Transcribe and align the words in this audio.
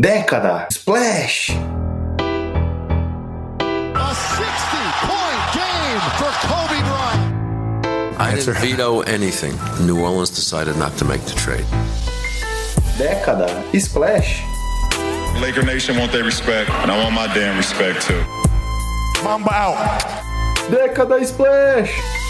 Década, 0.00 0.66
Splash! 0.72 1.50
A 1.50 1.54
60-point 4.34 5.40
game 5.54 6.00
for 6.18 6.32
Kobe 6.48 6.80
Bryant. 6.82 8.18
I 8.18 8.34
didn't 8.34 8.56
veto 8.56 9.02
anything. 9.02 9.56
New 9.86 10.00
Orleans 10.00 10.30
decided 10.30 10.76
not 10.78 10.96
to 10.96 11.04
make 11.04 11.20
the 11.22 11.34
trade. 11.36 11.64
Década, 12.98 13.62
Splash! 13.80 14.42
Laker 15.40 15.62
Nation 15.62 15.96
want 15.96 16.10
their 16.10 16.24
respect, 16.24 16.70
and 16.70 16.90
I 16.90 16.98
want 17.00 17.14
my 17.14 17.32
damn 17.32 17.56
respect 17.56 18.02
too. 18.02 18.24
Mamba 19.22 19.54
out. 19.54 20.00
Década, 20.70 21.24
Splash! 21.24 22.23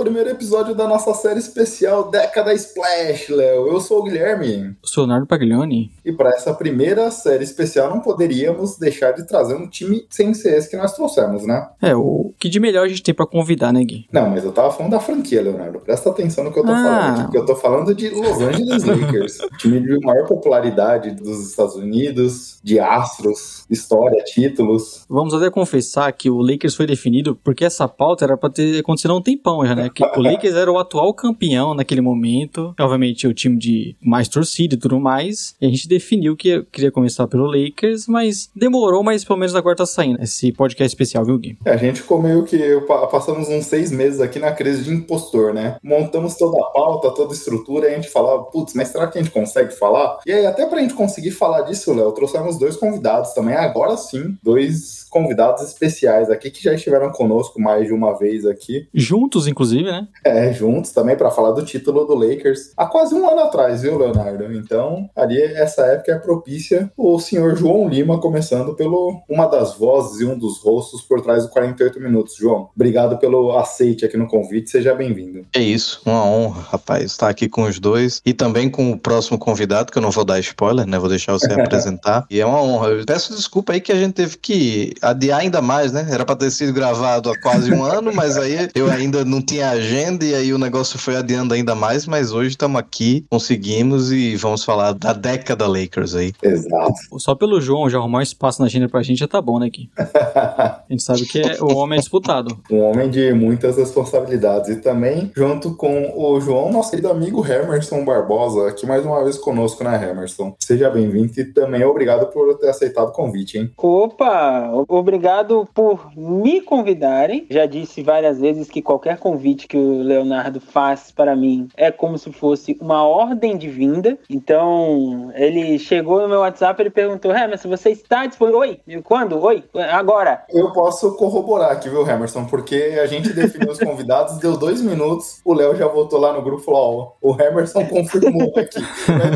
Primeiro 0.00 0.30
episódio 0.30 0.74
da 0.74 0.88
nossa 0.88 1.12
série 1.12 1.38
especial 1.38 2.10
Década 2.10 2.54
Splash, 2.54 3.28
Léo. 3.28 3.68
Eu 3.68 3.80
sou 3.80 3.98
o 4.00 4.02
Guilherme. 4.04 4.68
Eu 4.82 4.88
sou 4.88 5.04
o 5.04 5.06
Leonardo 5.06 5.26
Paglioni. 5.26 5.90
E 6.02 6.10
para 6.10 6.30
essa 6.30 6.54
primeira 6.54 7.10
série 7.10 7.44
especial 7.44 7.90
não 7.90 8.00
poderíamos 8.00 8.78
deixar 8.78 9.12
de 9.12 9.26
trazer 9.26 9.54
um 9.54 9.68
time 9.68 10.06
sem 10.08 10.30
esse 10.30 10.70
que 10.70 10.76
nós 10.76 10.94
trouxemos, 10.94 11.46
né? 11.46 11.68
É, 11.82 11.94
o 11.94 12.32
que 12.38 12.48
de 12.48 12.58
melhor 12.58 12.86
a 12.86 12.88
gente 12.88 13.02
tem 13.02 13.14
pra 13.14 13.26
convidar, 13.26 13.72
né, 13.74 13.84
Gui? 13.84 14.06
Não, 14.10 14.30
mas 14.30 14.42
eu 14.42 14.52
tava 14.52 14.70
falando 14.70 14.92
da 14.92 15.00
franquia, 15.00 15.42
Leonardo. 15.42 15.80
Presta 15.80 16.08
atenção 16.08 16.44
no 16.44 16.52
que 16.52 16.58
eu 16.58 16.64
tô 16.64 16.72
Ah. 16.72 16.74
falando 16.82 17.10
aqui, 17.12 17.22
porque 17.24 17.38
eu 17.38 17.46
tô 17.46 17.56
falando 17.56 17.94
de 17.94 18.08
Los 18.08 18.40
Angeles 18.40 18.84
Lakers, 18.84 19.38
time 19.58 19.80
de 19.80 19.98
maior 20.00 20.26
popularidade 20.26 21.10
dos 21.10 21.46
Estados 21.50 21.74
Unidos, 21.76 22.58
de 22.64 22.80
astros, 22.80 23.64
história, 23.68 24.22
títulos. 24.24 25.04
Vamos 25.10 25.34
até 25.34 25.50
confessar 25.50 26.10
que 26.12 26.30
o 26.30 26.40
Lakers 26.40 26.74
foi 26.74 26.86
definido 26.86 27.36
porque 27.44 27.66
essa 27.66 27.86
pauta 27.86 28.24
era 28.24 28.36
pra 28.38 28.48
ter 28.48 28.80
acontecido 28.80 29.12
há 29.12 29.16
um 29.16 29.22
tempão 29.22 29.64
já, 29.66 29.74
né? 29.74 29.89
Que 29.94 30.04
o 30.04 30.20
Lakers 30.22 30.54
era 30.54 30.70
o 30.70 30.78
atual 30.78 31.12
campeão 31.14 31.74
naquele 31.74 32.00
momento. 32.00 32.74
Obviamente, 32.78 33.26
o 33.26 33.34
time 33.34 33.58
de 33.58 33.96
mais 34.02 34.28
torcida 34.28 34.74
e 34.74 34.78
tudo 34.78 34.98
mais. 35.00 35.54
E 35.60 35.66
a 35.66 35.68
gente 35.68 35.88
definiu 35.88 36.36
que 36.36 36.62
queria 36.72 36.90
começar 36.90 37.26
pelo 37.26 37.46
Lakers, 37.46 38.06
mas 38.06 38.50
demorou, 38.54 39.02
mas 39.02 39.24
pelo 39.24 39.38
menos 39.38 39.54
agora 39.54 39.76
tá 39.76 39.86
saindo 39.86 40.22
esse 40.22 40.52
podcast 40.52 40.88
especial, 40.94 41.24
viu, 41.24 41.38
Gui? 41.38 41.56
É, 41.64 41.72
A 41.72 41.76
gente 41.76 42.00
ficou 42.02 42.20
meio 42.22 42.44
que. 42.44 42.58
pa- 42.86 43.06
Passamos 43.06 43.48
uns 43.48 43.66
seis 43.66 43.90
meses 43.90 44.20
aqui 44.20 44.38
na 44.38 44.52
crise 44.52 44.84
de 44.84 44.90
impostor, 44.94 45.52
né? 45.52 45.76
Montamos 45.82 46.36
toda 46.36 46.58
a 46.62 46.66
pauta, 46.70 47.10
toda 47.10 47.32
a 47.32 47.36
estrutura, 47.36 47.88
e 47.88 47.92
a 47.92 47.96
gente 47.96 48.08
falava, 48.08 48.44
putz, 48.44 48.72
mas 48.74 48.88
será 48.88 49.06
que 49.08 49.18
a 49.18 49.22
gente 49.22 49.32
consegue 49.32 49.72
falar? 49.74 50.18
E 50.26 50.32
aí, 50.32 50.46
até 50.46 50.64
pra 50.66 50.80
gente 50.80 50.94
conseguir 50.94 51.30
falar 51.32 51.62
disso, 51.62 51.92
Léo, 51.92 52.12
trouxemos 52.12 52.58
dois 52.58 52.76
convidados 52.76 53.32
também, 53.32 53.54
agora 53.54 53.96
sim, 53.96 54.36
dois 54.42 55.04
convidados 55.10 55.62
especiais 55.62 56.30
aqui 56.30 56.50
que 56.50 56.62
já 56.62 56.72
estiveram 56.74 57.10
conosco 57.10 57.60
mais 57.60 57.86
de 57.88 57.92
uma 57.92 58.16
vez 58.16 58.46
aqui. 58.46 58.86
Juntos, 58.94 59.46
inclusive, 59.48 59.79
né? 59.82 60.06
É, 60.24 60.52
juntos 60.52 60.92
também 60.92 61.16
pra 61.16 61.30
falar 61.30 61.52
do 61.52 61.64
título 61.64 62.04
do 62.04 62.14
Lakers 62.14 62.72
há 62.76 62.86
quase 62.86 63.14
um 63.14 63.28
ano 63.28 63.40
atrás, 63.40 63.82
viu, 63.82 63.98
Leonardo? 63.98 64.52
Então, 64.52 65.08
ali 65.16 65.40
essa 65.40 65.82
época 65.86 66.12
é 66.12 66.18
propícia 66.18 66.90
o 66.96 67.18
senhor 67.18 67.56
João 67.56 67.88
Lima 67.88 68.20
começando 68.20 68.74
pelo 68.74 69.22
uma 69.28 69.46
das 69.46 69.74
vozes 69.74 70.20
e 70.20 70.24
um 70.24 70.38
dos 70.38 70.62
rostos 70.62 71.02
por 71.02 71.20
trás 71.20 71.44
do 71.44 71.50
48 71.50 72.00
minutos. 72.00 72.36
João, 72.36 72.70
obrigado 72.74 73.18
pelo 73.18 73.56
aceite 73.56 74.04
aqui 74.04 74.16
no 74.16 74.26
convite, 74.26 74.70
seja 74.70 74.94
bem-vindo. 74.94 75.46
É 75.54 75.60
isso, 75.60 76.00
uma 76.04 76.24
honra, 76.24 76.62
rapaz, 76.62 77.04
estar 77.04 77.28
aqui 77.28 77.48
com 77.48 77.62
os 77.62 77.78
dois 77.78 78.20
e 78.24 78.32
também 78.32 78.70
com 78.70 78.90
o 78.90 78.98
próximo 78.98 79.38
convidado, 79.38 79.90
que 79.92 79.98
eu 79.98 80.02
não 80.02 80.10
vou 80.10 80.24
dar 80.24 80.38
spoiler, 80.40 80.86
né? 80.86 80.98
Vou 80.98 81.08
deixar 81.08 81.32
você 81.32 81.52
apresentar. 81.52 82.26
E 82.30 82.40
é 82.40 82.46
uma 82.46 82.62
honra. 82.62 82.88
Eu 82.88 83.04
peço 83.04 83.34
desculpa 83.34 83.72
aí 83.72 83.80
que 83.80 83.92
a 83.92 83.96
gente 83.96 84.14
teve 84.14 84.36
que 84.38 84.94
adiar 85.02 85.40
ainda 85.40 85.60
mais, 85.60 85.92
né? 85.92 86.06
Era 86.10 86.24
pra 86.24 86.36
ter 86.36 86.50
sido 86.50 86.72
gravado 86.72 87.30
há 87.30 87.38
quase 87.40 87.72
um 87.72 87.84
ano, 87.84 88.12
mas 88.14 88.36
aí 88.36 88.68
eu 88.74 88.90
ainda 88.90 89.24
não 89.24 89.42
tinha 89.42 89.59
agenda 89.62 90.24
e 90.24 90.34
aí 90.34 90.52
o 90.52 90.58
negócio 90.58 90.98
foi 90.98 91.16
adiando 91.16 91.54
ainda 91.54 91.74
mais. 91.74 92.06
Mas 92.06 92.32
hoje 92.32 92.50
estamos 92.50 92.78
aqui, 92.80 93.24
conseguimos 93.30 94.10
e 94.12 94.36
vamos 94.36 94.64
falar 94.64 94.92
da 94.92 95.12
década 95.12 95.66
Lakers 95.66 96.14
aí. 96.14 96.32
Exato. 96.42 96.94
Só 97.18 97.34
pelo 97.34 97.60
João 97.60 97.88
já 97.90 97.98
arrumar 97.98 98.18
um 98.18 98.22
espaço 98.22 98.60
na 98.60 98.66
agenda 98.66 98.88
pra 98.88 99.02
gente 99.02 99.18
já 99.18 99.28
tá 99.28 99.40
bom, 99.40 99.58
né, 99.58 99.68
Gui? 99.68 99.90
A 100.00 100.82
gente 100.88 101.02
sabe 101.02 101.24
que 101.26 101.40
é- 101.40 101.56
o 101.62 101.76
homem 101.76 101.96
é 101.98 102.00
disputado. 102.00 102.58
Um 102.70 102.80
homem 102.80 103.10
de 103.10 103.32
muitas 103.32 103.76
responsabilidades. 103.76 104.70
E 104.70 104.76
também, 104.76 105.30
junto 105.36 105.74
com 105.76 106.12
o 106.16 106.40
João, 106.40 106.72
nosso 106.72 106.90
querido 106.90 107.08
amigo 107.10 107.44
Hermerson 107.46 108.04
Barbosa, 108.04 108.68
aqui 108.68 108.86
mais 108.86 109.04
uma 109.04 109.22
vez 109.22 109.36
conosco, 109.38 109.84
né, 109.84 109.94
Hermerson? 110.02 110.54
Seja 110.58 110.90
bem-vindo 110.90 111.32
e 111.38 111.44
também 111.44 111.84
obrigado 111.84 112.26
por 112.32 112.56
ter 112.58 112.68
aceitado 112.68 113.08
o 113.08 113.12
convite, 113.12 113.58
hein? 113.58 113.70
Opa, 113.76 114.70
obrigado 114.88 115.68
por 115.74 116.10
me 116.16 116.60
convidarem. 116.60 117.46
Já 117.50 117.66
disse 117.66 118.02
várias 118.02 118.38
vezes 118.38 118.68
que 118.68 118.80
qualquer 118.82 119.18
convite 119.18 119.49
que 119.54 119.76
o 119.76 120.02
Leonardo 120.02 120.60
faz 120.60 121.10
para 121.10 121.36
mim 121.36 121.68
é 121.76 121.90
como 121.90 122.18
se 122.18 122.32
fosse 122.32 122.76
uma 122.80 123.06
ordem 123.06 123.56
de 123.56 123.68
vinda. 123.68 124.18
Então, 124.28 125.30
ele 125.34 125.78
chegou 125.78 126.20
no 126.20 126.28
meu 126.28 126.40
WhatsApp, 126.40 126.80
ele 126.80 126.90
perguntou: 126.90 127.32
Hermes, 127.32 127.62
você 127.62 127.90
está 127.90 128.26
disponível? 128.26 128.60
Oi, 128.60 128.80
quando? 129.02 129.40
Oi, 129.40 129.64
agora. 129.90 130.44
Eu 130.48 130.72
posso 130.72 131.16
corroborar 131.16 131.72
aqui, 131.72 131.88
viu, 131.88 132.06
Hermerson? 132.06 132.44
Porque 132.46 132.98
a 133.02 133.06
gente 133.06 133.32
definiu 133.32 133.70
os 133.70 133.78
convidados, 133.80 134.38
deu 134.38 134.56
dois 134.56 134.80
minutos, 134.80 135.40
o 135.44 135.54
Léo 135.54 135.76
já 135.76 135.86
voltou 135.86 136.18
lá 136.18 136.32
no 136.32 136.42
grupo 136.42 136.62
e 136.62 136.64
falou: 136.64 137.16
ó, 137.22 137.30
o 137.30 137.40
Hermerson 137.40 137.86
confirmou 137.86 138.52
aqui. 138.56 138.80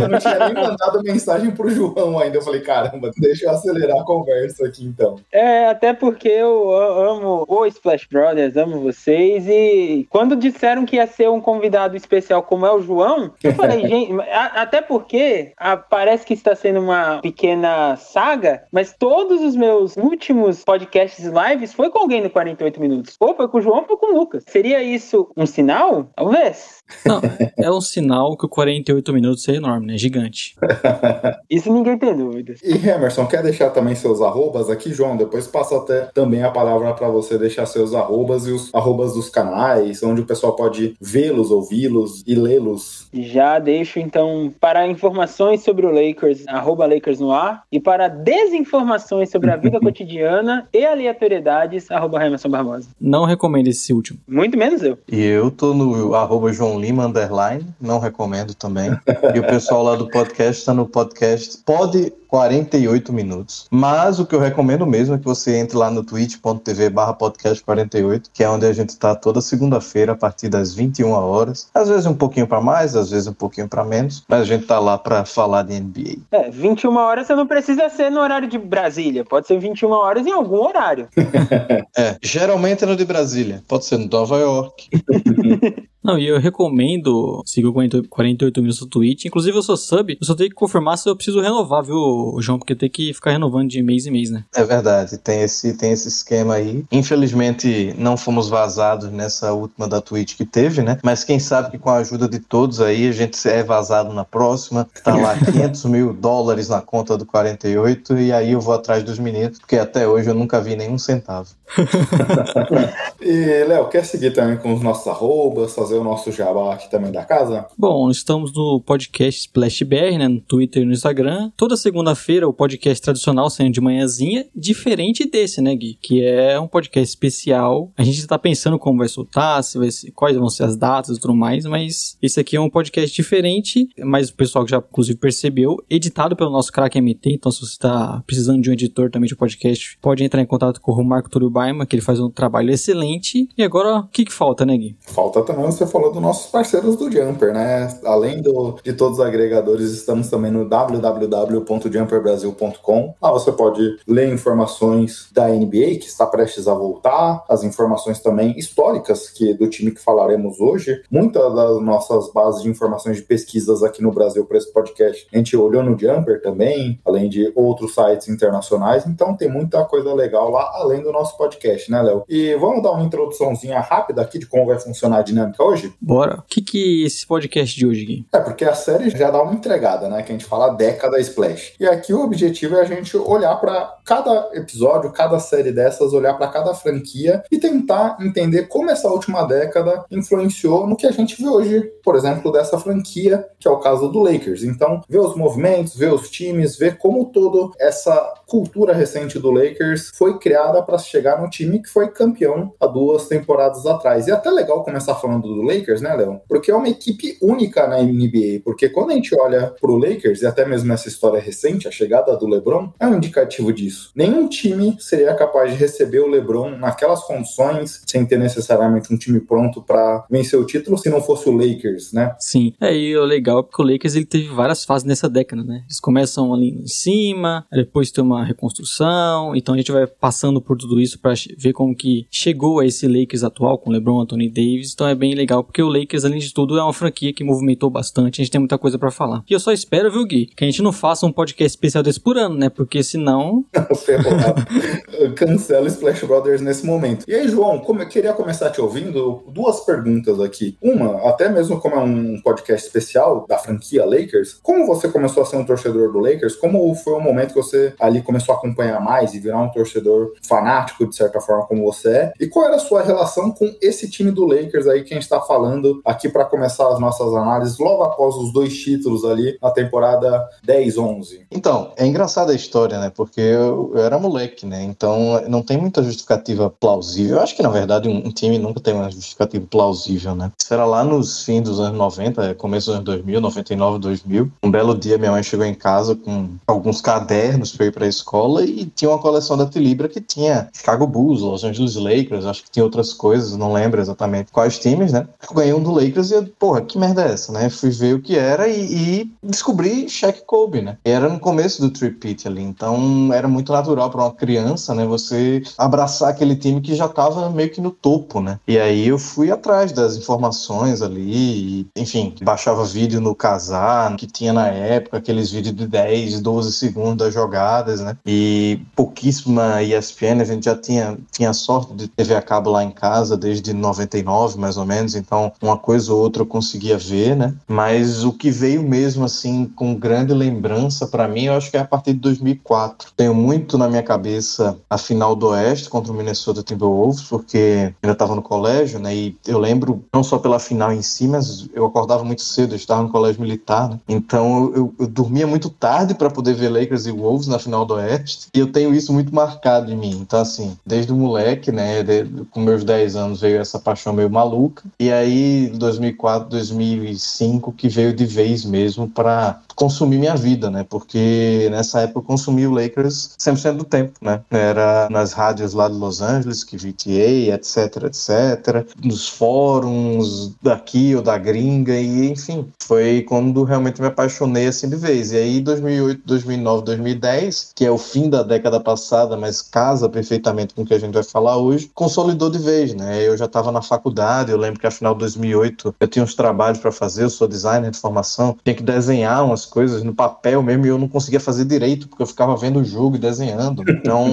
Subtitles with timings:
[0.01, 2.39] Eu não tinha nem mandado mensagem pro João ainda.
[2.39, 5.17] Eu falei: caramba, deixa eu acelerar a conversa aqui então.
[5.33, 9.47] É, até porque eu amo o Splash Brothers, amo vocês.
[9.47, 13.87] E quando disseram que ia ser um convidado especial como é o João, eu falei,
[13.87, 19.57] gente, a- até porque ah, parece que está sendo uma pequena saga, mas todos os
[19.57, 23.17] meus últimos podcasts lives foi com alguém no 48 minutos.
[23.21, 24.45] Ou foi com o João ou foi com o Lucas.
[24.49, 26.11] Seria isso um sinal?
[26.17, 26.83] Talvez.
[27.05, 27.21] Não,
[27.59, 29.99] é um sinal que o 48 minutos é enorme, né?
[29.99, 30.55] Gigante.
[31.51, 32.61] Isso ninguém tem dúvidas.
[32.63, 35.17] E Emerson, quer deixar também seus arrobas aqui, João?
[35.17, 39.29] Depois passo até também a palavra para você deixar seus arrobas e os arrobas dos
[39.29, 43.09] canais, onde o pessoal pode vê-los, ouvi-los e lê-los.
[43.13, 49.31] Já deixo então para informações sobre o Lakers, arroba Lakers no ar, e para desinformações
[49.31, 52.89] sobre a vida cotidiana e aleatoriedades, arroba Emerson Barbosa.
[53.01, 54.19] Não recomendo esse último.
[54.27, 54.99] Muito menos eu.
[55.11, 58.91] E eu tô no arroba João Lima underline, não recomendo também.
[59.35, 63.69] E o pessoal lá do podcast tá no podcast Pode 48 minutos.
[63.71, 67.63] Mas o que eu recomendo mesmo é que você entre lá no twitch.tv barra podcast
[67.63, 71.69] 48, que é onde a gente tá toda segunda-feira a partir das 21 horas.
[71.73, 74.67] Às vezes um pouquinho para mais, às vezes um pouquinho para menos, mas a gente
[74.67, 76.17] tá lá para falar de NBA.
[76.33, 80.27] É, 21 horas você não precisa ser no horário de Brasília, pode ser 21 horas
[80.27, 81.09] em algum horário.
[81.97, 84.89] É, geralmente é no de Brasília, pode ser no Nova York.
[86.05, 89.25] Não, e eu recomendo seguir o 48 48 minutos no Twitch.
[89.25, 92.59] Inclusive, eu sou sub, eu só tenho que confirmar se eu preciso renovar, viu, João?
[92.59, 94.45] Porque tem que ficar renovando de mês em mês, né?
[94.55, 96.85] É verdade, tem esse, tem esse esquema aí.
[96.93, 100.99] Infelizmente, não fomos vazados nessa última da Twitch que teve, né?
[101.03, 104.25] Mas quem sabe que com a ajuda de todos aí, a gente é vazado na
[104.25, 104.87] próxima.
[105.03, 109.19] Tá lá 500 mil dólares na conta do 48 e aí eu vou atrás dos
[109.19, 111.49] meninos, porque até hoje eu nunca vi nenhum centavo.
[113.21, 116.91] E, Léo, quer seguir também com os nossos arrobas, fazer fazer o nosso jabá aqui
[116.91, 117.67] também da casa?
[117.79, 120.29] Bom, estamos no podcast Splash BR, né?
[120.29, 121.51] No Twitter e no Instagram.
[121.57, 125.99] Toda segunda-feira o podcast tradicional saindo de manhãzinha, diferente desse, né, Gui?
[126.01, 127.93] Que é um podcast especial.
[127.97, 131.17] A gente tá pensando como vai soltar, se vai ser, quais vão ser as datas
[131.17, 134.79] e tudo mais, mas esse aqui é um podcast diferente, mas o pessoal que já
[134.79, 137.35] inclusive percebeu, editado pelo nosso craque MT.
[137.35, 140.81] Então, se você tá precisando de um editor também de podcast, pode entrar em contato
[140.81, 143.49] com o Marco Túlio Baima, que ele faz um trabalho excelente.
[143.57, 144.97] E agora, o que, que falta, né, Gui?
[145.03, 147.95] Falta também, você falou dos nossos parceiros do Jumper, né?
[148.05, 153.15] Além do, de todos os agregadores, estamos também no www.jumperbrasil.com.
[153.21, 158.59] Lá você pode ler informações da NBA, que está prestes a voltar, as informações também
[158.59, 161.03] históricas que do time que falaremos hoje.
[161.11, 165.37] Muitas das nossas bases de informações de pesquisas aqui no Brasil para esse podcast, a
[165.37, 169.05] gente olhou no Jumper também, além de outros sites internacionais.
[169.07, 172.23] Então tem muita coisa legal lá, além do nosso podcast, né, Léo?
[172.29, 175.74] E vamos dar uma introduçãozinha rápida aqui de como vai funcionar a dinâmica hoje?
[176.01, 176.39] Bora.
[176.39, 178.27] O que que esse podcast de hoje, Gui?
[178.33, 180.23] É, porque a série já dá uma entregada, né?
[180.23, 181.75] Que a gente fala década Splash.
[181.79, 186.35] E aqui o objetivo é a gente olhar para cada episódio, cada série dessas, olhar
[186.35, 191.41] para cada franquia e tentar entender como essa última década influenciou no que a gente
[191.41, 194.63] vê hoje, por exemplo, dessa franquia, que é o caso do Lakers.
[194.63, 200.13] Então, ver os movimentos, ver os times, ver como toda essa cultura recente do Lakers
[200.15, 204.29] foi criada para chegar no time que foi campeão há duas temporadas atrás.
[204.29, 206.37] E é até legal começar falando do Lakers, né, Leon?
[206.49, 208.61] Porque é uma equipe única na NBA.
[208.65, 212.37] Porque quando a gente olha pro Lakers, e até mesmo essa história recente, a chegada
[212.37, 214.13] do LeBron, é um indicativo disso.
[214.15, 219.41] Nenhum time seria capaz de receber o LeBron naquelas condições, sem ter necessariamente um time
[219.41, 222.37] pronto para vencer o título, se não fosse o Lakers, né?
[222.39, 222.73] Sim.
[222.81, 225.83] É, e o legal é porque o Lakers ele teve várias fases nessa década, né?
[225.87, 230.77] Eles começam ali em cima, depois tem uma reconstrução, então a gente vai passando por
[230.77, 234.93] tudo isso para ver como que chegou a esse Lakers atual com LeBron, Anthony Davis.
[234.93, 237.91] Então é bem legal porque o Lakers, além de tudo, é uma franquia que movimentou
[237.91, 238.41] bastante.
[238.41, 239.43] A gente tem muita coisa para falar.
[239.49, 242.21] E eu só espero, viu, Gui, que a gente não faça um podcast especial desse
[242.21, 242.69] por ano, né?
[242.69, 243.65] Porque senão.
[245.37, 247.25] Cancela Splash Brothers nesse momento.
[247.29, 250.77] E aí, João, como eu queria começar te ouvindo, duas perguntas aqui.
[250.83, 255.47] Uma, até mesmo como é um podcast especial da franquia Lakers, como você começou a
[255.47, 256.57] ser um torcedor do Lakers?
[256.57, 260.33] Como foi o momento que você ali começou a acompanhar mais e virar um torcedor
[260.43, 262.33] fanático, de certa forma, como você é?
[262.41, 265.23] E qual era a sua relação com esse time do Lakers aí que a gente
[265.23, 269.71] está falando aqui para começar as nossas análises logo após os dois títulos ali na
[269.71, 271.41] temporada 10-11?
[271.51, 273.11] Então, é engraçada a história, né?
[273.15, 274.83] Porque eu, eu, era moleque, né?
[274.83, 277.37] Então não tem muita justificativa plausível.
[277.37, 280.51] Eu acho que, na verdade, um, um time nunca tem uma justificativa plausível, né?
[280.59, 284.51] Isso era lá nos fins dos anos 90, começo dos anos 2000, 99, 2000.
[284.63, 288.65] Um belo dia minha mãe chegou em casa com alguns cadernos para ir para escola
[288.65, 292.71] e tinha uma coleção da Tilibra que tinha Chicago Bulls, Los Angeles Lakers, acho que
[292.71, 295.27] tinha outras coisas, não lembro exatamente quais times, né?
[295.49, 297.69] Eu ganhei um do Lakers e eu, porra, que merda é essa, né?
[297.69, 300.99] Fui ver o que era e, e descobri Shaq Kobe, né?
[301.05, 305.05] E era no começo do tripit ali, então era muito natural para uma criança, né?
[305.07, 308.59] Você abraçar aquele time que já tava meio que no topo, né?
[308.67, 314.27] E aí eu fui atrás das informações ali, e, enfim, baixava vídeo no Casar, que
[314.27, 318.17] tinha na época aqueles vídeos de 10, 12 segundos das jogadas, né?
[318.27, 322.91] E pouquíssima ESPN, a gente já tinha, tinha sorte de TV a cabo lá em
[322.91, 327.55] casa desde 99, mais ou menos, então uma coisa ou outra eu conseguia ver, né?
[327.67, 331.81] Mas o que veio mesmo assim com grande lembrança para mim, eu acho que é
[331.81, 333.13] a partir de 2004.
[333.17, 338.13] Tenho muito na minha cabeça a final do Oeste contra o Minnesota Timberwolves, porque ainda
[338.13, 339.15] estava no colégio, né?
[339.15, 342.77] E eu lembro não só pela final em si, mas eu acordava muito cedo, eu
[342.77, 344.01] estava no colégio militar, né?
[344.09, 347.94] Então eu, eu dormia muito tarde para poder ver Lakers e Wolves na final do
[347.95, 350.19] Oeste, e eu tenho isso muito marcado em mim.
[350.21, 352.05] Então assim, desde o moleque, né,
[352.51, 358.13] com meus 10 anos veio essa paixão meio maluca, e aí 2004, 2005 que veio
[358.13, 360.87] de vez mesmo para consumir minha vida, né?
[360.89, 364.41] Porque nessa época eu consumia o Lakers 100% do tempo, né?
[364.51, 371.23] Era nas rádios lá de Los Angeles, que VTA, etc, etc, nos fóruns daqui ou
[371.23, 375.33] da gringa e enfim, foi quando realmente me apaixonei assim de vez.
[375.33, 380.75] E aí 2008, 2009, 2010, que é o fim da década passada, mas casa perfeitamente
[380.75, 383.27] com o que a gente vai falar hoje, consolidou de vez, né?
[383.27, 386.79] Eu já estava na faculdade, eu lembro que afinal de 2008 eu tinha uns trabalhos
[386.79, 390.87] para fazer, eu sou designer de formação, tinha que desenhar umas coisas no papel mesmo
[390.87, 393.83] e eu não conseguia fazer direito porque eu ficava vendo o jogo e desenhando.
[393.89, 394.27] Então,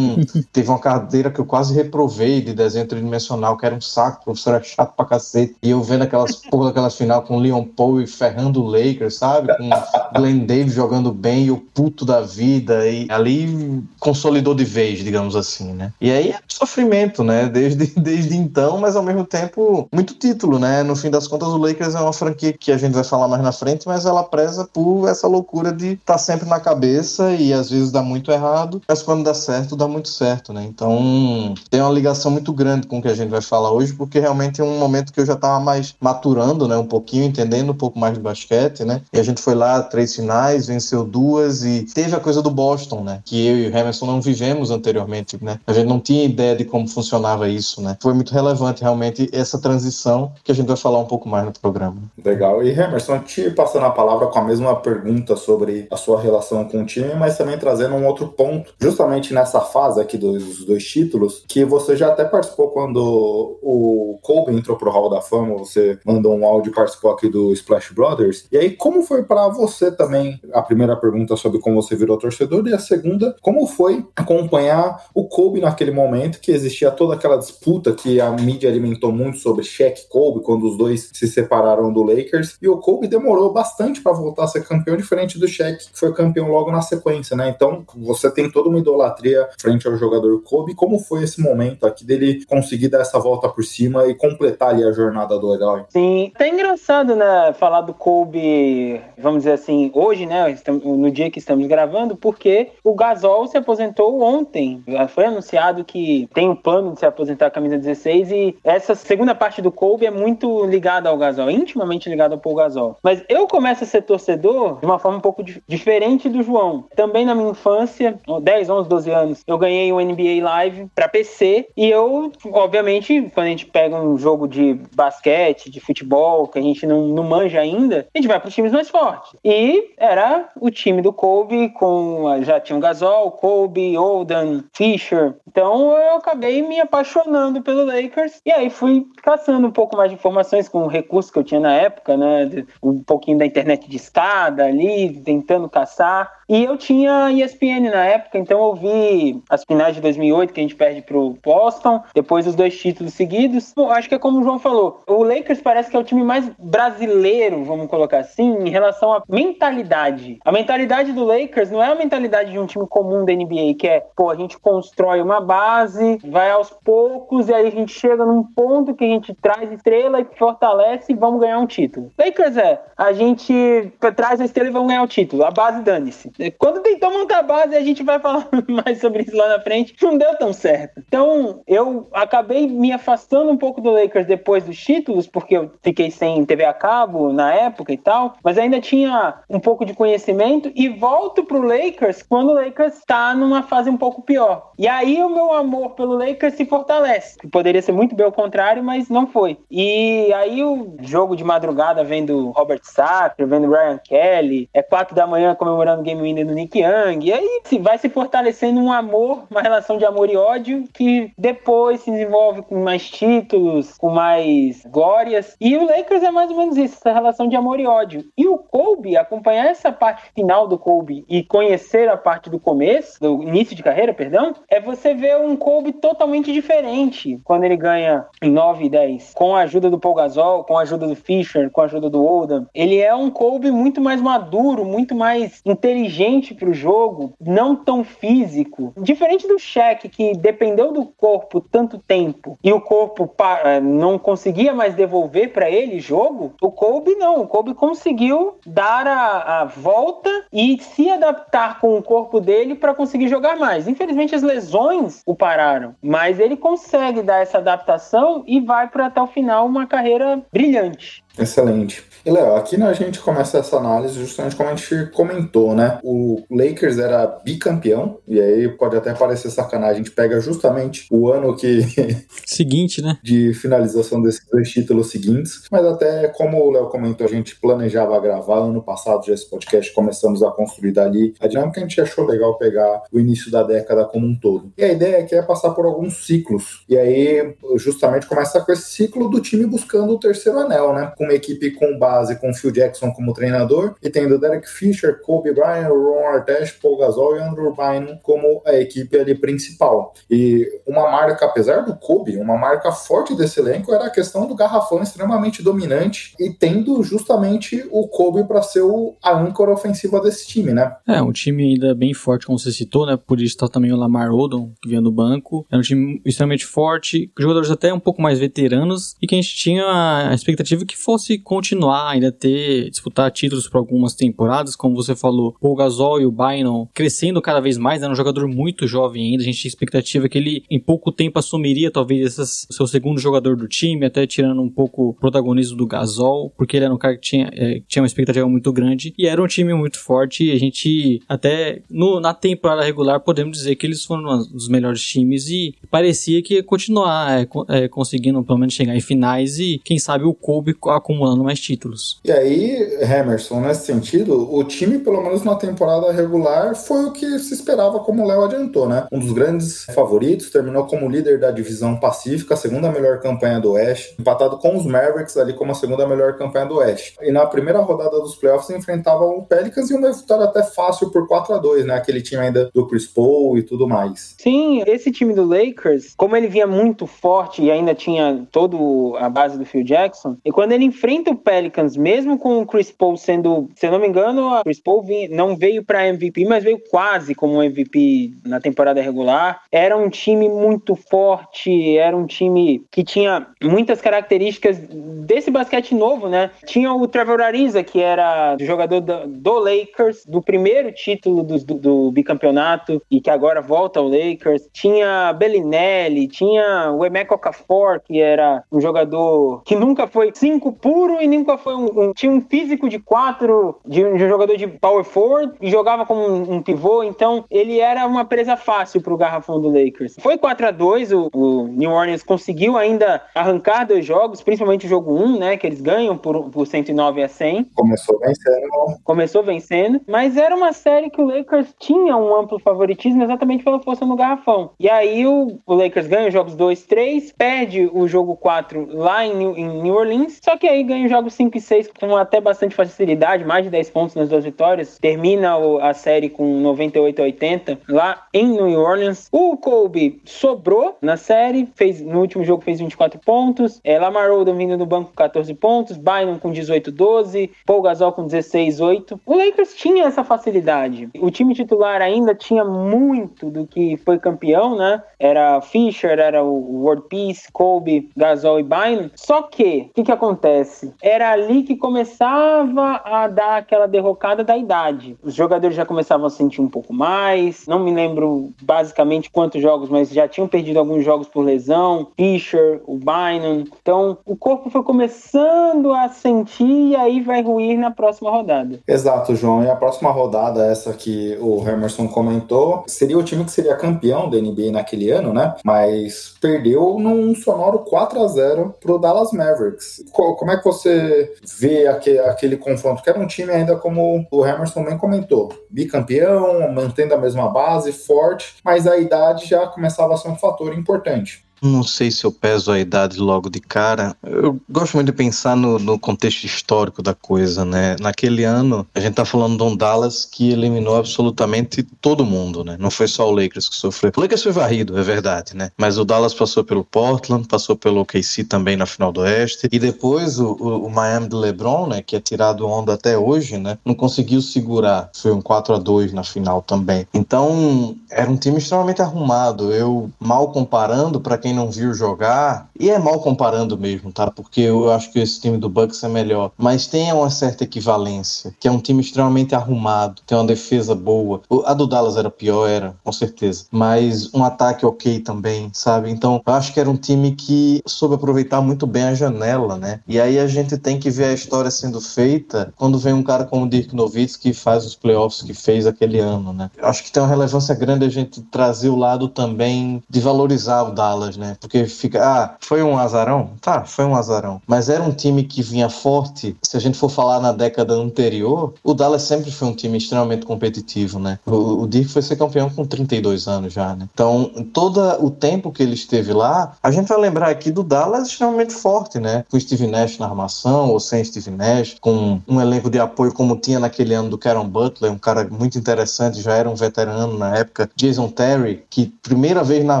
[0.52, 4.24] teve uma cadeira que eu quase reprovei de desenho tridimensional, que era um saco, o
[4.24, 5.56] professor era chato pra cacete.
[5.62, 9.48] E eu vendo aquelas porra daquelas final com Leon Paul e ferrando o Lakers, sabe?
[9.56, 9.70] Com
[10.16, 12.88] Glenn Davis jogando bem e o puto da vida.
[12.88, 15.92] E ali ali consolidou de vez, digamos assim, né?
[16.00, 17.46] E aí é sofrimento, né?
[17.46, 20.82] Desde, desde então, mas ao mesmo tempo, muito título, né?
[20.82, 23.42] No fim das contas, o Lakers é uma franquia que a gente vai falar mais
[23.42, 27.52] na frente, mas ela preza por essa loucura de estar tá sempre na cabeça e
[27.52, 30.64] às vezes dá muito errado, mas quando dá certo, dá muito certo, né?
[30.64, 34.18] Então, tem uma ligação muito grande com o que a gente vai falar hoje, porque
[34.18, 36.76] realmente é um momento que eu já estava mais maturando, né?
[36.76, 39.02] Um pouquinho, entendendo um pouco mais de basquete, né?
[39.12, 43.02] E a gente foi lá, três finais, venceu duas e teve a coisa do Boston,
[43.02, 43.19] né?
[43.24, 45.58] Que eu e o Emerson não vivemos anteriormente, né?
[45.66, 47.96] A gente não tinha ideia de como funcionava isso, né?
[48.02, 51.52] Foi muito relevante realmente essa transição que a gente vai falar um pouco mais no
[51.52, 51.96] programa.
[52.24, 52.62] Legal.
[52.62, 56.82] E Emerson, te passando a palavra com a mesma pergunta sobre a sua relação com
[56.82, 61.44] o time, mas também trazendo um outro ponto, justamente nessa fase aqui dos dois títulos,
[61.48, 66.34] que você já até participou quando o Kobe entrou pro Hall da Fama, você mandou
[66.34, 68.46] um áudio e participou aqui do Splash Brothers.
[68.50, 70.40] E aí, como foi para você também?
[70.52, 73.09] A primeira pergunta sobre como você virou torcedor e a segunda,
[73.40, 78.68] como foi acompanhar o Kobe naquele momento que existia toda aquela disputa que a mídia
[78.68, 82.78] alimentou muito sobre Shaq e Kobe quando os dois se separaram do Lakers e o
[82.78, 86.70] Kobe demorou bastante para voltar a ser campeão diferente do Shaq, que foi campeão logo
[86.70, 87.48] na sequência, né?
[87.48, 90.74] Então, você tem toda uma idolatria frente ao jogador Kobe.
[90.74, 94.84] Como foi esse momento aqui dele conseguir dar essa volta por cima e completar ali
[94.84, 95.84] a jornada do herói?
[95.88, 101.38] Sim, tá engraçado, né, falar do Kobe, vamos dizer assim, hoje, né, no dia que
[101.38, 104.82] estamos gravando, porque Gasol se aposentou ontem.
[105.08, 108.94] Foi anunciado que tem o um plano de se aposentar a camisa 16 e essa
[108.94, 112.96] segunda parte do Kobe é muito ligada ao Gasol, intimamente ligada ao Paul Gasol.
[113.02, 116.86] Mas eu começo a ser torcedor de uma forma um pouco diferente do João.
[116.94, 121.68] Também na minha infância, 10, 11, 12 anos, eu ganhei um NBA Live para PC
[121.76, 126.62] e eu, obviamente, quando a gente pega um jogo de basquete, de futebol, que a
[126.62, 129.34] gente não, não manja ainda, a gente vai para os times mais fortes.
[129.44, 135.34] E era o time do Kobe com já tinha o Gasol, Kobe, Olden, Fisher.
[135.46, 140.16] Então eu acabei me apaixonando pelo Lakers e aí fui caçando um pouco mais de
[140.16, 143.96] informações com o recurso que eu tinha na época, né, um pouquinho da internet de
[143.96, 146.39] escada ali, tentando caçar.
[146.50, 150.62] E eu tinha ESPN na época, então eu vi as finais de 2008 que a
[150.64, 153.72] gente perde pro Boston, depois os dois títulos seguidos.
[153.76, 156.24] Bom, acho que é como o João falou, o Lakers parece que é o time
[156.24, 160.40] mais brasileiro, vamos colocar assim, em relação à mentalidade.
[160.44, 163.86] A mentalidade do Lakers não é a mentalidade de um time comum da NBA, que
[163.86, 168.26] é, pô, a gente constrói uma base, vai aos poucos e aí a gente chega
[168.26, 172.10] num ponto que a gente traz estrela e fortalece e vamos ganhar um título.
[172.18, 175.44] Lakers é, a gente traz a estrela e vamos ganhar o título.
[175.44, 176.39] A base dane-se.
[176.58, 179.94] Quando tentou montar a base, a gente vai falar mais sobre isso lá na frente,
[180.02, 181.02] não deu tão certo.
[181.06, 186.10] Então, eu acabei me afastando um pouco do Lakers depois dos títulos, porque eu fiquei
[186.10, 190.70] sem TV a cabo na época e tal, mas ainda tinha um pouco de conhecimento
[190.74, 194.72] e volto pro Lakers quando o Lakers está numa fase um pouco pior.
[194.78, 197.36] E aí o meu amor pelo Lakers se fortalece.
[197.50, 199.58] Poderia ser muito bem o contrário, mas não foi.
[199.70, 205.26] E aí o jogo de madrugada vendo Robert Sacre, vendo Ryan Kelly, é quatro da
[205.26, 209.44] manhã comemorando o Game Do Nick Young, e aí se vai se fortalecendo um amor,
[209.50, 214.84] uma relação de amor e ódio que depois se desenvolve com mais títulos, com mais
[214.86, 215.56] glórias.
[215.60, 218.24] E o Lakers é mais ou menos isso, essa relação de amor e ódio.
[218.38, 223.20] E o Kobe, acompanhar essa parte final do Kobe e conhecer a parte do começo,
[223.20, 228.24] do início de carreira, perdão, é você ver um Kobe totalmente diferente quando ele ganha
[228.40, 231.70] em 9 e 10, com a ajuda do Paul Gasol, com a ajuda do Fischer,
[231.70, 232.66] com a ajuda do Oldham.
[232.72, 236.19] Ele é um Kobe muito mais maduro, muito mais inteligente
[236.54, 238.92] para o jogo, não tão físico.
[238.96, 243.30] Diferente do Shaq, que dependeu do corpo tanto tempo e o corpo
[243.64, 247.42] eh, não conseguia mais devolver para ele jogo, o Kobe não.
[247.42, 252.94] O Kobe conseguiu dar a, a volta e se adaptar com o corpo dele para
[252.94, 253.88] conseguir jogar mais.
[253.88, 259.22] Infelizmente, as lesões o pararam, mas ele consegue dar essa adaptação e vai para até
[259.22, 261.24] o final uma carreira brilhante.
[261.40, 262.04] Excelente.
[262.24, 265.98] E Léo, aqui né, a gente começa essa análise justamente como a gente comentou, né?
[266.02, 271.30] O Lakers era bicampeão, e aí pode até parecer sacanagem, a gente pega justamente o
[271.30, 271.80] ano que.
[272.44, 273.18] Seguinte, né?
[273.22, 275.62] De finalização desses dois títulos seguintes.
[275.70, 279.92] Mas até como o Léo comentou, a gente planejava gravar ano passado já esse podcast,
[279.94, 281.34] começamos a construir dali.
[281.40, 284.72] A dinâmica a gente achou legal pegar o início da década como um todo.
[284.76, 286.84] E a ideia é que é passar por alguns ciclos.
[286.88, 291.12] E aí, justamente, começa com esse ciclo do time buscando o terceiro anel, né?
[291.16, 295.52] Com uma equipe com base com Phil Jackson como treinador e tendo Derek Fisher, Kobe
[295.52, 300.12] Bryant, Ron Artest, Paul Gasol e Andrew Bynum como a equipe ali principal.
[300.28, 304.54] E uma marca, apesar do Kobe, uma marca forte desse elenco era a questão do
[304.54, 310.46] garrafão extremamente dominante e tendo justamente o Kobe para ser o, a âncora ofensiva desse
[310.46, 310.96] time, né?
[311.06, 313.16] É, um time ainda bem forte, como você citou, né?
[313.16, 315.66] Por isso está também o Lamar Odom, que vinha do banco.
[315.70, 319.54] É um time extremamente forte, jogadores até um pouco mais veteranos e que a gente
[319.54, 319.84] tinha
[320.30, 325.56] a expectativa que fosse continuar, ainda ter, disputar títulos por algumas temporadas, como você falou,
[325.60, 328.12] o Gasol e o Bynum crescendo cada vez mais, era né?
[328.12, 331.90] um jogador muito jovem ainda, a gente tinha expectativa que ele em pouco tempo assumiria
[331.90, 336.52] talvez esse seu segundo jogador do time, até tirando um pouco o protagonismo do Gasol,
[336.56, 339.42] porque ele era um cara que tinha, é, tinha uma expectativa muito grande e era
[339.42, 343.86] um time muito forte e a gente até no, na temporada regular podemos dizer que
[343.86, 348.58] eles foram um dos melhores times e parecia que ia continuar é, é, conseguindo pelo
[348.58, 352.20] menos chegar em finais e quem sabe o Kobe acumulando mais títulos.
[352.24, 357.38] E aí, Emerson, nesse sentido, o time pelo menos na temporada regular foi o que
[357.38, 359.06] se esperava como o Léo adiantou, né?
[359.10, 363.72] Um dos grandes favoritos, terminou como líder da divisão Pacífica, a segunda melhor campanha do
[363.72, 367.16] Oeste, empatado com os Mavericks ali como a segunda melhor campanha do Oeste.
[367.20, 371.26] E na primeira rodada dos playoffs enfrentavam o Pelicans e uma vitória até fácil por
[371.26, 371.94] 4 a 2 né?
[371.94, 374.34] Aquele time ainda do Chris Paul e tudo mais.
[374.38, 378.76] Sim, esse time do Lakers, como ele vinha muito forte e ainda tinha toda
[379.18, 382.90] a base do Phil Jackson, e quando ele enfrenta o Pelicans, mesmo com o Chris
[382.90, 386.64] Paul sendo, se eu não me engano, a Chris Paul não veio para MVP, mas
[386.64, 389.62] veio quase como MVP na temporada regular.
[389.70, 396.28] Era um time muito forte, era um time que tinha muitas características desse basquete novo,
[396.28, 396.50] né?
[396.66, 401.74] Tinha o Trevor Ariza, que era jogador do, do Lakers, do primeiro título do, do,
[401.74, 404.68] do, bicampeonato e que agora volta ao Lakers.
[404.72, 411.20] Tinha Bellinelli, tinha o Emeka Okafor, que era um jogador que nunca foi cinco puro
[411.20, 414.66] e nunca foi um, um tinha um físico de quatro de, de, um jogador de
[414.66, 419.12] power forward e jogava como um, um pivô, então ele era uma presa fácil para
[419.12, 420.16] o garrafão do Lakers.
[420.18, 424.88] Foi 4 a 2 o, o, New Orleans conseguiu ainda arrancar dois jogos, principalmente o
[424.88, 427.64] jogo 1, né, que eles ganham por, por 109 a 100.
[427.74, 428.68] Começou vencendo.
[429.04, 433.80] Começou vencendo, mas era uma série que o Lakers tinha um amplo favoritismo exatamente pela
[433.80, 434.70] força no garrafão.
[434.78, 439.24] E aí o, o Lakers ganha os jogos 2, 3, perde o jogo 4 lá
[439.24, 442.16] em New, em New Orleans, só que aí ganha os jogos 5 e 6 com
[442.16, 444.98] até bastante facilidade, mais de 10 pontos nas duas vitórias.
[444.98, 449.28] Termina a série com 98 a 80 lá em New Orleans.
[449.32, 453.80] O Kobe sobrou na série, fez no último jogo fez 24 pontos.
[453.84, 458.12] É, Lamar Odom vindo do banco com 14 pontos, Bynum com 18 12, Paul Gasol
[458.12, 459.20] com 16 8.
[459.26, 461.08] O Lakers tinha essa facilidade.
[461.18, 465.02] O time titular ainda tinha muito do que foi campeão, né?
[465.18, 469.10] Era Fisher, era o World Peace, Kobe, Gasol e Bynum.
[469.14, 470.59] Só que o que, que acontece?
[471.02, 475.16] Era ali que começava a dar aquela derrocada da idade.
[475.22, 477.66] Os jogadores já começavam a sentir um pouco mais.
[477.66, 482.08] Não me lembro basicamente quantos jogos, mas já tinham perdido alguns jogos por lesão.
[482.16, 483.64] Fischer, o Bynum.
[483.80, 488.80] Então, o corpo foi começando a sentir e aí vai ruir na próxima rodada.
[488.86, 489.62] Exato, João.
[489.64, 494.28] E a próxima rodada, essa que o Emerson comentou, seria o time que seria campeão
[494.28, 495.54] da NBA naquele ano, né?
[495.64, 500.04] Mas perdeu num sonoro 4 a 0 pro Dallas Mavericks.
[500.12, 503.02] Como é que você vê aquele, aquele confronto?
[503.02, 507.92] Que era um time ainda como o Emerson bem comentou, bicampeão, mantendo a mesma base,
[507.92, 511.44] forte, mas a idade já começava a ser um fator importante.
[511.62, 514.16] Não sei se eu peso a idade logo de cara.
[514.22, 517.96] Eu gosto muito de pensar no, no, contexto histórico da coisa, né?
[518.00, 522.76] Naquele ano, a gente tá falando de um Dallas que eliminou absolutamente todo mundo, né?
[522.78, 524.12] Não foi só o Lakers que sofreu.
[524.16, 525.70] O Lakers foi varrido, é verdade, né?
[525.76, 529.68] Mas o Dallas passou pelo Portland, passou pelo OKC também na final do Oeste.
[529.70, 532.02] E depois o, o, o Miami do LeBron, né?
[532.02, 533.78] Que é tirado onda até hoje, né?
[533.84, 535.10] Não conseguiu segurar.
[535.14, 537.06] Foi um 4 a 2 na final também.
[537.12, 539.72] Então, era um time extremamente arrumado.
[539.72, 544.30] Eu, mal comparando, para quem quem não viu jogar, e é mal comparando mesmo, tá?
[544.30, 548.54] Porque eu acho que esse time do Bucks é melhor, mas tem uma certa equivalência,
[548.60, 551.42] que é um time extremamente arrumado, tem uma defesa boa.
[551.64, 556.08] A do Dallas era pior, era, com certeza, mas um ataque ok também, sabe?
[556.08, 560.00] Então, eu acho que era um time que soube aproveitar muito bem a janela, né?
[560.06, 563.44] E aí a gente tem que ver a história sendo feita quando vem um cara
[563.44, 566.70] como o Dirk Nowitzki que faz os playoffs que fez aquele ano, né?
[566.78, 570.84] Eu acho que tem uma relevância grande a gente trazer o lado também de valorizar
[570.84, 571.56] o Dallas, né?
[571.58, 573.50] Porque fica, ah, foi um azarão?
[573.60, 574.60] Tá, foi um azarão.
[574.66, 576.56] Mas era um time que vinha forte.
[576.62, 580.46] Se a gente for falar na década anterior, o Dallas sempre foi um time extremamente
[580.46, 581.38] competitivo, né?
[581.46, 584.08] O, o Dirk foi ser campeão com 32 anos já, né?
[584.12, 588.28] Então, todo o tempo que ele esteve lá, a gente vai lembrar aqui do Dallas
[588.28, 589.44] extremamente forte, né?
[589.50, 593.56] Com Steve Nash na armação, ou sem Steve Nash, com um elenco de apoio como
[593.56, 597.56] tinha naquele ano do Karen Butler, um cara muito interessante, já era um veterano na
[597.56, 597.90] época.
[597.96, 600.00] Jason Terry, que primeira vez na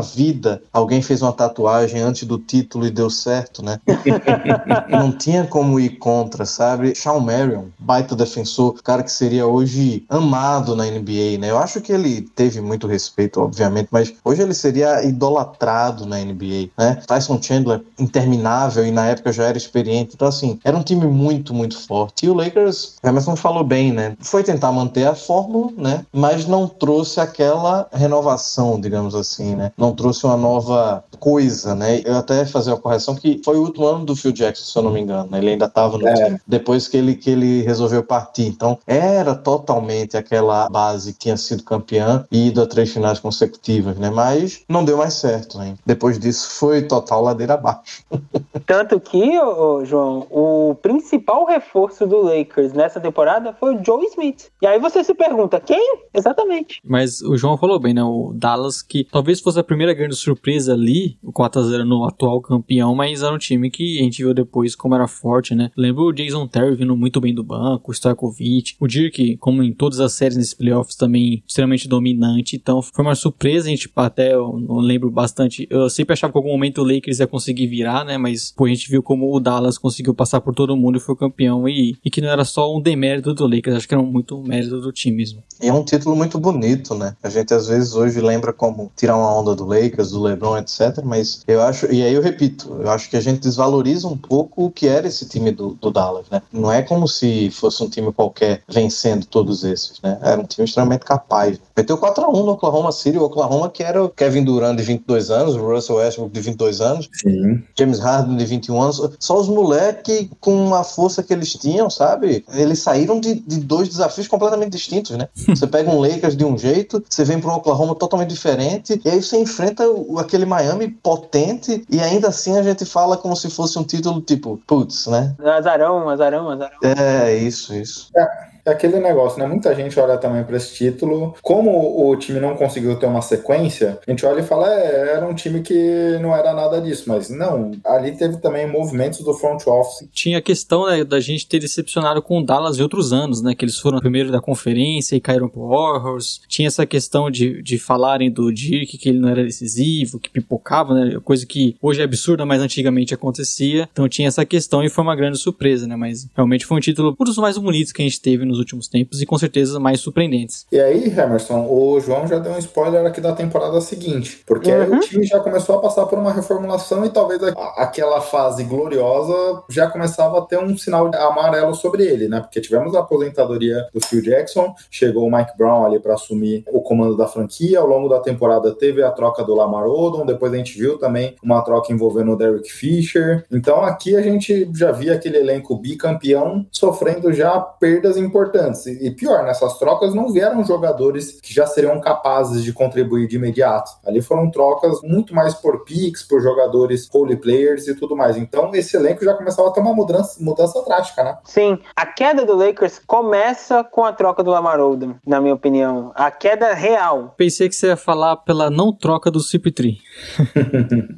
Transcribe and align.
vida 0.00 0.62
alguém 0.72 1.00
fez 1.00 1.22
uma 1.22 1.29
tatuagem 1.32 2.00
antes 2.00 2.24
do 2.24 2.38
título 2.38 2.86
e 2.86 2.90
deu 2.90 3.10
certo, 3.10 3.64
né? 3.64 3.80
Não 4.88 5.12
tinha 5.12 5.44
como 5.44 5.78
ir 5.78 5.98
contra, 5.98 6.44
sabe? 6.44 6.94
Shawn 6.94 7.20
Marion, 7.20 7.64
baita 7.78 8.16
defensor, 8.16 8.80
cara 8.82 9.02
que 9.02 9.12
seria 9.12 9.46
hoje 9.46 10.04
amado 10.08 10.76
na 10.76 10.84
NBA, 10.84 11.38
né? 11.38 11.50
Eu 11.50 11.58
acho 11.58 11.80
que 11.80 11.92
ele 11.92 12.22
teve 12.22 12.60
muito 12.60 12.86
respeito, 12.86 13.40
obviamente, 13.40 13.88
mas 13.90 14.12
hoje 14.24 14.42
ele 14.42 14.54
seria 14.54 15.04
idolatrado 15.04 16.06
na 16.06 16.18
NBA, 16.18 16.70
né? 16.76 16.96
Tyson 17.06 17.40
Chandler, 17.40 17.82
interminável 17.98 18.84
e 18.86 18.90
na 18.90 19.06
época 19.06 19.32
já 19.32 19.44
era 19.44 19.58
experiente. 19.58 20.12
Então, 20.14 20.28
assim, 20.28 20.58
era 20.64 20.76
um 20.76 20.82
time 20.82 21.06
muito, 21.06 21.54
muito 21.54 21.78
forte. 21.78 22.26
E 22.26 22.30
o 22.30 22.34
Lakers, 22.34 22.96
Emerson 23.02 23.36
falou 23.36 23.64
bem, 23.64 23.92
né? 23.92 24.16
Foi 24.20 24.42
tentar 24.42 24.72
manter 24.72 25.06
a 25.06 25.14
fórmula, 25.14 25.70
né? 25.76 26.04
Mas 26.12 26.46
não 26.46 26.66
trouxe 26.66 27.20
aquela 27.20 27.88
renovação, 27.92 28.80
digamos 28.80 29.14
assim, 29.14 29.54
né? 29.54 29.72
Não 29.76 29.94
trouxe 29.94 30.24
uma 30.24 30.36
nova 30.36 31.04
coisa, 31.20 31.74
né? 31.74 32.00
Eu 32.04 32.16
até 32.16 32.44
fazer 32.46 32.72
a 32.72 32.76
correção 32.76 33.14
que 33.14 33.40
foi 33.44 33.56
o 33.56 33.62
último 33.62 33.86
ano 33.86 34.04
do 34.06 34.16
Phil 34.16 34.32
Jackson, 34.32 34.64
se 34.64 34.76
eu 34.78 34.82
não 34.82 34.90
me 34.90 35.00
engano. 35.00 35.30
Né? 35.30 35.38
Ele 35.38 35.50
ainda 35.50 35.66
estava 35.66 35.98
no 35.98 36.08
É. 36.08 36.14
time 36.14 36.40
depois 36.46 36.88
que 36.88 36.96
ele, 36.96 37.14
que 37.14 37.30
ele 37.30 37.62
resolveu 37.62 38.02
partir. 38.02 38.46
Então, 38.46 38.78
era 38.86 39.34
totalmente 39.34 40.16
aquela 40.16 40.68
base 40.68 41.12
que 41.12 41.18
tinha 41.20 41.36
sido 41.36 41.62
campeã 41.62 42.24
e 42.32 42.48
ido 42.48 42.62
a 42.62 42.66
três 42.66 42.90
finais 42.92 43.20
consecutivas, 43.20 43.96
né? 43.98 44.10
Mas 44.10 44.62
não 44.68 44.84
deu 44.84 44.96
mais 44.96 45.14
certo, 45.14 45.58
né? 45.58 45.74
Depois 45.84 46.18
disso, 46.18 46.50
foi 46.52 46.82
total 46.82 47.22
ladeira 47.22 47.54
abaixo. 47.54 48.02
Tanto 48.66 48.98
que, 48.98 49.38
ô, 49.38 49.84
João, 49.84 50.26
o 50.30 50.74
principal 50.80 51.44
reforço 51.44 52.06
do 52.06 52.20
Lakers 52.22 52.72
nessa 52.72 53.00
temporada 53.00 53.52
foi 53.58 53.74
o 53.76 53.84
Joe 53.84 54.04
Smith. 54.06 54.48
E 54.62 54.66
aí 54.66 54.78
você 54.78 55.04
se 55.04 55.14
pergunta, 55.14 55.60
quem? 55.60 55.98
Exatamente. 56.14 56.80
Mas 56.84 57.20
o 57.20 57.36
João 57.36 57.56
falou 57.58 57.78
bem, 57.78 57.92
né? 57.94 58.02
O 58.02 58.32
Dallas, 58.34 58.82
que 58.82 59.04
talvez 59.04 59.40
fosse 59.40 59.58
a 59.58 59.64
primeira 59.64 59.92
grande 59.92 60.16
surpresa 60.16 60.72
ali, 60.72 61.09
o 61.22 61.32
4x0 61.32 61.84
no 61.84 62.04
atual 62.04 62.40
campeão, 62.40 62.94
mas 62.94 63.22
era 63.22 63.34
um 63.34 63.38
time 63.38 63.70
que 63.70 63.98
a 63.98 64.02
gente 64.02 64.22
viu 64.22 64.34
depois 64.34 64.74
como 64.74 64.94
era 64.94 65.06
forte, 65.06 65.54
né? 65.54 65.70
Lembro 65.76 66.04
o 66.04 66.12
Jason 66.12 66.46
Terry 66.46 66.74
vindo 66.74 66.96
muito 66.96 67.20
bem 67.20 67.34
do 67.34 67.44
banco, 67.44 67.90
o 67.90 67.94
Stojkovic, 67.94 68.76
o 68.80 68.86
Dirk, 68.86 69.36
como 69.38 69.62
em 69.62 69.72
todas 69.72 70.00
as 70.00 70.12
séries 70.12 70.36
nesses 70.36 70.54
playoffs, 70.54 70.96
também 70.96 71.42
extremamente 71.46 71.88
dominante. 71.88 72.56
Então 72.56 72.82
foi 72.82 73.04
uma 73.04 73.14
surpresa, 73.14 73.68
a 73.68 73.70
gente 73.70 73.90
até 73.96 74.34
eu 74.34 74.58
não 74.58 74.78
lembro 74.78 75.10
bastante. 75.10 75.66
Eu 75.70 75.88
sempre 75.88 76.12
achava 76.12 76.32
que 76.32 76.38
em 76.38 76.42
algum 76.42 76.52
momento 76.52 76.82
o 76.82 76.84
Lakers 76.84 77.20
ia 77.20 77.26
conseguir 77.26 77.66
virar, 77.66 78.04
né? 78.04 78.18
Mas 78.18 78.52
pô, 78.52 78.64
a 78.64 78.68
gente 78.68 78.90
viu 78.90 79.02
como 79.02 79.34
o 79.34 79.40
Dallas 79.40 79.78
conseguiu 79.78 80.14
passar 80.14 80.40
por 80.40 80.54
todo 80.54 80.76
mundo 80.76 80.98
e 80.98 81.00
foi 81.00 81.16
campeão. 81.16 81.68
E, 81.68 81.96
e 82.04 82.10
que 82.10 82.20
não 82.20 82.28
era 82.28 82.44
só 82.44 82.74
um 82.74 82.80
demérito 82.80 83.34
do 83.34 83.46
Lakers, 83.46 83.76
acho 83.76 83.88
que 83.88 83.94
era 83.94 84.02
muito 84.02 84.38
um 84.38 84.42
mérito 84.42 84.80
do 84.80 84.92
time 84.92 85.20
mesmo. 85.20 85.42
E 85.60 85.68
é 85.68 85.72
um 85.72 85.84
título 85.84 86.16
muito 86.16 86.38
bonito, 86.38 86.94
né? 86.94 87.14
A 87.22 87.28
gente 87.28 87.52
às 87.52 87.68
vezes 87.68 87.94
hoje 87.94 88.20
lembra 88.20 88.52
como 88.52 88.90
tirar 88.96 89.16
uma 89.16 89.38
onda 89.38 89.54
do 89.54 89.64
Lakers, 89.64 90.10
do 90.10 90.22
LeBron, 90.22 90.56
etc. 90.58 90.99
Mas 91.04 91.42
eu 91.46 91.62
acho, 91.62 91.86
e 91.92 92.02
aí 92.02 92.12
eu 92.12 92.22
repito, 92.22 92.76
eu 92.80 92.90
acho 92.90 93.08
que 93.10 93.16
a 93.16 93.20
gente 93.20 93.40
desvaloriza 93.40 94.06
um 94.06 94.16
pouco 94.16 94.64
o 94.64 94.70
que 94.70 94.86
era 94.86 95.06
esse 95.06 95.26
time 95.26 95.50
do, 95.50 95.74
do 95.80 95.90
Dallas, 95.90 96.26
né? 96.30 96.42
Não 96.52 96.70
é 96.70 96.82
como 96.82 97.06
se 97.08 97.50
fosse 97.50 97.82
um 97.82 97.88
time 97.88 98.12
qualquer 98.12 98.62
vencendo 98.68 99.26
todos 99.26 99.64
esses, 99.64 100.00
né? 100.02 100.18
Era 100.22 100.40
um 100.40 100.44
time 100.44 100.64
extremamente 100.64 101.04
capaz. 101.04 101.58
Meteu 101.76 101.98
4x1 101.98 102.44
no 102.44 102.52
Oklahoma 102.52 102.92
City, 102.92 103.18
o 103.18 103.24
Oklahoma 103.24 103.70
que 103.70 103.82
era 103.82 104.02
o 104.02 104.08
Kevin 104.08 104.44
Durant 104.44 104.76
de 104.76 104.82
22 104.82 105.30
anos, 105.30 105.54
o 105.56 105.66
Russell 105.66 105.96
Westbrook 105.96 106.32
de 106.32 106.40
22 106.40 106.80
anos, 106.80 107.08
Sim. 107.12 107.62
James 107.78 107.98
Harden 107.98 108.36
de 108.36 108.44
21 108.44 108.82
anos, 108.82 109.10
só 109.18 109.38
os 109.38 109.48
moleques 109.48 110.28
com 110.40 110.74
a 110.74 110.84
força 110.84 111.22
que 111.22 111.32
eles 111.32 111.52
tinham, 111.54 111.88
sabe? 111.88 112.44
Eles 112.52 112.80
saíram 112.80 113.20
de, 113.20 113.34
de 113.34 113.60
dois 113.60 113.88
desafios 113.88 114.28
completamente 114.28 114.72
distintos, 114.72 115.16
né? 115.16 115.28
Você 115.48 115.66
pega 115.66 115.90
um 115.90 116.00
Lakers 116.00 116.36
de 116.36 116.44
um 116.44 116.56
jeito, 116.56 117.02
você 117.08 117.24
vem 117.24 117.40
para 117.40 117.50
um 117.50 117.56
Oklahoma 117.56 117.94
totalmente 117.94 118.30
diferente, 118.30 119.00
e 119.04 119.08
aí 119.08 119.22
você 119.22 119.38
enfrenta 119.38 119.84
aquele 120.18 120.44
Miami 120.44 120.89
potente, 120.90 121.84
e 121.88 122.00
ainda 122.00 122.28
assim 122.28 122.58
a 122.58 122.62
gente 122.62 122.84
fala 122.84 123.16
como 123.16 123.36
se 123.36 123.50
fosse 123.50 123.78
um 123.78 123.84
título 123.84 124.20
tipo, 124.20 124.60
putz, 124.66 125.06
né? 125.06 125.34
Azarão, 125.42 126.08
azarão, 126.08 126.50
azarão. 126.50 126.78
É, 126.82 127.34
isso, 127.36 127.74
isso. 127.74 128.10
É 128.16 128.49
aquele 128.66 128.98
negócio, 128.98 129.38
né? 129.38 129.46
Muita 129.46 129.74
gente 129.74 129.98
olha 129.98 130.18
também 130.18 130.44
para 130.44 130.56
esse 130.56 130.74
título. 130.74 131.34
Como 131.42 132.08
o 132.08 132.16
time 132.16 132.40
não 132.40 132.56
conseguiu 132.56 132.96
ter 132.96 133.06
uma 133.06 133.22
sequência, 133.22 133.98
a 134.06 134.10
gente 134.10 134.24
olha 134.24 134.40
e 134.40 134.44
fala, 134.44 134.72
é, 134.72 135.14
era 135.16 135.26
um 135.26 135.34
time 135.34 135.60
que 135.60 136.18
não 136.20 136.34
era 136.34 136.52
nada 136.52 136.80
disso. 136.80 137.04
Mas 137.06 137.28
não, 137.30 137.72
ali 137.84 138.12
teve 138.12 138.38
também 138.38 138.66
movimentos 138.66 139.20
do 139.20 139.34
front 139.34 139.66
office. 139.66 140.08
Tinha 140.12 140.38
a 140.38 140.42
questão 140.42 140.86
né, 140.86 141.04
da 141.04 141.20
gente 141.20 141.46
ter 141.46 141.58
decepcionado 141.58 142.22
com 142.22 142.40
o 142.40 142.44
Dallas 142.44 142.78
em 142.78 142.82
outros 142.82 143.12
anos, 143.12 143.42
né? 143.42 143.54
Que 143.54 143.64
eles 143.64 143.78
foram 143.78 143.98
primeiro 143.98 144.30
da 144.30 144.40
conferência 144.40 145.16
e 145.16 145.20
caíram 145.20 145.48
pro 145.48 145.68
Warriors. 145.68 146.40
Tinha 146.48 146.68
essa 146.68 146.86
questão 146.86 147.30
de, 147.30 147.62
de 147.62 147.78
falarem 147.78 148.30
do 148.30 148.52
Dirk, 148.52 148.98
que 148.98 149.08
ele 149.08 149.18
não 149.18 149.28
era 149.28 149.44
decisivo, 149.44 150.18
que 150.18 150.30
pipocava, 150.30 150.94
né? 150.94 151.20
Coisa 151.22 151.46
que 151.46 151.76
hoje 151.80 152.00
é 152.00 152.04
absurda, 152.04 152.44
mas 152.44 152.60
antigamente 152.60 153.14
acontecia. 153.14 153.88
Então 153.92 154.08
tinha 154.08 154.28
essa 154.28 154.44
questão 154.44 154.82
e 154.82 154.88
foi 154.88 155.04
uma 155.04 155.16
grande 155.16 155.38
surpresa, 155.38 155.86
né? 155.86 155.96
Mas 155.96 156.28
realmente 156.34 156.66
foi 156.66 156.76
um 156.76 156.80
título 156.80 157.16
um 157.18 157.24
dos 157.24 157.36
mais 157.36 157.58
bonitos 157.58 157.92
que 157.92 158.02
a 158.02 158.04
gente 158.04 158.20
teve 158.20 158.44
nos 158.50 158.58
últimos 158.58 158.88
tempos 158.88 159.20
e 159.22 159.26
com 159.26 159.38
certeza 159.38 159.78
mais 159.80 160.00
surpreendentes. 160.00 160.66
E 160.70 160.78
aí, 160.78 161.06
Emerson, 161.06 161.66
o 161.68 161.98
João 162.00 162.26
já 162.26 162.38
deu 162.38 162.52
um 162.52 162.58
spoiler 162.58 163.06
aqui 163.06 163.20
da 163.20 163.32
temporada 163.32 163.80
seguinte. 163.80 164.42
Porque 164.46 164.70
Uhum. 164.70 164.96
o 164.96 165.00
time 165.00 165.24
já 165.24 165.40
começou 165.40 165.76
a 165.76 165.80
passar 165.80 166.06
por 166.06 166.18
uma 166.18 166.32
reformulação 166.32 167.04
e 167.04 167.10
talvez 167.10 167.42
a- 167.42 167.52
aquela 167.76 168.20
fase 168.20 168.64
gloriosa 168.64 169.62
já 169.68 169.88
começava 169.88 170.38
a 170.38 170.42
ter 170.42 170.58
um 170.58 170.76
sinal 170.76 171.10
amarelo 171.14 171.74
sobre 171.74 172.04
ele, 172.04 172.28
né? 172.28 172.40
Porque 172.40 172.60
tivemos 172.60 172.94
a 172.94 173.00
aposentadoria 173.00 173.86
do 173.94 174.00
Phil 174.04 174.22
Jackson, 174.22 174.74
chegou 174.90 175.26
o 175.26 175.30
Mike 175.34 175.56
Brown 175.56 175.84
ali 175.84 175.98
para 175.98 176.14
assumir 176.14 176.64
o 176.72 176.80
comando 176.80 177.16
da 177.16 177.26
franquia. 177.26 177.78
Ao 177.80 177.86
longo 177.86 178.08
da 178.08 178.20
temporada 178.20 178.72
teve 178.74 179.02
a 179.02 179.10
troca 179.10 179.44
do 179.44 179.54
Lamar 179.54 179.86
Odom, 179.86 180.26
depois 180.26 180.52
a 180.52 180.56
gente 180.56 180.76
viu 180.78 180.98
também 180.98 181.36
uma 181.42 181.62
troca 181.62 181.92
envolvendo 181.92 182.32
o 182.32 182.36
Derek 182.36 182.70
Fisher. 182.70 183.44
Então 183.50 183.82
aqui 183.82 184.16
a 184.16 184.22
gente 184.22 184.68
já 184.74 184.90
via 184.92 185.14
aquele 185.14 185.38
elenco 185.38 185.76
bicampeão 185.76 186.66
sofrendo 186.70 187.32
já 187.32 187.58
perdas 187.60 188.16
importantes. 188.16 188.39
E 188.86 189.10
e 189.10 189.14
pior, 189.14 189.42
nessas 189.42 189.76
trocas 189.76 190.14
não 190.14 190.30
vieram 190.30 190.64
jogadores 190.64 191.40
que 191.40 191.52
já 191.52 191.66
seriam 191.66 192.00
capazes 192.00 192.62
de 192.62 192.72
contribuir 192.72 193.26
de 193.26 193.36
imediato. 193.36 193.90
Ali 194.06 194.22
foram 194.22 194.50
trocas 194.50 195.00
muito 195.02 195.34
mais 195.34 195.52
por 195.52 195.84
picks, 195.84 196.22
por 196.22 196.40
jogadores 196.40 197.08
role 197.12 197.36
players 197.36 197.88
e 197.88 197.94
tudo 197.94 198.16
mais. 198.16 198.36
Então 198.36 198.70
esse 198.72 198.96
elenco 198.96 199.24
já 199.24 199.34
começava 199.34 199.68
a 199.68 199.72
ter 199.72 199.80
uma 199.80 199.92
mudança, 199.92 200.42
mudança 200.42 200.80
drástica, 200.84 201.24
né? 201.24 201.38
Sim, 201.44 201.78
a 201.96 202.06
queda 202.06 202.46
do 202.46 202.54
Lakers 202.54 203.00
começa 203.04 203.82
com 203.82 204.04
a 204.04 204.12
troca 204.12 204.42
do 204.42 204.50
Lamar 204.50 204.80
Odom, 204.80 205.14
na 205.26 205.40
minha 205.40 205.54
opinião. 205.54 206.12
A 206.14 206.30
queda 206.30 206.72
real. 206.72 207.34
Pensei 207.36 207.68
que 207.68 207.74
você 207.74 207.88
ia 207.88 207.96
falar 207.96 208.36
pela 208.36 208.70
não 208.70 208.92
troca 208.92 209.30
do 209.30 209.40
CP3. 209.40 209.98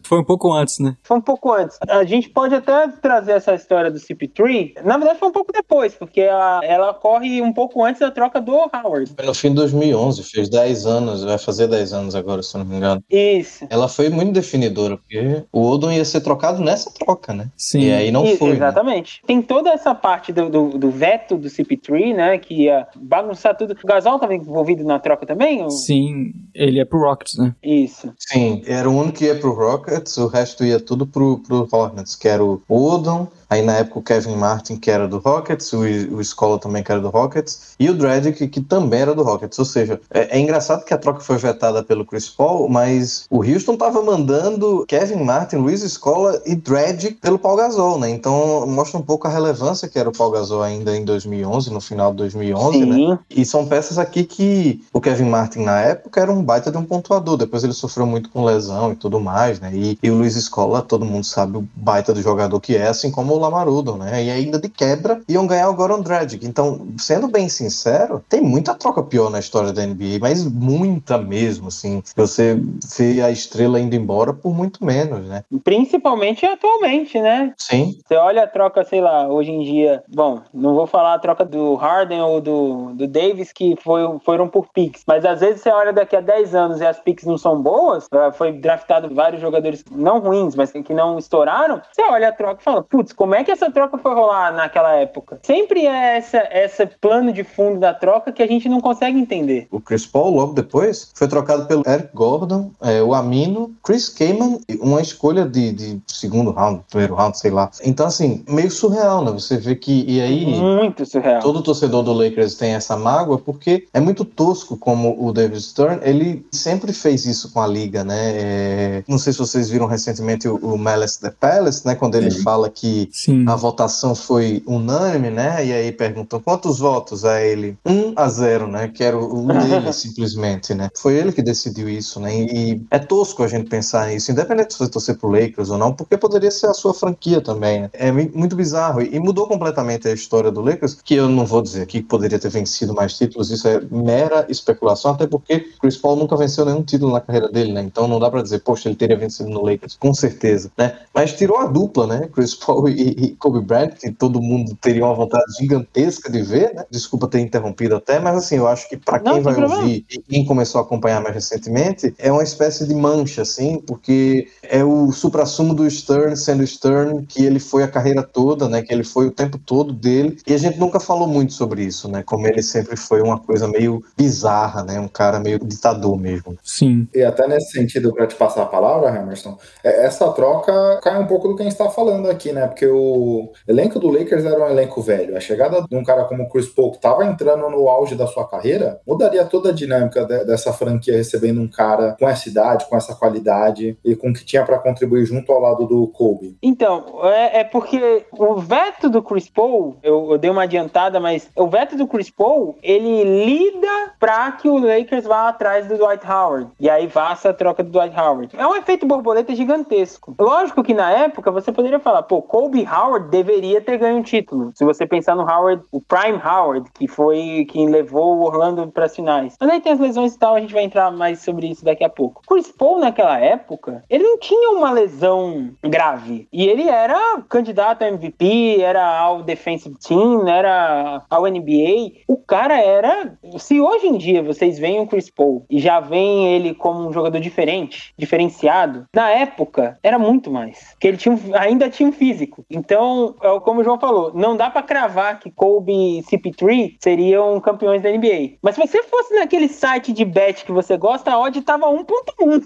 Foi 0.04 0.18
um 0.20 0.24
pouco 0.24 0.52
antes, 0.52 0.78
né? 0.78 0.96
Foi 1.02 1.16
um 1.16 1.20
pouco 1.20 1.52
antes. 1.52 1.78
A 1.88 2.04
gente 2.04 2.28
pode 2.28 2.54
até 2.54 2.88
trazer 2.88 3.32
essa 3.32 3.54
história 3.54 3.90
do 3.90 3.98
CP3. 3.98 4.74
Na 4.84 4.96
verdade, 4.96 5.18
foi 5.18 5.28
um 5.28 5.32
pouco 5.32 5.52
depois, 5.52 5.94
porque 5.94 6.22
a- 6.22 6.60
ela 6.62 6.94
corre 6.94 7.40
um 7.42 7.52
pouco 7.52 7.84
antes 7.84 8.00
da 8.00 8.10
troca 8.10 8.40
do 8.40 8.52
Howard. 8.52 9.12
Foi 9.16 9.26
no 9.26 9.34
fim 9.34 9.48
de 9.50 9.56
2011, 9.56 10.22
fez 10.24 10.48
10 10.48 10.86
anos, 10.86 11.24
vai 11.24 11.38
fazer 11.38 11.66
10 11.68 11.92
anos 11.92 12.14
agora, 12.14 12.42
se 12.42 12.54
eu 12.56 12.60
não 12.60 12.66
me 12.66 12.76
engano. 12.76 13.02
Isso. 13.10 13.66
Ela 13.70 13.88
foi 13.88 14.08
muito 14.08 14.32
definidora, 14.32 14.96
porque 14.96 15.44
o 15.52 15.68
Odom 15.70 15.90
ia 15.92 16.04
ser 16.04 16.20
trocado 16.20 16.62
nessa 16.62 16.90
troca, 16.92 17.32
né? 17.32 17.48
Sim. 17.56 17.80
E 17.82 17.92
aí 17.92 18.10
não 18.10 18.24
I- 18.26 18.36
foi. 18.36 18.50
né? 18.50 18.54
Exatamente. 18.56 19.22
Tem 19.26 19.40
toda 19.42 19.70
essa 19.70 19.94
parte 19.94 20.32
do, 20.32 20.48
do, 20.48 20.78
do 20.78 20.90
veto 20.90 21.36
do 21.36 21.48
CP3, 21.48 22.14
né? 22.14 22.38
Que 22.38 22.64
ia 22.64 22.86
bagunçar 22.96 23.56
tudo. 23.56 23.76
O 23.82 23.86
Gasol 23.86 24.16
estava 24.16 24.34
envolvido 24.34 24.84
na 24.84 24.98
troca 24.98 25.26
também? 25.26 25.62
ou- 25.62 25.70
Sim, 25.70 26.32
ele 26.54 26.80
é 26.80 26.84
pro 26.84 27.00
Rockets, 27.00 27.36
né? 27.38 27.54
Isso. 27.62 28.12
Sim, 28.18 28.62
era 28.66 28.88
o 28.88 28.91
único 28.98 29.18
que 29.18 29.26
ia 29.26 29.38
pro 29.38 29.52
Rockets, 29.52 30.16
o 30.18 30.26
resto 30.26 30.64
ia 30.64 30.80
tudo 30.80 31.06
pro, 31.06 31.38
pro 31.38 31.68
Hornets, 31.70 32.14
que 32.14 32.28
era 32.28 32.44
o 32.44 32.62
Odom, 32.68 33.26
aí 33.52 33.62
na 33.62 33.74
época 33.76 33.98
o 33.98 34.02
Kevin 34.02 34.36
Martin, 34.36 34.76
que 34.76 34.90
era 34.90 35.06
do 35.06 35.18
Rockets, 35.18 35.72
o, 35.72 35.80
o 35.80 36.24
Scola 36.24 36.58
também, 36.58 36.82
que 36.82 36.90
era 36.90 37.00
do 37.00 37.10
Rockets, 37.10 37.74
e 37.78 37.90
o 37.90 37.94
Dredd, 37.94 38.32
que 38.32 38.60
também 38.60 39.00
era 39.00 39.14
do 39.14 39.22
Rockets. 39.22 39.58
Ou 39.58 39.64
seja, 39.64 40.00
é, 40.10 40.38
é, 40.38 40.40
engraçado 40.40 40.84
que 40.84 40.94
a 40.94 40.98
troca 40.98 41.20
foi 41.20 41.36
vetada 41.36 41.82
pelo 41.82 42.04
Chris 42.04 42.28
Paul, 42.28 42.68
mas 42.68 43.26
o 43.30 43.42
Houston 43.42 43.76
tava 43.76 44.02
mandando 44.02 44.84
Kevin 44.88 45.22
Martin, 45.22 45.56
Luiz 45.56 45.82
Escola 45.82 46.40
e 46.46 46.54
Dredd 46.54 47.12
pelo 47.20 47.38
Paul 47.38 47.56
Gasol, 47.56 47.98
né? 47.98 48.08
Então 48.08 48.66
mostra 48.66 48.98
um 48.98 49.02
pouco 49.02 49.28
a 49.28 49.30
relevância 49.30 49.88
que 49.88 49.98
era 49.98 50.08
o 50.08 50.12
Paul 50.12 50.30
Gasol 50.30 50.62
ainda 50.62 50.96
em 50.96 51.04
2011, 51.04 51.70
no 51.70 51.80
final 51.80 52.10
de 52.10 52.18
2011, 52.18 52.78
Sim. 52.78 53.08
né? 53.08 53.18
E 53.28 53.44
são 53.44 53.66
peças 53.66 53.98
aqui 53.98 54.24
que 54.24 54.82
o 54.92 55.00
Kevin 55.00 55.28
Martin 55.28 55.60
na 55.60 55.80
época 55.80 56.20
era 56.20 56.32
um 56.32 56.42
baita 56.42 56.70
de 56.70 56.78
um 56.78 56.84
pontuador, 56.84 57.36
depois 57.36 57.62
ele 57.64 57.72
sofreu 57.74 58.06
muito 58.06 58.30
com 58.30 58.44
lesão 58.44 58.92
e 58.92 58.96
tudo 58.96 59.20
mais, 59.20 59.60
né? 59.60 59.70
E, 59.74 59.98
e 60.02 60.10
o 60.10 60.16
Luiz 60.16 60.36
Escola, 60.36 60.80
todo 60.80 61.04
mundo 61.04 61.24
sabe 61.24 61.58
o 61.58 61.68
baita 61.74 62.14
do 62.14 62.22
jogador 62.22 62.58
que 62.60 62.76
é, 62.76 62.88
assim 62.88 63.10
como 63.10 63.34
o 63.34 63.41
Lamarudo, 63.42 63.96
né? 63.96 64.24
E 64.24 64.30
ainda 64.30 64.58
de 64.58 64.68
quebra 64.68 65.20
iam 65.28 65.46
ganhar 65.46 65.68
o 65.68 65.74
Goran 65.74 66.00
Dragic. 66.00 66.46
Então, 66.46 66.86
sendo 66.98 67.28
bem 67.28 67.48
sincero, 67.48 68.22
tem 68.28 68.40
muita 68.40 68.74
troca 68.74 69.02
pior 69.02 69.30
na 69.30 69.38
história 69.38 69.72
da 69.72 69.84
NBA, 69.84 70.18
mas 70.20 70.44
muita 70.44 71.18
mesmo, 71.18 71.68
assim. 71.68 72.02
Você 72.16 72.58
vê 72.98 73.22
a 73.22 73.30
estrela 73.30 73.80
indo 73.80 73.94
embora 73.94 74.32
por 74.32 74.54
muito 74.54 74.84
menos, 74.84 75.26
né? 75.26 75.44
Principalmente 75.64 76.46
atualmente, 76.46 77.20
né? 77.20 77.52
Sim. 77.56 77.98
Você 78.06 78.14
olha 78.16 78.44
a 78.44 78.46
troca, 78.46 78.84
sei 78.84 79.00
lá, 79.00 79.26
hoje 79.28 79.50
em 79.50 79.62
dia, 79.62 80.02
bom, 80.08 80.40
não 80.52 80.74
vou 80.74 80.86
falar 80.86 81.14
a 81.14 81.18
troca 81.18 81.44
do 81.44 81.74
Harden 81.74 82.20
ou 82.20 82.40
do, 82.40 82.92
do 82.94 83.06
Davis, 83.06 83.52
que 83.52 83.76
foi, 83.82 84.02
foram 84.24 84.48
por 84.48 84.68
picks, 84.72 85.02
mas 85.06 85.24
às 85.24 85.40
vezes 85.40 85.62
você 85.62 85.70
olha 85.70 85.92
daqui 85.92 86.16
a 86.16 86.20
10 86.20 86.54
anos 86.54 86.80
e 86.80 86.86
as 86.86 86.98
picks 86.98 87.24
não 87.24 87.38
são 87.38 87.60
boas, 87.60 88.06
ah, 88.12 88.32
foi 88.32 88.52
draftado 88.52 89.12
vários 89.14 89.40
jogadores 89.40 89.84
não 89.90 90.20
ruins, 90.20 90.54
mas 90.54 90.72
que 90.72 90.94
não 90.94 91.18
estouraram, 91.18 91.80
você 91.92 92.02
olha 92.02 92.28
a 92.28 92.32
troca 92.32 92.60
e 92.60 92.64
fala, 92.64 92.82
putz, 92.82 93.12
como 93.12 93.31
é 93.34 93.44
que 93.44 93.50
essa 93.50 93.70
troca 93.70 93.98
foi 93.98 94.14
rolar 94.14 94.52
naquela 94.52 94.94
época? 94.96 95.40
Sempre 95.42 95.86
é 95.86 96.16
essa, 96.16 96.38
essa 96.50 96.86
plano 97.00 97.32
de 97.32 97.44
fundo 97.44 97.80
da 97.80 97.94
troca 97.94 98.32
que 98.32 98.42
a 98.42 98.46
gente 98.46 98.68
não 98.68 98.80
consegue 98.80 99.18
entender. 99.18 99.66
O 99.70 99.80
Chris 99.80 100.06
Paul, 100.06 100.34
logo 100.34 100.52
depois, 100.52 101.10
foi 101.14 101.28
trocado 101.28 101.66
pelo 101.66 101.82
Eric 101.86 102.10
Gordon, 102.14 102.70
é, 102.80 103.02
o 103.02 103.14
Amino, 103.14 103.74
Chris 103.82 104.08
Kaman, 104.08 104.58
uma 104.80 105.00
escolha 105.00 105.46
de, 105.46 105.72
de 105.72 106.02
segundo 106.06 106.50
round, 106.50 106.82
primeiro 106.90 107.14
round, 107.14 107.38
sei 107.38 107.50
lá. 107.50 107.70
Então, 107.84 108.06
assim, 108.06 108.44
meio 108.48 108.70
surreal, 108.70 109.24
né? 109.24 109.30
Você 109.32 109.56
vê 109.56 109.74
que, 109.74 110.04
e 110.06 110.20
aí... 110.20 110.46
Muito 110.46 111.04
surreal. 111.06 111.40
Todo 111.40 111.62
torcedor 111.62 112.02
do 112.02 112.12
Lakers 112.12 112.54
tem 112.54 112.74
essa 112.74 112.96
mágoa, 112.96 113.38
porque 113.38 113.86
é 113.92 114.00
muito 114.00 114.24
tosco 114.24 114.76
como 114.76 115.16
o 115.18 115.32
David 115.32 115.60
Stern, 115.60 116.00
ele 116.02 116.44
sempre 116.52 116.92
fez 116.92 117.24
isso 117.24 117.52
com 117.52 117.60
a 117.60 117.66
liga, 117.66 118.04
né? 118.04 118.32
É, 118.34 119.04
não 119.08 119.18
sei 119.18 119.32
se 119.32 119.38
vocês 119.38 119.68
viram 119.70 119.86
recentemente 119.86 120.48
o, 120.48 120.56
o 120.56 120.78
Malice 120.78 121.20
the 121.20 121.30
Palace, 121.30 121.86
né? 121.86 121.94
Quando 121.94 122.16
ele 122.16 122.30
Sim. 122.30 122.42
fala 122.42 122.68
que 122.68 123.08
Sim. 123.12 123.44
a 123.48 123.54
votação 123.54 124.14
foi 124.14 124.62
unânime, 124.66 125.30
né? 125.30 125.64
E 125.64 125.72
aí 125.72 125.92
perguntam 125.92 126.40
quantos 126.40 126.78
votos? 126.78 127.24
A 127.24 127.40
ele, 127.40 127.76
1 127.86 128.14
a 128.16 128.28
0, 128.28 128.66
né? 128.66 128.88
Que 128.88 129.04
era 129.04 129.16
o, 129.16 129.44
o 129.44 129.46
dele, 129.52 129.92
simplesmente, 129.92 130.74
né? 130.74 130.90
Foi 130.96 131.14
ele 131.14 131.32
que 131.32 131.42
decidiu 131.42 131.88
isso, 131.88 132.18
né? 132.18 132.34
E 132.34 132.82
é 132.90 132.98
tosco 132.98 133.42
a 133.42 133.48
gente 133.48 133.68
pensar 133.68 134.08
nisso, 134.08 134.32
independente 134.32 134.72
se 134.72 134.78
você 134.78 134.90
torcer 134.90 135.16
pro 135.16 135.30
Lakers 135.30 135.70
ou 135.70 135.78
não, 135.78 135.92
porque 135.92 136.16
poderia 136.16 136.50
ser 136.50 136.66
a 136.66 136.74
sua 136.74 136.92
franquia 136.92 137.40
também, 137.40 137.82
né? 137.82 137.90
É 137.92 138.10
muito 138.10 138.56
bizarro 138.56 139.00
e 139.02 139.18
mudou 139.20 139.46
completamente 139.46 140.08
a 140.08 140.12
história 140.12 140.50
do 140.50 140.60
Lakers, 140.60 140.98
que 141.04 141.14
eu 141.14 141.28
não 141.28 141.46
vou 141.46 141.62
dizer 141.62 141.82
aqui 141.82 141.92
que 141.92 142.08
poderia 142.08 142.38
ter 142.38 142.48
vencido 142.48 142.94
mais 142.94 143.16
títulos, 143.16 143.50
isso 143.50 143.68
é 143.68 143.80
mera 143.90 144.46
especulação, 144.48 145.12
até 145.12 145.26
porque 145.26 145.60
Chris 145.80 145.96
Paul 145.96 146.16
nunca 146.16 146.36
venceu 146.36 146.64
nenhum 146.64 146.82
título 146.82 147.12
na 147.12 147.20
carreira 147.20 147.48
dele, 147.48 147.72
né? 147.72 147.82
Então 147.82 148.08
não 148.08 148.18
dá 148.18 148.30
para 148.30 148.42
dizer, 148.42 148.60
poxa, 148.60 148.88
ele 148.88 148.96
teria 148.96 149.16
vencido 149.16 149.50
no 149.50 149.64
Lakers, 149.64 149.96
com 149.96 150.14
certeza, 150.14 150.70
né? 150.76 150.98
Mas 151.14 151.32
tirou 151.34 151.58
a 151.58 151.66
dupla, 151.66 152.06
né? 152.06 152.28
Chris 152.32 152.54
Paul 152.54 152.88
e, 152.88 153.01
e 153.02 153.36
Kobe 153.36 153.60
Bryant, 153.60 153.92
que 153.92 154.10
todo 154.10 154.40
mundo 154.40 154.76
teria 154.80 155.04
uma 155.04 155.14
vontade 155.14 155.44
gigantesca 155.58 156.30
de 156.30 156.42
ver, 156.42 156.74
né? 156.74 156.84
Desculpa 156.90 157.28
ter 157.28 157.40
interrompido 157.40 157.96
até, 157.96 158.18
mas 158.18 158.36
assim, 158.36 158.56
eu 158.56 158.66
acho 158.66 158.88
que 158.88 158.96
para 158.96 159.18
quem 159.18 159.40
vai 159.40 159.54
ouvir 159.62 160.04
e 160.10 160.18
quem 160.18 160.44
começou 160.44 160.80
a 160.80 160.84
acompanhar 160.84 161.20
mais 161.20 161.34
recentemente, 161.34 162.14
é 162.18 162.30
uma 162.30 162.42
espécie 162.42 162.86
de 162.86 162.94
mancha, 162.94 163.42
assim, 163.42 163.80
porque 163.80 164.48
é 164.62 164.84
o 164.84 165.12
supra-sumo 165.12 165.74
do 165.74 165.88
Stern 165.90 166.36
sendo 166.36 166.66
Stern, 166.66 167.24
que 167.26 167.44
ele 167.44 167.58
foi 167.58 167.82
a 167.82 167.88
carreira 167.88 168.22
toda, 168.22 168.68
né? 168.68 168.82
Que 168.82 168.92
ele 168.92 169.04
foi 169.04 169.26
o 169.26 169.30
tempo 169.30 169.58
todo 169.58 169.92
dele, 169.92 170.38
e 170.46 170.54
a 170.54 170.58
gente 170.58 170.78
nunca 170.78 171.00
falou 171.00 171.26
muito 171.26 171.52
sobre 171.52 171.82
isso, 171.82 172.08
né? 172.08 172.22
Como 172.22 172.46
ele 172.46 172.62
sempre 172.62 172.96
foi 172.96 173.20
uma 173.22 173.38
coisa 173.38 173.66
meio 173.68 174.02
bizarra, 174.16 174.82
né? 174.82 175.00
Um 175.00 175.08
cara 175.08 175.38
meio 175.38 175.58
ditador 175.58 176.18
mesmo. 176.18 176.56
Sim. 176.62 177.08
E 177.14 177.22
até 177.22 177.46
nesse 177.46 177.72
sentido, 177.72 178.12
para 178.12 178.26
te 178.26 178.34
passar 178.34 178.62
a 178.62 178.66
palavra, 178.66 179.16
Emerson, 179.16 179.58
é, 179.82 180.06
essa 180.06 180.30
troca 180.32 181.00
cai 181.02 181.18
um 181.18 181.26
pouco 181.26 181.48
do 181.48 181.56
que 181.56 181.62
a 181.62 181.64
gente 181.64 181.72
está 181.72 181.90
falando 181.90 182.28
aqui, 182.28 182.52
né? 182.52 182.66
Porque 182.66 182.86
o 182.92 183.52
elenco 183.66 183.98
do 183.98 184.10
Lakers 184.10 184.44
era 184.44 184.62
um 184.62 184.70
elenco 184.70 185.00
velho. 185.00 185.36
A 185.36 185.40
chegada 185.40 185.84
de 185.88 185.96
um 185.96 186.04
cara 186.04 186.24
como 186.24 186.44
o 186.44 186.48
Chris 186.48 186.68
Paul, 186.68 186.90
que 186.90 186.96
estava 186.96 187.24
entrando 187.24 187.68
no 187.68 187.88
auge 187.88 188.14
da 188.14 188.26
sua 188.26 188.46
carreira, 188.46 189.00
mudaria 189.06 189.44
toda 189.44 189.70
a 189.70 189.72
dinâmica 189.72 190.24
de, 190.24 190.44
dessa 190.44 190.72
franquia 190.72 191.16
recebendo 191.16 191.60
um 191.60 191.68
cara 191.68 192.16
com 192.18 192.28
essa 192.28 192.48
idade, 192.48 192.86
com 192.88 192.96
essa 192.96 193.14
qualidade 193.14 193.96
e 194.04 194.14
com 194.14 194.30
o 194.30 194.32
que 194.32 194.44
tinha 194.44 194.64
para 194.64 194.78
contribuir 194.78 195.24
junto 195.24 195.50
ao 195.52 195.60
lado 195.60 195.86
do 195.86 196.06
Kobe. 196.08 196.56
Então, 196.62 197.20
é, 197.24 197.60
é, 197.60 197.64
porque 197.64 198.24
o 198.38 198.56
veto 198.56 199.08
do 199.08 199.22
Chris 199.22 199.48
Paul, 199.48 199.96
eu, 200.02 200.32
eu 200.32 200.38
dei 200.38 200.50
uma 200.50 200.64
adiantada, 200.64 201.18
mas 201.18 201.50
o 201.56 201.66
veto 201.66 201.96
do 201.96 202.06
Chris 202.06 202.30
Paul, 202.30 202.76
ele 202.82 203.24
lida 203.24 204.12
para 204.18 204.52
que 204.52 204.68
o 204.68 204.78
Lakers 204.78 205.24
vá 205.24 205.48
atrás 205.48 205.86
do 205.86 205.96
Dwight 205.96 206.26
Howard. 206.26 206.68
E 206.78 206.88
aí 206.88 207.08
faça 207.08 207.50
a 207.50 207.54
troca 207.54 207.82
do 207.82 207.90
Dwight 207.90 208.18
Howard. 208.18 208.54
É 208.56 208.66
um 208.66 208.76
efeito 208.76 209.06
borboleta 209.06 209.54
gigantesco. 209.54 210.34
Lógico 210.38 210.82
que 210.82 210.94
na 210.94 211.10
época 211.10 211.50
você 211.50 211.72
poderia 211.72 211.98
falar, 211.98 212.22
pô, 212.22 212.42
Kobe 212.42 212.81
Howard 212.86 213.30
deveria 213.30 213.80
ter 213.80 213.98
ganho 213.98 214.18
um 214.18 214.22
título. 214.22 214.72
Se 214.74 214.84
você 214.84 215.06
pensar 215.06 215.34
no 215.34 215.42
Howard, 215.42 215.82
o 215.90 216.00
Prime 216.00 216.40
Howard, 216.44 216.90
que 216.92 217.08
foi 217.08 217.66
quem 217.70 217.88
levou 217.88 218.36
o 218.36 218.44
Orlando 218.44 218.86
para 218.88 219.06
as 219.06 219.14
finais. 219.14 219.56
Mas 219.60 219.70
aí 219.70 219.80
tem 219.80 219.92
as 219.92 220.00
lesões 220.00 220.34
e 220.34 220.38
tal, 220.38 220.54
a 220.54 220.60
gente 220.60 220.74
vai 220.74 220.84
entrar 220.84 221.10
mais 221.10 221.40
sobre 221.40 221.68
isso 221.68 221.84
daqui 221.84 222.04
a 222.04 222.08
pouco. 222.08 222.42
Chris 222.46 222.70
Paul 222.72 222.98
naquela 222.98 223.38
época, 223.38 224.04
ele 224.08 224.24
não 224.24 224.38
tinha 224.38 224.70
uma 224.70 224.90
lesão 224.90 225.70
grave. 225.82 226.48
E 226.52 226.66
ele 226.66 226.88
era 226.88 227.42
candidato 227.48 228.02
a 228.02 228.08
MVP, 228.08 228.80
era 228.80 229.18
ao 229.18 229.42
Defensive 229.42 229.96
Team, 229.98 230.48
era 230.48 231.22
ao 231.28 231.46
NBA. 231.46 232.22
O 232.28 232.36
cara 232.36 232.80
era. 232.80 233.38
Se 233.58 233.80
hoje 233.80 234.06
em 234.06 234.16
dia 234.16 234.42
vocês 234.42 234.78
veem 234.78 235.00
o 235.00 235.06
Chris 235.06 235.30
Paul 235.30 235.64
e 235.70 235.78
já 235.78 236.00
veem 236.00 236.54
ele 236.54 236.74
como 236.74 237.08
um 237.08 237.12
jogador 237.12 237.40
diferente, 237.40 238.12
diferenciado, 238.16 239.06
na 239.14 239.30
época 239.30 239.98
era 240.02 240.18
muito 240.18 240.50
mais. 240.50 240.90
Porque 240.92 241.08
ele 241.08 241.16
tinha, 241.16 241.38
ainda 241.54 241.90
tinha 241.90 242.08
um 242.08 242.12
físico. 242.12 242.64
Então, 242.72 243.34
é 243.42 243.60
como 243.60 243.80
o 243.80 243.84
João 243.84 243.98
falou, 243.98 244.32
não 244.34 244.56
dá 244.56 244.70
para 244.70 244.82
cravar 244.82 245.38
que 245.38 245.50
Kobe 245.50 245.92
e 245.92 246.22
CP3 246.22 246.96
seriam 247.00 247.60
campeões 247.60 248.02
da 248.02 248.10
NBA. 248.10 248.56
Mas 248.62 248.74
se 248.74 248.80
você 248.80 249.02
fosse 249.02 249.34
naquele 249.34 249.68
site 249.68 250.12
de 250.12 250.24
bet 250.24 250.64
que 250.64 250.72
você 250.72 250.96
gosta, 250.96 251.32
a 251.32 251.38
odd 251.38 251.60
tava 251.62 251.86
1.1. 251.86 252.62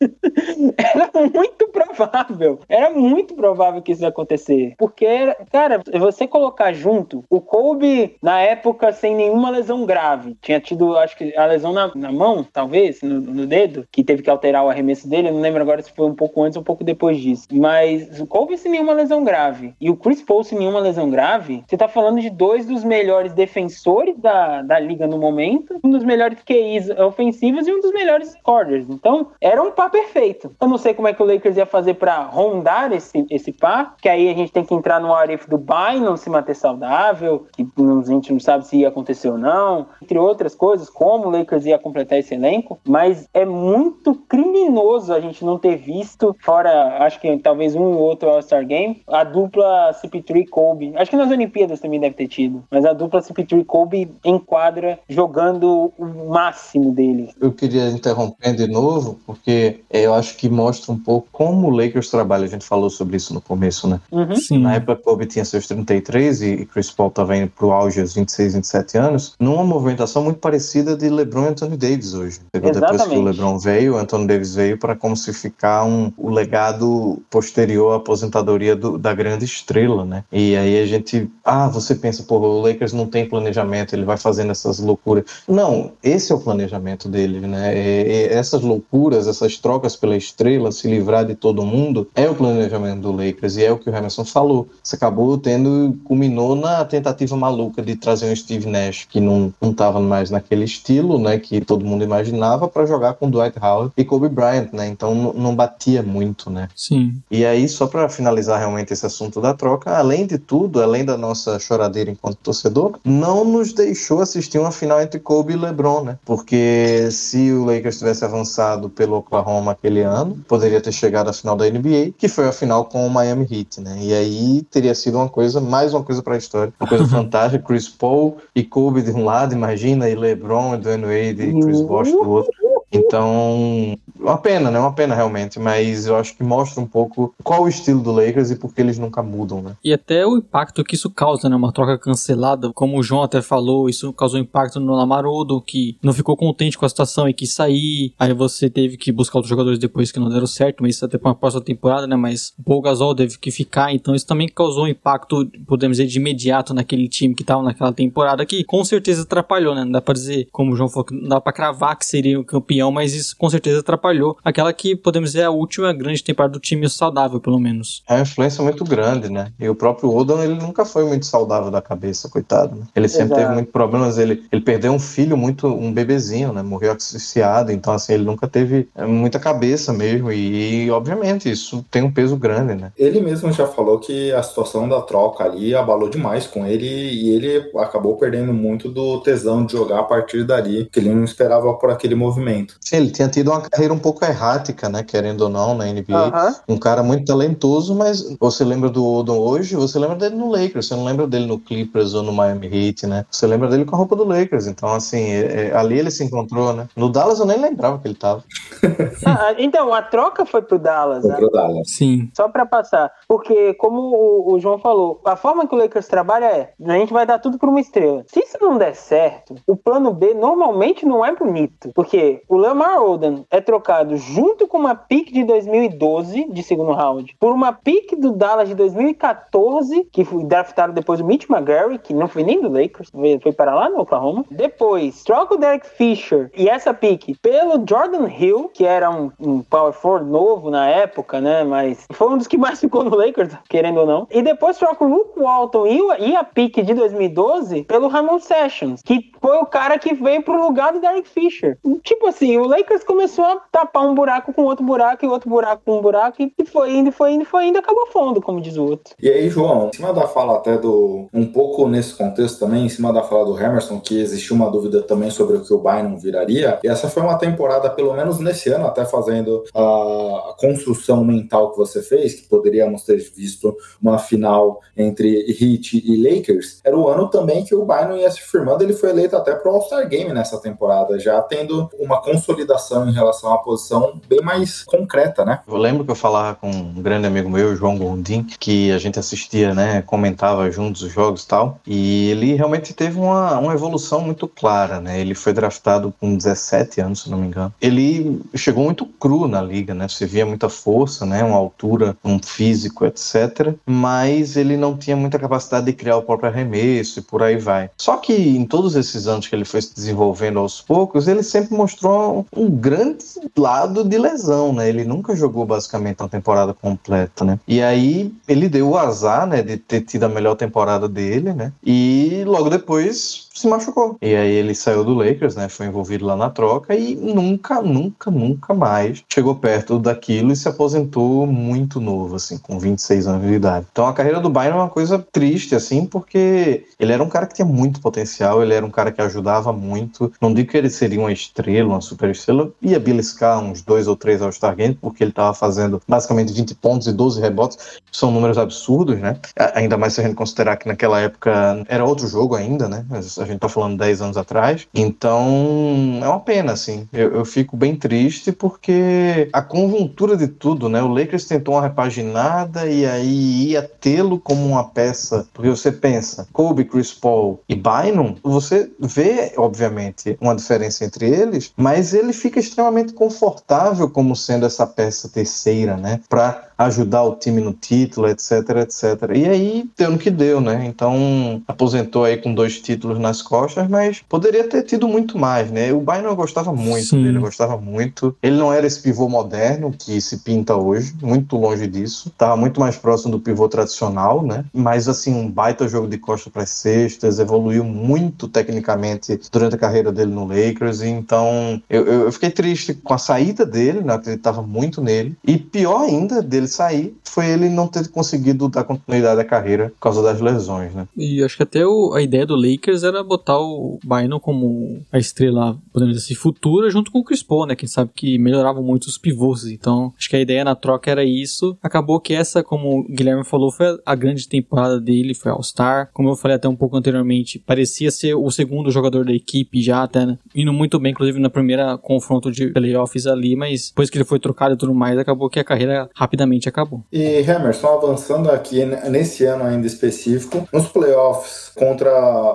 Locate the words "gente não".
38.10-38.40, 45.20-45.58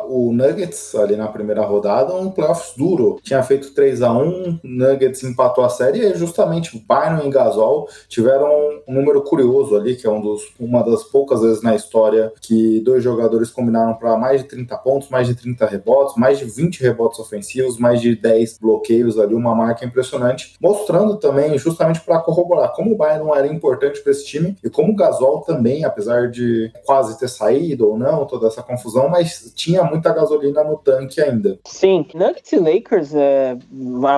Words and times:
o 0.07 0.31
Nuggets, 0.31 0.95
ali 0.95 1.15
na 1.15 1.27
primeira 1.27 1.63
rodada, 1.63 2.13
um 2.13 2.29
playoffs 2.29 2.73
duro. 2.77 3.19
Tinha 3.23 3.41
feito 3.43 3.73
3 3.73 4.01
a 4.01 4.11
1 4.13 4.59
Nuggets 4.63 5.23
empatou 5.23 5.63
a 5.63 5.69
série 5.69 5.99
e 5.99 6.15
justamente 6.15 6.77
Bynum 6.77 7.27
e 7.27 7.29
Gasol 7.29 7.89
tiveram 8.07 8.81
um 8.87 8.93
número 8.93 9.21
curioso 9.23 9.75
ali, 9.75 9.95
que 9.95 10.05
é 10.05 10.09
um 10.09 10.21
dos, 10.21 10.41
uma 10.59 10.83
das 10.83 11.03
poucas 11.03 11.41
vezes 11.41 11.61
na 11.61 11.75
história 11.75 12.31
que 12.41 12.79
dois 12.81 13.03
jogadores 13.03 13.49
combinaram 13.49 13.95
para 13.95 14.17
mais 14.17 14.41
de 14.41 14.47
30 14.47 14.77
pontos, 14.77 15.09
mais 15.09 15.27
de 15.27 15.35
30 15.35 15.65
rebotes, 15.65 16.15
mais 16.15 16.39
de 16.39 16.45
20 16.45 16.81
rebotes 16.81 17.19
ofensivos, 17.19 17.77
mais 17.77 18.01
de 18.01 18.15
10 18.15 18.59
bloqueios 18.59 19.19
ali, 19.19 19.33
uma 19.33 19.55
marca 19.55 19.85
impressionante, 19.85 20.55
mostrando 20.61 21.17
também 21.17 21.57
justamente 21.57 22.01
para 22.01 22.19
corroborar 22.19 22.73
como 22.73 22.93
o 22.93 22.97
Bynum 22.97 23.35
era 23.35 23.47
importante 23.47 23.94
para 24.01 24.11
esse 24.11 24.25
time 24.25 24.55
e 24.63 24.69
como 24.69 24.91
o 24.93 24.95
Gasol 24.95 25.41
também, 25.41 25.83
apesar 25.85 26.29
de 26.29 26.71
quase 26.85 27.17
ter 27.19 27.27
saído 27.29 27.89
ou 27.89 27.97
não, 27.97 28.25
toda 28.25 28.47
essa 28.47 28.61
confusão, 28.63 29.09
mas 29.09 29.51
tinha 29.55 29.83
muita 29.83 30.13
gasolina 30.13 30.63
no 30.63 30.77
tanque 30.77 31.21
ainda. 31.21 31.59
Sim, 31.65 32.05
Nuggets 32.13 32.51
e 32.51 32.57
Lakers, 32.57 33.13
é, 33.15 33.57
a, 34.03 34.15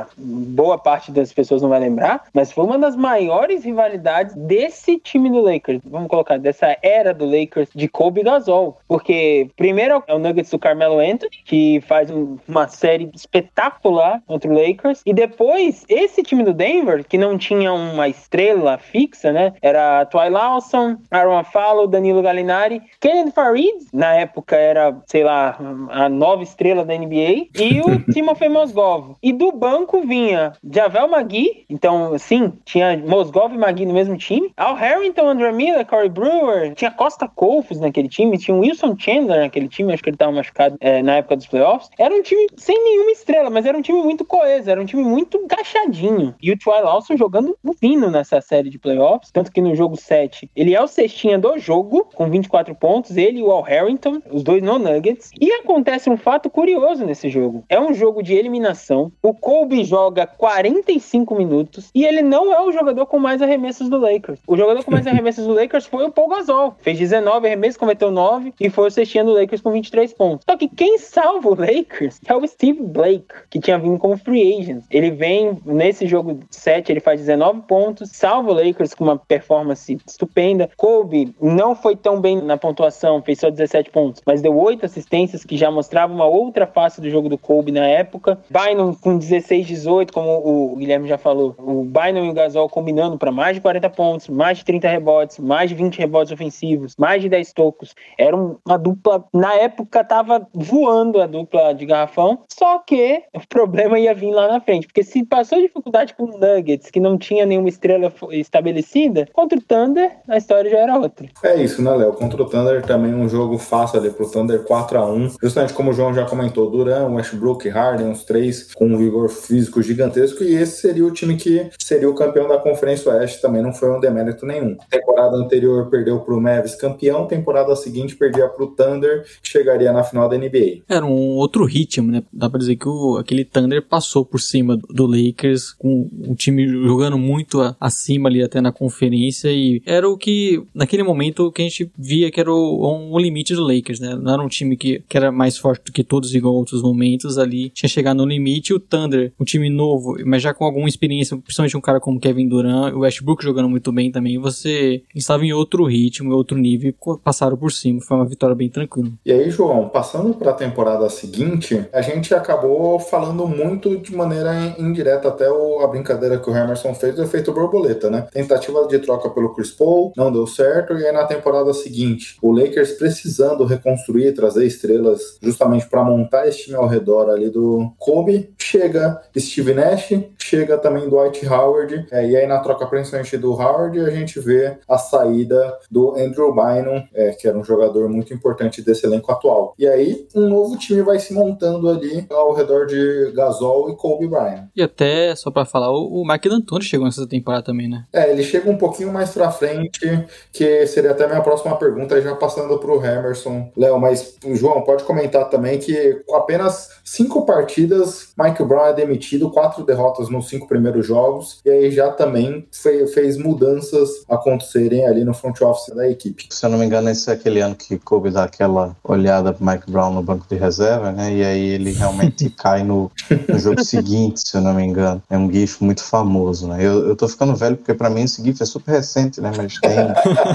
a 0.00 0.06
boa 0.16 0.78
parte 0.78 1.10
das 1.12 1.32
pessoas 1.32 1.62
não 1.62 1.68
vai 1.68 1.80
lembrar, 1.80 2.24
mas 2.32 2.52
foi 2.52 2.64
uma 2.64 2.78
das 2.78 2.96
maiores 2.96 3.64
rivalidades 3.64 4.34
desse 4.34 4.98
time 4.98 5.30
do 5.30 5.40
Lakers. 5.40 5.80
Vamos 5.84 6.08
colocar, 6.08 6.38
dessa 6.38 6.76
era 6.82 7.12
do 7.14 7.24
Lakers 7.24 7.68
de 7.74 7.88
Kobe 7.88 8.20
e 8.20 8.24
Gasol. 8.24 8.78
Porque 8.86 9.48
primeiro 9.56 10.02
é 10.06 10.14
o 10.14 10.18
Nuggets 10.18 10.50
do 10.50 10.58
Carmelo 10.58 10.98
Anthony, 10.98 11.30
que 11.44 11.80
faz 11.82 12.10
um- 12.10 12.36
uma 12.48 12.68
série 12.68 13.10
espetacular 13.14 14.22
contra 14.26 14.50
o 14.50 14.54
Lakers. 14.54 15.02
E 15.04 15.12
depois, 15.12 15.84
esse 15.88 16.22
time 16.22 16.42
do 16.44 16.52
Denver, 16.52 17.04
que 17.06 17.18
não 17.18 17.36
tinha 17.38 17.72
uma 17.72 18.08
estrela 18.08 18.78
fixa, 18.98 19.32
né? 19.32 19.52
Era 19.62 20.04
Twy 20.06 20.28
Lawson, 20.28 20.96
Aaron 21.10 21.38
Afalo, 21.38 21.86
Danilo 21.86 22.20
Gallinari, 22.20 22.82
Kenneth 23.00 23.32
Farid, 23.32 23.86
na 23.92 24.14
época 24.14 24.56
era, 24.56 25.00
sei 25.06 25.22
lá, 25.22 25.56
a 25.90 26.08
nova 26.08 26.42
estrela 26.42 26.84
da 26.84 26.96
NBA, 26.96 27.46
e 27.54 27.80
o 27.86 28.12
Timofey 28.12 28.48
Mozgov. 28.48 29.14
E 29.22 29.32
do 29.32 29.52
banco 29.52 30.00
vinha 30.00 30.52
Javel 30.68 31.08
Magui, 31.08 31.64
então, 31.70 32.18
sim, 32.18 32.52
tinha 32.64 32.96
Mozgov 32.96 33.54
e 33.54 33.58
Magui 33.58 33.86
no 33.86 33.94
mesmo 33.94 34.16
time, 34.16 34.52
Al 34.56 34.74
Harrington, 34.74 35.28
Andrew 35.28 35.54
Miller, 35.54 35.86
Corey 35.86 36.08
Brewer, 36.08 36.74
tinha 36.74 36.90
Costa 36.90 37.28
Colfos 37.28 37.78
naquele 37.78 38.08
time, 38.08 38.36
tinha 38.36 38.56
Wilson 38.56 38.96
Chandler 38.98 39.40
naquele 39.40 39.68
time, 39.68 39.92
acho 39.92 40.02
que 40.02 40.10
ele 40.10 40.16
tava 40.16 40.32
machucado 40.32 40.76
é, 40.80 41.02
na 41.02 41.16
época 41.16 41.36
dos 41.36 41.46
playoffs. 41.46 41.88
Era 41.98 42.12
um 42.12 42.22
time 42.22 42.48
sem 42.56 42.76
nenhuma 42.82 43.12
estrela, 43.12 43.48
mas 43.48 43.64
era 43.64 43.78
um 43.78 43.82
time 43.82 44.02
muito 44.02 44.24
coeso, 44.24 44.68
era 44.68 44.80
um 44.80 44.84
time 44.84 45.04
muito 45.04 45.38
encaixadinho. 45.38 46.34
E 46.42 46.50
o 46.50 46.58
Twy 46.58 46.80
Lawson 46.80 47.16
jogando 47.16 47.56
um 47.64 47.72
fino 47.72 48.10
nessa 48.10 48.40
série 48.40 48.70
de 48.70 48.78
playoffs, 48.78 48.87
tanto 49.32 49.52
que 49.52 49.60
no 49.60 49.74
jogo 49.74 49.96
7 49.96 50.50
ele 50.54 50.74
é 50.74 50.82
o 50.82 50.86
cestinha 50.86 51.38
do 51.38 51.58
jogo, 51.58 52.08
com 52.14 52.28
24 52.28 52.74
pontos, 52.74 53.16
ele 53.16 53.38
e 53.38 53.42
o 53.42 53.50
Al 53.50 53.62
Harrington, 53.62 54.20
os 54.30 54.42
dois 54.42 54.62
no 54.62 54.78
Nuggets. 54.78 55.30
E 55.40 55.52
acontece 55.52 56.10
um 56.10 56.16
fato 56.16 56.50
curioso 56.50 57.04
nesse 57.04 57.28
jogo. 57.28 57.64
É 57.68 57.80
um 57.80 57.92
jogo 57.92 58.22
de 58.22 58.34
eliminação, 58.34 59.12
o 59.22 59.34
Kobe 59.34 59.84
joga 59.84 60.26
45 60.26 61.34
minutos 61.34 61.90
e 61.94 62.04
ele 62.04 62.22
não 62.22 62.52
é 62.52 62.60
o 62.60 62.72
jogador 62.72 63.06
com 63.06 63.18
mais 63.18 63.42
arremessos 63.42 63.88
do 63.88 63.98
Lakers. 63.98 64.40
O 64.46 64.56
jogador 64.56 64.84
com 64.84 64.90
mais 64.90 65.06
arremessos 65.08 65.46
do 65.46 65.52
Lakers 65.52 65.86
foi 65.86 66.04
o 66.04 66.10
Paul 66.10 66.28
Gasol. 66.28 66.74
Fez 66.78 66.98
19 66.98 67.46
arremessos, 67.46 67.76
cometeu 67.76 68.10
9 68.10 68.54
e 68.60 68.70
foi 68.70 68.88
o 68.88 68.90
cestinha 68.90 69.24
do 69.24 69.32
Lakers 69.32 69.60
com 69.60 69.70
23 69.72 70.12
pontos. 70.12 70.44
Só 70.48 70.56
que 70.56 70.68
quem 70.68 70.98
salva 70.98 71.48
o 71.48 71.54
Lakers 71.54 72.20
é 72.26 72.34
o 72.34 72.46
Steve 72.46 72.82
Blake, 72.82 73.34
que 73.50 73.60
tinha 73.60 73.78
vindo 73.78 73.98
como 73.98 74.16
free 74.16 74.58
agent. 74.58 74.84
Ele 74.90 75.10
vem 75.10 75.58
nesse 75.64 76.06
jogo 76.06 76.40
7, 76.50 76.92
ele 76.92 77.00
faz 77.00 77.20
19 77.20 77.62
pontos, 77.62 78.10
salva 78.12 78.50
o 78.50 78.54
Lakers 78.54 78.77
com 78.94 79.04
uma 79.04 79.18
performance 79.18 79.98
estupenda. 80.06 80.70
Kobe 80.76 81.34
não 81.40 81.74
foi 81.74 81.96
tão 81.96 82.20
bem 82.20 82.40
na 82.42 82.56
pontuação, 82.56 83.22
fez 83.22 83.38
só 83.40 83.50
17 83.50 83.90
pontos, 83.90 84.22
mas 84.26 84.40
deu 84.42 84.56
8 84.56 84.84
assistências, 84.86 85.44
que 85.44 85.56
já 85.56 85.70
mostrava 85.70 86.12
uma 86.12 86.26
outra 86.26 86.66
face 86.66 87.00
do 87.00 87.10
jogo 87.10 87.28
do 87.28 87.38
Kobe 87.38 87.72
na 87.72 87.86
época. 87.86 88.38
Bynum 88.50 88.94
com 88.94 89.16
16, 89.18 89.66
18, 89.66 90.12
como 90.12 90.28
o 90.72 90.76
Guilherme 90.76 91.08
já 91.08 91.18
falou. 91.18 91.54
O 91.58 91.84
Bynum 91.84 92.26
e 92.26 92.30
o 92.30 92.34
Gasol 92.34 92.68
combinando 92.68 93.18
para 93.18 93.32
mais 93.32 93.56
de 93.56 93.60
40 93.60 93.88
pontos, 93.90 94.28
mais 94.28 94.58
de 94.58 94.64
30 94.64 94.88
rebotes, 94.88 95.38
mais 95.38 95.68
de 95.70 95.74
20 95.76 95.98
rebotes 95.98 96.32
ofensivos, 96.32 96.94
mais 96.98 97.22
de 97.22 97.28
10 97.28 97.52
tocos. 97.52 97.94
Era 98.18 98.36
um- 98.36 98.56
uma 98.66 98.78
dupla, 98.78 99.24
na 99.32 99.54
época 99.54 100.04
tava 100.04 100.46
voando 100.54 101.20
a 101.20 101.26
dupla 101.26 101.72
de 101.74 101.86
garrafão, 101.86 102.40
só 102.52 102.78
que 102.78 103.22
o 103.34 103.40
problema 103.48 103.98
ia 103.98 104.14
vir 104.14 104.30
lá 104.30 104.48
na 104.48 104.60
frente, 104.60 104.86
porque 104.86 105.02
se 105.02 105.24
passou 105.24 105.60
dificuldade 105.60 106.14
com 106.14 106.24
o 106.24 106.38
Nuggets, 106.38 106.90
que 106.90 107.00
não 107.00 107.16
tinha 107.18 107.46
nenhuma 107.46 107.68
estrela 107.68 108.10
fo- 108.10 108.32
estabelecida, 108.68 109.28
contra 109.32 109.58
o 109.58 109.62
Thunder, 109.62 110.10
a 110.28 110.36
história 110.36 110.70
já 110.70 110.78
era 110.78 110.98
outra. 110.98 111.26
É 111.42 111.62
isso, 111.62 111.82
né, 111.82 111.90
Léo? 111.94 112.12
Contra 112.12 112.42
o 112.42 112.46
Thunder 112.46 112.82
também 112.82 113.14
um 113.14 113.28
jogo 113.28 113.58
fácil 113.58 113.98
ali 113.98 114.10
pro 114.10 114.30
Thunder 114.30 114.62
4 114.64 114.98
a 114.98 115.10
1 115.12 115.30
Justamente 115.42 115.72
como 115.72 115.90
o 115.90 115.92
João 115.92 116.12
já 116.14 116.24
comentou, 116.24 116.70
Duran, 116.70 117.08
Westbrook, 117.14 117.68
Harden, 117.68 118.10
os 118.12 118.24
três 118.24 118.72
com 118.74 118.86
um 118.86 118.96
vigor 118.96 119.28
físico 119.28 119.82
gigantesco, 119.82 120.42
e 120.42 120.54
esse 120.54 120.80
seria 120.80 121.04
o 121.06 121.10
time 121.10 121.36
que 121.36 121.68
seria 121.78 122.08
o 122.08 122.14
campeão 122.14 122.48
da 122.48 122.58
Conferência 122.58 123.10
Oeste, 123.12 123.40
também 123.40 123.62
não 123.62 123.72
foi 123.72 123.90
um 123.90 124.00
demérito 124.00 124.44
nenhum. 124.46 124.76
Temporada 124.90 125.36
anterior 125.36 125.88
perdeu 125.90 126.20
pro 126.20 126.40
Mavis 126.40 126.74
campeão, 126.74 127.26
temporada 127.26 127.74
seguinte 127.76 128.16
perdia 128.16 128.48
pro 128.48 128.68
Thunder, 128.68 129.24
que 129.42 129.48
chegaria 129.48 129.92
na 129.92 130.02
final 130.04 130.28
da 130.28 130.36
NBA. 130.36 130.82
Era 130.88 131.04
um 131.04 131.36
outro 131.36 131.64
ritmo, 131.64 132.10
né? 132.10 132.22
Dá 132.32 132.48
pra 132.48 132.58
dizer 132.58 132.76
que 132.76 132.88
o, 132.88 133.16
aquele 133.16 133.44
Thunder 133.44 133.82
passou 133.86 134.24
por 134.24 134.40
cima 134.40 134.76
do- 134.76 135.08
Lakers, 135.08 135.72
com 135.72 136.06
o 136.28 136.34
time 136.34 136.66
jogando 136.68 137.16
muito 137.16 137.74
acima 137.80 138.28
ali 138.28 138.42
até 138.42 138.57
até 138.58 138.60
na 138.60 138.72
conferência 138.72 139.50
e 139.50 139.80
era 139.86 140.08
o 140.08 140.16
que, 140.16 140.62
naquele 140.74 141.02
momento, 141.02 141.50
que 141.52 141.62
a 141.62 141.64
gente 141.64 141.90
via 141.96 142.30
que 142.30 142.40
era 142.40 142.52
o, 142.52 143.14
um 143.14 143.18
limite 143.18 143.54
do 143.54 143.62
Lakers, 143.62 144.00
né? 144.00 144.18
Não 144.20 144.34
era 144.34 144.42
um 144.42 144.48
time 144.48 144.76
que, 144.76 145.02
que 145.08 145.16
era 145.16 145.32
mais 145.32 145.56
forte 145.56 145.86
do 145.86 145.92
que 145.92 146.04
todos 146.04 146.34
igual 146.34 146.54
outros 146.54 146.82
momentos 146.82 147.38
ali, 147.38 147.70
tinha 147.70 147.88
chegado 147.88 148.18
no 148.18 148.26
limite. 148.26 148.74
O 148.74 148.80
Thunder, 148.80 149.32
um 149.38 149.44
time 149.44 149.70
novo, 149.70 150.16
mas 150.26 150.42
já 150.42 150.52
com 150.52 150.64
alguma 150.64 150.88
experiência, 150.88 151.36
principalmente 151.36 151.76
um 151.76 151.80
cara 151.80 152.00
como 152.00 152.20
Kevin 152.20 152.48
Durant, 152.48 152.94
o 152.94 153.00
Westbrook 153.00 153.42
jogando 153.42 153.68
muito 153.68 153.92
bem 153.92 154.10
também, 154.10 154.38
você 154.38 155.02
estava 155.14 155.44
em 155.44 155.52
outro 155.52 155.84
ritmo, 155.84 156.34
outro 156.34 156.56
nível, 156.58 156.92
passaram 157.22 157.56
por 157.56 157.72
cima. 157.72 158.00
Foi 158.00 158.16
uma 158.16 158.26
vitória 158.26 158.54
bem 158.54 158.68
tranquila. 158.68 159.10
E 159.24 159.32
aí, 159.32 159.50
João, 159.50 159.88
passando 159.88 160.34
para 160.34 160.50
a 160.50 160.54
temporada 160.54 161.08
seguinte, 161.08 161.84
a 161.92 162.00
gente 162.00 162.34
acabou 162.34 162.98
falando 162.98 163.46
muito 163.46 163.96
de 163.98 164.14
maneira 164.14 164.76
indireta, 164.78 165.28
até 165.28 165.50
o, 165.50 165.80
a 165.80 165.86
brincadeira 165.86 166.38
que 166.38 166.50
o 166.50 166.56
Emerson 166.56 166.94
fez, 166.94 167.18
o 167.18 167.22
efeito 167.22 167.52
borboleta, 167.52 168.10
né? 168.10 168.26
Tentativa 168.48 168.86
de 168.86 168.98
troca 168.98 169.28
pelo 169.28 169.52
Chris 169.54 169.70
Paul, 169.70 170.12
não 170.16 170.32
deu 170.32 170.46
certo, 170.46 170.94
e 170.94 171.06
aí 171.06 171.12
na 171.12 171.26
temporada 171.26 171.72
seguinte, 171.74 172.36
o 172.40 172.50
Lakers 172.50 172.92
precisando 172.92 173.64
reconstruir, 173.64 174.32
trazer 174.32 174.66
estrelas 174.66 175.36
justamente 175.42 175.86
para 175.86 176.02
montar 176.02 176.48
esse 176.48 176.64
time 176.64 176.76
ao 176.76 176.86
redor 176.86 177.28
ali 177.28 177.50
do 177.50 177.92
Kobe, 177.98 178.54
chega 178.58 179.20
Steve 179.36 179.74
Nash, 179.74 180.12
chega 180.38 180.78
também 180.78 181.08
Dwight 181.08 181.46
Howard, 181.46 182.06
é, 182.10 182.26
e 182.26 182.36
aí 182.36 182.46
na 182.46 182.58
troca 182.60 182.86
principalmente 182.86 183.36
do 183.36 183.52
Howard, 183.52 184.00
a 184.00 184.10
gente 184.10 184.40
vê 184.40 184.78
a 184.88 184.96
saída 184.96 185.76
do 185.90 186.14
Andrew 186.16 186.54
Bynum, 186.54 187.02
é, 187.12 187.30
que 187.32 187.46
era 187.46 187.58
um 187.58 187.64
jogador 187.64 188.08
muito 188.08 188.32
importante 188.32 188.80
desse 188.80 189.06
elenco 189.06 189.30
atual. 189.30 189.74
E 189.78 189.86
aí 189.86 190.26
um 190.34 190.48
novo 190.48 190.78
time 190.78 191.02
vai 191.02 191.18
se 191.18 191.34
montando 191.34 191.88
ali 191.88 192.26
ao 192.30 192.54
redor 192.54 192.86
de 192.86 193.32
Gasol 193.34 193.90
e 193.90 193.96
Kobe 193.96 194.26
Bryant. 194.26 194.68
E 194.74 194.82
até, 194.82 195.34
só 195.36 195.50
para 195.50 195.66
falar, 195.66 195.90
o, 195.90 196.22
o 196.22 196.26
Mike 196.26 196.48
D'Antoni 196.48 196.84
chegou 196.84 197.06
nessa 197.06 197.26
temporada 197.26 197.64
também, 197.64 197.88
né? 197.88 198.06
É, 198.12 198.30
ele 198.38 198.44
chega 198.44 198.70
um 198.70 198.78
pouquinho 198.78 199.12
mais 199.12 199.30
pra 199.30 199.50
frente, 199.50 200.24
que 200.52 200.86
seria 200.86 201.10
até 201.10 201.26
minha 201.26 201.40
próxima 201.40 201.76
pergunta, 201.76 202.20
já 202.22 202.34
passando 202.34 202.78
pro 202.78 203.04
Emerson. 203.04 203.70
Léo, 203.76 203.98
mas 203.98 204.36
João, 204.54 204.82
pode 204.82 205.04
comentar 205.04 205.48
também 205.50 205.78
que 205.78 206.22
com 206.26 206.36
apenas 206.36 206.88
cinco 207.04 207.44
partidas, 207.44 208.28
Mike 208.38 208.62
Brown 208.64 208.86
é 208.86 208.92
demitido, 208.92 209.50
quatro 209.50 209.84
derrotas 209.84 210.28
nos 210.28 210.48
cinco 210.48 210.68
primeiros 210.68 211.06
jogos, 211.06 211.60
e 211.64 211.70
aí 211.70 211.90
já 211.90 212.10
também 212.10 212.66
fez, 212.72 213.36
mudanças 213.38 214.08
acontecerem 214.28 215.06
ali 215.06 215.24
no 215.24 215.34
front 215.34 215.60
office 215.60 215.94
da 215.94 216.08
equipe. 216.08 216.46
Se 216.50 216.64
eu 216.64 216.70
não 216.70 216.78
me 216.78 216.86
engano, 216.86 217.10
esse 217.10 217.28
é 217.30 217.32
aquele 217.32 217.60
ano 217.60 217.74
que 217.74 217.98
Kobe 217.98 218.30
dá 218.30 218.44
aquela 218.44 218.96
olhada 219.04 219.52
pro 219.52 219.64
Mike 219.64 219.90
Brown 219.90 220.12
no 220.12 220.22
banco 220.22 220.46
de 220.48 220.56
reserva, 220.56 221.12
né? 221.12 221.32
E 221.32 221.44
aí 221.44 221.68
ele 221.68 221.92
realmente 221.92 222.50
cai 222.56 222.82
no, 222.82 223.10
no, 223.48 223.58
jogo 223.58 223.82
seguinte, 223.84 224.40
se 224.40 224.56
eu 224.56 224.60
não 224.60 224.74
me 224.74 224.84
engano. 224.84 225.22
É 225.30 225.36
um 225.36 225.50
gif 225.50 225.82
muito 225.82 226.02
famoso, 226.02 226.68
né? 226.68 226.78
Eu, 226.80 227.08
eu 227.08 227.16
tô 227.16 227.28
ficando 227.28 227.54
velho 227.54 227.76
porque 227.76 227.94
para 227.94 228.10
mim 228.10 228.26
esse 228.28 228.42
gif 228.42 228.62
é 228.62 228.66
super 228.66 228.92
recente, 228.92 229.40
né? 229.40 229.50
Mas 229.56 229.78
tem 229.78 229.96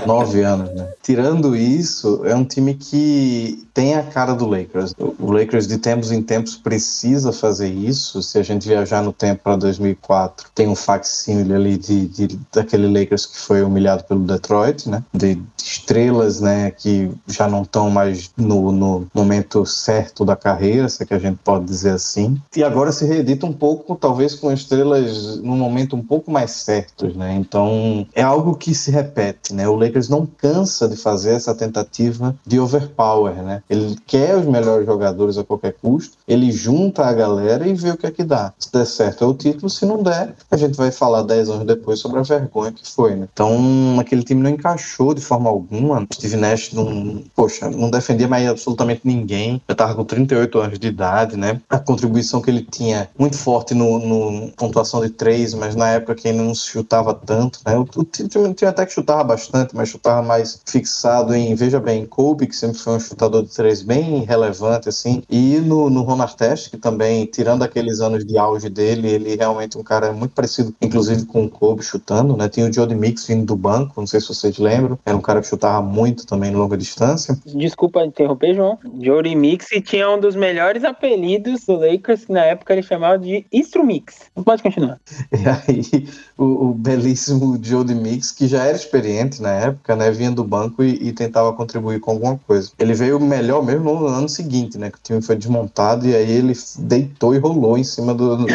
nove 0.08 0.42
anos, 0.42 0.74
né? 0.74 0.88
Tirando 1.02 1.56
isso, 1.56 2.22
é 2.26 2.36
um 2.36 2.46
time 2.46 2.76
que 2.76 3.68
tem 3.74 3.96
a 3.96 4.04
cara 4.04 4.34
do 4.34 4.46
Lakers. 4.48 4.94
O 4.98 5.32
Lakers 5.32 5.68
de 5.68 5.78
tempos 5.78 6.12
em 6.12 6.22
tempos 6.22 6.56
precisa 6.56 7.34
fazer 7.34 7.70
isso. 7.70 8.22
Se 8.22 8.38
a 8.38 8.44
gente 8.44 8.68
viajar 8.68 9.02
no 9.02 9.12
tempo 9.12 9.42
para 9.44 9.56
2004, 9.56 10.50
tem 10.54 10.68
um 10.68 10.76
facsímile 10.76 11.54
ali 11.54 11.78
de, 11.78 12.08
de, 12.08 12.40
daquele 12.54 12.88
Lakers 12.88 13.26
que 13.26 13.38
foi 13.38 13.64
humilhado 13.64 14.04
pelo 14.04 14.22
Detroit, 14.22 14.88
né? 14.88 15.04
De, 15.12 15.36
de 15.36 15.44
estrelas, 15.58 16.40
né? 16.40 16.70
Que 16.70 17.12
já 17.28 17.48
não 17.48 17.64
estão 17.64 17.90
mais 17.90 18.32
no, 18.38 18.72
no 18.72 19.08
momento 19.14 19.66
certo 19.66 20.24
da 20.24 20.36
carreira, 20.36 20.88
se 20.88 21.02
é 21.02 21.06
que 21.06 21.14
a 21.14 21.20
gente 21.20 21.40
pode 21.44 21.66
dizer 21.66 21.92
assim. 21.92 22.40
E 22.56 22.64
agora 22.64 22.92
se 22.92 23.06
reedita 23.06 23.46
um 23.46 23.54
pouco, 23.54 23.96
talvez 23.96 24.36
com 24.36 24.52
estrelas 24.52 25.38
num 25.38 25.58
momento 25.58 25.96
um 25.96 26.04
pouco 26.04 26.30
mais 26.30 26.52
certos, 26.52 27.16
né? 27.16 27.34
Então 27.36 28.06
é 28.14 28.22
algo 28.22 28.56
que 28.56 28.76
se 28.76 28.92
repete, 28.92 29.54
né? 29.54 29.68
O 29.68 29.76
Lakers 29.76 30.10
não 30.10 30.26
cansa 30.26 30.88
de 30.88 30.96
fazer 30.96 31.32
essa 31.32 31.56
tentativa 31.56 32.36
de 32.46 32.60
overpower, 32.60 33.42
né? 33.42 33.63
Ele 33.70 33.96
quer 34.06 34.38
os 34.38 34.46
melhores 34.46 34.86
jogadores 34.86 35.38
a 35.38 35.44
qualquer 35.44 35.74
custo, 35.74 36.18
ele 36.28 36.52
junta 36.52 37.06
a 37.06 37.14
galera 37.14 37.68
e 37.68 37.74
vê 37.74 37.92
o 37.92 37.98
que 37.98 38.08
é 38.08 38.12
que 38.12 38.24
dá. 38.24 38.54
Se 38.60 38.72
der 38.72 38.86
certo 38.86 39.24
é 39.24 39.28
o 39.28 39.34
título, 39.34 39.70
se 39.70 39.86
não 39.86 40.02
der, 40.02 40.36
a 40.50 40.58
gente 40.58 40.76
vai 40.76 40.92
falar 40.92 41.24
10 41.24 41.50
anos 41.50 41.66
depois 41.66 42.00
sobre 42.00 42.20
a 42.20 42.24
vergonha 42.24 42.72
que 42.72 42.90
foi, 42.90 43.16
né? 43.16 43.28
Então 43.34 44.00
aquele 44.00 44.24
time 44.24 44.42
não 44.42 44.50
encaixou 44.50 45.14
de 45.14 45.22
forma 45.22 45.50
alguma. 45.50 46.06
Steve 46.14 46.36
Nash 46.36 46.72
não, 46.74 47.24
poxa, 47.36 47.70
não 47.70 47.90
defendia 47.90 48.28
mais 48.28 48.48
absolutamente 48.48 49.02
ninguém. 49.04 49.62
Já 49.68 49.76
tava 49.76 49.96
com 49.96 50.04
38 50.04 50.60
anos 50.60 50.80
de 50.80 50.88
idade, 50.88 51.38
né? 51.38 51.60
A 51.70 51.80
contribuição 51.80 52.42
que 52.42 52.50
ele 52.50 52.64
tinha 52.70 53.10
muito 53.18 53.38
forte 53.38 53.74
no, 53.74 54.00
no 54.00 54.52
pontuação 54.52 55.02
de 55.02 55.10
três, 55.10 55.54
mas 55.54 55.76
na 55.76 55.90
época 55.90 56.16
que 56.16 56.28
ele 56.28 56.38
não 56.38 56.54
se 56.54 56.68
chutava 56.68 57.14
tanto, 57.14 57.60
né? 57.66 57.78
O, 57.78 57.88
o 57.96 58.04
time 58.04 58.54
tinha 58.54 58.70
até 58.70 58.86
que 58.86 58.94
chutava 58.94 59.24
bastante, 59.24 59.76
mas 59.76 59.90
chutava 59.90 60.22
mais 60.22 60.60
fixado 60.66 61.34
em, 61.34 61.54
veja 61.56 61.80
bem, 61.80 62.06
Kobe, 62.06 62.48
que 62.48 62.56
sempre 62.56 62.78
foi 62.78 62.96
um 62.96 63.00
chutador 63.00 63.44
de 63.44 63.53
três 63.54 63.82
bem 63.82 64.24
relevante, 64.24 64.90
assim, 64.90 65.24
e 65.30 65.58
no, 65.60 65.90
no 65.90 66.02
Ron 66.02 66.22
Artest, 66.22 66.70
que 66.70 66.78
também, 66.78 67.26
tirando 67.26 67.64
aqueles 67.64 68.00
anos 68.00 68.26
de 68.26 68.38
auge 68.38 68.70
dele, 68.70 69.08
ele 69.08 69.36
realmente 69.36 69.78
é 69.78 69.80
um 69.80 69.84
cara 69.84 70.12
muito 70.12 70.32
parecido, 70.32 70.74
inclusive 70.82 71.26
com 71.26 71.46
o 71.46 71.50
Kobe 71.50 71.84
chutando, 71.84 72.36
né? 72.36 72.50
Tinha 72.50 72.68
o 72.68 72.74
Jody 72.74 72.96
Mix 72.96 73.28
vindo 73.28 73.46
do 73.46 73.56
banco, 73.56 73.94
não 73.98 74.08
sei 74.08 74.20
se 74.20 74.28
vocês 74.28 74.58
lembram, 74.58 74.98
era 75.06 75.16
um 75.16 75.22
cara 75.22 75.42
que 75.42 75.48
chutava 75.48 75.82
muito 75.82 76.26
também 76.26 76.52
em 76.52 76.56
longa 76.56 76.78
distância. 76.78 77.38
Desculpa 77.46 78.04
interromper, 78.04 78.56
João. 78.56 78.78
Jody 79.00 79.36
Mix 79.36 79.68
tinha 79.86 80.10
um 80.10 80.20
dos 80.20 80.36
melhores 80.36 80.84
apelidos 80.84 81.66
do 81.66 81.76
Lakers, 81.76 82.26
que 82.26 82.32
na 82.32 82.44
época 82.44 82.74
ele 82.74 82.84
chamava 82.84 83.18
de 83.18 83.46
Instrumix. 83.52 84.32
Pode 84.44 84.64
continuar. 84.64 85.00
E 85.34 85.50
aí, 85.50 86.08
o, 86.38 86.70
o 86.70 86.74
belíssimo 86.74 87.60
Jody 87.62 87.96
Mix, 87.96 88.32
que 88.32 88.48
já 88.48 88.64
era 88.64 88.78
experiente 88.78 89.42
na 89.42 89.50
época, 89.50 89.96
né? 89.96 90.10
Vinha 90.12 90.32
do 90.32 90.44
banco 90.44 90.84
e, 90.84 91.10
e 91.10 91.12
tentava 91.12 91.52
contribuir 91.54 92.00
com 92.00 92.12
alguma 92.12 92.38
coisa. 92.38 92.72
Ele 92.80 92.94
veio 92.94 93.20
melhor 93.20 93.43
mesmo 93.64 93.94
no 94.00 94.08
ano 94.08 94.30
seguinte, 94.30 94.78
né? 94.78 94.90
Que 94.90 94.98
o 94.98 95.02
time 95.02 95.22
foi 95.22 95.36
desmontado 95.36 96.08
e 96.08 96.16
aí 96.16 96.32
ele 96.32 96.54
deitou 96.78 97.36
e 97.36 97.38
rolou 97.38 97.78
em 97.78 97.84
cima 97.84 98.14
do, 98.14 98.46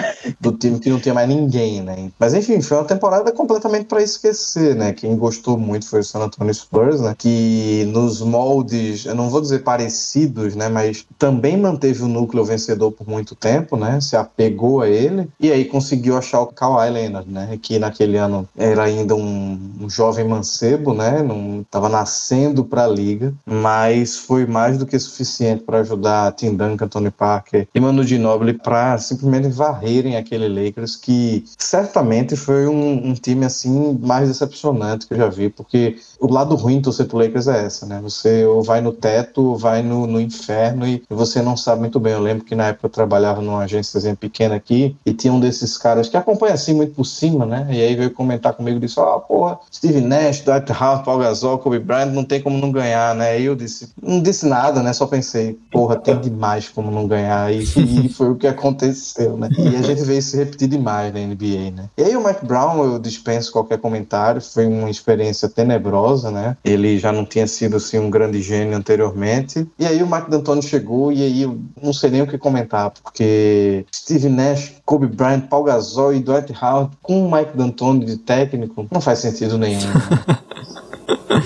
do 0.41 0.53
time 0.53 0.79
que 0.79 0.91
não 0.91 1.01
tinha 1.01 1.15
mais 1.15 1.29
ninguém, 1.29 1.83
né? 1.83 2.11
Mas 2.19 2.35
enfim, 2.35 2.61
foi 2.61 2.77
uma 2.77 2.85
temporada 2.85 3.31
completamente 3.33 3.87
para 3.87 4.03
esquecer, 4.03 4.75
né? 4.75 4.93
Quem 4.93 5.17
gostou 5.17 5.59
muito 5.59 5.89
foi 5.89 6.01
o 6.01 6.05
San 6.05 6.21
Antonio 6.21 6.55
Spurs, 6.55 7.01
né? 7.01 7.15
Que 7.17 7.85
nos 7.93 8.21
moldes, 8.21 9.05
eu 9.05 9.15
não 9.15 9.31
vou 9.31 9.41
dizer 9.41 9.63
parecidos, 9.63 10.55
né? 10.55 10.69
Mas 10.69 11.07
também 11.19 11.57
manteve 11.57 12.03
o 12.03 12.09
núcleo 12.09 12.45
vencedor 12.45 12.93
por 12.93 13.09
muito 13.09 13.35
tempo, 13.35 13.77
né? 13.77 14.01
Se 14.01 14.17
apegou 14.17 14.81
a 14.81 14.89
ele 14.89 15.29
e 15.39 15.51
aí 15.53 15.65
conseguiu 15.65 16.17
achar 16.17 16.41
o 16.41 16.47
Kawhi 16.47 16.91
Leonard, 16.91 17.31
né? 17.31 17.59
Que 17.61 17.79
naquele 17.79 18.17
ano 18.17 18.49
era 18.57 18.85
ainda 18.85 19.15
um, 19.15 19.59
um 19.81 19.91
jovem 19.91 20.27
mancebo, 20.27 20.95
né? 20.95 21.23
Não 21.23 21.61
estava 21.61 21.89
nascendo 21.89 22.65
para 22.65 22.85
a 22.85 22.89
liga, 22.89 23.35
mas 23.45 24.17
foi 24.17 24.47
mais 24.47 24.78
do 24.79 24.87
que 24.87 24.99
suficiente 24.99 25.65
para 25.65 25.81
ajudar 25.81 26.33
Tim 26.33 26.55
Duncan, 26.55 26.89
Tony 26.89 27.11
Parker 27.11 27.69
e 27.75 27.81
Manu 27.81 28.03
Ginobili 28.03 28.55
para 28.55 28.97
simplesmente 28.99 29.49
varrerem 29.49 30.17
aquele 30.17 30.49
Lakers 30.49 30.97
que 30.97 31.45
certamente 31.59 32.37
foi 32.37 32.67
um, 32.67 33.09
um, 33.09 33.15
time 33.15 33.45
assim 33.45 33.99
mais 34.01 34.29
decepcionante 34.29 35.07
que 35.07 35.15
eu 35.15 35.19
já 35.19 35.29
vi, 35.29 35.49
porque 35.49 35.97
o 36.21 36.33
lado 36.33 36.55
ruim 36.55 36.81
do 36.81 36.85
torcer 36.85 37.07
pro 37.07 37.19
Lakers 37.19 37.49
é 37.49 37.67
essa, 37.67 37.87
né? 37.87 38.01
Você 38.03 38.45
ou 38.47 38.63
vai 38.63 38.81
no 38.81 38.93
teto, 38.93 39.43
ou 39.43 39.57
vai 39.57 39.83
no, 39.83 40.07
no 40.07 40.21
inferno 40.21 40.87
e 40.87 41.03
você 41.09 41.43
não 41.43 41.57
sabe 41.57 41.81
muito 41.81 42.01
bem. 42.01 42.13
Eu 42.13 42.21
lembro 42.21 42.45
que 42.45 42.55
na 42.55 42.69
época 42.69 42.87
eu 42.87 42.91
trabalhava 42.91 43.41
numa 43.43 43.65
agência 43.65 43.99
pequena 44.17 44.55
aqui 44.55 44.97
e 45.05 45.13
tinha 45.13 45.33
um 45.33 45.41
desses 45.41 45.77
caras 45.77 46.09
que 46.09 46.17
acompanha 46.17 46.55
assim 46.55 46.75
muito 46.75 46.95
por 46.95 47.05
cima, 47.05 47.45
né? 47.45 47.67
E 47.71 47.83
aí 47.83 47.95
veio 47.95 48.11
comentar 48.11 48.53
comigo 48.53 48.77
e 48.79 48.81
disse: 48.81 48.99
oh, 49.01 49.21
porra, 49.21 49.59
Steve 49.73 50.01
Nash, 50.01 50.41
Dwight 50.41 50.71
Howard, 50.73 51.05
Paul 51.05 51.19
Gasol, 51.19 51.59
Kobe 51.59 51.79
Bryant, 51.79 52.13
não 52.13 52.25
tem 52.25 52.41
como 52.41 52.59
não 52.59 52.71
ganhar, 52.71 53.15
né? 53.15 53.41
E 53.41 53.45
eu 53.45 53.55
disse: 53.55 53.89
Não 54.03 54.21
disse 54.21 54.47
nada, 54.47 54.68
né? 54.77 54.93
Só 54.93 55.07
pensei: 55.07 55.59
Porra, 55.71 55.97
tem 55.97 56.19
demais 56.21 56.69
como 56.69 56.91
não 56.91 57.07
ganhar. 57.07 57.53
E, 57.53 57.63
e 57.63 58.09
foi 58.09 58.31
o 58.31 58.37
que 58.37 58.47
aconteceu, 58.47 59.37
né? 59.37 59.49
E 59.59 59.77
a 59.77 59.83
gente 59.83 60.03
vê 60.03 60.19
isso 60.19 60.37
repetir 60.37 60.69
demais 60.69 61.13
na 61.13 61.21
NBA, 61.21 61.71
né? 61.75 61.91
E 61.97 62.03
aí 62.03 62.17
o 62.17 62.25
Mike 62.25 62.45
Brown, 62.45 62.85
eu 62.85 62.99
dispenso 62.99 63.53
qualquer 63.53 63.79
comentário, 63.79 64.41
foi 64.41 64.67
uma 64.67 64.91
experiência 64.91 65.49
tenebrosa, 65.49 66.31
né? 66.31 66.57
Ele 66.65 66.99
já 66.99 67.13
não 67.13 67.25
tinha 67.25 67.47
sido 67.47 67.77
assim 67.77 67.99
um 67.99 68.11
grande 68.11 68.41
gênio 68.43 68.77
anteriormente. 68.77 69.67
E 69.79 69.87
aí 69.87 70.03
o 70.03 70.07
Mike 70.07 70.31
D'Antoni 70.31 70.63
chegou 70.63 71.13
e 71.13 71.23
aí 71.23 71.43
eu 71.43 71.59
não 71.83 71.93
sei 71.93 72.11
nem 72.11 72.23
o 72.23 72.27
que 72.27 72.39
comentar, 72.39 72.91
porque 72.91 73.85
Steve 73.95 74.29
Nash, 74.29 74.75
Kobe 74.85 75.07
Bryant, 75.07 75.43
Paul 75.49 75.65
Gasol 75.65 76.15
e 76.15 76.21
Dwight 76.21 76.53
Howard 76.63 76.97
com 77.03 77.27
o 77.27 77.31
Mike 77.31 77.57
D'Antoni 77.57 78.05
de 78.05 78.17
técnico 78.17 78.87
não 78.91 79.01
faz 79.01 79.19
sentido 79.19 79.59
nenhum. 79.59 79.81
Né? 79.81 80.39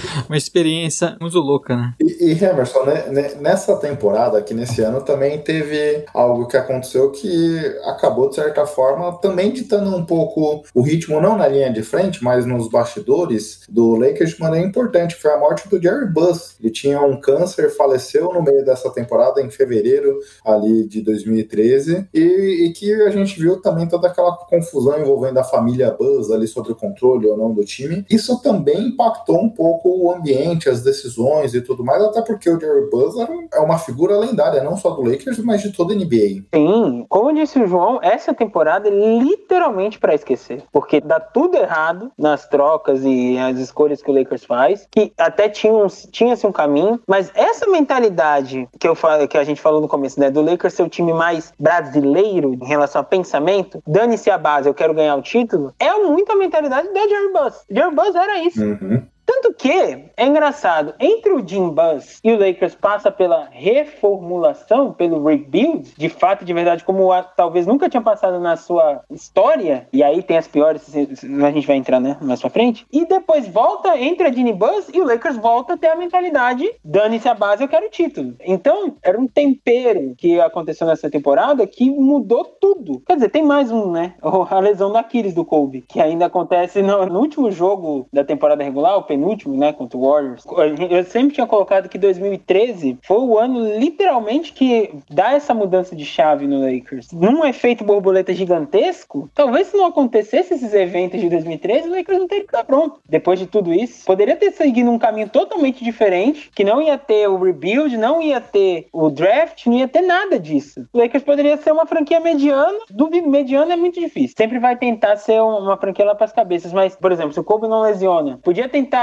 Uma 0.28 0.36
experiência 0.36 1.16
muito 1.20 1.38
louca, 1.38 1.76
né? 1.76 1.94
E, 2.00 2.32
e 2.32 2.44
Emerson, 2.44 2.84
né, 2.84 3.06
né, 3.08 3.34
nessa 3.40 3.76
temporada, 3.76 4.38
aqui 4.38 4.54
nesse 4.54 4.82
ano, 4.82 5.00
também 5.00 5.38
teve 5.38 6.04
algo 6.12 6.46
que 6.46 6.56
aconteceu 6.56 7.10
que 7.10 7.58
acabou, 7.84 8.28
de 8.28 8.36
certa 8.36 8.66
forma, 8.66 9.18
também 9.18 9.52
ditando 9.52 9.94
um 9.94 10.04
pouco 10.04 10.64
o 10.74 10.82
ritmo, 10.82 11.20
não 11.20 11.36
na 11.36 11.48
linha 11.48 11.72
de 11.72 11.82
frente, 11.82 12.22
mas 12.22 12.46
nos 12.46 12.68
bastidores 12.68 13.60
do 13.68 13.96
Lakers 13.96 14.30
de 14.30 14.40
maneira 14.40 14.66
importante. 14.66 15.16
Foi 15.16 15.32
a 15.32 15.38
morte 15.38 15.68
do 15.68 15.80
Jerry 15.80 16.06
Buss. 16.06 16.56
Ele 16.60 16.70
tinha 16.70 17.00
um 17.00 17.20
câncer, 17.20 17.70
faleceu 17.70 18.32
no 18.32 18.42
meio 18.42 18.64
dessa 18.64 18.90
temporada, 18.90 19.40
em 19.40 19.50
fevereiro 19.50 20.18
ali 20.44 20.86
de 20.86 21.00
2013, 21.02 22.08
e, 22.12 22.66
e 22.66 22.72
que 22.72 22.92
a 23.02 23.10
gente 23.10 23.38
viu 23.38 23.60
também 23.60 23.86
toda 23.86 24.08
aquela 24.08 24.36
confusão 24.36 25.00
envolvendo 25.00 25.38
a 25.38 25.44
família 25.44 25.90
Buzz 25.90 26.30
ali 26.30 26.46
sobre 26.46 26.72
o 26.72 26.76
controle 26.76 27.26
ou 27.26 27.36
não 27.36 27.52
do 27.52 27.64
time. 27.64 28.04
Isso 28.10 28.40
também 28.40 28.88
impactou 28.88 29.40
um 29.40 29.48
pouco 29.48 29.81
o 29.88 30.12
ambiente, 30.12 30.68
as 30.68 30.82
decisões 30.82 31.54
e 31.54 31.60
tudo 31.60 31.84
mais, 31.84 32.02
até 32.02 32.22
porque 32.22 32.48
o 32.48 32.58
Jerry 32.58 32.88
Buzz 32.90 33.14
é 33.52 33.60
uma 33.60 33.78
figura 33.78 34.16
lendária, 34.16 34.62
não 34.62 34.76
só 34.76 34.90
do 34.90 35.02
Lakers, 35.02 35.38
mas 35.38 35.62
de 35.62 35.72
toda 35.72 35.92
a 35.92 35.96
NBA. 35.96 36.44
Sim, 36.54 37.06
como 37.08 37.32
disse 37.32 37.58
o 37.58 37.66
João, 37.66 37.98
essa 38.02 38.34
temporada 38.34 38.88
é 38.88 38.90
literalmente 38.90 39.98
para 39.98 40.14
esquecer, 40.14 40.62
porque 40.72 41.00
dá 41.00 41.20
tudo 41.20 41.56
errado 41.56 42.10
nas 42.18 42.46
trocas 42.48 43.04
e 43.04 43.38
as 43.38 43.58
escolhas 43.58 44.02
que 44.02 44.10
o 44.10 44.14
Lakers 44.14 44.44
faz, 44.44 44.86
que 44.90 45.12
até 45.18 45.48
tinha, 45.48 45.72
tinha-se 46.10 46.46
um 46.46 46.52
caminho, 46.52 47.00
mas 47.06 47.30
essa 47.34 47.66
mentalidade 47.66 48.68
que, 48.78 48.88
eu 48.88 48.94
falo, 48.94 49.26
que 49.28 49.38
a 49.38 49.44
gente 49.44 49.60
falou 49.60 49.80
no 49.80 49.88
começo, 49.88 50.18
né, 50.18 50.30
do 50.30 50.42
Lakers 50.42 50.74
ser 50.74 50.82
o 50.82 50.88
time 50.88 51.12
mais 51.12 51.52
brasileiro 51.58 52.54
em 52.54 52.66
relação 52.66 53.00
a 53.00 53.04
pensamento, 53.04 53.82
dane-se 53.86 54.30
a 54.30 54.38
base, 54.38 54.68
eu 54.68 54.74
quero 54.74 54.94
ganhar 54.94 55.16
o 55.16 55.22
título, 55.22 55.72
é 55.78 55.94
muito 55.94 56.30
a 56.32 56.36
mentalidade 56.36 56.92
da 56.92 57.00
Jerry 57.00 57.32
Buss. 57.32 57.64
Jerry 57.70 57.94
Buss 57.94 58.14
era 58.14 58.38
isso. 58.44 58.62
Uhum. 58.62 59.02
Tanto 59.24 59.54
que, 59.54 59.70
é 60.16 60.26
engraçado, 60.26 60.94
entre 60.98 61.32
o 61.32 61.46
Jim 61.46 61.70
Buzz 61.70 62.20
e 62.22 62.32
o 62.32 62.38
Lakers 62.38 62.74
passa 62.74 63.10
pela 63.10 63.48
reformulação, 63.50 64.92
pelo 64.92 65.24
rebuild, 65.24 65.92
de 65.96 66.08
fato, 66.08 66.44
de 66.44 66.52
verdade, 66.52 66.84
como 66.84 67.12
a, 67.12 67.22
talvez 67.22 67.66
nunca 67.66 67.88
tinha 67.88 68.02
passado 68.02 68.38
na 68.40 68.56
sua 68.56 69.02
história, 69.10 69.88
e 69.92 70.02
aí 70.02 70.22
tem 70.22 70.36
as 70.36 70.48
piores, 70.48 70.92
a 70.94 71.50
gente 71.50 71.66
vai 71.66 71.76
entrar 71.76 72.00
né, 72.00 72.16
mais 72.20 72.40
pra 72.40 72.50
frente, 72.50 72.86
e 72.92 73.06
depois 73.06 73.46
volta, 73.48 73.96
entre 73.98 74.26
a 74.26 74.32
Jim 74.32 74.52
Buzz 74.52 74.88
e 74.92 75.00
o 75.00 75.04
Lakers 75.04 75.36
volta 75.36 75.74
a 75.74 75.76
ter 75.76 75.88
a 75.88 75.96
mentalidade, 75.96 76.68
dane-se 76.84 77.28
a 77.28 77.34
base, 77.34 77.62
eu 77.62 77.68
quero 77.68 77.86
o 77.86 77.90
título. 77.90 78.34
Então, 78.40 78.96
era 79.02 79.18
um 79.18 79.26
tempero 79.26 80.14
que 80.16 80.40
aconteceu 80.40 80.86
nessa 80.86 81.10
temporada 81.10 81.66
que 81.66 81.90
mudou 81.90 82.44
tudo. 82.44 83.02
Quer 83.06 83.14
dizer, 83.14 83.30
tem 83.30 83.42
mais 83.42 83.70
um, 83.70 83.90
né? 83.90 84.14
A 84.50 84.60
lesão 84.60 84.90
do 84.90 84.98
Aquiles 84.98 85.34
do 85.34 85.44
Kobe, 85.44 85.82
que 85.88 86.00
ainda 86.00 86.26
acontece 86.26 86.82
no, 86.82 87.06
no 87.06 87.20
último 87.20 87.50
jogo 87.50 88.06
da 88.12 88.24
temporada 88.24 88.62
regular, 88.62 88.98
o 88.98 89.02
penúltimo, 89.12 89.56
né, 89.56 89.72
contra 89.74 89.98
o 89.98 90.08
Warriors. 90.08 90.44
Eu 90.90 91.04
sempre 91.04 91.34
tinha 91.34 91.46
colocado 91.46 91.88
que 91.88 91.98
2013 91.98 92.98
foi 93.02 93.18
o 93.18 93.38
ano 93.38 93.78
literalmente 93.78 94.52
que 94.54 94.90
dá 95.10 95.34
essa 95.34 95.52
mudança 95.52 95.94
de 95.94 96.04
chave 96.04 96.46
no 96.46 96.60
Lakers. 96.60 97.12
Num 97.12 97.44
efeito 97.44 97.84
borboleta 97.84 98.32
gigantesco, 98.32 99.28
talvez 99.34 99.66
se 99.66 99.76
não 99.76 99.86
acontecesse 99.86 100.54
esses 100.54 100.72
eventos 100.72 101.20
de 101.20 101.28
2013, 101.28 101.88
o 101.88 101.92
Lakers 101.92 102.18
não 102.18 102.26
teria 102.26 102.44
que 102.44 102.48
estar 102.48 102.64
pronto. 102.64 103.00
Depois 103.06 103.38
de 103.38 103.46
tudo 103.46 103.72
isso, 103.72 104.06
poderia 104.06 104.34
ter 104.34 104.50
seguido 104.52 104.90
um 104.90 104.98
caminho 104.98 105.28
totalmente 105.28 105.84
diferente, 105.84 106.50
que 106.54 106.64
não 106.64 106.80
ia 106.80 106.96
ter 106.96 107.28
o 107.28 107.36
rebuild, 107.36 107.96
não 107.98 108.22
ia 108.22 108.40
ter 108.40 108.88
o 108.92 109.10
draft, 109.10 109.66
não 109.66 109.74
ia 109.74 109.88
ter 109.88 110.00
nada 110.00 110.38
disso. 110.38 110.86
O 110.92 110.98
Lakers 110.98 111.24
poderia 111.24 111.58
ser 111.58 111.72
uma 111.72 111.84
franquia 111.84 112.18
mediana, 112.18 112.78
duvido, 112.90 113.28
mediana 113.28 113.74
é 113.74 113.76
muito 113.76 114.00
difícil. 114.00 114.34
Sempre 114.38 114.58
vai 114.58 114.76
tentar 114.76 115.16
ser 115.16 115.40
uma 115.42 115.76
franquia 115.76 116.04
lá 116.06 116.14
para 116.14 116.24
as 116.24 116.32
cabeças, 116.32 116.72
mas, 116.72 116.96
por 116.96 117.12
exemplo, 117.12 117.32
se 117.32 117.40
o 117.40 117.44
Kobe 117.44 117.68
não 117.68 117.82
lesiona, 117.82 118.38
podia 118.42 118.68
tentar 118.68 119.01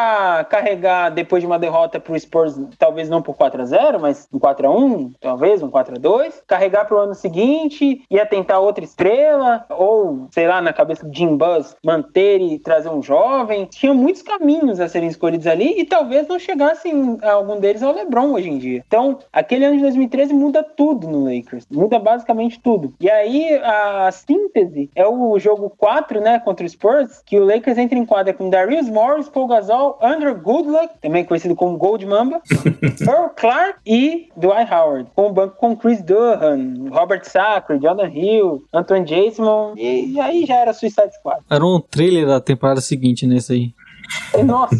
carregar 0.49 1.09
depois 1.09 1.41
de 1.41 1.47
uma 1.47 1.59
derrota 1.59 1.99
pro 1.99 2.19
Spurs, 2.19 2.59
talvez 2.77 3.09
não 3.09 3.21
por 3.21 3.35
4 3.35 3.61
a 3.61 3.65
0 3.65 3.99
mas 3.99 4.27
um 4.31 4.39
4 4.39 4.67
a 4.67 4.71
1 4.71 5.13
talvez 5.19 5.61
um 5.63 5.69
4 5.69 5.95
a 5.95 5.99
2 5.99 6.43
carregar 6.47 6.85
pro 6.85 6.99
ano 6.99 7.15
seguinte, 7.15 8.03
ia 8.09 8.25
tentar 8.25 8.59
outra 8.59 8.83
estrela, 8.83 9.65
ou, 9.69 10.27
sei 10.31 10.47
lá, 10.47 10.61
na 10.61 10.73
cabeça 10.73 11.05
do 11.05 11.15
Jim 11.15 11.37
Buzz, 11.37 11.75
manter 11.83 12.41
e 12.41 12.59
trazer 12.59 12.89
um 12.89 13.01
jovem. 13.01 13.65
Tinha 13.65 13.93
muitos 13.93 14.21
caminhos 14.21 14.79
a 14.79 14.87
serem 14.87 15.09
escolhidos 15.09 15.47
ali 15.47 15.79
e 15.79 15.85
talvez 15.85 16.27
não 16.27 16.39
chegassem 16.39 17.17
algum 17.21 17.59
deles 17.59 17.83
ao 17.83 17.93
LeBron 17.93 18.31
hoje 18.31 18.49
em 18.49 18.57
dia. 18.57 18.83
Então, 18.87 19.19
aquele 19.31 19.65
ano 19.65 19.75
de 19.75 19.81
2013 19.83 20.33
muda 20.33 20.63
tudo 20.63 21.07
no 21.07 21.23
Lakers, 21.23 21.65
muda 21.71 21.99
basicamente 21.99 22.59
tudo. 22.59 22.93
E 22.99 23.09
aí, 23.09 23.59
a 23.63 24.11
síntese 24.11 24.89
é 24.95 25.07
o 25.07 25.37
jogo 25.39 25.69
4, 25.77 26.19
né, 26.19 26.39
contra 26.39 26.65
o 26.65 26.69
Spurs, 26.69 27.21
que 27.25 27.39
o 27.39 27.45
Lakers 27.45 27.77
entra 27.77 27.97
em 27.97 28.05
quadra 28.05 28.33
com 28.33 28.49
Darius 28.49 28.89
Morris, 28.89 29.29
Paul 29.29 29.47
Gasol, 29.47 29.88
Andrew 30.01 30.35
Goodluck, 30.35 30.89
também 31.01 31.23
conhecido 31.23 31.55
como 31.55 31.77
Gold 31.77 32.05
Mamba, 32.05 32.41
Earl 33.01 33.29
Clark 33.35 33.79
e 33.85 34.29
Dwight 34.35 34.73
Howard, 34.73 35.09
com 35.15 35.27
o 35.27 35.33
banco 35.33 35.55
com 35.57 35.75
Chris 35.75 36.01
Durham, 36.01 36.89
Robert 36.91 37.23
Sacre, 37.25 37.79
Jordan 37.81 38.09
Hill, 38.09 38.63
Antoine 38.73 39.05
Jason, 39.05 39.73
e, 39.77 40.13
e 40.13 40.19
aí 40.19 40.45
já 40.45 40.55
era 40.55 40.73
Suicide 40.73 41.13
Squad. 41.15 41.41
Era 41.49 41.65
um 41.65 41.79
trailer 41.79 42.27
da 42.27 42.39
temporada 42.39 42.81
seguinte 42.81 43.25
nesse 43.25 43.53
aí. 43.53 43.73
Nossa, 44.45 44.75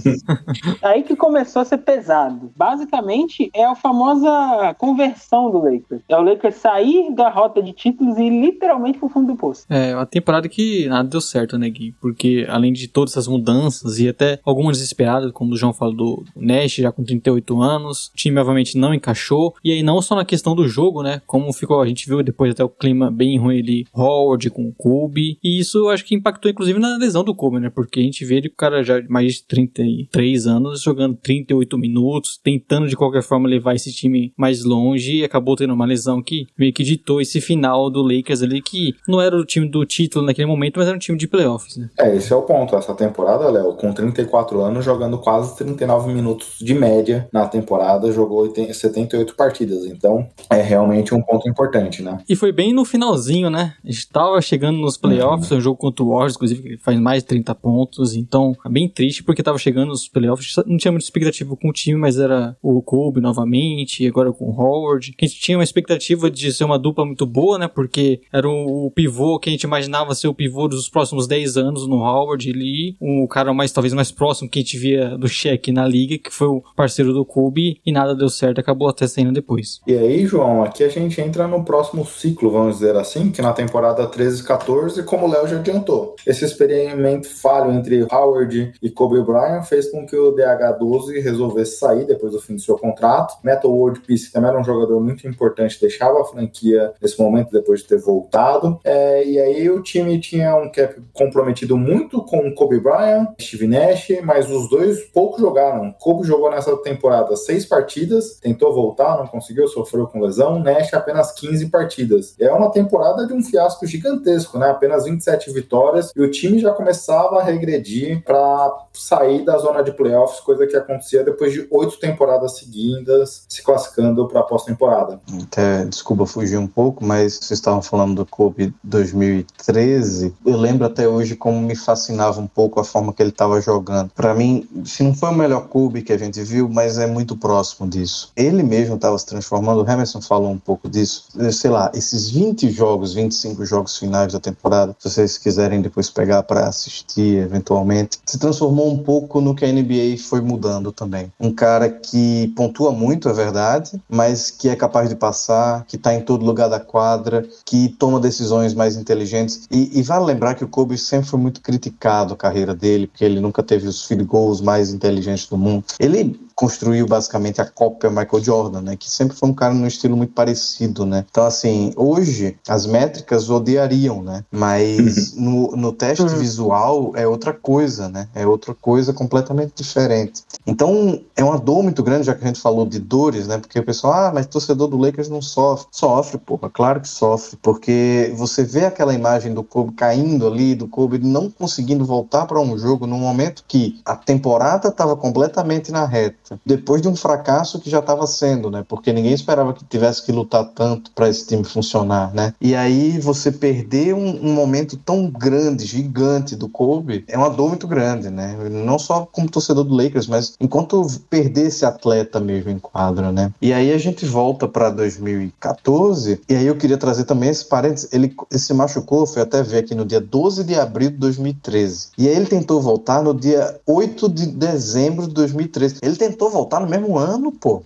aí 0.82 1.04
que 1.04 1.16
começou 1.16 1.62
a 1.62 1.66
ser 1.66 1.80
pesado. 1.80 2.52
Basicamente, 2.56 3.50
é 3.54 3.66
a 3.66 3.76
famosa 3.76 4.74
conversão 4.78 5.52
do 5.52 5.60
Lakers. 5.60 6.02
É 6.08 6.18
o 6.18 6.22
Lakers 6.22 6.56
sair 6.56 7.14
da 7.14 7.30
rota 7.30 7.62
de 7.62 7.74
títulos 7.74 8.18
e 8.18 8.24
ir 8.24 8.42
literalmente 8.42 9.00
pro 9.00 9.10
fundo 9.10 9.34
do 9.34 9.38
poço. 9.38 9.66
É, 9.70 9.96
uma 9.96 10.06
temporada 10.06 10.48
que 10.48 10.88
nada 10.88 11.10
deu 11.10 11.22
certo, 11.22 11.58
né, 11.58 11.70
Gui? 11.70 11.94
Porque 12.02 12.46
além 12.50 12.74
de 12.74 12.88
todas 12.88 13.14
essas 13.14 13.28
mudanças 13.28 14.00
e 14.00 14.08
até 14.10 14.40
algumas 14.44 14.78
desesperadas, 14.78 15.32
como 15.32 15.54
o 15.54 15.58
João 15.58 15.74
falou 15.74 15.96
do 15.96 16.24
Nash, 16.36 16.76
já 16.76 16.92
com 16.92 17.04
38 17.04 17.62
anos, 17.62 18.08
o 18.08 18.16
time 18.16 18.40
obviamente 18.40 18.78
não 18.78 18.94
encaixou. 18.94 19.54
E 19.64 19.72
aí, 19.72 19.84
não 19.84 20.02
só 20.02 20.16
na 20.16 20.26
questão 20.26 20.56
do 20.56 20.68
jogo, 20.68 21.02
né? 21.02 21.22
Como 21.26 21.52
ficou, 21.54 21.82
a 21.82 21.88
gente 21.88 22.08
viu 22.08 22.22
depois 22.24 22.52
até 22.52 22.64
o 22.64 22.70
clima 22.70 23.12
bem 23.12 23.38
ruim 23.38 23.60
ali, 23.60 23.86
Howard 23.94 24.50
com 24.50 24.68
o 24.68 24.74
Kobe. 24.74 25.38
E 25.44 25.60
isso 25.60 25.90
acho 25.90 26.06
que 26.06 26.16
impactou 26.16 26.50
inclusive 26.50 26.80
na 26.80 26.98
lesão 26.98 27.24
do 27.24 27.36
Kobe, 27.36 27.60
né? 27.60 27.70
Porque 27.70 28.00
a 28.00 28.04
gente 28.04 28.26
vê 28.26 28.38
ele, 28.38 28.48
o 28.48 28.56
cara 28.56 28.84
já 28.84 29.02
de 29.28 29.44
33 29.44 30.48
anos, 30.48 30.82
jogando 30.82 31.18
38 31.18 31.78
minutos, 31.78 32.40
tentando 32.44 32.88
de 32.88 32.96
qualquer 32.96 33.24
forma 33.24 33.48
levar 33.48 33.76
esse 33.76 33.92
time 33.92 34.34
mais 34.38 34.64
longe 34.64 35.18
e 35.18 35.24
acabou 35.24 35.56
tendo 35.56 35.74
uma 35.74 35.86
lesão 35.86 36.22
que 36.22 36.48
meio 36.58 36.74
que 36.74 36.84
ditou 36.84 37.22
esse 37.22 37.42
final 37.42 37.90
do 37.90 38.02
Lakers 38.02 38.42
ali, 38.42 38.62
que 38.62 38.96
não 39.08 39.22
era 39.22 39.36
o 39.36 39.46
time 39.46 39.68
do 39.68 39.86
título 39.86 40.26
naquele 40.26 40.48
momento, 40.48 40.78
mas 40.78 40.88
era 40.88 40.96
um 40.96 41.00
time 41.00 41.18
de 41.18 41.28
playoffs, 41.28 41.78
né? 41.78 41.90
É, 42.00 42.16
esse 42.16 42.32
é 42.32 42.36
o 42.36 42.42
ponto. 42.42 42.76
Essa 42.76 42.94
temporada, 42.94 43.50
Léo, 43.50 43.74
com 43.74 43.92
34 43.92 44.62
anos, 44.62 44.86
jogando 44.86 45.18
quase 45.18 45.56
39 45.58 46.14
minutos 46.14 46.58
de 46.60 46.74
média 46.74 47.28
na 47.32 47.48
temporada, 47.48 48.12
jogou 48.12 48.52
78 48.74 49.36
partidas. 49.36 49.86
Então, 49.86 50.28
é 50.50 50.62
realmente 50.62 51.14
um 51.14 51.22
ponto 51.22 51.48
importante, 51.50 52.02
né? 52.02 52.20
E 52.28 52.36
foi 52.36 52.52
bem 52.52 52.74
no 52.74 52.86
finalzinho, 52.86 53.50
né? 53.50 53.74
A 53.84 53.92
gente 53.92 54.10
tava 54.10 54.42
chegando 54.42 54.78
nos 54.78 54.98
playoffs, 54.98 55.52
uhum. 55.52 55.58
um 55.58 55.62
jogo 55.62 55.78
contra 55.78 56.04
o 56.04 56.10
Warriors, 56.10 56.36
inclusive, 56.36 56.62
que 56.62 56.78
faz 56.78 57.00
mais 57.00 57.24
de 57.24 57.30
30 57.30 57.56
pontos, 57.56 58.16
então 58.16 58.56
é 58.66 58.70
bem 58.70 58.88
triste 58.88 59.09
porque 59.24 59.44
tava 59.44 59.58
chegando 59.58 59.90
nos 59.90 60.08
playoffs, 60.08 60.56
não 60.66 60.78
tinha 60.78 60.92
muita 60.92 61.06
expectativa 61.06 61.56
com 61.56 61.70
o 61.70 61.74
time, 61.74 62.00
mas 62.00 62.18
era 62.18 62.56
o 62.62 62.82
Kobe 62.82 63.22
novamente, 63.22 64.08
agora 64.08 64.32
com 64.32 64.46
o 64.46 64.62
Howard. 64.62 65.14
A 65.20 65.26
gente 65.26 65.40
tinha 65.40 65.58
uma 65.58 65.64
expectativa 65.64 66.30
de 66.30 66.52
ser 66.54 66.64
uma 66.64 66.80
dupla 66.80 67.06
muito 67.06 67.26
boa, 67.26 67.58
né? 67.58 67.68
Porque 67.68 68.22
era 68.32 68.48
o 68.48 68.92
pivô 68.92 69.40
que 69.40 69.50
a 69.50 69.52
gente 69.52 69.64
imaginava 69.64 70.16
ser 70.16 70.28
o 70.28 70.34
pivô 70.34 70.68
dos 70.68 70.90
próximos 70.90 71.28
10 71.28 71.58
anos 71.58 71.88
no 71.88 71.98
Howard 71.98 72.50
ali, 72.50 72.96
o 73.00 73.28
cara 73.28 73.54
mais 73.54 73.72
talvez 73.72 73.94
mais 73.94 74.12
próximo 74.12 74.50
que 74.50 74.60
a 74.60 74.62
gente 74.62 74.78
via 74.78 75.18
do 75.18 75.28
cheque 75.28 75.72
na 75.72 75.88
liga, 75.88 76.18
que 76.18 76.32
foi 76.32 76.48
o 76.48 76.64
parceiro 76.76 77.14
do 77.14 77.26
Kobe, 77.26 77.80
e 77.86 77.92
nada 77.92 78.16
deu 78.16 78.30
certo, 78.30 78.60
acabou 78.60 78.88
até 78.88 79.08
saindo 79.08 79.32
depois. 79.32 79.80
E 79.88 79.98
aí, 79.98 80.26
João, 80.26 80.64
aqui 80.64 80.84
a 80.84 80.90
gente 80.90 81.20
entra 81.22 81.48
no 81.48 81.64
próximo 81.64 82.06
ciclo, 82.06 82.52
vamos 82.52 82.80
dizer 82.80 82.96
assim, 82.96 83.32
que 83.32 83.42
na 83.42 83.54
temporada 83.54 84.06
13 84.08 84.44
14, 84.44 85.04
como 85.04 85.26
o 85.26 85.30
Léo 85.30 85.48
já 85.48 85.58
adiantou. 85.58 86.16
Esse 86.26 86.46
experimento 86.46 87.28
falho 87.28 87.72
entre 87.72 88.06
Howard 88.12 88.74
e 88.82 88.90
Kobe 89.00 89.24
Bryant 89.24 89.64
fez 89.64 89.90
com 89.90 90.06
que 90.06 90.14
o 90.18 90.36
DH12 90.36 91.24
resolvesse 91.24 91.78
sair 91.78 92.04
depois 92.04 92.34
do 92.34 92.42
fim 92.42 92.56
do 92.56 92.62
seu 92.62 92.78
contrato. 92.78 93.38
Metal 93.42 93.72
World 93.72 94.02
Peace, 94.02 94.26
que 94.26 94.34
também 94.34 94.50
era 94.50 94.60
um 94.60 94.64
jogador 94.64 95.00
muito 95.00 95.26
importante, 95.26 95.80
deixava 95.80 96.20
a 96.20 96.26
franquia 96.26 96.92
nesse 97.02 97.18
momento 97.18 97.50
depois 97.50 97.80
de 97.80 97.88
ter 97.88 97.98
voltado. 97.98 98.78
É, 98.84 99.26
e 99.26 99.40
aí 99.40 99.70
o 99.70 99.82
time 99.82 100.20
tinha 100.20 100.54
um 100.54 100.70
cap 100.70 101.02
comprometido 101.14 101.78
muito 101.78 102.22
com 102.26 102.54
Kobe 102.54 102.78
Bryant, 102.78 103.30
Steve 103.40 103.68
Nash, 103.68 104.10
mas 104.22 104.52
os 104.52 104.70
dois 104.70 105.00
pouco 105.14 105.40
jogaram. 105.40 105.96
Kobe 105.98 106.28
jogou 106.28 106.52
nessa 106.52 106.76
temporada 106.76 107.38
seis 107.38 107.66
partidas, 107.66 108.38
tentou 108.42 108.74
voltar, 108.74 109.18
não 109.18 109.28
conseguiu, 109.28 109.66
sofreu 109.70 110.08
com 110.08 110.20
lesão. 110.20 110.60
Nash 110.60 110.94
apenas 110.94 111.32
15 111.32 111.68
partidas. 111.68 112.36
É 112.38 112.52
uma 112.52 112.70
temporada 112.70 113.26
de 113.26 113.32
um 113.32 113.42
fiasco 113.42 113.88
gigantesco, 113.88 114.60
né? 114.60 114.70
Apenas 114.70 115.06
27 115.06 115.54
vitórias 115.54 116.12
e 116.14 116.22
o 116.22 116.30
time 116.30 116.60
já 116.60 116.74
começava 116.74 117.40
a 117.40 117.44
regredir 117.44 118.22
para 118.26 118.89
sair 118.94 119.44
da 119.44 119.58
zona 119.58 119.82
de 119.82 119.92
playoffs, 119.92 120.40
coisa 120.40 120.66
que 120.68 120.76
acontecia 120.76 121.24
depois 121.24 121.54
de 121.54 121.68
oito 121.72 122.00
temporadas 122.00 122.58
seguidas, 122.58 123.46
se 123.48 123.64
classificando 123.64 124.28
para 124.28 124.42
a 124.42 124.44
pós-temporada. 124.44 125.20
Até, 125.44 125.86
desculpa 125.86 126.26
fugir 126.26 126.58
um 126.58 126.68
pouco, 126.68 127.04
mas 127.04 127.36
vocês 127.36 127.60
estavam 127.60 127.82
falando 127.82 128.16
do 128.16 128.26
Kobe 128.26 128.74
2013. 128.84 130.34
Eu 130.46 130.58
lembro 130.58 130.86
até 130.86 131.08
hoje 131.08 131.36
como 131.36 131.62
me 131.62 131.76
fascinava 131.76 132.40
um 132.40 132.48
pouco 132.48 132.80
a 132.80 132.84
forma 132.84 133.14
que 133.14 133.22
ele 133.22 133.30
estava 133.30 133.62
jogando. 133.62 134.12
Para 134.12 134.34
mim, 134.34 134.68
se 134.86 135.04
não 135.04 135.14
foi 135.14 135.30
o 135.30 135.34
melhor 135.34 135.68
Kobe 135.68 136.02
que 136.02 136.14
a 136.14 136.18
gente 136.18 136.42
viu, 136.42 136.68
mas 136.70 136.98
é 136.98 137.08
muito 137.08 137.36
próximo 137.38 137.88
disso. 137.88 138.32
Ele 138.36 138.64
mesmo 138.64 138.96
estava 138.96 139.18
se 139.18 139.26
transformando, 139.26 139.84
o 139.84 139.90
Emerson 139.90 140.22
falou 140.22 140.52
um 140.52 140.58
pouco 140.58 140.90
disso. 140.90 141.26
Sei 141.52 141.70
lá, 141.70 141.92
esses 141.94 142.30
20 142.30 142.70
jogos, 142.70 143.14
25 143.14 143.66
jogos 143.66 143.98
finais 143.98 144.34
da 144.34 144.40
temporada, 144.40 144.96
se 145.00 145.10
vocês 145.10 145.38
quiserem 145.38 145.82
depois 145.82 146.10
pegar 146.10 146.44
para 146.44 146.68
assistir 146.68 147.38
eventualmente, 147.38 148.20
se 148.26 148.38
transformou 148.38 148.79
um 148.88 148.98
pouco 148.98 149.42
no 149.42 149.56
que 149.56 149.66
a 149.66 149.72
NBA 149.72 150.18
foi 150.20 150.42
mudando 150.42 150.92
também. 150.92 151.32
Um 151.40 151.52
cara 151.52 151.90
que 151.90 152.54
pontua 152.56 152.92
muito, 152.92 153.28
é 153.30 153.34
verdade, 153.34 154.00
mas 154.10 154.52
que 154.52 154.70
é 154.70 154.76
capaz 154.76 155.10
de 155.10 155.16
passar, 155.16 155.86
que 155.86 155.96
está 155.96 156.14
em 156.14 156.22
todo 156.22 156.46
lugar 156.46 156.70
da 156.70 156.80
quadra, 156.80 157.46
que 157.66 157.90
toma 157.90 158.20
decisões 158.20 158.74
mais 158.74 158.96
inteligentes. 158.96 159.68
E, 159.72 160.00
e 160.00 160.02
vale 160.02 160.26
lembrar 160.26 160.56
que 160.56 160.64
o 160.64 160.68
Kobe 160.68 160.98
sempre 160.98 161.28
foi 161.28 161.40
muito 161.40 161.62
criticado 161.62 162.34
a 162.34 162.38
carreira 162.38 162.74
dele, 162.74 163.08
porque 163.08 163.26
ele 163.26 163.40
nunca 163.40 163.64
teve 163.64 163.88
os 163.88 164.06
field 164.06 164.24
goals 164.24 164.62
mais 164.62 164.94
inteligentes 164.94 165.48
do 165.48 165.58
mundo. 165.58 165.84
Ele 166.00 166.40
construiu 166.60 167.08
basicamente 167.08 167.62
a 167.62 167.66
cópia 167.66 168.10
Michael 168.10 168.44
Jordan, 168.44 168.82
né? 168.82 168.98
Que 168.98 169.10
sempre 169.10 169.38
foi 169.38 169.48
um 169.48 169.54
cara 169.54 169.74
num 169.74 169.88
estilo 169.88 170.18
muito 170.18 170.34
parecido, 170.34 171.06
né? 171.06 171.24
Então, 171.32 171.46
assim, 171.46 171.94
hoje 171.96 172.58
as 172.68 172.86
métricas 172.86 173.50
odiariam, 173.50 174.22
né? 174.22 174.44
Mas 174.52 175.34
no, 175.38 175.72
no 175.78 175.94
teste 175.94 176.28
visual 176.36 177.14
é 177.16 177.26
outra 177.26 177.54
coisa, 177.54 178.10
né? 178.10 178.28
É 178.36 178.46
outra 178.46 178.76
coisa 178.76 179.14
completamente 179.14 179.72
diferente. 179.74 180.44
Então, 180.68 181.22
é 181.34 181.42
uma 181.42 181.58
dor 181.58 181.82
muito 181.82 182.04
grande, 182.04 182.26
já 182.26 182.36
que 182.36 182.44
a 182.44 182.48
gente 182.48 182.60
falou 182.60 182.86
de 182.86 183.00
dores, 183.00 183.48
né? 183.48 183.58
Porque 183.58 183.80
o 183.80 183.86
pessoal, 183.86 184.14
ah, 184.14 184.32
mas 184.34 184.46
torcedor 184.46 184.90
do 184.90 184.98
Lakers 184.98 185.30
não 185.30 185.42
sofre. 185.42 185.88
Sofre, 185.92 186.40
porra, 186.40 186.70
claro 186.70 187.00
que 187.00 187.08
sofre. 187.08 187.58
Porque 187.62 188.34
você 188.36 188.66
vê 188.66 188.84
aquela 188.84 189.14
imagem 189.14 189.54
do 189.54 189.64
Kobe 189.64 189.94
caindo 189.94 190.46
ali, 190.46 190.76
do 190.76 190.90
Kobe 190.90 191.20
não 191.20 191.50
conseguindo 191.50 192.04
voltar 192.04 192.46
para 192.46 192.60
um 192.60 192.78
jogo 192.78 193.08
num 193.08 193.20
momento 193.20 193.64
que 193.66 194.02
a 194.04 194.18
temporada 194.18 194.90
estava 194.90 195.16
completamente 195.16 195.90
na 195.90 196.06
reta 196.06 196.49
depois 196.66 197.02
de 197.02 197.08
um 197.08 197.16
fracasso 197.16 197.80
que 197.80 197.90
já 197.90 198.00
estava 198.00 198.26
sendo, 198.28 198.70
né? 198.70 198.84
Porque 198.88 199.12
ninguém 199.12 199.34
esperava 199.34 199.74
que 199.74 199.84
tivesse 199.86 200.26
que 200.26 200.32
lutar 200.32 200.66
tanto 200.66 201.12
para 201.12 201.30
esse 201.30 201.48
time 201.48 201.64
funcionar, 201.64 202.34
né? 202.34 202.54
E 202.62 202.76
aí 202.76 203.20
você 203.20 203.52
perder 203.52 204.14
um, 204.14 204.48
um, 204.48 204.54
momento 204.54 204.98
tão 204.98 205.30
grande, 205.30 205.86
gigante 205.86 206.56
do 206.56 206.70
Kobe, 206.70 207.26
é 207.28 207.38
uma 207.38 207.50
dor 207.50 207.70
muito 207.70 207.88
grande, 207.88 208.30
né? 208.30 208.58
Não 208.70 209.00
só 209.00 209.28
como 209.32 209.50
torcedor 209.50 209.84
do 209.84 209.96
Lakers, 209.96 210.28
mas 210.28 210.56
enquanto 210.60 211.06
perder 211.30 211.68
esse 211.68 211.86
atleta 211.86 212.40
mesmo 212.40 212.72
em 212.72 212.80
quadra, 212.80 213.32
né? 213.32 213.52
E 213.62 213.74
aí 213.74 213.92
a 213.92 213.98
gente 213.98 214.26
volta 214.26 214.68
para 214.68 214.90
2014, 214.90 216.42
e 216.48 216.56
aí 216.56 216.66
eu 216.66 216.76
queria 216.76 216.98
trazer 216.98 217.26
também 217.26 217.50
esse 217.50 217.66
parênteses, 217.66 218.10
ele, 218.12 218.34
ele 218.50 218.60
se 218.60 218.74
machucou, 218.74 219.26
foi 219.26 219.42
até 219.42 219.62
ver 219.62 219.80
aqui 219.80 219.96
no 219.96 220.06
dia 220.06 220.22
12 220.22 220.64
de 220.64 220.76
abril 220.76 221.10
de 221.10 221.18
2013. 221.18 222.10
E 222.18 222.28
aí 222.28 222.36
ele 222.36 222.46
tentou 222.46 222.82
voltar 222.82 223.22
no 223.24 223.34
dia 223.34 223.80
8 223.86 224.30
de 224.30 224.48
dezembro 224.48 225.28
de 225.28 225.34
2013. 225.34 225.98
Ele 226.02 226.16
tentou 226.16 226.39
tentou 226.40 226.50
voltar 226.50 226.80
no 226.80 226.88
mesmo 226.88 227.18
ano, 227.18 227.52
pô. 227.52 227.84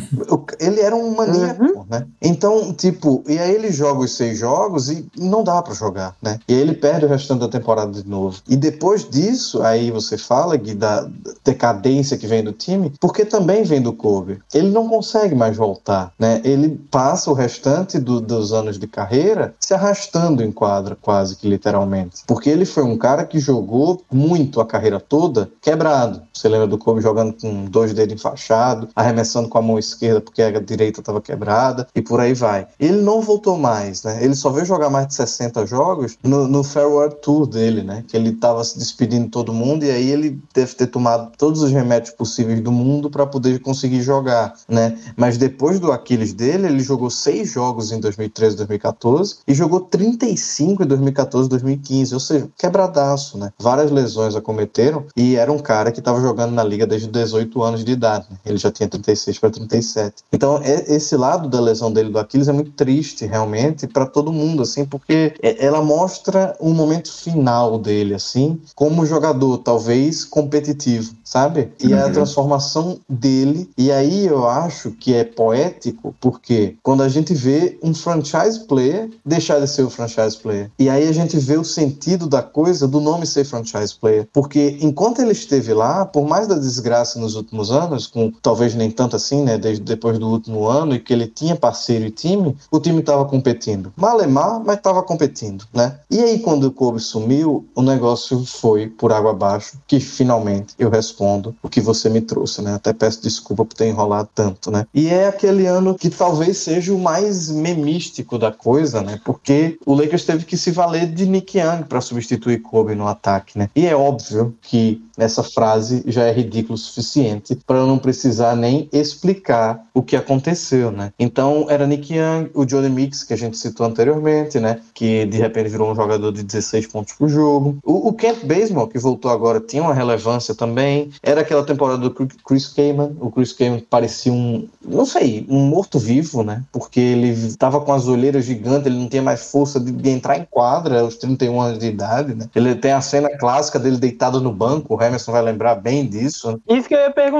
ele 0.58 0.80
era 0.80 0.96
um 0.96 1.14
maníaco, 1.14 1.62
uhum. 1.62 1.84
né? 1.88 2.06
Então, 2.22 2.72
tipo, 2.72 3.22
e 3.28 3.38
aí 3.38 3.54
ele 3.54 3.70
joga 3.70 4.00
os 4.00 4.16
seis 4.16 4.38
jogos 4.38 4.88
e 4.88 5.06
não 5.16 5.44
dá 5.44 5.60
para 5.60 5.74
jogar, 5.74 6.16
né? 6.22 6.38
E 6.48 6.54
aí 6.54 6.60
ele 6.60 6.74
perde 6.74 7.04
o 7.04 7.08
restante 7.08 7.40
da 7.40 7.48
temporada 7.48 7.92
de 7.92 8.08
novo. 8.08 8.40
E 8.48 8.56
depois 8.56 9.08
disso, 9.08 9.62
aí 9.62 9.90
você 9.90 10.16
fala, 10.16 10.56
Gui, 10.56 10.74
da 10.74 11.06
decadência 11.44 12.16
que 12.16 12.26
vem 12.26 12.42
do 12.42 12.52
time, 12.52 12.92
porque 12.98 13.24
também 13.24 13.64
vem 13.64 13.82
do 13.82 13.92
Kobe. 13.92 14.40
Ele 14.54 14.70
não 14.70 14.88
consegue 14.88 15.34
mais 15.34 15.56
voltar, 15.56 16.12
né? 16.18 16.40
Ele 16.42 16.80
passa 16.90 17.30
o 17.30 17.34
restante 17.34 17.98
do, 17.98 18.20
dos 18.20 18.52
anos 18.52 18.78
de 18.78 18.86
carreira 18.86 19.54
se 19.60 19.74
arrastando 19.74 20.42
em 20.42 20.50
quadra, 20.50 20.96
quase 21.00 21.36
que 21.36 21.46
literalmente. 21.46 22.22
Porque 22.26 22.48
ele 22.48 22.64
foi 22.64 22.84
um 22.84 22.96
cara 22.96 23.24
que 23.24 23.38
jogou 23.38 24.02
muito 24.10 24.60
a 24.60 24.66
carreira 24.66 24.98
toda 24.98 25.50
quebrado. 25.60 26.22
Você 26.32 26.48
lembra 26.48 26.66
do 26.66 26.78
Kobe 26.78 27.02
jogando 27.02 27.34
com 27.34 27.66
dois 27.66 27.89
dois 27.90 27.94
dedos 27.94 28.14
enfaixados, 28.14 28.88
arremessando 28.94 29.48
com 29.48 29.58
a 29.58 29.62
mão 29.62 29.78
esquerda 29.78 30.20
porque 30.20 30.42
a 30.42 30.60
direita 30.60 31.00
estava 31.00 31.20
quebrada 31.20 31.86
e 31.94 32.02
por 32.02 32.20
aí 32.20 32.34
vai. 32.34 32.66
Ele 32.78 33.00
não 33.00 33.20
voltou 33.20 33.58
mais, 33.58 34.02
né? 34.02 34.22
Ele 34.22 34.34
só 34.34 34.50
veio 34.50 34.66
jogar 34.66 34.90
mais 34.90 35.08
de 35.08 35.14
60 35.14 35.66
jogos 35.66 36.16
no, 36.22 36.46
no 36.46 36.62
Farewell 36.62 37.10
Tour 37.10 37.46
dele, 37.46 37.82
né? 37.82 38.04
Que 38.06 38.16
ele 38.16 38.30
estava 38.30 38.62
se 38.64 38.78
despedindo 38.78 39.24
de 39.24 39.30
todo 39.30 39.52
mundo 39.52 39.84
e 39.84 39.90
aí 39.90 40.10
ele 40.10 40.40
deve 40.54 40.74
ter 40.74 40.86
tomado 40.86 41.32
todos 41.36 41.62
os 41.62 41.70
remédios 41.70 42.14
possíveis 42.14 42.60
do 42.60 42.72
mundo 42.72 43.10
para 43.10 43.26
poder 43.26 43.60
conseguir 43.60 44.02
jogar, 44.02 44.54
né? 44.68 44.98
Mas 45.16 45.36
depois 45.36 45.78
do 45.78 45.92
Aquiles 45.92 46.32
dele, 46.32 46.66
ele 46.66 46.80
jogou 46.80 47.10
seis 47.10 47.50
jogos 47.50 47.92
em 47.92 48.00
2013 48.00 48.56
2014 48.56 49.36
e 49.46 49.54
jogou 49.54 49.80
35 49.80 50.82
em 50.82 50.86
2014 50.86 51.48
2015, 51.48 52.14
ou 52.14 52.20
seja, 52.20 52.48
quebradaço, 52.56 53.38
né? 53.38 53.52
Várias 53.58 53.90
lesões 53.90 54.34
acometeram 54.34 55.04
e 55.16 55.36
era 55.36 55.52
um 55.52 55.58
cara 55.58 55.92
que 55.92 55.98
estava 55.98 56.20
jogando 56.20 56.52
na 56.52 56.64
liga 56.64 56.86
desde 56.86 57.08
18 57.08 57.62
anos 57.62 57.69
anos 57.70 57.84
de 57.84 57.92
idade. 57.92 58.26
Né? 58.30 58.36
Ele 58.44 58.58
já 58.58 58.70
tinha 58.70 58.88
36 58.88 59.38
para 59.38 59.50
37. 59.50 60.22
Então, 60.32 60.60
é, 60.62 60.94
esse 60.94 61.16
lado 61.16 61.48
da 61.48 61.60
lesão 61.60 61.92
dele 61.92 62.10
do 62.10 62.18
Aquiles 62.18 62.48
é 62.48 62.52
muito 62.52 62.72
triste, 62.72 63.26
realmente, 63.26 63.86
para 63.86 64.06
todo 64.06 64.32
mundo, 64.32 64.62
assim, 64.62 64.84
porque 64.84 65.34
é, 65.42 65.64
ela 65.64 65.82
mostra 65.82 66.56
um 66.60 66.72
momento 66.72 67.12
final 67.12 67.78
dele, 67.78 68.14
assim, 68.14 68.60
como 68.74 69.06
jogador, 69.06 69.58
talvez 69.58 70.24
competitivo, 70.24 71.14
sabe? 71.24 71.72
E 71.80 71.92
uhum. 71.92 72.04
a 72.04 72.10
transformação 72.10 73.00
dele. 73.08 73.70
E 73.76 73.90
aí 73.90 74.26
eu 74.26 74.48
acho 74.48 74.90
que 74.92 75.14
é 75.14 75.24
poético, 75.24 76.14
porque 76.20 76.76
quando 76.82 77.02
a 77.02 77.08
gente 77.08 77.34
vê 77.34 77.78
um 77.82 77.94
franchise 77.94 78.60
player 78.66 79.10
deixar 79.24 79.60
de 79.60 79.68
ser 79.68 79.82
o 79.82 79.90
franchise 79.90 80.36
player. 80.36 80.70
E 80.78 80.88
aí 80.88 81.08
a 81.08 81.12
gente 81.12 81.38
vê 81.38 81.56
o 81.56 81.64
sentido 81.64 82.26
da 82.26 82.42
coisa 82.42 82.86
do 82.86 83.00
nome 83.00 83.26
ser 83.26 83.44
franchise 83.44 83.94
player. 83.94 84.28
Porque 84.32 84.78
enquanto 84.80 85.20
ele 85.20 85.32
esteve 85.32 85.72
lá, 85.72 86.04
por 86.04 86.26
mais 86.26 86.46
da 86.46 86.56
desgraça 86.56 87.18
nos 87.18 87.34
últimos 87.34 87.59
anos, 87.68 88.06
com 88.06 88.32
talvez 88.40 88.74
nem 88.74 88.90
tanto 88.90 89.16
assim, 89.16 89.42
né, 89.42 89.58
desde 89.58 89.84
depois 89.84 90.18
do 90.18 90.28
último 90.28 90.66
ano, 90.66 90.94
e 90.94 91.00
que 91.00 91.12
ele 91.12 91.26
tinha 91.26 91.54
parceiro 91.54 92.06
e 92.06 92.10
time, 92.10 92.56
o 92.70 92.80
time 92.80 93.00
estava 93.00 93.26
competindo. 93.26 93.92
Malemar, 93.96 94.62
mas 94.64 94.76
estava 94.76 95.02
competindo, 95.02 95.66
né? 95.74 95.98
E 96.10 96.18
aí, 96.20 96.38
quando 96.38 96.64
o 96.64 96.72
Kobe 96.72 97.00
sumiu, 97.00 97.66
o 97.74 97.82
negócio 97.82 98.44
foi 98.46 98.86
por 98.86 99.12
água 99.12 99.32
abaixo, 99.32 99.78
que 99.86 100.00
finalmente 100.00 100.74
eu 100.78 100.88
respondo 100.88 101.54
o 101.62 101.68
que 101.68 101.80
você 101.80 102.08
me 102.08 102.20
trouxe, 102.20 102.62
né? 102.62 102.74
Até 102.74 102.92
peço 102.92 103.22
desculpa 103.22 103.64
por 103.64 103.74
ter 103.74 103.88
enrolado 103.88 104.28
tanto, 104.34 104.70
né? 104.70 104.86
E 104.94 105.08
é 105.08 105.28
aquele 105.28 105.66
ano 105.66 105.94
que 105.94 106.08
talvez 106.08 106.56
seja 106.56 106.94
o 106.94 106.98
mais 106.98 107.50
memístico 107.50 108.38
da 108.38 108.52
coisa, 108.52 109.02
né? 109.02 109.20
Porque 109.24 109.78
o 109.84 109.94
Lakers 109.94 110.24
teve 110.24 110.44
que 110.44 110.56
se 110.56 110.70
valer 110.70 111.12
de 111.12 111.26
Nick 111.26 111.58
Young 111.58 111.84
para 111.88 112.00
substituir 112.00 112.62
Kobe 112.62 112.94
no 112.94 113.08
ataque, 113.08 113.58
né? 113.58 113.68
E 113.74 113.86
é 113.86 113.96
óbvio 113.96 114.54
que 114.62 115.02
essa 115.16 115.42
frase 115.42 116.02
já 116.06 116.24
é 116.24 116.32
ridículo 116.32 116.74
o 116.74 116.78
suficiente 116.78 117.49
para 117.54 117.78
eu 117.78 117.86
não 117.86 117.98
precisar 117.98 118.56
nem 118.56 118.88
explicar 118.92 119.84
o 119.94 120.02
que 120.02 120.16
aconteceu, 120.16 120.90
né? 120.90 121.12
Então 121.18 121.66
era 121.68 121.86
Nick 121.86 122.14
Young, 122.14 122.50
o 122.54 122.64
Johnny 122.64 122.88
Mix 122.88 123.24
que 123.24 123.34
a 123.34 123.36
gente 123.36 123.56
citou 123.56 123.86
anteriormente, 123.86 124.58
né? 124.58 124.80
Que 124.94 125.26
de 125.26 125.38
repente 125.38 125.68
virou 125.68 125.90
um 125.90 125.94
jogador 125.94 126.32
de 126.32 126.42
16 126.42 126.86
pontos 126.86 127.14
por 127.14 127.28
jogo. 127.28 127.78
O, 127.84 128.08
o 128.08 128.12
Kent 128.12 128.44
Bazemore, 128.44 128.90
que 128.90 128.98
voltou 128.98 129.30
agora, 129.30 129.60
tinha 129.60 129.82
uma 129.82 129.94
relevância 129.94 130.54
também. 130.54 131.10
Era 131.22 131.40
aquela 131.40 131.64
temporada 131.64 131.98
do 131.98 132.10
Chris 132.10 132.68
Kaman. 132.68 133.12
O 133.20 133.30
Chris 133.30 133.52
Kaman 133.52 133.80
parecia 133.88 134.32
um, 134.32 134.68
não 134.84 135.04
sei, 135.04 135.46
um 135.48 135.60
morto-vivo, 135.60 136.42
né? 136.42 136.62
Porque 136.72 137.00
ele 137.00 137.28
estava 137.28 137.80
com 137.80 137.92
as 137.92 138.06
olheiras 138.06 138.44
gigantes, 138.44 138.86
ele 138.86 138.98
não 138.98 139.08
tinha 139.08 139.22
mais 139.22 139.50
força 139.50 139.80
de, 139.80 139.92
de, 139.92 140.10
entrar 140.10 140.38
em 140.38 140.46
quadra 140.50 141.00
aos 141.00 141.16
31 141.16 141.60
anos 141.60 141.78
de 141.78 141.86
idade, 141.86 142.34
né? 142.34 142.48
Ele 142.54 142.74
tem 142.74 142.92
a 142.92 143.00
cena 143.00 143.28
clássica 143.38 143.78
dele 143.78 143.96
deitado 143.96 144.40
no 144.40 144.52
banco, 144.52 144.94
o 144.94 145.02
Emerson 145.02 145.32
vai 145.32 145.42
lembrar 145.42 145.74
bem 145.76 146.06
disso. 146.06 146.52
Né? 146.52 146.78
Isso 146.78 146.88
que 146.88 146.94
eu 146.94 147.00
ia 147.00 147.10
perguntar. 147.10 147.39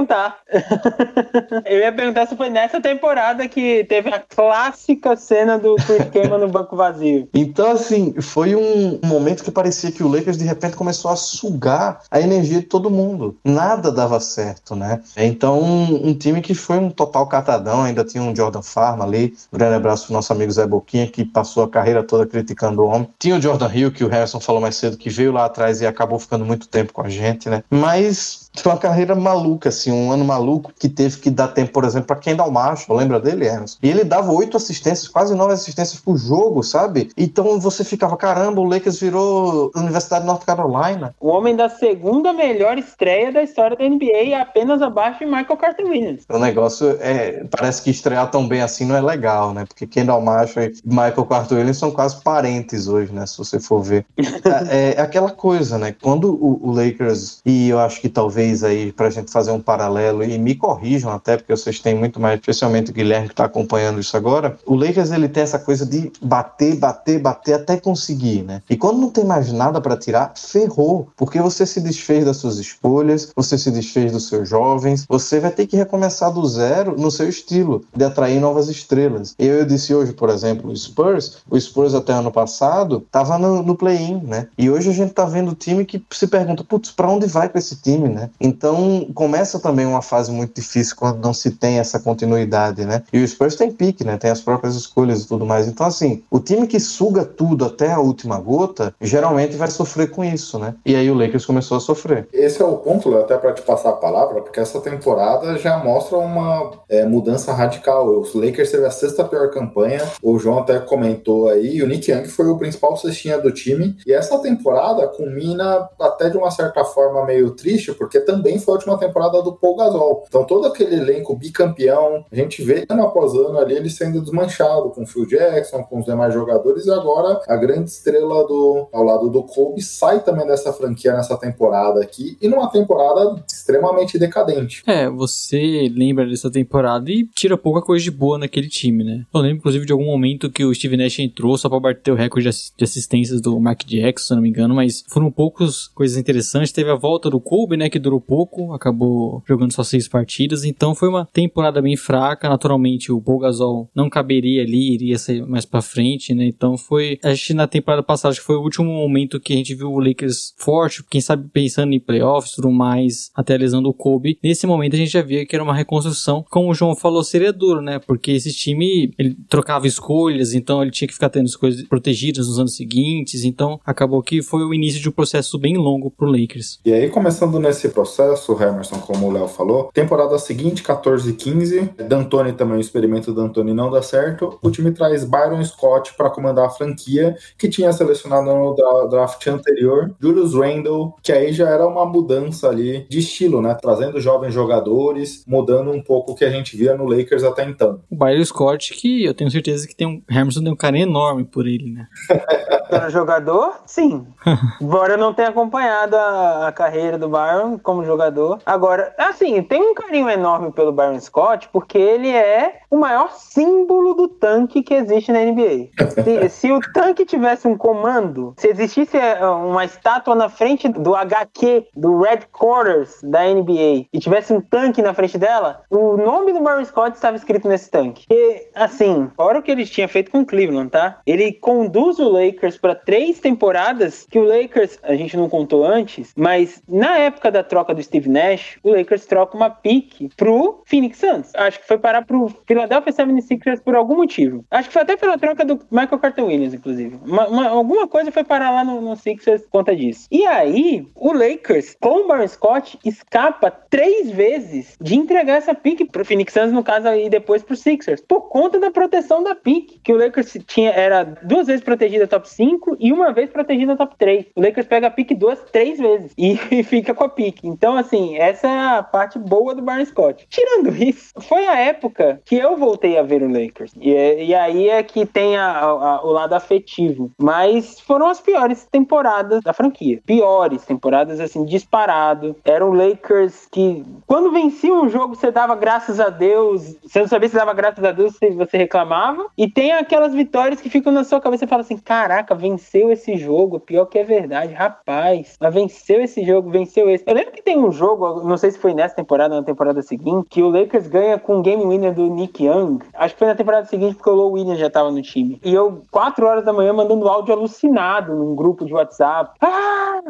eu 1.65 1.79
ia 1.79 1.93
perguntar 1.93 2.27
se 2.27 2.37
foi 2.37 2.51
nessa 2.51 2.81
temporada 2.81 3.47
que 3.49 3.85
teve 3.85 4.09
a 4.11 4.19
clássica 4.19 5.17
cena 5.17 5.59
do 5.59 5.77
Chris 5.77 6.09
Kaman 6.11 6.39
no 6.39 6.49
banco 6.49 6.77
vazio. 6.77 7.29
Então, 7.35 7.73
assim, 7.73 8.15
foi 8.21 8.55
um 8.55 8.99
momento 9.05 9.45
que 9.45 9.51
parecia 9.51 9.91
que 9.93 10.03
o 10.03 10.09
Lakers 10.09 10.37
de 10.37 10.45
repente 10.45 10.77
começou 10.77 11.11
a 11.11 11.17
sugar 11.17 12.03
a 12.11 12.21
energia 12.21 12.61
de 12.61 12.67
todo 12.67 12.91
mundo. 12.91 13.37
Nada 13.45 13.91
dava 13.91 14.21
certo, 14.21 14.75
né? 14.75 15.01
Então, 15.17 15.61
um, 15.61 16.09
um 16.09 16.15
time 16.15 16.41
que 16.41 16.55
foi 16.55 16.79
um 16.79 16.91
total 16.91 17.27
catadão, 17.27 17.83
ainda 17.83 18.05
tinha 18.05 18.23
um 18.23 18.35
Jordan 18.35 18.63
Farma 18.63 19.05
ali. 19.05 19.35
Um 19.53 19.59
grande 19.59 19.75
abraço 19.75 20.07
pro 20.07 20.15
nosso 20.15 20.33
amigo 20.33 20.53
Zé 20.53 20.67
Boquinha, 20.67 21.07
que 21.07 21.25
passou 21.25 21.65
a 21.65 21.69
carreira 21.69 22.03
toda 22.03 22.27
criticando 22.27 22.83
o 22.83 22.87
homem. 22.87 23.09
Tinha 23.19 23.37
o 23.37 23.41
Jordan 23.41 23.71
Hill, 23.73 23.93
que 23.93 24.05
o 24.05 24.09
Harrison 24.09 24.41
falou 24.41 24.61
mais 24.61 24.77
cedo, 24.77 24.97
que 24.97 25.11
veio 25.11 25.33
lá 25.33 25.45
atrás 25.45 25.81
e 25.81 25.87
acabou 25.87 26.19
ficando 26.19 26.45
muito 26.45 26.69
tempo 26.69 26.93
com 26.93 27.03
a 27.03 27.09
gente, 27.09 27.49
né? 27.49 27.63
Mas 27.71 28.50
Foi 28.55 28.73
uma 28.73 28.79
carreira 28.79 29.15
maluca, 29.15 29.69
assim, 29.69 29.93
um 29.93 30.11
ano 30.13 30.25
maluco 30.25 30.73
que 30.79 30.89
teve 30.89 31.19
que 31.19 31.31
dar 31.31 31.49
tempo, 31.49 31.73
por 31.73 31.85
exemplo, 31.85 32.09
para 32.09 32.17
Kendall 32.17 32.51
Marshall, 32.51 32.99
lembra 32.99 33.21
dele, 33.21 33.47
Emerson? 33.47 33.79
E 33.83 33.89
ele 33.89 34.05
dava 34.05 34.33
oito 34.33 34.57
assistências, 34.57 35.09
quase 35.09 35.35
nove 35.35 35.53
assistências 35.53 36.01
por 36.01 36.17
jogo, 36.17 36.63
sabe? 36.63 37.11
Então 37.17 37.61
você 37.61 37.85
ficava, 37.85 38.17
caramba, 38.17 38.61
o 38.61 38.65
Lakers 38.65 39.01
virou 39.01 39.71
Universidade 39.75 40.23
de 40.23 40.27
North 40.27 40.45
Carolina. 40.45 41.15
O 41.21 41.29
homem 41.29 41.55
da 41.55 41.69
segunda 41.69 42.33
melhor 42.33 42.79
estreia 42.79 43.33
da 43.33 43.43
história 43.43 43.77
da 43.77 43.89
NBA, 43.89 44.41
apenas 44.41 44.83
abaixo 44.83 45.21
de 45.21 45.27
Michael 45.27 45.57
Carter 45.57 45.87
Williams. 45.87 46.25
O 46.29 46.39
negócio 46.39 46.97
é. 47.01 47.45
Parece 47.51 47.83
que 47.83 47.91
estrear 47.91 48.31
tão 48.31 48.47
bem 48.47 48.63
assim 48.63 48.85
não 48.85 48.97
é 48.97 49.01
legal, 49.01 49.53
né? 49.55 49.65
Porque 49.65 49.87
Kendall 49.87 50.21
Marshall 50.21 50.67
e 50.67 50.73
Michael 50.85 51.25
Carter 51.25 51.59
Williams 51.59 51.79
são 51.79 51.91
quase 51.91 52.21
parentes 52.23 52.89
hoje, 52.89 53.13
né? 53.13 53.27
Se 53.27 53.39
você 53.39 53.61
for 53.61 53.83
ver. 53.83 54.05
é, 54.69 54.95
é 54.97 55.01
aquela 55.01 55.31
coisa, 55.31 55.79
né? 55.79 55.95
Quando 56.01 56.33
o, 56.33 56.69
o, 56.69 56.73
Lakers, 56.73 57.41
e 57.45 57.69
eu 57.69 57.79
acho 57.79 58.01
que 58.01 58.09
talvez 58.09 58.40
aí, 58.63 58.93
pra 58.93 59.11
gente 59.11 59.31
fazer 59.31 59.51
um 59.51 59.61
paralelo, 59.61 60.25
e 60.25 60.39
me 60.39 60.55
corrijam 60.55 61.13
até, 61.13 61.37
porque 61.37 61.55
vocês 61.55 61.79
têm 61.79 61.95
muito 61.95 62.19
mais, 62.19 62.39
especialmente 62.41 62.91
o 62.91 62.95
Guilherme 62.95 63.29
que 63.29 63.35
tá 63.35 63.45
acompanhando 63.45 64.01
isso 64.01 64.17
agora, 64.17 64.57
o 64.67 64.75
Lakers 64.75 65.11
ele 65.11 65.29
tem 65.29 65.43
essa 65.43 65.59
coisa 65.59 65.85
de 65.85 66.11
bater, 66.23 66.77
bater, 66.77 67.21
bater 67.21 67.55
até 67.55 67.77
conseguir, 67.77 68.43
né? 68.43 68.63
E 68.69 68.77
quando 68.77 68.99
não 68.99 69.11
tem 69.11 69.25
mais 69.25 69.53
nada 69.53 69.81
para 69.81 69.97
tirar, 69.97 70.33
ferrou, 70.37 71.09
porque 71.17 71.41
você 71.41 71.67
se 71.67 71.81
desfez 71.81 72.25
das 72.25 72.39
suas 72.39 72.59
escolhas, 72.59 73.33
você 73.35 73.59
se 73.59 73.71
desfez 73.71 74.13
dos 74.13 74.29
seus 74.29 74.49
jovens, 74.49 75.05
você 75.09 75.41
vai 75.41 75.51
ter 75.51 75.67
que 75.67 75.77
recomeçar 75.77 76.33
do 76.33 76.47
zero 76.47 76.97
no 76.99 77.11
seu 77.11 77.29
estilo 77.29 77.85
de 77.95 78.05
atrair 78.05 78.41
novas 78.41 78.69
estrelas. 78.69 79.35
Eu, 79.39 79.57
eu 79.57 79.65
disse 79.65 79.95
hoje, 79.95 80.13
por 80.13 80.31
exemplo, 80.31 80.71
o 80.71 80.77
Spurs, 80.77 81.39
o 81.49 81.61
Spurs 81.61 81.95
até 81.95 82.13
ano 82.13 82.31
passado 82.31 83.07
tava 83.11 83.39
no, 83.39 83.63
no 83.63 83.77
play-in, 83.77 84.21
né? 84.25 84.49
E 84.57 84.71
hoje 84.71 84.91
a 84.91 84.93
gente 84.93 85.13
tá 85.13 85.25
vendo 85.25 85.53
o 85.53 85.55
time 85.55 85.85
que 85.85 86.03
se 86.11 86.27
pergunta, 86.27 86.65
putz, 86.65 86.91
pra 86.91 87.09
onde 87.09 87.27
vai 87.27 87.49
com 87.49 87.59
esse 87.59 87.77
time, 87.77 88.09
né? 88.09 88.30
Então 88.41 89.07
começa 89.15 89.59
também 89.59 89.87
uma 89.87 90.03
fase 90.03 90.31
muito 90.31 90.55
difícil 90.55 90.97
quando 90.97 91.23
não 91.23 91.33
se 91.33 91.51
tem 91.51 91.79
essa 91.79 91.99
continuidade, 91.99 92.85
né? 92.85 93.03
E 93.13 93.23
o 93.23 93.27
Spurs 93.27 93.57
tem 93.57 93.71
pique, 93.71 94.05
né? 94.05 94.17
Tem 94.17 94.31
as 94.31 94.41
próprias 94.41 94.75
escolhas 94.77 95.23
e 95.23 95.29
tudo 95.29 95.47
mais. 95.47 95.67
Então, 95.67 95.87
assim, 95.87 96.23
o 96.31 96.39
time 96.39 96.67
que 96.67 96.79
suga 96.79 97.25
tudo 97.25 97.65
até 97.65 97.93
a 97.93 98.01
última 98.01 98.39
gota, 98.39 98.95
geralmente 99.01 99.57
vai 99.57 99.69
sofrer 99.69 100.11
com 100.11 100.25
isso, 100.25 100.59
né? 100.59 100.75
E 100.85 100.95
aí 100.95 101.11
o 101.11 101.15
Lakers 101.15 101.47
começou 101.47 101.77
a 101.77 101.81
sofrer. 101.81 102.29
Esse 102.33 102.63
é 102.63 102.65
o 102.65 102.77
ponto, 102.77 103.17
até 103.17 103.37
para 103.37 103.53
te 103.53 103.63
passar 103.63 103.91
a 103.91 103.95
palavra, 103.95 104.43
porque 104.43 104.61
essa 104.61 104.81
temporada 104.81 105.57
já 105.59 105.79
mostra 105.79 106.19
uma 106.19 106.73
é, 106.89 107.05
mudança 107.07 107.53
radical. 107.53 108.21
Os 108.21 108.35
Lakers 108.35 108.71
teve 108.71 108.87
a 108.87 108.91
sexta 108.91 109.25
pior 109.25 109.51
campanha, 109.51 110.03
o 110.23 110.39
João 110.39 110.61
até 110.61 110.79
comentou 110.79 111.49
aí, 111.49 111.83
o 111.83 111.87
Nick 111.87 112.11
Young 112.11 112.27
foi 112.27 112.47
o 112.47 112.59
principal 112.59 112.97
cestinha 112.97 113.39
do 113.39 113.51
time, 113.51 113.97
e 114.07 114.13
essa 114.13 114.39
temporada 114.39 115.07
culmina 115.09 115.89
até 116.01 116.29
de 116.29 116.37
uma 116.37 116.51
certa 116.51 116.85
forma 116.85 117.25
meio 117.25 117.51
triste, 117.51 117.93
porque 117.93 118.20
também 118.21 118.59
foi 118.59 118.75
a 118.75 118.77
última 118.77 118.99
temporada 118.99 119.43
do 119.43 119.53
Paul 119.53 119.77
Gasol. 119.77 120.25
Então 120.29 120.45
todo 120.45 120.67
aquele 120.67 120.97
elenco 120.97 121.37
bicampeão, 121.37 122.25
a 122.31 122.37
gente 122.37 122.63
vê 122.63 122.85
ano 122.89 123.03
após 123.03 123.33
ano 123.35 123.59
ali 123.59 123.75
ele 123.75 123.91
sendo 123.91 124.21
desmanchado 124.21 124.91
com 124.91 125.03
o 125.03 125.07
Phil 125.07 125.27
Jackson, 125.27 125.83
com 125.85 126.01
os 126.01 126.05
demais 126.05 126.35
jogadores, 126.35 126.87
e 126.87 126.91
agora 126.91 127.41
a 127.49 127.57
grande 127.57 127.91
estrela 127.91 128.47
do 128.47 128.89
ao 128.93 129.03
lado 129.03 129.29
do 129.29 129.43
Kobe 129.43 129.83
sai 129.83 130.23
também 130.23 130.47
dessa 130.47 130.73
franquia 130.73 131.13
nessa 131.13 131.37
temporada 131.37 132.01
aqui, 132.01 132.37
e 132.41 132.49
numa 132.49 132.71
temporada 132.71 133.43
extremamente 133.47 134.19
decadente. 134.19 134.83
É, 134.87 135.09
você 135.09 135.91
lembra 135.95 136.27
dessa 136.27 136.51
temporada 136.51 137.11
e 137.11 137.27
tira 137.35 137.57
pouca 137.57 137.83
coisa 137.83 138.03
de 138.03 138.11
boa 138.11 138.39
naquele 138.39 138.69
time, 138.69 139.05
né? 139.05 139.25
Eu 139.33 139.41
lembro, 139.41 139.59
inclusive, 139.59 139.87
de 139.87 139.93
algum 139.93 140.07
momento 140.07 140.51
que 140.51 140.65
o 140.65 140.75
Steve 140.75 140.97
Nash 140.97 141.19
entrou 141.19 141.57
só 141.57 141.69
pra 141.69 141.81
bater 141.81 142.11
o 142.11 142.15
recorde 142.15 142.51
de 142.77 142.85
assistências 142.85 143.41
do 143.41 143.59
Mark 143.61 143.85
Jackson, 143.85 144.29
se 144.29 144.35
não 144.35 144.43
me 144.43 144.49
engano, 144.49 144.75
mas 144.75 145.05
foram 145.09 145.31
poucas 145.31 145.89
coisas 145.89 146.17
interessantes. 146.17 146.73
Teve 146.73 146.91
a 146.91 146.97
volta 146.97 147.31
do 147.31 147.41
Kobe, 147.41 147.77
né, 147.77 147.89
que 147.89 147.99
durou 148.11 148.21
pouco, 148.21 148.73
acabou 148.73 149.43
jogando 149.49 149.73
só 149.73 149.85
seis 149.85 150.09
partidas, 150.09 150.65
então 150.65 150.95
foi 150.95 151.09
uma 151.09 151.27
temporada 151.27 151.81
bem 151.81 151.97
fraca. 151.97 152.49
Naturalmente, 152.49 153.13
o 153.13 153.21
Paul 153.21 153.39
Gasol 153.39 153.89
não 153.95 154.11
caberia 154.11 154.63
ali, 154.63 154.95
iria 154.95 155.19
ser 155.19 155.47
mais 155.47 155.65
pra 155.65 155.81
frente, 155.81 156.35
né? 156.35 156.47
Então 156.47 156.77
foi. 156.77 157.19
A 157.23 157.33
gente 157.33 157.55
na 157.55 157.67
temporada 157.67 158.03
passada 158.03 158.33
acho 158.33 158.41
que 158.41 158.47
foi 158.47 158.57
o 158.57 158.63
último 158.63 158.87
momento 158.87 159.39
que 159.39 159.53
a 159.53 159.57
gente 159.57 159.75
viu 159.75 159.93
o 159.93 160.01
Lakers 160.01 160.55
forte, 160.57 161.05
quem 161.09 161.21
sabe 161.21 161.49
pensando 161.53 161.93
em 161.93 162.01
playoffs 162.01 162.53
tudo 162.53 162.71
mais, 162.71 163.31
até 163.35 163.55
a 163.55 163.59
lesão 163.59 163.83
do 163.83 163.93
Kobe. 163.93 164.39
Nesse 164.43 164.67
momento 164.67 164.95
a 164.95 164.99
gente 164.99 165.11
já 165.11 165.23
via 165.23 165.47
que 165.47 165.55
era 165.55 165.63
uma 165.63 165.75
reconstrução. 165.75 166.45
Como 166.51 166.71
o 166.71 166.75
João 166.75 166.97
falou, 166.97 167.23
seria 167.23 167.53
duro, 167.53 167.81
né? 167.81 167.99
Porque 167.99 168.33
esse 168.33 168.53
time 168.53 169.13
ele 169.19 169.37
trocava 169.49 169.87
escolhas, 169.87 170.53
então 170.53 170.83
ele 170.83 170.91
tinha 170.91 171.07
que 171.07 171.15
ficar 171.15 171.29
tendo 171.29 171.47
escolhas 171.47 171.83
protegidas 171.83 172.49
nos 172.49 172.59
anos 172.59 172.75
seguintes. 172.75 173.45
Então 173.45 173.81
acabou 173.85 174.23
que 174.23 174.43
foi 174.43 174.65
o 174.65 174.75
início 174.75 175.01
de 175.01 175.09
um 175.09 175.13
processo 175.13 175.59
bem 175.59 175.77
longo 175.77 176.11
pro 176.11 176.31
Lakers. 176.31 176.81
E 176.85 176.93
aí, 176.93 177.09
começando 177.09 177.61
nesse 177.61 177.89
processo, 178.01 178.53
Emerson, 178.63 178.99
como 178.99 179.29
o 179.29 179.33
Léo 179.33 179.47
falou, 179.47 179.91
temporada 179.93 180.39
seguinte, 180.39 180.83
14 180.83 181.31
e 181.31 181.33
15, 181.35 181.81
D'Antoni 182.09 182.53
também, 182.53 182.79
o 182.79 182.81
experimento 182.81 183.33
D'Antoni 183.33 183.75
não 183.75 183.91
dá 183.91 184.01
certo. 184.01 184.59
O 184.63 184.71
time 184.71 184.91
traz 184.91 185.23
Byron 185.23 185.63
Scott 185.63 186.15
para 186.17 186.31
comandar 186.31 186.67
a 186.67 186.71
franquia, 186.71 187.37
que 187.59 187.69
tinha 187.69 187.93
selecionado 187.93 188.47
no 188.47 188.75
draft 189.09 189.47
anterior, 189.47 190.15
Julius 190.19 190.55
Randle, 190.55 191.15
que 191.23 191.31
aí 191.31 191.53
já 191.53 191.69
era 191.69 191.87
uma 191.87 192.07
mudança 192.07 192.69
ali 192.69 193.07
de 193.09 193.19
estilo, 193.19 193.61
né? 193.61 193.77
Trazendo 193.81 194.19
jovens 194.19 194.55
jogadores, 194.55 195.45
mudando 195.47 195.91
um 195.91 196.03
pouco 196.03 196.33
o 196.33 196.35
que 196.35 196.45
a 196.45 196.51
gente 196.51 196.77
via 196.77 196.97
no 196.97 197.05
Lakers 197.05 197.45
até 197.45 197.69
então. 197.69 198.01
O 198.11 198.17
Byron 198.17 198.45
Scott, 198.45 198.95
que 198.95 199.25
eu 199.25 199.35
tenho 199.35 199.51
certeza 199.51 199.87
que 199.87 199.95
tem 199.95 200.07
um. 200.07 200.23
Emerson 200.31 200.63
tem 200.63 200.73
um 200.73 200.77
carinho 200.77 201.07
enorme 201.07 201.45
por 201.45 201.67
ele, 201.67 201.91
né? 201.91 202.07
Para 202.91 203.09
jogador, 203.09 203.81
sim. 203.87 204.27
Embora 204.81 205.15
eu 205.15 205.19
não 205.19 205.33
tenha 205.33 205.49
acompanhado 205.49 206.17
a, 206.17 206.69
a, 206.69 206.73
carreira 206.73 207.17
do 207.17 207.29
Byron 207.29 207.79
como 207.79 208.05
jogador. 208.05 208.59
Agora, 208.67 209.15
assim, 209.17 209.63
tem 209.63 209.83
um 209.83 209.95
carinho 209.95 210.29
enorme 210.29 210.73
pelo 210.73 210.93
Byron 210.93 211.21
Scott, 211.21 211.69
porque 211.73 211.99
ele 211.99 212.29
é 212.29 212.81
o 212.91 212.97
maior 212.97 213.31
símbolo 213.33 214.15
do 214.15 214.29
tanque 214.29 214.83
que 214.83 214.95
existe 214.95 215.31
na 215.31 215.41
NBA. 215.41 215.91
Se, 216.11 216.49
se 216.51 216.73
o 216.73 216.81
tanque 216.93 217.25
tivesse 217.25 217.69
um 217.69 217.77
comando, 217.77 218.55
se 218.57 218.69
existisse 218.69 219.17
é, 219.17 219.45
uma 219.47 219.85
estátua 219.85 220.35
na 220.35 220.49
frente 220.49 220.89
do 220.89 221.15
HQ, 221.15 221.87
do 221.95 222.21
Red 222.21 222.41
Quarters 222.53 223.21
da 223.23 223.45
NBA, 223.45 224.07
e 224.13 224.19
tivesse 224.19 224.53
um 224.53 224.61
tanque 224.61 225.03
na 225.03 225.15
frente 225.15 225.39
dela, 225.39 225.83
o 225.91 226.17
nome 226.17 226.53
do 226.53 226.61
Byron 226.61 226.85
Scott 226.85 227.15
estava 227.15 227.37
escrito 227.37 227.69
nesse 227.69 227.91
tanque. 227.91 228.25
E, 228.31 228.69
assim, 228.75 229.31
fora 229.37 229.59
o 229.59 229.63
que 229.63 229.71
ele 229.71 229.85
tinha 229.87 230.09
feito 230.09 230.31
com 230.31 230.41
o 230.41 230.47
Cleveland, 230.47 230.91
tá? 230.91 231.19
Ele 231.27 231.53
conduz 231.53 232.19
o 232.19 232.29
Lakers 232.29 232.77
para 232.81 232.95
três 232.95 233.39
temporadas 233.39 234.27
que 234.29 234.39
o 234.39 234.45
Lakers, 234.45 234.99
a 235.03 235.15
gente 235.15 235.37
não 235.37 235.49
contou 235.49 235.85
antes, 235.85 236.33
mas 236.37 236.83
na 236.89 237.19
época 237.19 237.51
da 237.51 237.63
troca 237.63 237.95
do 237.95 238.03
Steve 238.03 238.29
Nash, 238.29 238.79
o 238.83 238.91
Lakers 238.91 239.27
troca 239.27 239.57
uma 239.57 239.71
pique 239.71 240.31
pro 240.37 240.83
Phoenix 240.87 241.19
Suns. 241.19 241.55
Acho 241.55 241.81
que 241.81 241.87
foi 241.87 241.99
parar 241.99 242.25
pro 242.25 242.49
Philadelphia 242.67 243.13
76ers 243.13 243.81
por 243.83 243.95
algum 243.95 244.17
motivo. 244.17 244.65
Acho 244.71 244.89
que 244.89 244.93
foi 244.93 245.03
até 245.03 245.17
pela 245.17 245.39
troca 245.39 245.65
do 245.65 245.81
Michael 245.91 246.19
Carter 246.19 246.45
Williams, 246.45 246.75
inclusive. 246.75 247.19
Uma, 247.25 247.49
uma, 247.49 247.69
alguma 247.69 248.09
coisa 248.09 248.33
foi 248.33 248.45
parar 248.45 248.71
lá 248.71 248.85
no, 248.85 249.01
no 249.01 249.17
Sixers 249.17 249.63
por 249.63 249.71
conta 249.71 249.95
disso. 249.95 250.27
E 250.31 250.47
aí, 250.47 251.07
o 251.15 251.33
Lakers, 251.33 251.97
com 252.01 252.25
o 252.25 252.29
Byron 252.29 252.49
Scott, 252.49 252.99
escapa 253.05 253.71
três 253.71 254.31
vezes 254.31 254.97
de 255.01 255.15
entregar 255.17 255.57
essa 255.57 255.75
pique 255.75 256.05
pro 256.05 256.25
Phoenix 256.25 256.53
Suns, 256.53 256.73
no 256.73 256.83
caso, 256.83 257.09
e 257.09 257.29
depois 257.29 257.63
pro 257.63 257.77
Sixers, 257.77 258.21
por 258.21 258.49
conta 258.49 258.79
da 258.79 258.91
proteção 258.91 259.43
da 259.43 259.55
pique, 259.55 260.01
que 260.03 260.13
o 260.13 260.17
Lakers 260.17 260.57
tinha, 260.67 260.91
era 260.91 261.25
duas 261.25 261.67
vezes 261.67 261.83
protegida 261.83 262.27
top 262.27 262.49
5 262.49 262.70
e 262.99 263.13
uma 263.13 263.33
vez 263.33 263.51
protegida 263.51 263.97
top 263.97 264.15
3. 264.19 264.47
O 264.57 264.61
Lakers 264.61 264.87
pega 264.87 265.07
a 265.07 265.11
pique 265.11 265.35
duas, 265.35 265.61
três 265.73 265.99
vezes 265.99 266.33
e, 266.37 266.59
e 266.71 266.83
fica 266.83 267.15
com 267.15 267.25
a 267.25 267.29
pique. 267.29 267.67
Então, 267.67 267.97
assim, 267.97 268.37
essa 268.37 268.69
é 268.69 268.99
a 268.99 269.03
parte 269.03 269.39
boa 269.39 269.75
do 269.75 269.83
Byron 269.83 270.05
Scott. 270.05 270.47
Tirando 270.49 270.91
isso, 271.03 271.33
foi 271.41 271.67
a 271.67 271.79
época 271.79 272.41
que 272.45 272.57
eu 272.57 272.77
voltei 272.77 273.19
a 273.19 273.23
ver 273.23 273.43
o 273.43 273.49
Lakers. 273.49 273.93
E, 274.01 274.11
e 274.45 274.55
aí 274.55 274.89
é 274.89 275.03
que 275.03 275.27
tem 275.27 275.57
a, 275.57 275.81
a, 275.81 276.25
o 276.25 276.31
lado 276.31 276.55
afetivo. 276.55 277.31
Mas 277.39 278.01
foram 278.01 278.27
as 278.27 278.41
piores 278.41 278.87
temporadas 278.91 279.63
da 279.63 279.73
franquia. 279.73 280.21
Piores 280.25 280.85
temporadas, 280.85 281.41
assim, 281.41 281.65
disparado. 281.65 282.57
Era 282.65 282.85
o 282.85 282.93
Lakers 282.93 283.67
que, 283.71 284.05
quando 284.27 284.53
vencia 284.53 284.93
um 284.93 285.09
jogo, 285.09 285.35
você 285.35 285.51
dava 285.51 285.75
graças 285.75 286.21
a 286.21 286.29
Deus. 286.29 286.97
Você 287.03 287.21
não 287.21 287.29
sabia 287.29 287.49
se 287.49 287.55
dava 287.55 287.73
graças 287.73 288.05
a 288.05 288.13
Deus, 288.13 288.37
você 288.57 288.77
reclamava. 288.77 289.47
E 289.57 289.69
tem 289.69 289.93
aquelas 289.93 290.35
vitórias 290.35 290.81
que 290.81 290.91
ficam 290.91 291.13
na 291.13 291.25
sua 291.25 291.41
cabeça 291.41 291.65
e 291.65 291.69
fala 291.69 291.83
assim: 291.83 291.97
caraca, 291.97 292.55
venceu 292.61 293.11
esse 293.11 293.37
jogo. 293.37 293.81
Pior 293.81 294.07
que 294.07 294.19
é 294.19 294.25
verdade, 294.25 294.73
rapaz. 294.73 295.57
Mas 295.61 295.75
venceu 295.75 296.21
esse 296.21 296.45
jogo, 296.45 296.71
venceu 296.71 297.09
esse. 297.11 297.25
Eu 297.27 297.35
lembro 297.35 297.53
que 297.53 297.63
tem 297.63 297.79
um 297.79 297.91
jogo, 297.91 298.43
não 298.43 298.57
sei 298.57 298.71
se 298.71 298.79
foi 298.79 298.95
nessa 298.95 299.15
temporada 299.15 299.55
ou 299.55 299.61
na 299.61 299.67
temporada 299.67 300.03
seguinte, 300.03 300.47
que 300.49 300.63
o 300.63 300.71
Lakers 300.71 301.07
ganha 301.09 301.39
com 301.39 301.57
um 301.57 301.63
game 301.63 301.85
winner 301.85 302.15
do 302.15 302.27
Nick 302.27 302.65
Young. 302.65 302.99
Acho 303.15 303.35
que 303.35 303.39
foi 303.39 303.49
na 303.49 303.55
temporada 303.55 303.87
seguinte, 303.87 304.15
porque 304.15 304.31
o 304.31 304.35
Low 304.35 304.53
Williams 304.53 304.79
já 304.79 304.91
tava 304.91 305.11
no 305.11 305.23
time. 305.23 305.61
E 305.65 305.75
eu, 305.75 306.03
4 306.11 306.47
horas 306.47 306.65
da 306.65 306.73
manhã, 306.73 306.93
mandando 306.93 307.29
áudio 307.29 307.55
alucinado 307.55 308.35
num 308.35 308.55
grupo 308.55 308.85
de 308.85 308.95
WhatsApp. 308.95 309.53
Ah! 309.61 310.21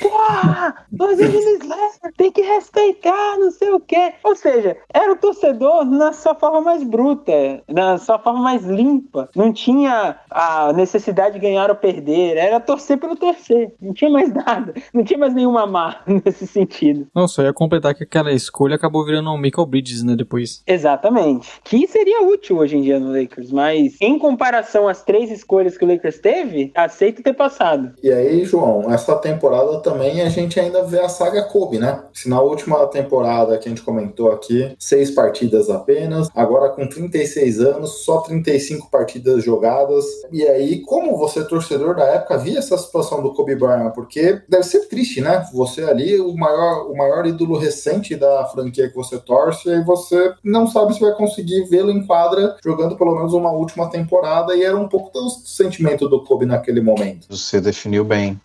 Porra! 0.00 0.74
Los 0.98 1.20
Angeles 1.20 1.64
tem 2.16 2.30
que 2.30 2.42
respeitar, 2.42 3.38
não 3.38 3.50
sei 3.50 3.70
o 3.70 3.80
quê. 3.80 4.12
Ou 4.22 4.34
seja, 4.36 4.76
era 4.92 5.12
o 5.12 5.16
torcedor 5.16 5.84
na 5.84 6.12
sua 6.12 6.34
forma 6.34 6.60
mais 6.60 6.82
bruta, 6.82 7.32
na 7.68 7.98
sua 7.98 8.18
forma 8.18 8.40
mais 8.40 8.64
limpa. 8.64 9.28
Não 9.34 9.52
tinha 9.52 10.16
a 10.30 10.72
necessidade 10.72 11.34
de 11.34 11.40
ganhar 11.40 11.53
ganhar 11.54 11.70
ou 11.70 11.76
perder, 11.76 12.36
era 12.36 12.58
torcer 12.58 12.98
pelo 12.98 13.16
torcer. 13.16 13.72
Não 13.80 13.94
tinha 13.94 14.10
mais 14.10 14.32
nada, 14.32 14.74
não 14.92 15.04
tinha 15.04 15.18
mais 15.18 15.34
nenhuma 15.34 15.66
má 15.66 16.02
nesse 16.24 16.46
sentido. 16.46 17.06
Não, 17.14 17.28
só 17.28 17.42
ia 17.42 17.52
completar 17.52 17.94
que 17.94 18.02
aquela 18.02 18.32
escolha 18.32 18.76
acabou 18.76 19.04
virando 19.04 19.30
um 19.30 19.38
Michael 19.38 19.66
Bridges, 19.66 20.02
né, 20.02 20.16
depois. 20.16 20.62
Exatamente. 20.66 21.48
Que 21.62 21.86
seria 21.86 22.22
útil 22.24 22.58
hoje 22.58 22.76
em 22.76 22.82
dia 22.82 22.98
no 22.98 23.12
Lakers, 23.12 23.52
mas 23.52 23.96
em 24.00 24.18
comparação 24.18 24.88
às 24.88 25.02
três 25.02 25.30
escolhas 25.30 25.78
que 25.78 25.84
o 25.84 25.88
Lakers 25.88 26.18
teve, 26.18 26.72
aceito 26.74 27.22
ter 27.22 27.34
passado. 27.34 27.92
E 28.02 28.10
aí, 28.10 28.44
João, 28.44 28.92
essa 28.92 29.16
temporada 29.16 29.80
também 29.80 30.22
a 30.22 30.28
gente 30.28 30.58
ainda 30.58 30.82
vê 30.82 31.00
a 31.00 31.08
saga 31.08 31.42
Kobe, 31.44 31.78
né? 31.78 32.02
Se 32.12 32.28
na 32.28 32.40
última 32.40 32.86
temporada 32.88 33.56
que 33.58 33.68
a 33.68 33.70
gente 33.70 33.82
comentou 33.82 34.32
aqui, 34.32 34.74
seis 34.78 35.10
partidas 35.10 35.70
apenas, 35.70 36.28
agora 36.34 36.70
com 36.70 36.88
36 36.88 37.60
anos, 37.60 38.04
só 38.04 38.20
35 38.20 38.90
partidas 38.90 39.44
jogadas. 39.44 40.04
E 40.32 40.42
aí, 40.44 40.80
como 40.80 41.16
você, 41.16 41.43
torcedor 41.44 41.96
da 41.96 42.04
época, 42.04 42.38
via 42.38 42.58
essa 42.58 42.76
situação 42.76 43.22
do 43.22 43.32
Kobe 43.32 43.54
Bryant? 43.54 43.92
Porque 43.92 44.40
deve 44.48 44.64
ser 44.64 44.88
triste, 44.88 45.20
né? 45.20 45.46
Você 45.52 45.82
ali, 45.84 46.20
o 46.20 46.34
maior, 46.36 46.90
o 46.90 46.96
maior 46.96 47.26
ídolo 47.26 47.58
recente 47.58 48.16
da 48.16 48.46
franquia 48.46 48.88
que 48.88 48.96
você 48.96 49.18
torce, 49.18 49.68
e 49.68 49.82
você 49.82 50.32
não 50.42 50.66
sabe 50.66 50.94
se 50.94 51.00
vai 51.00 51.12
conseguir 51.12 51.64
vê-lo 51.64 51.90
em 51.90 52.06
quadra 52.06 52.56
jogando 52.64 52.96
pelo 52.96 53.14
menos 53.14 53.32
uma 53.32 53.50
última 53.50 53.88
temporada, 53.88 54.54
e 54.54 54.62
era 54.62 54.76
um 54.76 54.88
pouco 54.88 55.12
do 55.12 55.28
sentimento 55.30 56.08
do 56.08 56.22
Kobe 56.22 56.46
naquele 56.46 56.80
momento. 56.80 57.26
Você 57.28 57.60
definiu 57.60 58.04
bem. 58.04 58.40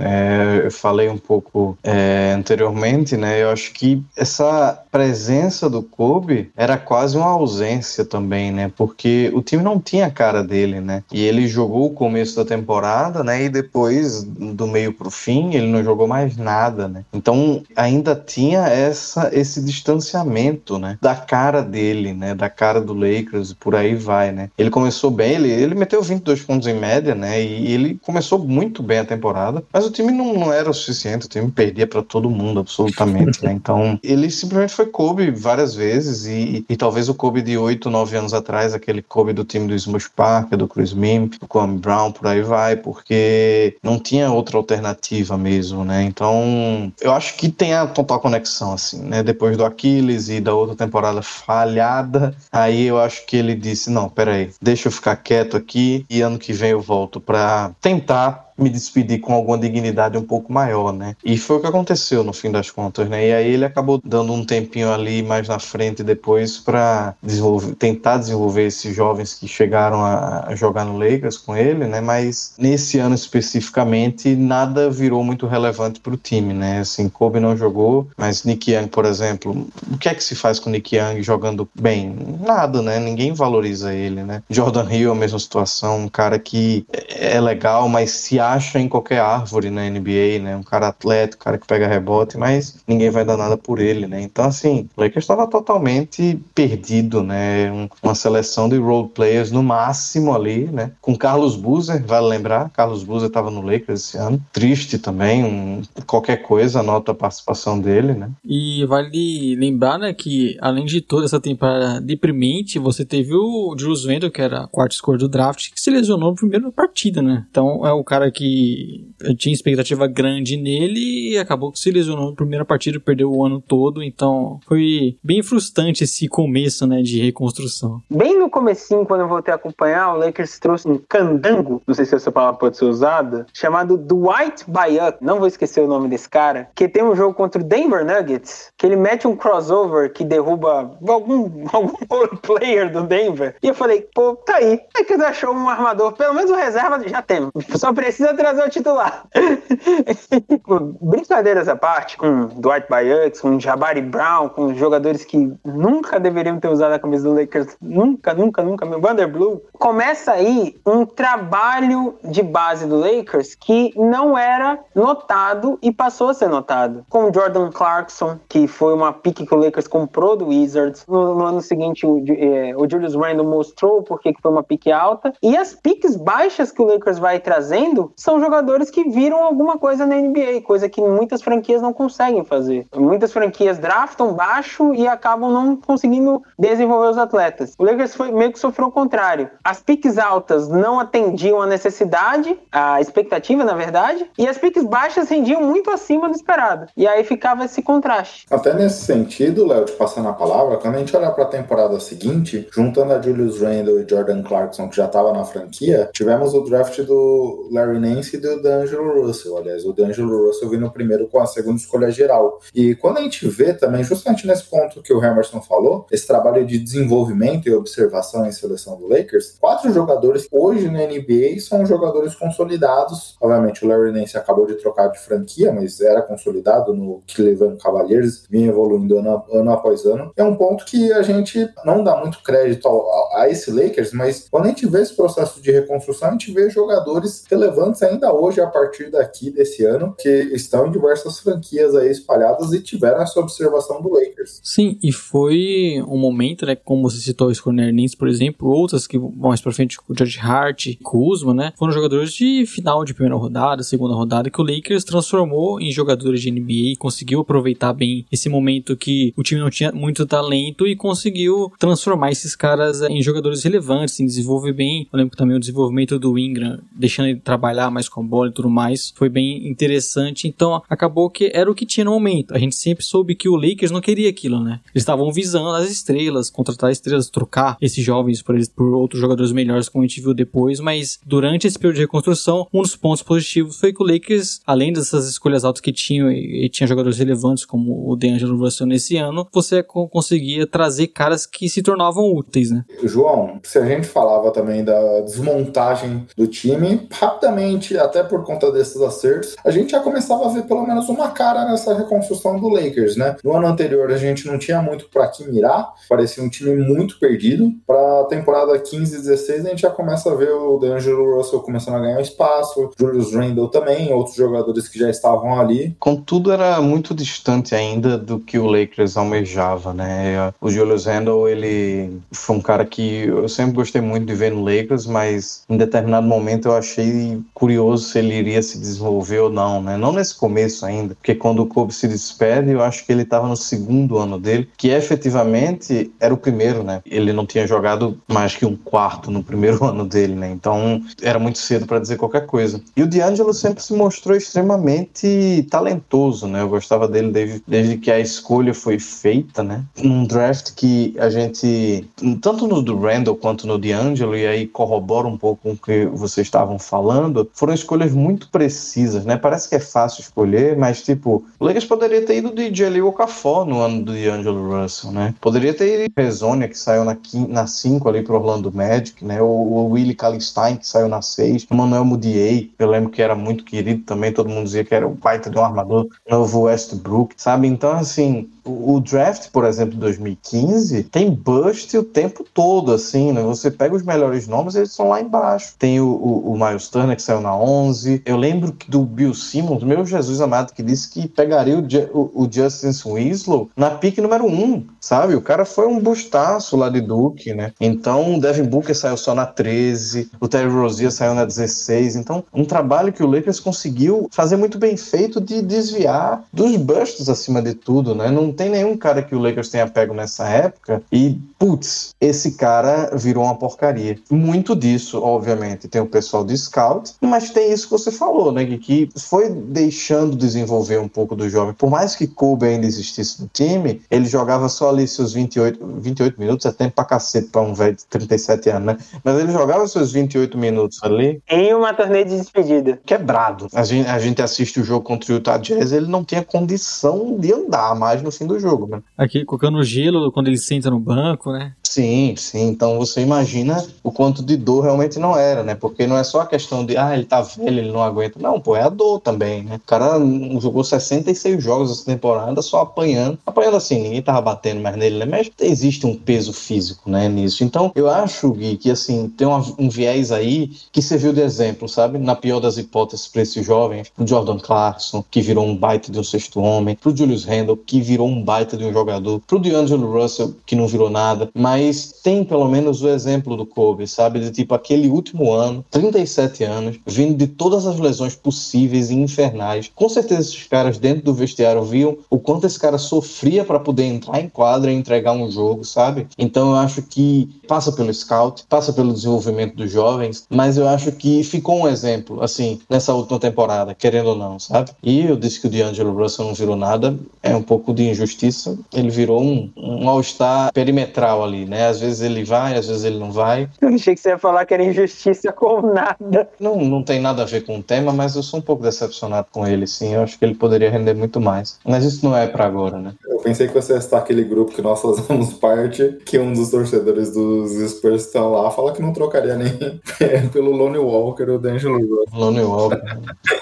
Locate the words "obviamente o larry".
223.40-224.12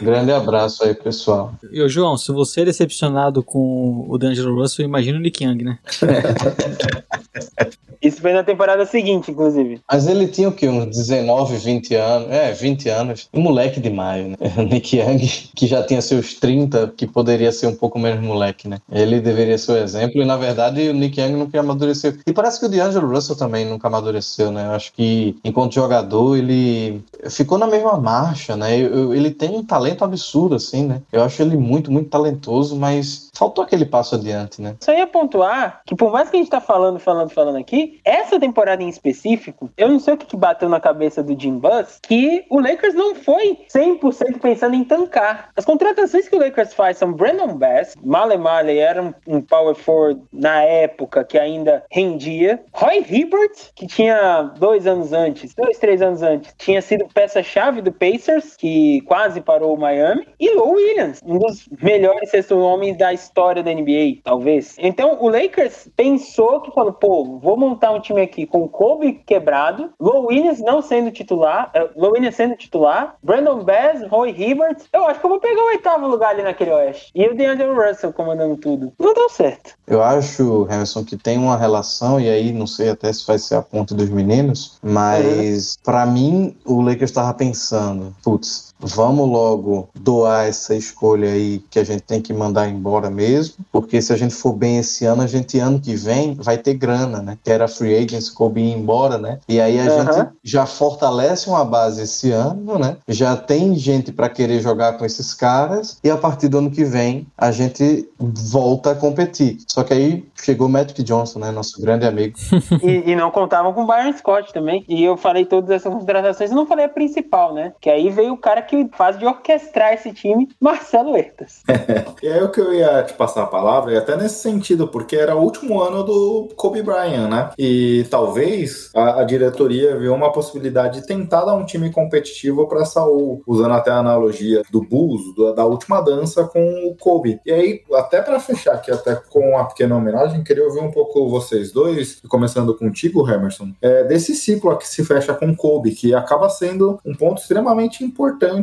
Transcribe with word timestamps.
Grande 0.00 0.32
abraço 0.32 0.84
aí, 0.84 0.94
pessoal. 0.94 1.54
E 1.70 1.80
o 1.80 1.88
João, 1.88 2.16
se 2.16 2.32
você 2.32 2.62
é 2.62 2.64
decepcionado 2.64 3.42
com 3.42 4.06
o 4.08 4.18
D'Angelo 4.18 4.54
Russell, 4.54 4.84
imagina 4.84 5.18
o 5.18 5.20
Nick 5.20 5.44
Young, 5.44 5.64
né? 5.64 5.78
Isso 8.03 8.20
foi 8.20 8.32
na 8.32 8.42
temporada 8.42 8.84
seguinte, 8.84 9.30
inclusive. 9.30 9.80
Mas 9.90 10.07
ele 10.07 10.26
tinha 10.26 10.48
o 10.48 10.53
quê? 10.53 10.68
Uns 10.68 10.86
19, 10.86 11.57
20 11.57 11.94
anos. 11.94 12.30
É, 12.30 12.53
20 12.53 12.88
anos. 12.88 13.28
Um 13.32 13.40
moleque 13.40 13.80
demais, 13.80 14.26
né? 14.26 14.36
Nick 14.68 14.96
Young, 14.96 15.18
que 15.55 15.66
já 15.66 15.82
tinha 15.82 16.03
seus 16.03 16.34
30, 16.34 16.92
que 16.96 17.07
poderia 17.07 17.53
ser 17.53 17.68
um 17.68 17.76
pouco 17.76 17.98
menos 17.98 18.24
moleque, 18.24 18.66
né? 18.66 18.78
Ele 18.90 19.20
deveria 19.20 19.57
ser 19.57 19.72
o 19.72 19.76
exemplo, 19.76 20.20
e 20.20 20.24
na 20.24 20.36
verdade 20.36 20.88
o 20.88 20.94
Nick 20.94 21.20
Young 21.20 21.32
nunca 21.32 21.61
amadureceu. 21.61 22.14
E 22.26 22.32
parece 22.32 22.59
que 22.59 22.66
o 22.66 22.68
D'Angelo 22.68 23.09
Russell 23.09 23.36
também 23.36 23.64
nunca 23.64 23.86
amadureceu, 23.86 24.50
né? 24.50 24.66
Eu 24.66 24.72
acho 24.72 24.92
que 24.92 25.36
enquanto 25.44 25.74
jogador 25.74 26.36
ele 26.36 27.03
ficou 27.30 27.59
na 27.59 27.66
mesma 27.66 27.96
marcha, 27.96 28.57
né? 28.57 28.76
Ele 28.78 29.30
tem 29.30 29.50
um 29.57 29.64
talento 29.64 30.05
absurdo, 30.05 30.57
assim, 30.57 30.86
né? 30.86 31.03
Eu 31.12 31.22
acho 31.22 31.40
ele 31.40 31.57
muito, 31.57 31.92
muito 31.92 32.09
talentoso, 32.09 32.74
mas 32.76 33.30
faltou 33.32 33.64
aquele 33.64 33.84
passo 33.84 34.14
adiante, 34.14 34.61
né? 34.61 34.74
Só 34.80 34.92
ia 34.92 35.07
pontuar 35.07 35.82
que 35.86 35.94
por 35.94 36.11
mais 36.11 36.28
que 36.28 36.36
a 36.36 36.40
gente 36.40 36.50
tá 36.50 36.61
falando, 36.61 36.98
falando, 36.98 37.30
falando 37.30 37.57
aqui, 37.57 37.91
essa 38.05 38.38
temporada 38.38 38.82
em 38.82 38.88
específico, 38.88 39.70
eu 39.76 39.88
não 39.88 39.99
sei 39.99 40.14
o 40.14 40.16
que, 40.16 40.26
que 40.26 40.36
bateu 40.36 40.68
na 40.68 40.80
cabeça 40.80 41.22
do 41.22 41.38
Jim 41.38 41.59
Buss, 41.59 41.99
que 42.03 42.45
o 42.51 42.61
Lakers 42.61 42.95
não 42.95 43.14
foi 43.14 43.59
100% 43.74 44.40
pensando 44.40 44.74
em 44.74 44.84
tancar. 44.84 45.51
As 45.57 45.64
contratações 45.64 46.28
que 46.28 46.36
o 46.36 46.38
Lakers 46.38 46.74
faz 46.74 46.99
são 46.99 47.12
Brandon 47.12 47.55
Bass, 47.55 47.95
Male 48.03 48.36
Male 48.36 48.78
era 48.78 49.03
um, 49.03 49.12
um 49.26 49.40
power 49.40 49.74
forward 49.74 50.20
na 50.32 50.62
época 50.62 51.24
que 51.24 51.38
ainda 51.38 51.84
rendia, 51.90 52.62
Roy 52.72 53.05
Hibbert, 53.09 53.72
que 53.74 53.86
tinha 53.86 54.43
dois 54.59 54.86
anos 54.86 55.12
antes, 55.12 55.55
dois, 55.55 55.78
três 55.78 56.01
anos 56.01 56.22
antes, 56.22 56.55
tinha 56.59 56.80
sido 56.80 57.07
peça-chave 57.12 57.80
do 57.80 57.93
Pacers, 57.93 58.57
que 58.57 59.01
quase 59.03 59.40
parou 59.40 59.74
o 59.74 59.80
Miami, 59.80 60.26
e 60.38 60.55
Lou 60.55 60.74
Williams, 60.74 61.20
um 61.24 61.38
dos 61.38 61.68
melhores 61.80 62.30
sexto 62.30 62.59
homens 62.59 62.97
da 62.97 63.12
história 63.12 63.62
da 63.62 63.72
NBA, 63.72 64.20
talvez. 64.22 64.76
Então 64.78 65.18
o 65.20 65.28
Lakers 65.28 65.88
pensou 65.97 66.61
que 66.61 66.72
falou, 66.72 66.93
pô, 66.93 67.38
vou 67.38 67.57
montar 67.57 67.82
um 67.91 68.01
time 68.01 68.20
aqui 68.22 68.47
com 68.47 68.68
Kobe 68.68 69.14
quebrado, 69.26 69.91
Lou 69.99 70.26
Williams 70.26 70.61
não 70.61 70.80
sendo 70.80 71.11
titular, 71.11 71.70
uh, 71.74 72.01
Lou 72.01 72.12
Williams 72.12 72.37
sendo 72.37 72.57
titular, 72.57 73.16
Brandon 73.22 73.64
Bass, 73.64 74.07
Roy 74.09 74.30
Hibbert, 74.30 74.78
eu 74.93 75.07
acho 75.07 75.20
que 75.20 75.26
eu 75.26 75.30
vou 75.30 75.41
pegar 75.41 75.62
o 75.62 75.66
oitavo 75.66 76.07
lugar 76.07 76.30
ali 76.30 76.43
naquele 76.43 76.70
oeste. 76.70 77.11
E 77.14 77.26
o 77.26 77.35
DeAndre 77.35 77.66
Russell 77.66 78.12
comandando 78.12 78.57
tudo. 78.57 78.93
Não 78.99 79.14
deu 79.14 79.28
certo. 79.28 79.74
Eu 79.87 80.03
acho, 80.03 80.64
Harrison, 80.64 81.05
que 81.05 81.16
tem 81.16 81.39
uma 81.39 81.57
relação, 81.57 82.20
e 82.20 82.28
aí 82.28 82.53
não 82.53 82.66
sei 82.66 82.91
até 82.91 83.12
se 83.12 83.26
vai 83.26 83.39
ser 83.39 83.57
a 83.57 83.62
ponta 83.62 83.95
dos 83.95 84.09
meninos, 84.09 84.78
mas 84.83 85.74
uhum. 85.74 85.83
para 85.85 86.07
mim 86.07 86.57
o 86.64 86.80
Lakers 86.80 87.11
estava 87.11 87.33
pensando, 87.35 88.14
putz, 88.22 88.72
vamos 88.83 89.28
logo 89.28 89.89
doar 89.95 90.49
essa 90.49 90.74
escolha 90.74 91.30
aí 91.30 91.62
que 91.70 91.78
a 91.78 91.85
gente 91.85 92.03
tem 92.03 92.20
que 92.20 92.33
mandar 92.33 92.68
embora 92.68 93.11
mesmo, 93.11 93.64
porque 93.70 94.03
se 94.03 94.12
a 94.12 94.16
gente 94.16 94.35
for 94.35 94.53
bem 94.53 94.78
esse 94.78 95.05
ano, 95.05 95.22
a 95.22 95.26
gente 95.26 95.59
ano 95.59 95.80
que 95.80 95.95
vem 95.95 96.35
vai 96.35 96.59
ter 96.59 96.74
grana, 96.74 97.22
né? 97.22 97.39
Que 97.43 97.51
era 97.51 97.68
free 97.68 97.97
agents, 97.97 98.30
Kobe 98.30 98.61
ir 98.61 98.72
embora, 98.72 99.18
né? 99.18 99.39
E 99.49 99.61
aí 99.61 99.78
a 99.78 99.85
uhum. 99.85 100.12
gente 100.12 100.28
já 100.43 100.66
fortalece 100.66 101.49
uma 101.49 101.64
base 101.64 102.03
esse 102.03 102.30
ano, 102.30 102.78
né? 102.78 102.97
Já 103.09 103.37
tem 103.37 103.74
gente 103.74 104.12
para 104.12 104.28
querer 104.28 104.61
jogar 104.61 104.99
com 104.99 105.05
esses 105.05 105.33
caras 105.35 105.99
e 106.03 106.11
a 106.11 106.16
partir 106.16 106.49
do 106.49 106.59
ano 106.59 106.70
que 106.70 106.85
vem 106.85 107.26
a 107.37 107.51
gente 107.51 108.09
volta 108.18 108.93
a 108.93 108.95
competir. 108.95 109.59
Só 109.66 109.83
que 109.85 109.93
aí 109.93 110.24
chegou 110.43 110.66
o 110.66 110.70
Magic 110.70 111.01
Johnson, 111.03 111.39
né? 111.39 111.51
Nosso 111.51 111.80
grande 111.80 112.07
amigo. 112.07 112.37
e, 112.83 113.11
e, 113.11 113.16
não 113.16 113.30
contavam 113.30 113.72
com 113.72 113.85
o 113.85 113.87
Byron 113.87 114.12
Scott 114.16 114.53
também. 114.53 114.85
E 114.89 115.03
eu 115.03 115.16
falei 115.16 115.45
todas 115.45 115.70
essas 115.70 115.93
contratações 115.93 116.51
e 116.51 116.55
não 116.55 116.66
falei 116.66 116.85
a 116.85 116.89
principal, 116.89 117.55
né? 117.55 117.72
Que 117.80 117.89
aí 117.89 118.11
veio 118.11 118.33
o 118.33 118.37
cara 118.37 118.62
que 118.62 118.72
faz 118.97 119.18
de 119.18 119.27
orquestrar 119.27 119.93
esse 119.93 120.12
time, 120.12 120.49
Marcelo 120.61 121.16
Hertas. 121.16 121.62
e 122.23 122.29
aí 122.29 122.43
o 122.43 122.51
que 122.51 122.61
eu 122.61 122.73
ia 122.73 123.03
te 123.03 123.14
passar 123.14 123.43
a 123.43 123.47
palavra, 123.47 123.93
e 123.93 123.97
até 123.97 124.16
nesse 124.16 124.41
sentido, 124.41 124.89
porque 124.89 125.16
era 125.16 125.37
o 125.37 125.43
último 125.43 125.81
ano 125.81 126.03
do 126.03 126.49
Kobe 126.57 126.83
Bryant, 126.83 127.29
né? 127.29 127.51
E 127.59 128.07
talvez 128.11 128.91
a, 128.95 129.20
a 129.20 129.25
diretoria 129.25 129.97
viu 129.97 130.14
uma 130.14 130.33
possibilidade 130.33 131.01
de 131.01 131.07
tentar 131.07 131.45
dar 131.45 131.55
um 131.55 131.64
time 131.64 131.91
competitivo 131.91 132.66
para 132.66 132.85
Saul, 132.85 133.43
usando 133.47 133.75
até 133.75 133.91
a 133.91 133.99
analogia 133.99 134.62
do 134.70 134.83
Bulls, 134.83 135.35
do, 135.35 135.53
da 135.55 135.64
última 135.64 136.01
dança 136.01 136.45
com 136.45 136.89
o 136.89 136.97
Kobe. 136.97 137.41
E 137.45 137.53
aí, 137.53 137.83
até 137.95 138.20
para 138.20 138.41
fechar 138.41 138.75
aqui, 138.75 138.91
até 138.91 139.14
com 139.14 139.51
uma 139.51 139.64
pequena 139.64 139.97
homenagem, 139.97 140.45
queria 140.45 140.64
ouvir 140.64 140.81
um 140.81 140.91
pouco 140.91 141.29
vocês 141.29 141.73
dois, 141.73 142.20
começando 142.29 142.75
contigo, 142.75 143.29
Emerson, 143.29 143.73
é, 143.81 144.05
desse 144.05 144.35
ciclo 144.35 144.77
que 144.77 144.89
se 144.89 145.05
fecha 145.05 145.35
com 145.35 145.55
Kobe, 145.55 145.93
que 145.93 146.15
acaba 146.15 146.49
sendo 146.49 146.99
um 147.05 147.15
ponto 147.15 147.40
extremamente 147.40 148.05
importante 148.05 148.61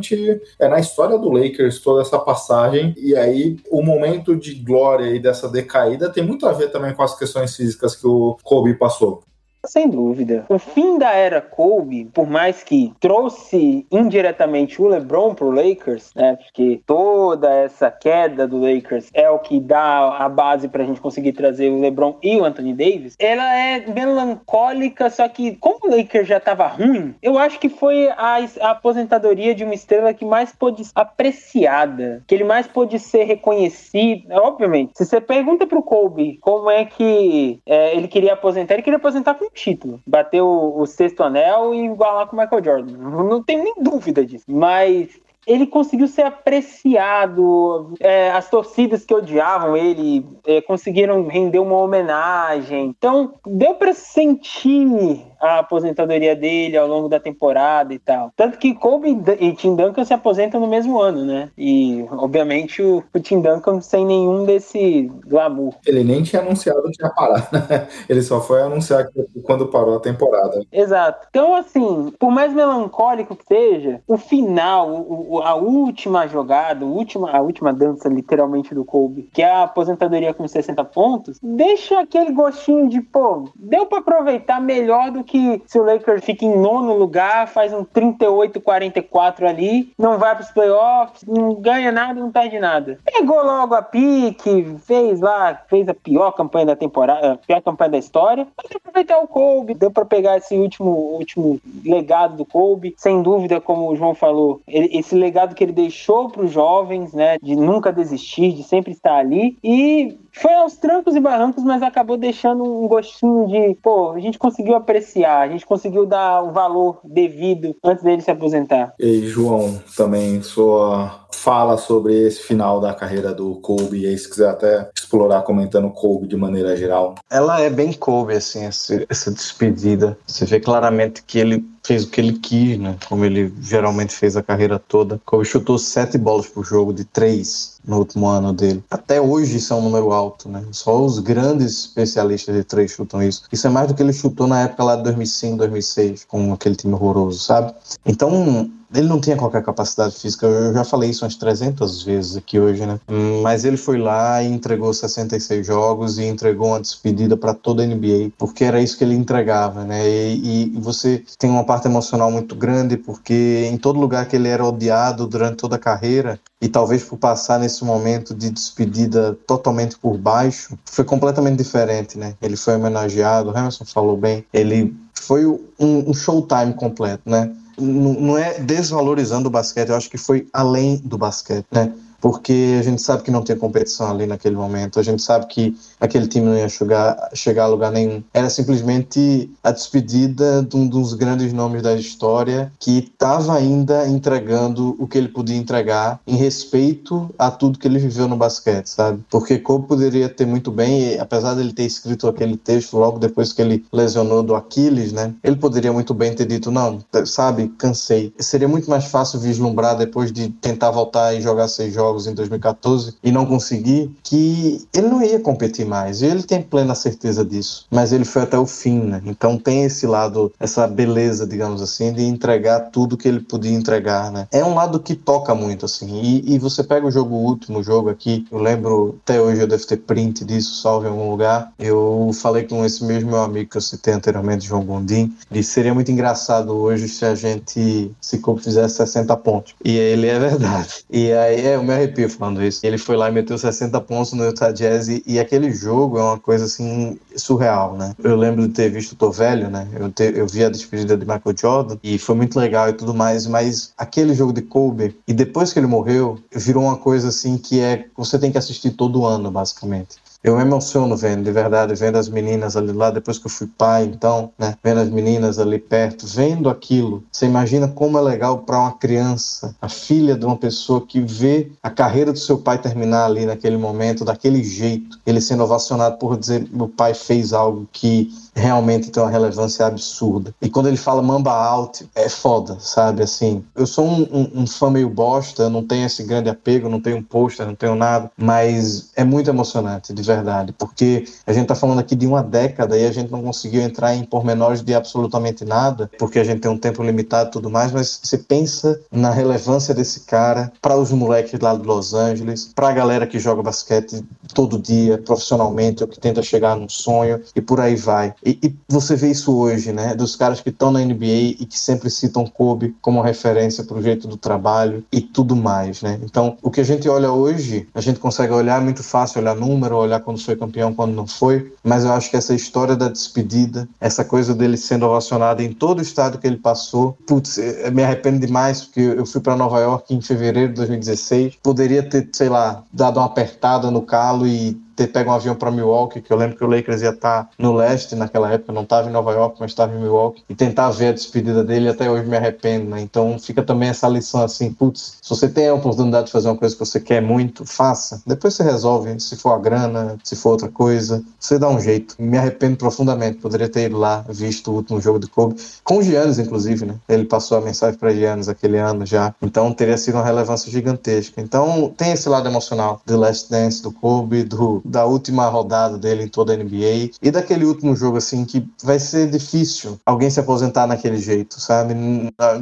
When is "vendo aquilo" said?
266.25-267.21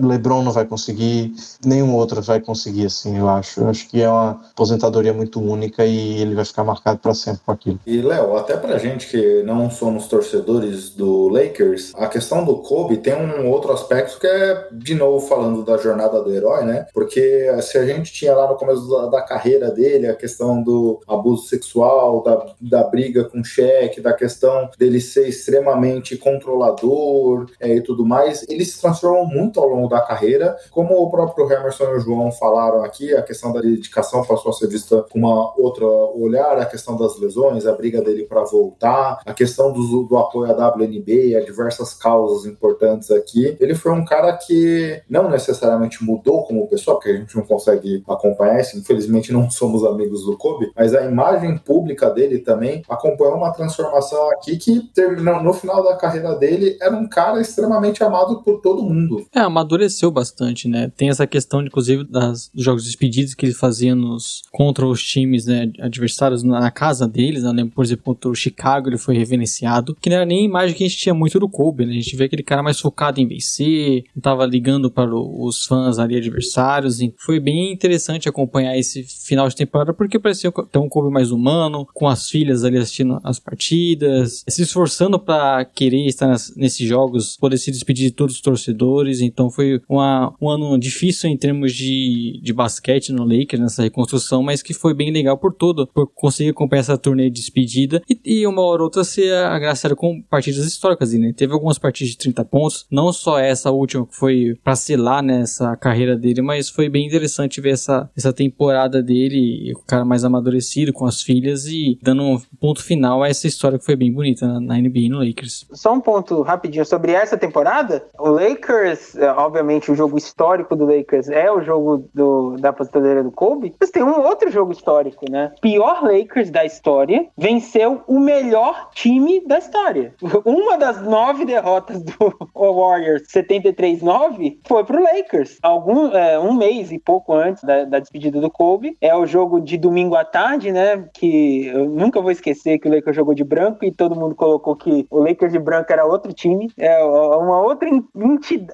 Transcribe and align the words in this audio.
LeBron 0.01 0.43
não 0.43 0.51
vai 0.51 0.65
conseguir, 0.65 1.33
nenhum 1.65 1.95
outro 1.95 2.21
vai 2.21 2.39
conseguir 2.39 2.85
assim, 2.85 3.17
eu 3.17 3.29
acho. 3.29 3.61
Eu 3.61 3.69
acho 3.69 3.87
que 3.87 4.01
é 4.01 4.09
uma 4.09 4.41
aposentadoria 4.51 5.13
muito 5.13 5.41
única 5.41 5.85
e 5.85 6.21
ele 6.21 6.35
vai 6.35 6.45
ficar 6.45 6.63
marcado 6.63 6.99
para 6.99 7.13
sempre 7.13 7.41
com 7.45 7.51
aquilo. 7.51 7.79
E 7.85 8.01
Léo, 8.01 8.35
até 8.35 8.57
pra 8.57 8.77
gente 8.77 9.07
que 9.07 9.43
não 9.43 9.69
somos 9.69 10.07
torcedores 10.07 10.89
do 10.89 11.29
Lakers, 11.29 11.93
a 11.95 12.07
questão 12.07 12.43
do 12.43 12.57
Kobe 12.57 12.97
tem 12.97 13.15
um 13.15 13.49
outro 13.49 13.71
aspecto 13.71 14.19
que 14.19 14.27
é 14.27 14.67
de 14.71 14.95
novo 14.95 15.25
falando 15.25 15.63
da 15.63 15.77
jornada 15.77 16.21
do 16.21 16.31
herói, 16.31 16.65
né? 16.65 16.85
Porque 16.93 17.49
se 17.61 17.77
a 17.77 17.85
gente 17.85 18.11
tinha 18.11 18.35
lá 18.35 18.47
no 18.47 18.57
começo 18.57 18.87
da, 18.89 19.07
da 19.07 19.21
carreira 19.21 19.71
dele 19.71 20.07
a 20.07 20.15
questão 20.15 20.61
do 20.61 20.99
abuso 21.07 21.47
sexual 21.47 22.06
da, 22.23 22.45
da 22.59 22.83
briga 22.83 23.23
com 23.23 23.41
o 23.41 23.45
cheque, 23.45 24.01
da 24.01 24.13
questão 24.13 24.69
dele 24.77 24.99
ser 24.99 25.27
extremamente 25.27 26.17
controlador 26.17 27.49
é, 27.59 27.75
e 27.75 27.81
tudo 27.81 28.05
mais, 28.05 28.45
ele 28.49 28.65
se 28.65 28.81
transformou 28.81 29.25
muito 29.25 29.59
ao 29.59 29.67
longo 29.67 29.87
da 29.87 30.01
carreira, 30.01 30.57
como 30.71 30.95
o 30.95 31.09
próprio 31.09 31.51
Emerson 31.51 31.85
e 31.85 31.97
o 31.97 31.99
João 31.99 32.31
falaram 32.31 32.83
aqui, 32.83 33.13
a 33.13 33.21
questão 33.21 33.51
da 33.51 33.61
dedicação 33.61 34.23
passou 34.25 34.51
a 34.51 34.53
ser 34.53 34.67
vista 34.67 35.03
com 35.09 35.19
uma 35.19 35.53
outra 35.59 35.85
olhar, 35.85 36.57
a 36.57 36.65
questão 36.65 36.97
das 36.97 37.19
lesões, 37.19 37.65
a 37.65 37.73
briga 37.73 38.01
dele 38.01 38.23
para 38.23 38.43
voltar, 38.43 39.21
a 39.25 39.33
questão 39.33 39.71
do, 39.71 40.03
do 40.03 40.17
apoio 40.17 40.51
à 40.51 40.69
WNBA, 40.69 41.37
a 41.37 41.45
diversas 41.45 41.93
causas 41.93 42.45
importantes 42.45 43.11
aqui. 43.11 43.57
Ele 43.59 43.75
foi 43.75 43.91
um 43.91 44.05
cara 44.05 44.33
que 44.33 45.01
não 45.09 45.29
necessariamente 45.29 46.03
mudou 46.03 46.43
como 46.43 46.67
pessoa, 46.67 46.97
porque 46.97 47.11
a 47.11 47.17
gente 47.17 47.35
não 47.35 47.43
consegue 47.43 48.03
acompanhar 48.07 48.59
isso, 48.59 48.77
infelizmente 48.77 49.31
não 49.31 49.49
somos 49.49 49.83
amigos 49.83 50.25
do 50.25 50.37
Kobe, 50.37 50.71
mas 50.75 50.93
a 50.93 51.03
imagem 51.03 51.57
pública 51.57 51.96
pública 51.97 52.09
dele 52.11 52.39
também 52.39 52.83
acompanhou 52.87 53.35
uma 53.35 53.51
transformação 53.51 54.29
aqui 54.31 54.57
que 54.57 54.81
terminou 54.93 55.41
no 55.41 55.51
final 55.51 55.83
da 55.83 55.95
carreira 55.95 56.35
dele 56.35 56.77
era 56.79 56.95
um 56.95 57.07
cara 57.07 57.41
extremamente 57.41 58.03
amado 58.03 58.41
por 58.43 58.61
todo 58.61 58.83
mundo. 58.83 59.25
É, 59.33 59.39
amadureceu 59.39 60.11
bastante, 60.11 60.67
né? 60.67 60.91
Tem 60.95 61.09
essa 61.09 61.25
questão, 61.25 61.61
inclusive, 61.61 62.03
das, 62.03 62.49
dos 62.53 62.63
jogos 62.63 62.83
despedidos 62.83 63.33
que 63.33 63.45
ele 63.45 63.53
fazia 63.53 63.95
nos, 63.95 64.43
contra 64.51 64.85
os 64.85 65.03
times 65.03 65.45
né, 65.45 65.71
adversários 65.79 66.43
na, 66.43 66.69
casa 66.69 67.07
deles. 67.07 67.43
Né? 67.43 67.69
Por 67.73 67.83
exemplo, 67.83 68.03
contra 68.03 68.29
o 68.29 68.35
Chicago 68.35 68.89
ele 68.89 68.97
foi 68.97 69.17
reverenciado, 69.17 69.95
que 69.99 70.09
não 70.09 70.17
era 70.17 70.25
nem 70.25 70.41
a 70.41 70.45
imagem 70.45 70.75
que 70.75 70.83
a 70.83 70.87
gente 70.87 70.99
tinha 70.99 71.15
muito 71.15 71.39
do 71.39 71.49
Kobe, 71.49 71.85
né? 71.85 71.91
A 71.91 71.95
gente 71.95 72.15
vê 72.15 72.25
aquele 72.25 72.43
cara 72.43 72.61
mais 72.61 72.79
focado 72.79 73.19
em 73.19 73.27
vencer, 73.27 74.03
não 74.15 74.21
tava 74.21 74.45
ligando 74.45 74.91
para 74.91 75.09
os 75.15 75.65
fãs 75.65 75.97
ali 75.97 76.17
adversários. 76.17 76.99
Foi 77.17 77.39
bem 77.39 77.71
interessante 77.71 78.29
acompanhar 78.29 78.77
esse 78.77 79.03
final 79.03 79.47
de 79.47 79.55
temporada, 79.55 79.93
porque 79.93 80.19
parecia 80.19 80.51
ter 80.71 80.79
um 80.79 80.89
Kobe 80.89 81.11
mais 81.11 81.31
humano, 81.31 81.86
com 81.93 82.07
as 82.07 82.29
filhas 82.29 82.63
ali 82.63 82.77
assistindo 82.77 83.19
as 83.23 83.39
partidas, 83.39 84.43
se 84.47 84.61
esforçando 84.61 85.19
para 85.19 85.65
querer 85.65 86.05
estar 86.05 86.27
nas, 86.27 86.55
nesses 86.55 86.87
jogos, 86.87 87.37
poder 87.37 87.57
se 87.57 87.71
despedir 87.71 88.09
de 88.09 88.11
todos 88.11 88.35
os 88.35 88.41
torcedores. 88.41 89.21
Então 89.21 89.49
foi 89.49 89.81
uma, 89.89 90.33
um 90.41 90.49
ano 90.49 90.77
difícil 90.77 91.29
em 91.29 91.37
termos 91.37 91.73
de, 91.73 92.39
de 92.41 92.53
basquete 92.53 93.11
no 93.11 93.23
Lakers, 93.23 93.61
nessa 93.61 93.83
reconstrução, 93.83 94.43
mas 94.43 94.61
que 94.61 94.73
foi 94.73 94.93
bem 94.93 95.11
legal 95.11 95.37
por 95.37 95.53
todo, 95.53 95.87
por 95.87 96.07
conseguir 96.07 96.49
acompanhar 96.49 96.81
essa 96.81 96.97
turnê 96.97 97.29
de 97.29 97.41
despedida 97.41 98.01
e, 98.09 98.19
e 98.23 98.47
uma 98.47 98.61
hora 98.61 98.81
ou 98.81 98.85
outra 98.85 99.03
ser 99.03 99.33
agraciado 99.33 99.95
com 99.95 100.21
partidas 100.21 100.65
históricas, 100.65 101.13
né? 101.13 101.33
Teve 101.35 101.53
algumas 101.53 101.77
partidas 101.77 102.11
de 102.11 102.17
30 102.17 102.45
pontos, 102.45 102.85
não 102.91 103.11
só 103.11 103.39
essa 103.39 103.71
última 103.71 104.05
que 104.05 104.15
foi 104.15 104.57
para 104.63 104.75
selar 104.75 105.23
nessa 105.23 105.71
né, 105.71 105.77
carreira 105.79 106.17
dele, 106.17 106.41
mas 106.41 106.69
foi 106.69 106.89
bem 106.89 107.05
interessante 107.07 107.61
ver 107.61 107.71
essa, 107.71 108.09
essa 108.15 108.33
temporada 108.33 109.01
dele, 109.01 109.73
o 109.73 109.85
cara 109.85 110.05
mais 110.05 110.23
amadurecido 110.23 110.93
com 110.93 111.05
as 111.05 111.21
filhas 111.21 111.65
e 111.65 111.76
dando 112.01 112.23
um 112.23 112.39
ponto 112.59 112.83
final 112.83 113.23
a 113.23 113.29
essa 113.29 113.47
história 113.47 113.77
que 113.77 113.85
foi 113.85 113.95
bem 113.95 114.11
bonita 114.11 114.59
na, 114.59 114.77
NBA 114.77 114.99
e 114.99 115.09
no 115.09 115.19
Lakers. 115.19 115.65
Só 115.73 115.93
um 115.93 115.99
ponto 115.99 116.41
rapidinho 116.41 116.85
sobre 116.85 117.11
essa 117.11 117.37
temporada. 117.37 118.05
O 118.19 118.29
Lakers, 118.29 119.15
é, 119.15 119.29
obviamente, 119.31 119.91
o 119.91 119.95
jogo 119.95 120.17
histórico 120.17 120.75
do 120.75 120.85
Lakers 120.85 121.29
é 121.29 121.51
o 121.51 121.61
jogo 121.61 122.09
do, 122.13 122.55
da 122.57 122.69
aposentadoria 122.69 123.23
do 123.23 123.31
Kobe, 123.31 123.75
mas 123.79 123.89
tem 123.89 124.03
um 124.03 124.21
outro 124.21 124.49
jogo 124.51 124.71
histórico, 124.71 125.29
né? 125.29 125.51
Pior 125.61 126.03
Lakers 126.03 126.49
da 126.49 126.65
história 126.65 127.27
venceu 127.37 128.01
o 128.07 128.19
melhor 128.19 128.89
time 128.93 129.45
da 129.45 129.57
história. 129.57 130.13
Uma 130.45 130.77
das 130.77 131.01
nove 131.01 131.45
derrotas 131.45 132.01
do 132.03 132.13
Warriors, 132.55 133.23
73-9, 133.33 134.57
foi 134.67 134.83
pro 134.83 135.01
Lakers. 135.01 135.57
Algum, 135.61 136.07
é, 136.11 136.39
um 136.39 136.53
mês 136.53 136.91
e 136.91 136.99
pouco 136.99 137.33
antes 137.33 137.63
da, 137.63 137.85
da, 137.85 137.99
despedida 137.99 138.39
do 138.39 138.49
Kobe. 138.49 138.97
É 139.01 139.15
o 139.15 139.25
jogo 139.25 139.59
de 139.59 139.77
domingo 139.77 140.15
à 140.15 140.23
tarde, 140.23 140.71
né? 140.71 141.05
Que 141.13 141.66
eu 141.67 141.89
nunca 141.89 142.21
vou 142.21 142.31
esquecer 142.31 142.79
que 142.79 142.87
o 142.87 142.93
Lakers 142.93 143.15
jogou 143.15 143.33
de 143.33 143.43
branco 143.43 143.85
e 143.85 143.91
todo 143.91 144.15
mundo 144.15 144.35
colocou 144.35 144.75
que 144.75 145.05
o 145.09 145.19
Lakers 145.19 145.51
de 145.51 145.59
branco 145.59 145.91
era 145.91 146.05
outro 146.05 146.33
time. 146.33 146.71
É 146.77 147.03
uma 147.03 147.61
outra 147.61 147.89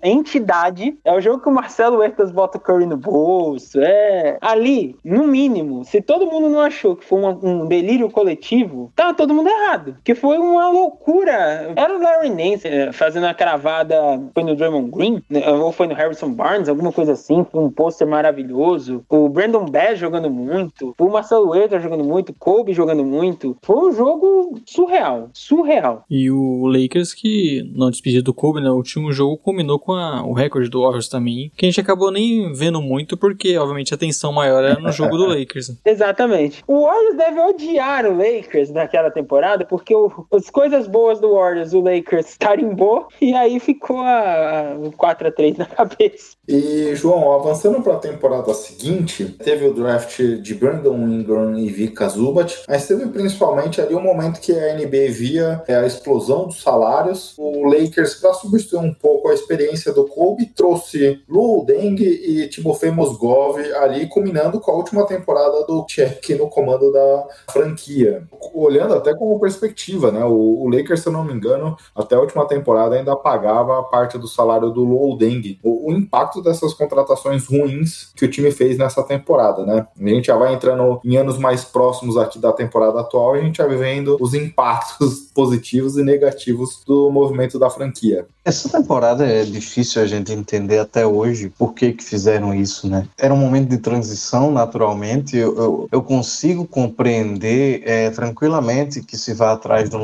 entidade. 0.02 0.98
É 1.04 1.14
o 1.14 1.22
jogo 1.22 1.42
que 1.42 1.50
o 1.50 1.54
Marcelo 1.54 1.98
Huertas 1.98 2.32
bota 2.32 2.58
o 2.58 2.62
Curry 2.62 2.86
no 2.86 2.98
bolso. 2.98 3.80
É 3.82 4.38
ali, 4.42 4.96
no 5.04 5.28
mínimo, 5.28 5.84
se 5.86 6.02
todo 6.02 6.28
mundo 6.28 6.50
não 6.50 6.60
achou 6.60 6.96
que 6.96 7.06
foi 7.06 7.20
um, 7.20 7.62
um 7.64 7.66
delírio 7.66 8.10
coletivo, 8.10 8.92
tá 8.96 9.14
todo 9.14 9.34
mundo 9.34 9.50
errado. 9.50 9.98
Que 10.04 10.16
foi 10.16 10.38
uma 10.38 10.70
loucura. 10.70 11.74
Era 11.76 11.96
o 11.96 12.02
Larry 12.02 12.30
Nance 12.30 12.68
é, 12.68 12.92
fazendo 12.92 13.26
a 13.26 13.34
cravada, 13.34 13.96
foi 14.34 14.44
no 14.44 14.56
Draymond 14.56 14.92
Green, 14.92 15.24
né, 15.30 15.50
ou 15.50 15.72
foi 15.72 15.88
no 15.88 15.94
Harrison 15.94 16.32
Barnes, 16.32 16.70
alguma 16.70 16.92
coisa 16.92 17.14
assim, 17.14 17.46
foi 17.52 17.62
um 17.62 17.72
pôster 17.72 18.08
maravilhoso. 18.08 19.04
O 19.10 19.30
Brandon 19.30 19.66
Bass 19.66 19.98
jogando 19.98 20.30
muito, 20.30 20.94
o 21.00 21.10
Marcelo 21.10 21.50
Huerta 21.50 21.80
jogando 21.80 22.04
muito, 22.04 22.34
Kobe 22.34 22.74
jogando 22.74 22.83
muito. 22.92 23.56
Foi 23.62 23.90
um 23.90 23.92
jogo 23.92 24.60
surreal, 24.66 25.30
surreal. 25.34 26.04
E 26.10 26.30
o 26.30 26.68
Lakers 26.68 27.14
que, 27.14 27.72
na 27.76 27.90
despedida 27.90 28.24
do 28.24 28.34
Kobe, 28.34 28.62
né, 28.62 28.70
o 28.70 28.76
último 28.76 29.12
jogo 29.12 29.38
combinou 29.38 29.80
com 29.80 29.94
a, 29.94 30.24
o 30.26 30.34
recorde 30.34 30.70
do 30.70 30.82
Warriors 30.82 31.08
também, 31.08 31.52
que 31.56 31.66
a 31.66 31.70
gente 31.70 31.80
acabou 31.80 32.12
nem 32.12 32.52
vendo 32.54 32.82
muito, 32.82 33.16
porque, 33.16 33.58
obviamente, 33.58 33.94
a 33.94 33.96
atenção 33.96 34.34
maior 34.34 34.64
era 34.64 34.80
no 34.80 34.92
jogo 34.92 35.18
do 35.18 35.26
Lakers. 35.34 35.76
Exatamente. 35.86 36.64
O 36.68 36.84
Warriors 36.84 37.16
deve 37.16 37.40
odiar 37.40 38.06
o 38.06 38.18
Lakers 38.18 38.72
naquela 38.72 39.10
temporada, 39.10 39.66
porque 39.66 39.96
o, 39.96 40.12
as 40.32 40.50
coisas 40.50 40.88
boas 40.88 41.20
do 41.20 41.34
Warriors, 41.34 41.74
o 41.74 41.82
Lakers 41.82 42.36
tarimbou, 42.38 43.08
e 43.22 43.34
aí 43.34 43.60
ficou 43.60 44.02
a, 44.02 44.74
a 44.74 44.98
4 44.98 45.28
a 45.28 45.32
3 45.32 45.58
na 45.58 45.66
cabeça. 45.68 46.36
E, 46.48 46.94
João, 46.96 47.34
avançando 47.34 47.82
para 47.82 47.94
a 47.94 48.00
temporada 48.00 48.54
seguinte, 48.54 49.26
teve 49.26 49.66
o 49.68 49.74
draft 49.74 50.20
de 50.20 50.54
Brandon 50.54 50.98
Ingram 51.08 51.58
e 51.58 51.70
Vika 51.70 52.08
Zubat, 52.10 52.64
mas 52.74 52.88
teve 52.88 53.06
principalmente 53.06 53.80
ali 53.80 53.94
um 53.94 54.02
momento 54.02 54.42
que 54.42 54.52
a 54.52 54.74
NBA 54.74 55.12
via 55.12 55.64
é, 55.68 55.76
a 55.76 55.86
explosão 55.86 56.48
dos 56.48 56.60
salários. 56.60 57.36
O 57.38 57.68
Lakers, 57.68 58.16
para 58.16 58.34
substituir 58.34 58.80
um 58.80 58.92
pouco 58.92 59.28
a 59.30 59.34
experiência 59.36 59.94
do 59.94 60.08
Kobe, 60.08 60.48
trouxe 60.48 61.22
Lou 61.30 61.64
Deng 61.64 62.02
e 62.02 62.48
Timofey 62.48 62.90
Mozgov 62.90 63.60
ali, 63.76 64.08
culminando 64.08 64.60
com 64.60 64.72
a 64.72 64.74
última 64.74 65.06
temporada 65.06 65.64
do 65.68 65.86
Tchek 65.86 66.34
no 66.34 66.50
comando 66.50 66.92
da 66.92 67.28
franquia. 67.52 68.28
Olhando 68.56 68.96
até 68.96 69.14
como 69.14 69.40
perspectiva, 69.40 70.12
né? 70.12 70.26
O, 70.26 70.64
o, 70.64 70.68
Lakers, 70.68 71.02
se 71.02 71.10
eu 71.10 71.14
não 71.14 71.24
me 71.24 71.32
engano, 71.32 71.78
até 71.96 72.16
a 72.16 72.20
última 72.20 72.48
temporada 72.48 72.96
ainda 72.96 73.16
pagava 73.16 73.78
a 73.78 73.84
parte 73.84 74.18
do 74.18 74.28
salário 74.28 74.72
do 74.72 74.84
Lou 74.84 75.16
Deng. 75.16 75.60
O, 75.62 75.92
o 75.92 75.94
impacto 75.94 76.42
dessas 76.42 76.74
contratações 76.74 77.46
ruins 77.46 78.12
que 78.16 78.26
o 78.26 78.32
time 78.32 78.50
fez 78.50 78.80
nessa 78.80 79.04
temporada, 79.04 79.64
né? 79.64 79.86
A 79.96 80.10
gente 80.10 80.26
já 80.26 80.36
vai 80.36 80.56
entrando 80.56 81.00
em 81.06 81.18
anos 81.18 81.38
mais 81.38 81.64
próximos 81.64 82.18
aqui 82.18 82.40
da 82.40 82.52
temporada 82.52 82.63
atual 83.00 83.36
e 83.36 83.40
a 83.40 83.44
gente 83.44 83.62
vai 83.62 83.76
vendo 83.76 84.18
os 84.20 84.34
impactos 84.34 85.30
positivos 85.34 85.98
e 85.98 86.04
negativos 86.04 86.82
do 86.86 87.10
movimento 87.12 87.58
da 87.60 87.70
franquia. 87.70 88.26
Essa 88.46 88.70
temporada 88.70 89.26
é 89.26 89.44
difícil 89.44 90.02
a 90.02 90.06
gente 90.06 90.34
entender 90.34 90.78
até 90.78 91.08
hoje 91.08 91.50
por 91.58 91.74
que, 91.74 91.94
que 91.94 92.04
fizeram 92.04 92.54
isso, 92.54 92.90
né? 92.90 93.08
Era 93.18 93.34
um 93.34 93.38
momento 93.38 93.70
de 93.70 93.78
transição, 93.78 94.52
naturalmente. 94.52 95.38
Eu, 95.38 95.56
eu, 95.56 95.88
eu 95.92 96.02
consigo 96.02 96.68
compreender 96.68 97.82
é, 97.86 98.10
tranquilamente 98.10 99.02
que 99.02 99.18
se 99.18 99.34
vá 99.34 99.54
atrás 99.54 99.90
de 99.90 99.96
um 99.96 100.04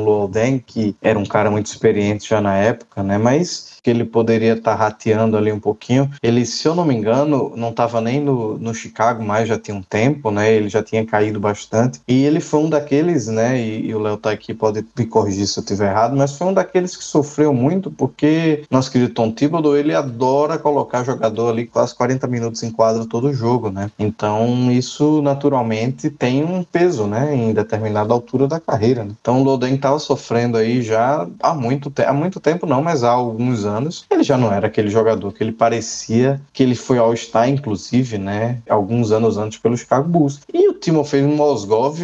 que 0.66 0.96
era 1.02 1.18
um 1.18 1.26
cara 1.26 1.50
muito 1.50 1.66
experiente 1.66 2.28
já 2.28 2.40
na 2.40 2.56
época, 2.56 3.02
né? 3.02 3.18
Mas 3.18 3.79
que 3.82 3.90
ele 3.90 4.04
poderia 4.04 4.54
estar 4.54 4.76
tá 4.76 4.84
rateando 4.84 5.36
ali 5.36 5.52
um 5.52 5.60
pouquinho. 5.60 6.10
Ele, 6.22 6.44
se 6.44 6.66
eu 6.66 6.74
não 6.74 6.84
me 6.84 6.94
engano, 6.94 7.52
não 7.56 7.70
estava 7.70 8.00
nem 8.00 8.20
no, 8.20 8.58
no 8.58 8.74
Chicago 8.74 9.22
mais, 9.22 9.48
já 9.48 9.58
tinha 9.58 9.76
um 9.76 9.82
tempo, 9.82 10.30
né? 10.30 10.52
Ele 10.52 10.68
já 10.68 10.82
tinha 10.82 11.04
caído 11.04 11.40
bastante. 11.40 12.00
E 12.06 12.24
ele 12.24 12.40
foi 12.40 12.60
um 12.60 12.70
daqueles, 12.70 13.26
né? 13.28 13.60
E, 13.60 13.86
e 13.86 13.94
o 13.94 14.00
Léo 14.00 14.16
tá 14.16 14.30
aqui, 14.30 14.52
pode 14.54 14.84
me 14.96 15.06
corrigir 15.06 15.46
se 15.46 15.58
eu 15.58 15.62
estiver 15.62 15.90
errado, 15.90 16.16
mas 16.16 16.36
foi 16.36 16.46
um 16.46 16.54
daqueles 16.54 16.96
que 16.96 17.04
sofreu 17.04 17.52
muito 17.52 17.90
porque 17.90 18.64
nosso 18.70 18.90
querido 18.90 19.14
Tom 19.14 19.30
Thibodeau, 19.30 19.76
ele 19.76 19.94
adora 19.94 20.58
colocar 20.58 21.04
jogador 21.04 21.50
ali 21.50 21.66
quase 21.66 21.94
40 21.94 22.26
minutos 22.26 22.62
em 22.62 22.70
quadro 22.70 23.06
todo 23.06 23.32
jogo, 23.32 23.70
né? 23.70 23.90
Então, 23.98 24.70
isso 24.70 25.22
naturalmente 25.22 26.10
tem 26.10 26.44
um 26.44 26.62
peso, 26.62 27.06
né? 27.06 27.34
Em 27.34 27.52
determinada 27.52 28.12
altura 28.12 28.46
da 28.46 28.60
carreira. 28.60 29.04
Né? 29.04 29.12
Então, 29.20 29.40
o 29.40 29.44
Loden 29.44 29.74
estava 29.74 29.98
sofrendo 29.98 30.56
aí 30.56 30.82
já 30.82 31.26
há 31.42 31.54
muito, 31.54 31.92
há 32.06 32.12
muito 32.12 32.40
tempo, 32.40 32.66
não, 32.66 32.82
mas 32.82 33.02
há 33.04 33.10
alguns 33.10 33.64
anos 33.64 33.69
anos, 33.70 34.04
ele 34.10 34.22
já 34.22 34.36
não 34.36 34.52
era 34.52 34.66
aquele 34.66 34.88
jogador 34.88 35.32
que 35.32 35.42
ele 35.42 35.52
parecia, 35.52 36.40
que 36.52 36.62
ele 36.62 36.74
foi 36.74 36.98
All-Star, 36.98 37.48
inclusive, 37.48 38.18
né? 38.18 38.58
Alguns 38.68 39.12
anos 39.12 39.38
antes 39.38 39.58
pelo 39.58 39.76
Chicago 39.76 40.08
Bulls. 40.08 40.40
E 40.52 40.68
o 40.68 40.74
Timofey 40.74 41.22
Mozgov 41.22 41.98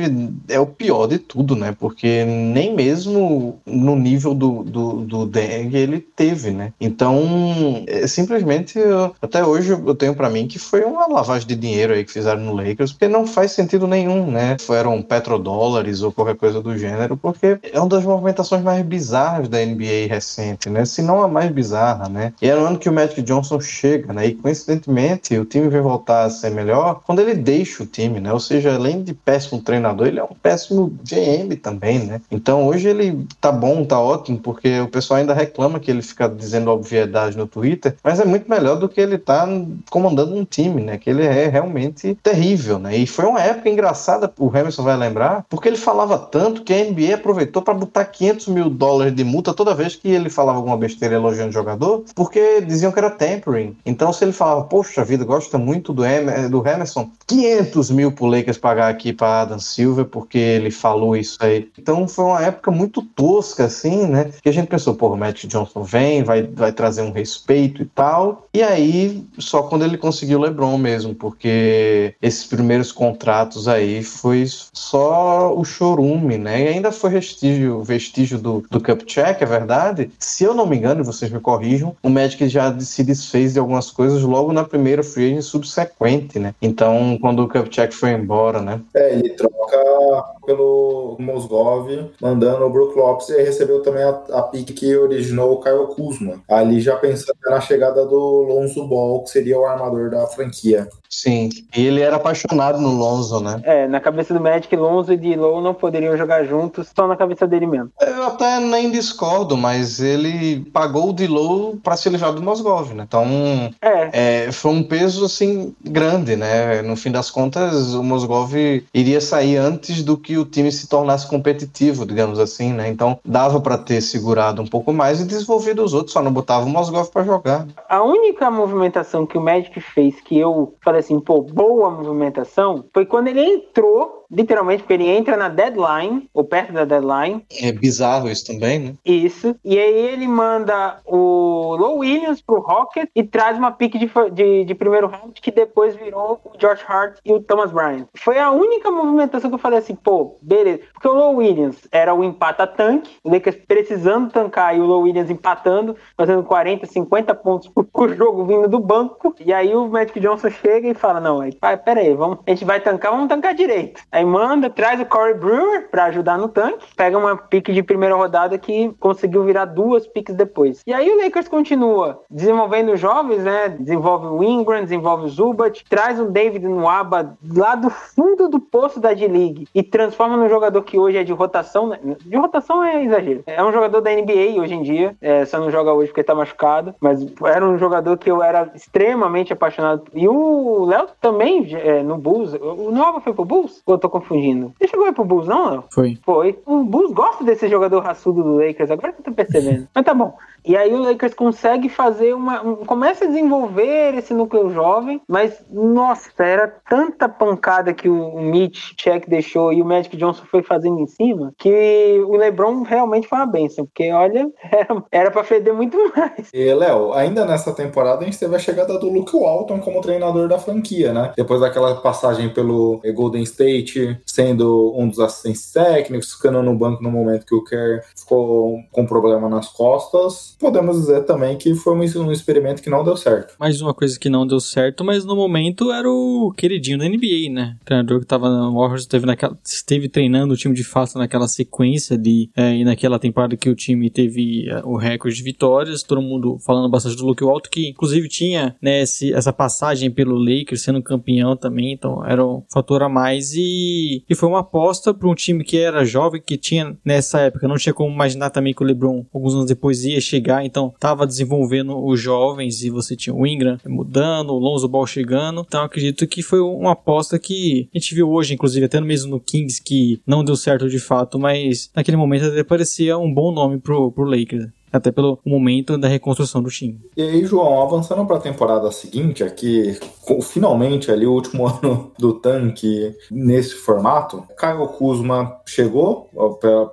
é 0.49 0.61
o 0.61 0.67
pior 0.67 1.07
de 1.07 1.19
tudo, 1.19 1.57
né? 1.57 1.75
Porque 1.79 2.25
nem 2.25 2.75
mesmo 2.75 3.61
no 3.67 3.97
nível 3.97 4.35
do, 4.35 4.63
do, 4.63 4.93
do 5.01 5.27
Deng 5.27 5.75
ele 5.75 6.01
teve, 6.01 6.51
né? 6.51 6.73
Então, 6.81 7.85
é, 7.87 8.07
simplesmente, 8.07 8.79
até 9.21 9.45
hoje 9.45 9.71
eu 9.71 9.95
tenho 9.95 10.15
para 10.15 10.31
mim 10.31 10.47
que 10.47 10.59
foi 10.59 10.83
uma 10.85 11.07
lavagem 11.07 11.47
de 11.47 11.57
dinheiro 11.57 11.93
aí 11.93 12.05
que 12.05 12.13
fizeram 12.13 12.41
no 12.41 12.55
Lakers, 12.55 12.93
porque 12.93 13.09
não 13.09 13.27
faz 13.27 13.53
sentido 13.53 13.87
nenhum, 13.87 14.31
né? 14.31 14.57
Foram 14.61 15.03
petrodólares 15.03 16.03
ou 16.03 16.13
qualquer 16.13 16.37
coisa 16.37 16.61
do 16.61 16.77
gênero, 16.77 17.17
porque 17.17 17.59
é 17.63 17.79
uma 17.79 17.89
das 17.89 18.05
movimentações 18.05 18.63
mais 18.63 18.85
bizarras 18.85 19.49
da 19.49 19.65
NBA 19.65 20.07
recente, 20.09 20.69
né? 20.69 20.85
Se 20.85 21.03
não 21.03 21.23
a 21.23 21.29
mais 21.29 21.51
bizarra, 21.57 22.09
né? 22.09 22.35
E 22.41 22.49
era 22.49 22.61
o 22.61 22.67
ano 22.67 22.79
que 22.79 22.89
o 22.89 22.93
Magic 22.93 23.23
Johnson 23.23 23.59
chega, 23.59 24.13
né? 24.13 24.27
E 24.27 24.35
coincidentemente 24.35 25.37
o 25.39 25.45
time 25.45 25.69
vai 25.69 25.81
voltar 25.81 26.25
a 26.25 26.31
ser 26.31 26.51
melhor 26.51 27.01
quando 27.07 27.21
ele 27.21 27.35
deixa 27.35 27.83
o 27.83 27.87
time, 27.87 28.21
né? 28.21 28.33
Ou 28.33 28.39
seja, 28.39 28.75
além 28.75 29.03
de 29.03 29.15
péssimo 29.15 29.61
treinador, 29.63 30.07
ele 30.07 30.21
é 30.21 30.25
um 30.25 30.35
péssimo 30.41 30.93
GM 31.03 31.57
também, 31.57 32.01
né? 32.01 32.21
Então 32.31 32.67
hoje 32.67 32.89
ele 32.89 33.27
tá 33.41 33.51
bom, 33.51 33.85
tá 33.85 33.99
ótimo, 33.99 34.39
porque 34.39 34.81
o 34.81 34.89
pessoal 34.89 35.19
ainda 35.19 35.33
reclama 35.33 35.81
que 35.81 35.91
ele 35.91 36.03
fica 36.03 36.29
dizendo 36.29 36.71
obviedade 36.71 37.37
no 37.37 37.47
Twitter, 37.47 37.97
mas 38.05 38.21
é 38.21 38.25
muito 38.25 38.51
melhor 38.51 38.77
do 38.77 38.89
que 38.89 39.01
ele 39.01 39.17
tá 39.17 39.49
comandando 39.91 40.35
um 40.35 40.45
time, 40.45 40.83
né? 40.83 40.99
Que 40.99 41.09
ele 41.09 41.25
é 41.25 41.49
realmente 41.49 42.17
terrível, 42.23 42.79
né? 42.79 42.97
E 42.97 43.07
foi 43.07 43.25
uma 43.25 43.41
época 43.41 43.71
engraçada, 43.71 44.31
o 44.39 44.49
Hamilton 44.49 44.83
vai 44.83 44.97
lembrar, 44.97 45.47
porque 45.49 45.69
ele 45.69 45.79
falava 45.79 46.19
tanto 46.19 46.63
que 46.63 46.75
a 46.75 46.85
NBA 46.85 47.15
aproveitou 47.15 47.63
para 47.63 47.75
botar 47.75 48.05
500 48.05 48.49
mil 48.49 48.69
dólares 48.69 49.15
de 49.15 49.25
multa 49.25 49.55
toda 49.55 49.75
vez 49.75 49.97
que 49.97 50.09
ele 50.09 50.29
falava 50.29 50.59
alguma 50.59 50.77
besteira 50.77 51.15
elogiando 51.15 51.46
jogador, 51.53 52.05
porque 52.15 52.61
diziam 52.61 52.93
que 52.93 52.99
era 52.99 53.11
tampering. 53.11 53.77
Então, 53.85 54.13
se 54.13 54.25
ele 54.25 54.33
falava, 54.33 54.65
poxa 54.65 55.05
vida, 55.05 55.25
gosta 55.25 55.59
muito 55.59 55.93
do, 55.93 56.05
Emer, 56.05 56.49
do 56.49 56.67
Emerson, 56.67 57.11
500 57.27 57.91
mil 57.91 58.13
pro 58.13 58.27
Lakers 58.27 58.59
pagar 58.59 58.89
aqui 58.89 59.13
para 59.13 59.43
Adam 59.43 59.59
Silver, 59.59 60.05
porque 60.05 60.39
ele 60.39 60.71
falou 60.71 61.17
isso 61.17 61.39
aí. 61.41 61.69
Então 61.79 62.07
foi 62.09 62.25
uma 62.25 62.43
época 62.43 62.71
muito 62.71 63.03
tosca, 63.03 63.65
assim, 63.65 64.07
né? 64.07 64.31
Que 64.43 64.49
a 64.49 64.53
gente 64.53 64.69
pensou, 64.69 64.95
pô, 64.95 65.09
o 65.09 65.17
Magic 65.17 65.47
Johnson 65.47 65.83
vem, 65.83 66.23
vai, 66.23 66.43
vai 66.43 66.73
trazer 66.73 67.03
um 67.03 67.13
respeito 67.13 67.83
e 67.83 67.87
tal. 67.87 68.47
E 68.53 68.63
aí, 68.63 69.25
só 69.39 69.63
quando 69.63 69.85
ele 69.85 69.99
conseguiu 69.99 70.39
o 70.39 70.43
LeBron 70.43 70.79
mesmo, 70.79 71.15
porque 71.15 72.15
esses 72.23 72.45
primeiros 72.45 72.93
contratos 72.93 73.69
aí 73.69 74.03
foi 74.03 74.47
só 74.73 75.55
o 75.57 75.65
chorume, 75.65 76.39
né? 76.39 76.65
E 76.65 76.69
ainda 76.69 76.93
foi 76.93 77.11
vestígio, 77.11 77.83
vestígio 77.83 78.39
do, 78.39 78.65
do 78.71 78.81
Cup 78.81 79.03
Check, 79.03 79.43
é 79.43 79.47
verdade. 79.47 80.11
Se 80.19 80.45
eu 80.45 80.55
não 80.55 80.67
me 80.67 80.77
engano, 80.77 81.05
vocês 81.05 81.31
me 81.31 81.36
corrijam, 81.41 81.97
o 82.03 82.09
Magic 82.09 82.49
já 82.49 82.79
se 82.81 83.03
desfez 83.05 83.53
de 83.53 83.59
algumas 83.59 83.91
coisas 83.91 84.23
logo 84.23 84.53
na 84.53 84.65
primeira 84.65 85.03
free 85.03 85.33
agent 85.33 85.43
subsequente, 85.43 86.39
né? 86.39 86.55
Então, 86.61 87.19
quando 87.21 87.43
o 87.43 87.49
Cup 87.49 87.69
Check 87.69 87.93
foi 87.93 88.11
embora, 88.11 88.61
né? 88.61 88.81
É, 88.95 89.15
ele 89.15 89.31
troca 89.31 90.36
pelo 90.47 91.17
Mosgov, 91.19 91.89
mandando 92.21 92.65
o 92.65 92.71
Brook 92.71 92.97
Lopes 92.97 93.29
e 93.29 93.35
aí 93.35 93.45
recebeu 93.45 93.83
também 93.83 94.03
a, 94.03 94.21
a 94.33 94.43
pique 94.43 94.73
que 94.73 94.97
originou 94.97 95.53
o 95.53 95.61
Kyle 95.61 95.95
Kuzma. 95.95 96.41
Ali 96.49 96.81
já 96.81 96.97
pensando 96.97 97.37
na 97.45 97.61
chegada 97.61 98.07
do 98.07 98.17
Lonzo 98.17 98.87
Ball, 98.87 99.23
que 99.25 99.31
seria 99.31 99.59
o 99.59 99.67
armador 99.67 100.11
da 100.11 100.27
franquia. 100.27 100.89
Sim, 101.09 101.49
e 101.75 101.87
ele 101.87 102.01
era 102.01 102.17
apaixonado 102.17 102.81
no 102.81 102.91
Lonzo, 102.91 103.41
né? 103.41 103.61
É, 103.65 103.89
na 103.89 104.01
cabeça 104.01 104.35
do 104.35 104.41
Magic, 104.41 104.75
Lonzo 104.77 105.13
e 105.13 105.17
D'Lo 105.17 105.61
não 105.61 105.73
poderiam 105.73 106.17
jogar 106.17 106.45
juntos, 106.45 106.89
só 106.95 107.07
na 107.07 107.17
cabeça 107.17 107.47
dele 107.47 107.67
mesmo. 107.67 107.91
Eu 108.01 108.25
até 108.25 108.61
nem 108.61 108.91
discordo, 108.91 109.57
mas 109.57 110.01
ele 110.01 110.61
pagou 110.73 111.11
o 111.11 111.13
D'Lo 111.13 111.77
para 111.83 111.97
se 111.97 112.09
livrar 112.09 112.33
do 112.33 112.43
Mosgov, 112.43 112.93
né? 112.93 113.05
Então, 113.07 113.25
É, 113.81 114.47
é, 114.47 114.53
foi 114.53 114.73
um 114.73 114.83
peso, 114.83 115.25
assim, 115.25 115.75
grande, 115.83 116.37
né? 116.37 116.83
No 116.83 116.97
fim 116.97 117.11
das 117.11 117.31
contas, 117.31 117.95
o 117.95 118.03
Mosgov 118.03 118.53
iria 118.93 119.21
sair 119.21 119.57
antes 119.57 120.03
do 120.03 120.17
que 120.17 120.36
o 120.39 120.45
time 120.45 120.71
se 120.71 120.89
tornasse 120.89 121.29
competitivo, 121.29 122.07
digamos 122.07 122.39
assim, 122.39 122.73
né? 122.73 122.89
Então, 122.89 123.19
dava 123.25 123.61
para 123.61 123.79
ter 123.79 124.01
segurado 124.01 124.63
um 124.63 124.67
pouco 124.67 124.93
mais 124.93 125.21
e 125.21 125.25
desenvolvido 125.25 125.83
os 125.83 125.95
outros, 125.95 126.13
só 126.13 126.23
não 126.23 126.33
botava 126.33 126.67
o 126.67 126.69
Mosgov 126.69 127.11
para 127.11 127.25
jogar. 127.25 127.67
a 127.89 128.03
única 128.03 128.51
movimentação 128.51 129.27
que 129.27 129.39
o 129.39 129.41
Magic 129.41 129.81
fez 129.81 130.21
que 130.21 130.39
eu 130.39 130.75
falei 130.83 131.01
assim, 131.01 131.19
pô, 131.21 131.43
boa 131.43 131.91
movimentação, 131.91 132.85
foi 132.93 133.07
quando 133.07 133.29
ele 133.29 133.41
entrou, 133.41 134.26
literalmente, 134.31 134.83
porque 134.83 134.95
ele 134.95 135.09
entra 135.09 135.37
na 135.37 135.49
deadline, 135.49 136.29
ou 136.33 136.45
perto 136.45 136.73
da 136.73 136.85
deadline, 136.85 137.45
É 137.61 137.73
bizarro 137.73 138.29
isso 138.29 138.47
também, 138.47 138.79
né? 138.79 138.95
Isso. 139.05 139.57
E 139.65 139.79
aí 139.79 140.07
ele 140.13 140.27
manda 140.27 141.01
o 141.05 141.77
Low 141.77 141.99
Williams 141.99 142.41
pro 142.41 142.61
Rocket 142.61 143.09
e 143.15 143.23
traz 143.23 143.57
uma 143.57 143.73
pick 143.73 143.97
de, 143.97 144.11
de, 144.33 144.65
de 144.65 144.75
primeiro 144.75 145.07
round 145.07 145.41
que 145.41 145.51
depois 145.51 145.95
virou 145.97 146.41
o 146.45 146.53
George 146.59 146.83
Hart 146.87 147.19
e 147.25 147.33
o 147.33 147.41
Thomas 147.41 147.73
Bryant. 147.73 148.07
Foi 148.15 148.39
a 148.39 148.51
única 148.51 148.91
movimentação 148.91 149.51
que 149.51 149.55
eu 149.55 149.61
falei 149.61 149.79
assim, 149.79 149.95
pô, 149.95 150.37
beleza. 150.41 150.81
Porque 150.93 151.09
o 151.09 151.13
Low 151.13 151.37
Williams 151.37 151.87
era 151.91 152.15
o 152.15 152.25
empata-tanque, 152.25 153.17
o 153.23 153.31
Lakers 153.31 153.57
precisando 153.67 154.31
tancar 154.31 154.77
e 154.77 154.81
o 154.81 154.87
Low 154.87 155.03
Williams 155.03 155.31
empatando, 155.31 155.97
fazendo 156.17 156.43
40, 156.43 156.87
50 156.87 157.35
pontos 157.35 157.69
por, 157.69 157.85
por 157.85 158.15
jogo 158.15 158.45
vindo 158.45 158.69
do 158.69 158.79
banco. 158.81 159.35
E 159.45 159.53
aí 159.53 159.75
o 159.75 159.89
Magic 159.89 160.19
Johnson 160.21 160.51
chega 160.51 160.89
e 160.89 160.95
fala, 160.95 161.21
não, 161.21 161.41
aí, 161.41 161.55
pai, 161.55 161.77
pera 161.77 162.01
aí, 162.01 162.15
vamos, 162.15 162.39
a 162.47 162.51
gente 162.51 162.65
vai 162.65 162.81
tancar, 162.81 163.13
vamos 163.13 163.29
tancar 163.29 163.55
direito. 163.55 164.01
Aí 164.17 164.25
manda, 164.25 164.71
traz 164.71 164.99
o 164.99 165.05
Corey 165.05 165.35
Brewer 165.35 165.91
pra 165.91 166.05
ajudar 166.05 166.39
no 166.39 166.49
tanque, 166.49 166.87
pega 166.97 167.19
uma 167.19 167.37
pique 167.37 167.71
de 167.71 167.83
primeira 167.83 168.15
rodada 168.15 168.57
que 168.57 168.91
conseguiu 168.99 169.45
virar 169.45 169.67
duas 169.67 170.07
piques 170.07 170.35
depois. 170.35 170.81
E 170.87 170.95
aí 170.95 171.11
o 171.11 171.23
Lakers 171.23 171.49
continua 171.49 172.23
desenvolvendo 172.31 172.97
jovens, 172.97 173.45
né? 173.45 173.69
Desenvolve 173.69 174.29
o 174.29 174.43
Ingram, 174.43 174.83
desenvolve 174.83 175.27
o 175.27 175.29
Zubat, 175.29 175.85
traz 175.87 176.19
o 176.19 176.31
David 176.31 176.67
Nwaba 176.67 177.37
lá 177.55 177.75
do 177.75 177.91
fundo 177.91 178.49
do 178.49 178.59
poço 178.59 178.99
da 178.99 179.13
D-League 179.13 179.69
e 179.75 179.83
transforma 179.83 180.35
num 180.35 180.49
jogador 180.49 180.81
que 180.81 180.99
hoje 180.99 181.19
é 181.19 181.23
de 181.23 181.35
rotação. 181.35 181.87
né? 181.87 181.99
De 182.03 182.37
rotação 182.39 182.83
é 182.83 183.05
exagero. 183.05 183.43
É 183.47 183.63
um 183.63 183.71
jogador 183.71 184.01
da 184.01 184.11
NBA 184.11 184.59
hoje 184.59 184.73
em 184.73 184.83
dia, 184.83 185.15
é, 185.21 185.45
só 185.45 185.61
não 185.61 185.71
joga 185.71 185.93
hoje 185.93 186.09
porque 186.09 186.25
tá 186.25 186.35
machucado, 186.35 186.95
mas 187.03 187.23
era 187.45 187.69
um 187.69 187.77
jogador 187.77 188.17
que 188.17 188.31
eu 188.31 188.43
era 188.43 188.71
extremamente 188.75 189.53
apaixonado. 189.53 190.05
E 190.15 190.27
o 190.27 190.87
Léo 190.87 191.09
também, 191.21 191.69
é, 191.75 192.03
no 192.03 192.17
Bulls, 192.17 192.55
o 192.55 192.91
Nova 192.91 193.21
foi 193.21 193.35
pro 193.35 193.45
Bulls? 193.45 193.83
Tô 194.07 194.11
confundindo? 194.11 194.73
Ele 194.81 194.91
chegou 194.91 195.07
aí 195.07 195.13
pro 195.13 195.25
Bulls, 195.25 195.47
não, 195.47 195.71
Léo? 195.71 195.85
Foi. 195.93 196.19
Foi. 196.25 196.59
O 196.65 196.85
Bulls 196.85 197.13
gosta 197.13 197.45
desse 197.45 197.69
jogador 197.69 198.01
raçudo 198.01 198.43
do 198.43 198.57
Lakers, 198.57 198.91
agora 198.91 199.13
que 199.13 199.21
eu 199.21 199.25
tô 199.25 199.33
percebendo. 199.33 199.89
Mas 199.95 200.05
tá 200.05 200.15
bom. 200.15 200.35
E 200.65 200.77
aí 200.77 200.93
o 200.93 200.99
Lakers 201.03 201.35
consegue 201.35 201.89
fazer 201.89 202.35
uma. 202.35 202.61
um- 202.63 202.77
começa 202.77 203.25
a 203.25 203.29
desenvolver 203.29 204.15
esse 204.17 204.35
núcleo 204.35 204.69
jovem, 204.71 205.21
mas, 205.29 205.65
nossa, 205.71 206.31
era 206.43 206.67
tanta 206.89 207.29
pancada 207.29 207.95
que 207.95 208.09
o, 208.09 208.29
o 208.35 208.43
Mitch 208.43 208.95
Check 208.97 209.29
deixou 209.29 209.73
e 209.73 209.81
o 209.81 209.85
Magic 209.85 210.17
Johnson 210.17 210.43
foi 210.51 210.63
fazendo 210.63 210.99
em 210.99 211.07
cima, 211.07 211.53
que 211.57 212.21
o 212.27 212.37
LeBron 212.37 212.83
realmente 212.83 213.29
foi 213.29 213.39
uma 213.39 213.47
benção, 213.47 213.87
porque 213.87 214.11
olha, 214.11 214.51
era, 214.73 215.05
era 215.13 215.31
pra 215.31 215.45
feder 215.45 215.73
muito 215.73 215.97
mais. 216.17 216.51
E, 216.53 216.75
Léo, 216.75 217.13
ainda 217.13 217.45
nessa 217.45 217.73
temporada 217.73 218.23
a 218.23 218.25
gente 218.25 218.39
teve 218.39 218.57
a 218.57 218.59
chegada 218.59 218.99
do 218.99 219.09
Luke 219.09 219.37
Walton 219.37 219.79
como 219.79 220.01
treinador 220.01 220.49
da 220.49 220.59
franquia, 220.59 221.13
né? 221.13 221.33
Depois 221.37 221.61
daquela 221.61 221.95
passagem 222.01 222.49
pelo 222.49 223.01
Golden 223.15 223.43
State, 223.45 223.96
sendo 224.25 224.93
um 224.97 225.09
dos 225.09 225.19
assistentes 225.19 225.73
técnicos, 225.73 226.33
ficando 226.35 226.63
no 226.63 226.77
banco 226.77 227.03
no 227.03 227.11
momento 227.11 227.47
que 227.47 227.55
o 227.55 227.65
Kerr 227.65 228.03
ficou 228.17 228.79
com 228.93 229.07
problema 229.07 229.49
nas 229.49 229.69
costas, 229.69 230.57
podemos 230.59 230.99
dizer 231.01 231.25
também 231.25 231.57
que 231.57 231.75
foi 231.75 231.95
um, 231.95 232.33
experimento 232.33 232.83
que 232.83 232.91
não 232.91 233.05
deu 233.05 233.17
certo. 233.17 233.55
Mais 233.59 233.81
uma 233.81 233.95
coisa 233.95 234.19
que 234.19 234.29
não 234.29 234.47
deu 234.47 234.61
certo, 234.61 235.05
mas 235.05 235.25
no 235.25 235.37
momento 235.37 235.91
era 235.93 236.09
o 236.11 236.53
queridinho 236.57 236.99
da 236.99 237.09
NBA, 237.09 237.51
né? 237.51 237.77
O 237.83 237.85
treinador 237.85 238.21
que 238.21 238.27
tava 238.27 238.49
no 238.49 238.75
Warriors 238.75 239.03
esteve, 239.03 239.27
naquela, 239.27 239.57
esteve 239.65 240.09
treinando 240.09 240.55
o 240.55 240.57
time 240.57 240.75
de 240.75 240.85
fato 240.85 241.19
naquela 241.19 241.49
sequência 241.49 242.17
de. 242.19 242.51
É, 242.57 242.77
e 242.77 242.85
naquela 242.85 243.19
temporada 243.19 243.57
que 243.57 243.69
o 243.69 243.75
time 243.75 244.11
teve 244.11 244.69
é, 244.69 244.83
o 244.85 244.97
recorde 244.97 245.37
de 245.37 245.43
vitórias. 245.43 246.03
Todo 246.03 246.21
mundo 246.23 246.59
falando 246.65 246.89
bastante 246.91 247.17
do 247.17 247.27
Luke 247.27 247.45
Walton, 247.45 247.71
que 247.71 247.89
inclusive 247.89 248.29
tinha 248.29 248.77
né, 248.81 249.03
esse- 249.03 249.33
essa 249.33 249.53
passagem 249.53 250.11
pelo 250.11 250.37
Lakers 250.39 250.83
sendo 250.83 251.03
campeão 251.03 251.57
também, 251.57 251.93
então 251.93 252.25
era 252.25 252.45
um 252.45 252.63
fator 252.73 253.03
a 253.03 253.09
mais. 253.09 253.53
E, 253.55 253.61
e 254.29 254.35
foi 254.35 254.49
uma 254.49 254.61
aposta 254.61 255.13
para 255.13 255.29
um 255.29 255.35
time 255.35 255.65
que 255.65 255.79
era 255.79 256.05
jovem, 256.05 256.43
que 256.45 256.57
tinha 256.57 256.97
nessa 257.05 257.41
época, 257.41 257.69
não 257.69 257.77
tinha 257.77 257.93
como 257.93 258.13
imaginar 258.13 258.51
também 258.51 258.75
que 258.75 258.83
o 258.83 258.87
LeBron, 258.87 259.25
alguns 259.33 259.55
anos 259.55 259.67
depois, 259.67 260.05
ia 260.05 260.21
chegar, 260.21 260.65
então 260.65 260.95
tava 260.99 261.27
desenvolvendo 261.27 262.05
os 262.05 262.21
jovens 262.21 262.83
e 262.83 262.91
você 262.91 263.17
tinha 263.17 263.35
o 263.35 263.47
Ingram 263.47 263.79
mudando, 263.87 264.51
o 264.51 264.59
Lonzo 264.59 264.89
Ball 264.89 265.07
chegando. 265.07 265.65
Então 265.67 265.83
acredito 265.83 266.27
que 266.27 266.43
foi 266.43 266.61
uma 266.61 266.93
aposta 266.93 267.39
que 267.39 267.89
a 267.95 267.99
gente 267.99 268.15
viu 268.15 268.31
hoje, 268.31 268.55
inclusive 268.55 268.87
até 268.87 269.01
mesmo 269.01 269.31
no 269.31 269.41
Kings, 269.41 269.83
que 269.83 270.21
não 270.27 270.45
deu 270.45 270.57
certo 270.57 270.89
de 270.89 270.99
fato, 270.99 271.39
mas 271.39 271.91
naquele 271.95 272.17
momento 272.17 272.47
até 272.47 272.63
parecia 272.65 273.19
um 273.19 273.33
bom 273.33 273.53
nome 273.53 273.79
pro, 273.79 274.11
pro 274.13 274.25
Lakers. 274.25 274.69
Até 274.97 275.13
pelo 275.13 275.39
momento 275.45 275.99
da 275.99 276.09
reconstrução 276.09 276.63
do 276.63 276.71
time. 276.71 277.01
E 277.17 277.23
aí, 277.23 277.45
João, 277.45 277.83
avançando 277.83 278.25
para 278.25 278.37
a 278.37 278.41
temporada 278.41 278.91
seguinte, 278.91 279.45
aqui, 279.45 279.99
finalmente 280.43 281.11
ali 281.11 281.27
o 281.27 281.33
último 281.33 281.67
ano 281.69 282.13
do 282.19 282.35
tanque 282.35 283.15
nesse 283.31 283.75
formato, 283.75 284.43
Kyle 284.59 284.89
Kuzma 284.97 285.61
chegou 285.67 286.31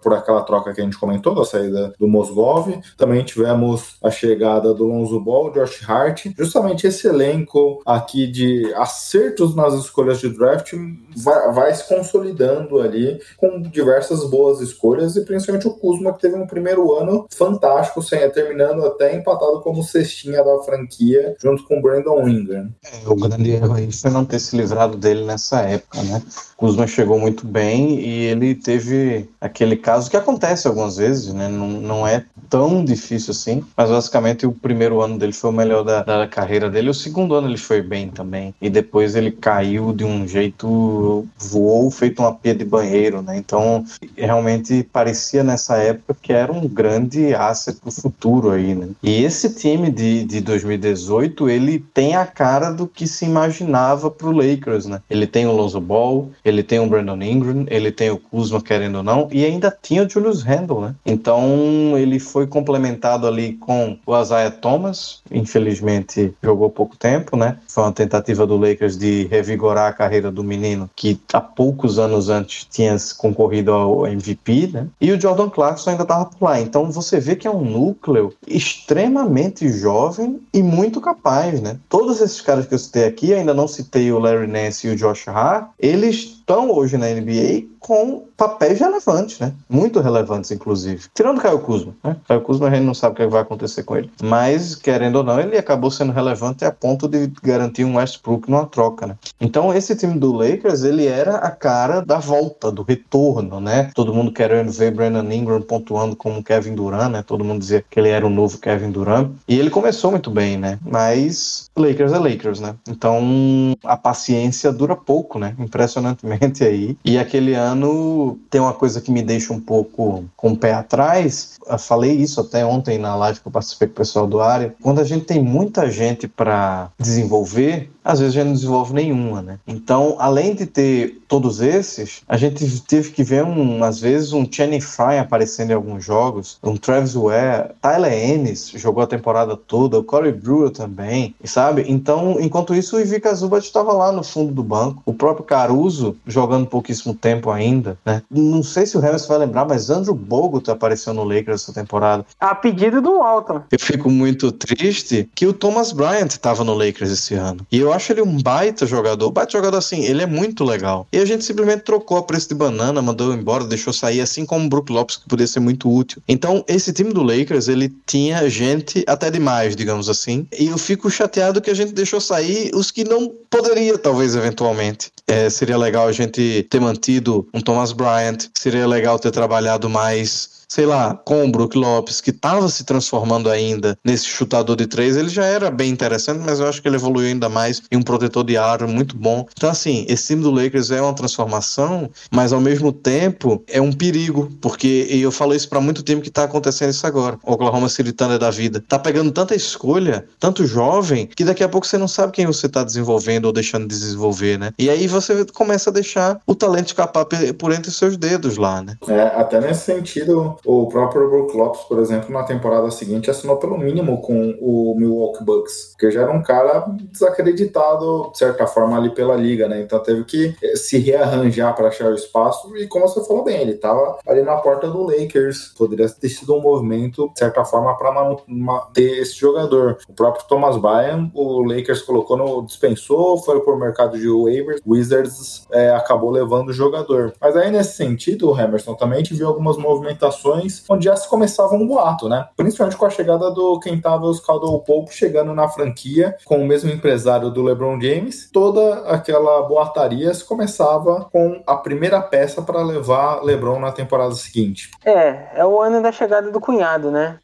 por 0.02 0.14
aquela 0.14 0.42
troca 0.42 0.74
que 0.74 0.82
a 0.82 0.84
gente 0.84 0.98
comentou, 0.98 1.34
da 1.34 1.46
saída 1.46 1.94
do 1.98 2.08
Mosgov. 2.08 2.80
Também 2.98 3.24
tivemos 3.24 3.96
a 4.04 4.12
chegada 4.12 4.74
do 4.74 4.86
Lonzo 4.86 5.20
Ball, 5.20 5.52
Josh 5.52 5.88
Hart. 5.88 6.28
Justamente 6.38 6.88
esse 6.88 7.08
elenco 7.08 7.82
aqui 7.86 8.28
de 8.28 8.74
acertos 8.76 9.56
nas 9.56 9.74
escolhas 9.76 10.20
de 10.20 10.30
draft 10.30 10.74
vai, 11.16 11.54
vai 11.54 11.74
se 11.74 11.88
consolidando 11.88 12.82
ali 12.82 13.20
com 13.38 13.62
diversas 13.62 14.30
boas 14.30 14.60
escolhas 14.60 15.16
e 15.16 15.24
principalmente 15.24 15.68
o 15.68 15.74
Kuzma 15.74 16.14
que 16.14 16.22
teve 16.22 16.36
um 16.36 16.48
primeiro 16.48 16.94
ano 16.96 17.26
fantástico, 17.32 17.93
sem, 18.02 18.30
terminando 18.32 18.86
até 18.86 19.16
empatado 19.16 19.62
como 19.62 19.84
cestinha 19.84 20.44
da 20.44 20.60
franquia 20.64 21.36
junto 21.42 21.64
com 21.66 21.80
o 21.80 21.82
Brandon 21.82 22.28
Ingram. 22.28 22.70
É, 22.84 23.08
o 23.08 23.16
grande 23.16 23.52
erro 23.52 23.74
aí 23.74 23.92
foi 23.92 24.12
não 24.12 24.26
ter 24.26 24.40
se 24.40 24.56
livrado 24.56 24.98
dele 24.98 25.24
nessa 25.26 25.62
época, 25.62 26.02
né? 26.04 26.22
Kuzma 26.58 26.88
chegou 26.88 27.20
muito 27.20 27.46
bem 27.46 28.00
e 28.00 28.26
ele 28.26 28.56
teve 28.56 29.30
aquele 29.42 29.76
caso 29.76 30.10
que 30.10 30.18
acontece 30.18 30.68
algumas 30.68 30.98
vezes, 30.98 31.34
né? 31.34 31.48
Não, 31.48 31.68
não 31.68 32.08
é 32.08 32.26
tão 32.50 32.84
difícil 32.84 33.32
assim, 33.32 33.64
mas 33.76 33.90
basicamente 33.90 34.46
o 34.46 34.52
primeiro 34.52 35.02
ano 35.02 35.18
dele 35.18 35.34
foi 35.34 35.50
o 35.50 35.54
melhor 35.54 35.84
da, 35.84 36.04
da 36.04 36.28
carreira 36.28 36.70
dele, 36.70 36.90
o 36.90 36.94
segundo 36.94 37.36
ano 37.36 37.48
ele 37.48 37.58
foi 37.58 37.82
bem 37.82 38.10
também, 38.10 38.54
e 38.62 38.70
depois 38.70 39.16
ele 39.16 39.32
caiu 39.32 39.92
de 39.92 40.04
um 40.04 40.28
jeito, 40.28 41.26
voou 41.38 41.90
feito 41.90 42.22
uma 42.22 42.34
pia 42.34 42.54
de 42.54 42.64
banheiro, 42.64 43.22
né? 43.22 43.38
Então 43.38 43.84
realmente 44.16 44.84
parecia 44.84 45.44
nessa 45.44 45.78
época 45.78 46.16
que 46.22 46.32
era 46.32 46.52
um 46.52 46.68
grande 46.68 47.34
asset 47.34 47.73
tendência 47.74 47.80
pro 47.82 47.92
futuro 47.92 48.52
aí, 48.52 48.76
né? 48.76 48.90
E 49.02 49.24
esse 49.24 49.54
time 49.54 49.90
de, 49.90 50.24
de 50.24 50.42
2018, 50.42 51.50
ele 51.50 51.80
tem 51.94 52.16
a 52.16 52.26
cara 52.26 52.72
do 52.72 52.88
que 52.88 53.08
se 53.08 53.26
imaginava 53.26 54.10
pro 54.10 54.32
Lakers, 54.32 54.86
né? 54.86 55.02
Ele 55.10 55.26
tem 55.26 55.46
o 55.46 55.52
Lonzo 55.52 55.82
Ball, 55.82 56.30
ele 56.44 56.64
tem 56.64 56.80
o 56.80 56.88
Brandon 56.88 57.22
Ingram, 57.22 57.66
ele 57.70 57.92
tem 57.92 58.10
o 58.10 58.18
Kuzma, 58.18 58.62
querendo 58.62 58.98
ou 58.98 59.04
não, 59.04 59.28
e 59.32 59.46
ainda 59.46 59.76
tinha 59.82 60.04
o 60.04 60.10
Julius 60.10 60.44
Randle, 60.44 60.82
né? 60.82 60.96
Então 61.06 61.98
ele 61.98 62.20
foi 62.20 62.48
complementado 62.48 63.28
ali 63.28 63.54
com 63.54 63.98
o 64.06 64.22
Isaiah 64.22 64.52
Thomas, 64.52 65.22
infelizmente 65.32 66.34
jogou 66.44 66.70
pouco 66.70 66.96
tempo, 66.98 67.36
né? 67.36 67.58
Foi 67.68 67.84
uma 67.84 67.92
tentativa 67.92 68.46
do 68.46 68.58
Lakers 68.58 68.98
de 68.98 69.28
revigorar 69.28 69.90
a 69.90 69.94
carreira 69.94 70.32
do 70.32 70.44
menino 70.44 70.90
que 70.96 71.20
há 71.32 71.42
poucos 71.42 72.00
anos 72.00 72.30
antes 72.30 72.68
tinha 72.70 72.96
concorrido 73.18 73.72
ao 73.72 74.08
MVP, 74.08 74.70
né? 74.74 74.88
E 75.00 75.12
o 75.12 75.20
Jordan 75.20 75.50
Clarkson 75.50 75.92
ainda 75.92 76.04
estava 76.04 76.26
por 76.26 76.46
lá. 76.46 76.60
Então 76.60 76.92
você 76.92 77.20
vê 77.20 77.36
que 77.36 77.48
é 77.48 77.52
um 77.52 77.63
núcleo 77.64 78.34
extremamente 78.48 79.70
jovem 79.70 80.40
e 80.54 80.62
muito 80.62 81.00
capaz, 81.02 81.62
né? 81.62 81.78
Todos 81.90 82.22
esses 82.22 82.42
caras 82.42 82.66
que 82.66 82.74
eu 82.74 82.80
citei 82.80 83.06
aqui, 83.06 83.34
ainda 83.34 83.54
não 83.54 83.68
citei 83.68 84.12
o 84.12 84.20
Larry 84.20 84.48
Nance 84.48 84.88
e 84.88 84.92
o 84.92 84.96
Josh 84.96 85.28
Hart, 85.28 85.70
eles 85.80 86.16
estão 86.16 86.72
hoje 86.72 86.98
na 86.98 87.08
NBA 87.08 87.73
com 87.84 88.24
papéis 88.38 88.80
relevantes, 88.80 89.40
né? 89.40 89.54
Muito 89.70 90.00
relevantes, 90.00 90.52
inclusive. 90.52 91.04
Tirando 91.14 91.42
Caio 91.42 91.60
Kuzma, 91.60 91.94
né? 92.04 92.16
Caio 92.28 92.42
Kuzma 92.42 92.68
a 92.68 92.72
gente 92.72 92.86
não 92.86 92.94
sabe 92.94 93.14
o 93.14 93.16
que 93.18 93.28
vai 93.28 93.42
acontecer 93.42 93.84
com 93.84 93.98
ele. 93.98 94.10
Mas, 94.24 94.74
querendo 94.74 95.18
ou 95.18 95.24
não, 95.24 95.40
ele 95.40 95.58
acabou 95.58 95.92
sendo 95.92 96.14
relevante 96.14 96.64
a 96.64 96.72
ponto 96.72 97.08
de 97.08 97.30
garantir 97.44 97.84
um 97.84 97.98
Westbrook 97.98 98.50
numa 98.50 98.66
troca, 98.66 99.06
né? 99.06 99.16
Então, 99.40 99.74
esse 99.74 99.96
time 99.96 100.18
do 100.18 100.32
Lakers, 100.32 100.84
ele 100.84 101.06
era 101.06 101.36
a 101.36 101.52
cara 101.52 102.00
da 102.00 102.18
volta, 102.20 102.72
do 102.72 102.84
retorno, 102.84 103.60
né? 103.60 103.92
Todo 103.94 104.14
mundo 104.14 104.32
querendo 104.32 104.72
ver 104.72 104.92
Brandon 104.92 105.30
Ingram 105.32 105.62
pontuando 105.62 106.16
como 106.16 106.44
Kevin 106.44 106.76
Durant, 106.76 107.12
né? 107.12 107.22
Todo 107.22 107.44
mundo 107.44 107.60
dizia 107.60 107.84
que 107.88 108.00
ele 108.00 108.10
era 108.10 108.26
o 108.26 108.30
novo 108.30 108.58
Kevin 108.60 108.92
Durant. 108.92 109.30
E 109.48 109.60
ele 109.60 109.70
começou 109.70 110.10
muito 110.10 110.32
bem, 110.32 110.58
né? 110.58 110.80
Mas 110.82 111.70
Lakers 111.76 112.14
é 112.14 112.20
Lakers, 112.20 112.60
né? 112.62 112.76
Então, 112.88 113.22
a 113.84 113.98
paciência 113.98 114.72
dura 114.72 114.96
pouco, 114.96 115.38
né? 115.38 115.54
Impressionantemente 115.60 116.64
aí. 116.64 116.98
E 117.04 117.18
aquele 117.18 117.54
ano 117.54 117.73
tem 118.50 118.62
uma 118.62 118.74
coisa 118.74 119.02
que 119.02 119.12
me 119.12 119.22
deixa 119.22 119.54
um 119.54 119.60
pouco 119.60 120.26
com 120.36 120.52
o 120.52 120.58
pé 120.58 120.74
atrás. 120.74 121.53
Falei 121.80 122.12
isso 122.14 122.42
até 122.42 122.66
ontem 122.66 122.98
na 122.98 123.16
live 123.16 123.40
que 123.40 123.48
eu 123.48 123.52
participei 123.52 123.88
com 123.88 123.94
o 123.94 123.98
pessoal 123.98 124.28
do 124.28 124.42
área. 124.42 124.74
Quando 124.82 125.00
a 125.00 125.04
gente 125.04 125.26
tem 125.26 125.42
muita 125.42 125.90
gente 125.90 126.28
para 126.28 126.90
desenvolver, 127.00 127.90
às 128.04 128.20
vezes 128.20 128.36
a 128.36 128.40
gente 128.40 128.48
não 128.48 128.54
desenvolve 128.54 128.94
nenhuma, 128.94 129.42
né? 129.42 129.60
Então, 129.68 130.16
além 130.20 130.54
de 130.54 130.66
ter 130.66 131.22
todos 131.28 131.62
esses, 131.62 132.22
a 132.28 132.38
gente 132.38 132.82
teve 132.82 133.12
que 133.12 133.24
ver, 133.24 133.44
um, 133.44 133.84
às 133.84 134.00
vezes, 134.00 134.34
um 134.34 134.48
Channing 134.50 134.82
Frye 134.82 135.18
aparecendo 135.18 135.72
em 135.72 135.74
alguns 135.74 136.04
jogos, 136.04 136.58
um 136.62 136.76
Travis 136.76 137.14
Ware, 137.14 137.72
Tyler 137.82 138.14
Ennis 138.14 138.72
jogou 138.76 139.04
a 139.04 139.08
temporada 139.08 139.56
toda, 139.56 139.98
o 139.98 140.04
Corey 140.04 140.32
Brewer 140.32 140.70
também, 140.70 141.34
sabe? 141.44 141.86
Então, 141.88 142.38
enquanto 142.40 142.76
isso, 142.76 142.98
o 142.98 143.00
Ivica 143.00 143.34
Zubat 143.34 143.66
estava 143.66 143.94
lá 143.94 144.12
no 144.12 144.24
fundo 144.24 144.54
do 144.54 144.64
banco, 144.64 145.02
o 145.06 145.14
próprio 145.14 145.46
Caruso 145.46 146.16
jogando 146.28 146.68
pouquíssimo 146.68 147.14
tempo 147.14 147.50
ainda, 147.50 147.98
né? 148.06 148.22
Não 148.30 148.62
sei 148.62 148.86
se 148.86 148.98
o 148.98 149.00
Rams 149.00 149.26
vai 149.26 149.38
lembrar, 149.38 149.66
mas 149.66 149.90
Andrew 149.90 150.14
Bogut 150.14 150.70
apareceu 150.70 151.14
no 151.14 151.24
Lakers 151.24 151.53
essa 151.54 151.74
temporada. 151.74 152.26
A 152.40 152.56
pedido 152.56 153.02
do 153.02 153.20
Walton. 153.20 153.64
Eu 153.72 153.80
fico 153.80 154.10
muito 154.10 154.52
triste 154.52 155.30
que 155.36 155.46
o 155.46 155.54
Thomas 155.54 155.92
Bryant 155.92 156.32
estava 156.32 156.64
no 156.64 156.74
Lakers 156.74 157.12
esse 157.12 157.34
ano. 157.36 157.66
E 157.72 157.80
eu 157.80 157.92
acho 157.94 158.12
ele 158.12 158.22
um 158.22 158.42
baita 158.42 158.86
jogador. 158.86 159.32
Baita 159.32 159.52
jogador 159.52 159.78
assim, 159.78 160.04
ele 160.04 160.22
é 160.22 160.26
muito 160.26 160.64
legal. 160.64 161.08
E 161.12 161.18
a 161.18 161.26
gente 161.26 161.44
simplesmente 161.44 161.82
trocou 161.82 162.18
a 162.18 162.24
preço 162.24 162.50
de 162.50 162.56
banana, 162.56 163.02
mandou 163.02 163.34
embora, 163.34 163.64
deixou 163.64 163.94
sair, 163.94 164.22
assim 164.22 164.46
como 164.46 164.66
o 164.66 164.70
Brook 164.70 164.92
Lopes, 164.92 165.18
que 165.18 165.28
podia 165.28 165.48
ser 165.48 165.60
muito 165.60 165.92
útil. 165.92 166.22
Então, 166.28 166.64
esse 166.68 166.92
time 166.94 167.14
do 167.14 167.24
Lakers, 167.24 167.68
ele 167.68 167.94
tinha 168.06 168.50
gente 168.50 169.04
até 169.08 169.30
demais, 169.30 169.76
digamos 169.76 170.10
assim. 170.10 170.48
E 170.58 170.68
eu 170.68 170.78
fico 170.78 171.10
chateado 171.10 171.62
que 171.62 171.70
a 171.70 171.76
gente 171.76 171.94
deixou 171.94 172.20
sair 172.20 172.72
os 172.74 172.92
que 172.92 173.04
não 173.04 173.32
poderia, 173.50 173.98
talvez, 173.98 174.36
eventualmente. 174.36 175.12
É, 175.28 175.50
seria 175.50 175.78
legal 175.78 176.08
a 176.08 176.12
gente 176.12 176.66
ter 176.70 176.82
mantido 176.82 177.48
um 177.54 177.62
Thomas 177.62 177.92
Bryant, 177.94 178.50
seria 178.54 178.86
legal 178.88 179.18
ter 179.18 179.32
trabalhado 179.32 179.90
mais 179.90 180.53
sei 180.74 180.88
lá, 180.88 181.14
com 181.14 181.46
o 181.46 181.52
Brook 181.52 181.78
Lopes, 181.78 182.20
que 182.20 182.32
estava 182.32 182.68
se 182.68 182.84
transformando 182.84 183.48
ainda 183.48 183.96
nesse 184.04 184.26
chutador 184.26 184.76
de 184.76 184.88
três, 184.88 185.16
ele 185.16 185.30
já 185.30 185.46
era 185.46 185.70
bem 185.70 185.92
interessante, 185.92 186.42
mas 186.44 186.60
eu 186.60 186.68
acho 186.68 186.82
que 186.82 186.88
ele 186.88 186.96
evoluiu 186.96 187.28
ainda 187.28 187.48
mais 187.48 187.84
em 187.92 187.98
um 187.98 188.02
protetor 188.02 188.44
de 188.44 188.58
aro 188.58 188.88
muito 188.88 189.16
bom. 189.16 189.46
Então, 189.56 189.70
assim, 189.70 190.04
esse 190.10 190.26
time 190.26 190.42
do 190.42 190.50
Lakers 190.50 190.90
é 190.90 191.00
uma 191.00 191.14
transformação, 191.14 192.10
mas 192.32 192.52
ao 192.52 192.60
mesmo 192.60 192.92
tempo 192.92 193.64
é 193.68 193.80
um 193.80 193.94
perigo, 193.94 194.52
porque 194.60 195.06
eu 195.12 195.32
falo 195.32 195.54
isso 195.54 195.70
para 195.70 195.80
muito 195.80 196.02
time 196.02 196.24
que 196.24 196.32
tá 196.32 196.46
acontecendo 196.46 196.90
isso 196.90 197.06
agora. 197.06 197.38
O 197.44 197.54
Oklahoma 197.54 197.88
City 197.88 198.12
Thunder 198.12 198.40
da 198.40 198.50
vida. 198.50 198.84
Tá 198.88 198.98
pegando 198.98 199.32
tanta 199.32 199.54
escolha, 199.54 200.26
tanto 200.40 200.66
jovem, 200.66 201.28
que 201.28 201.44
daqui 201.44 201.64
a 201.64 201.70
pouco 201.70 201.86
você 201.86 202.00
não 202.00 202.08
sabe 202.08 202.32
quem 202.32 202.48
você 202.48 202.68
tá 202.68 202.84
desenvolvendo 202.84 203.46
ou 203.46 203.54
deixando 203.54 203.88
de 203.88 203.94
desenvolver, 203.94 204.58
né? 204.58 204.72
E 204.80 204.90
aí 204.90 205.06
você 205.06 205.46
começa 205.54 205.92
a 205.92 205.94
deixar 205.94 206.42
o 206.48 206.56
talento 206.56 206.88
escapar 206.88 207.26
por 207.60 207.72
entre 207.72 207.90
os 207.90 207.96
seus 207.96 208.18
dedos 208.18 208.58
lá, 208.58 208.82
né? 208.82 208.98
É, 209.08 209.22
até 209.40 209.62
nesse 209.62 209.82
sentido, 209.82 210.58
o 210.66 210.88
próprio 210.88 211.30
Brook 211.30 211.56
Lopes, 211.56 211.82
por 211.82 212.00
exemplo, 212.00 212.32
na 212.32 212.44
temporada 212.44 212.90
seguinte 212.90 213.30
assinou 213.30 213.58
pelo 213.58 213.78
mínimo 213.78 214.22
com 214.22 214.56
o 214.62 214.96
Milwaukee 214.98 215.44
Bucks, 215.44 215.92
porque 215.92 216.12
já 216.12 216.22
era 216.22 216.32
um 216.32 216.42
cara 216.42 216.86
desacreditado, 217.12 218.30
de 218.32 218.38
certa 218.38 218.66
forma, 218.66 218.98
ali 218.98 219.10
pela 219.10 219.36
liga, 219.36 219.68
né? 219.68 219.82
Então 219.82 220.00
teve 220.00 220.24
que 220.24 220.56
se 220.76 220.98
rearranjar 220.98 221.76
para 221.76 221.90
achar 221.90 222.12
o 222.12 222.16
espaço 222.16 222.76
e, 222.78 222.88
como 222.88 223.08
você 223.08 223.24
falou 223.26 223.44
bem, 223.44 223.62
ele 223.62 223.74
estava 223.74 224.18
ali 224.26 224.42
na 224.42 224.56
porta 224.58 224.88
do 224.88 225.04
Lakers. 225.04 225.74
Poderia 225.78 226.10
ter 226.10 226.30
sido 226.30 226.56
um 226.56 226.62
movimento, 226.62 227.30
de 227.34 227.40
certa 227.40 227.66
forma, 227.66 227.96
para 227.98 228.36
manter 228.48 229.20
esse 229.20 229.36
jogador. 229.36 229.98
O 230.08 230.14
próprio 230.14 230.46
Thomas 230.48 230.78
Bryan, 230.78 231.30
o 231.34 231.62
Lakers 231.64 232.02
colocou 232.02 232.38
no 232.38 232.66
dispensou, 232.66 233.38
foi 233.38 233.60
por 233.62 233.78
mercado 233.78 234.18
de 234.18 234.30
waivers, 234.30 234.82
Wizards 234.86 235.66
é, 235.72 235.90
acabou 235.92 236.32
levando 236.32 236.70
o 236.70 236.74
jogador. 236.74 237.34
Mas 237.40 237.56
aí, 237.56 237.72
nesse 237.72 237.96
sentido, 237.96 238.52
o 238.52 238.60
Emerson 238.60 238.94
também 238.94 239.24
viu 239.24 239.48
algumas 239.48 239.78
movimentações 239.78 240.43
onde 240.90 241.06
já 241.06 241.16
se 241.16 241.30
começava 241.30 241.76
um 241.76 241.88
boato, 241.88 242.28
né? 242.28 242.48
Principalmente 242.56 242.98
com 242.98 243.06
a 243.06 243.10
chegada 243.10 243.52
do 243.52 243.80
os 244.24 244.40
Caldwell 244.40 244.80
Pope 244.80 245.14
chegando 245.14 245.54
na 245.54 245.68
franquia 245.68 246.36
com 246.46 246.58
o 246.58 246.66
mesmo 246.66 246.90
empresário 246.92 247.50
do 247.50 247.62
LeBron 247.62 248.00
James. 248.00 248.50
Toda 248.52 249.10
aquela 249.10 249.62
boataria 249.64 250.34
se 250.34 250.44
começava 250.46 251.28
com 251.32 251.62
a 251.66 251.76
primeira 251.76 252.22
peça 252.22 252.62
para 252.62 252.82
levar 252.82 253.44
LeBron 253.44 253.80
na 253.80 253.92
temporada 253.92 254.34
seguinte. 254.34 254.92
É, 255.06 255.60
é 255.60 255.66
o 255.66 255.82
ano 255.82 256.02
da 256.02 256.12
chegada 256.12 256.52
do 256.52 256.60
cunhado, 256.60 257.12
né? 257.12 257.40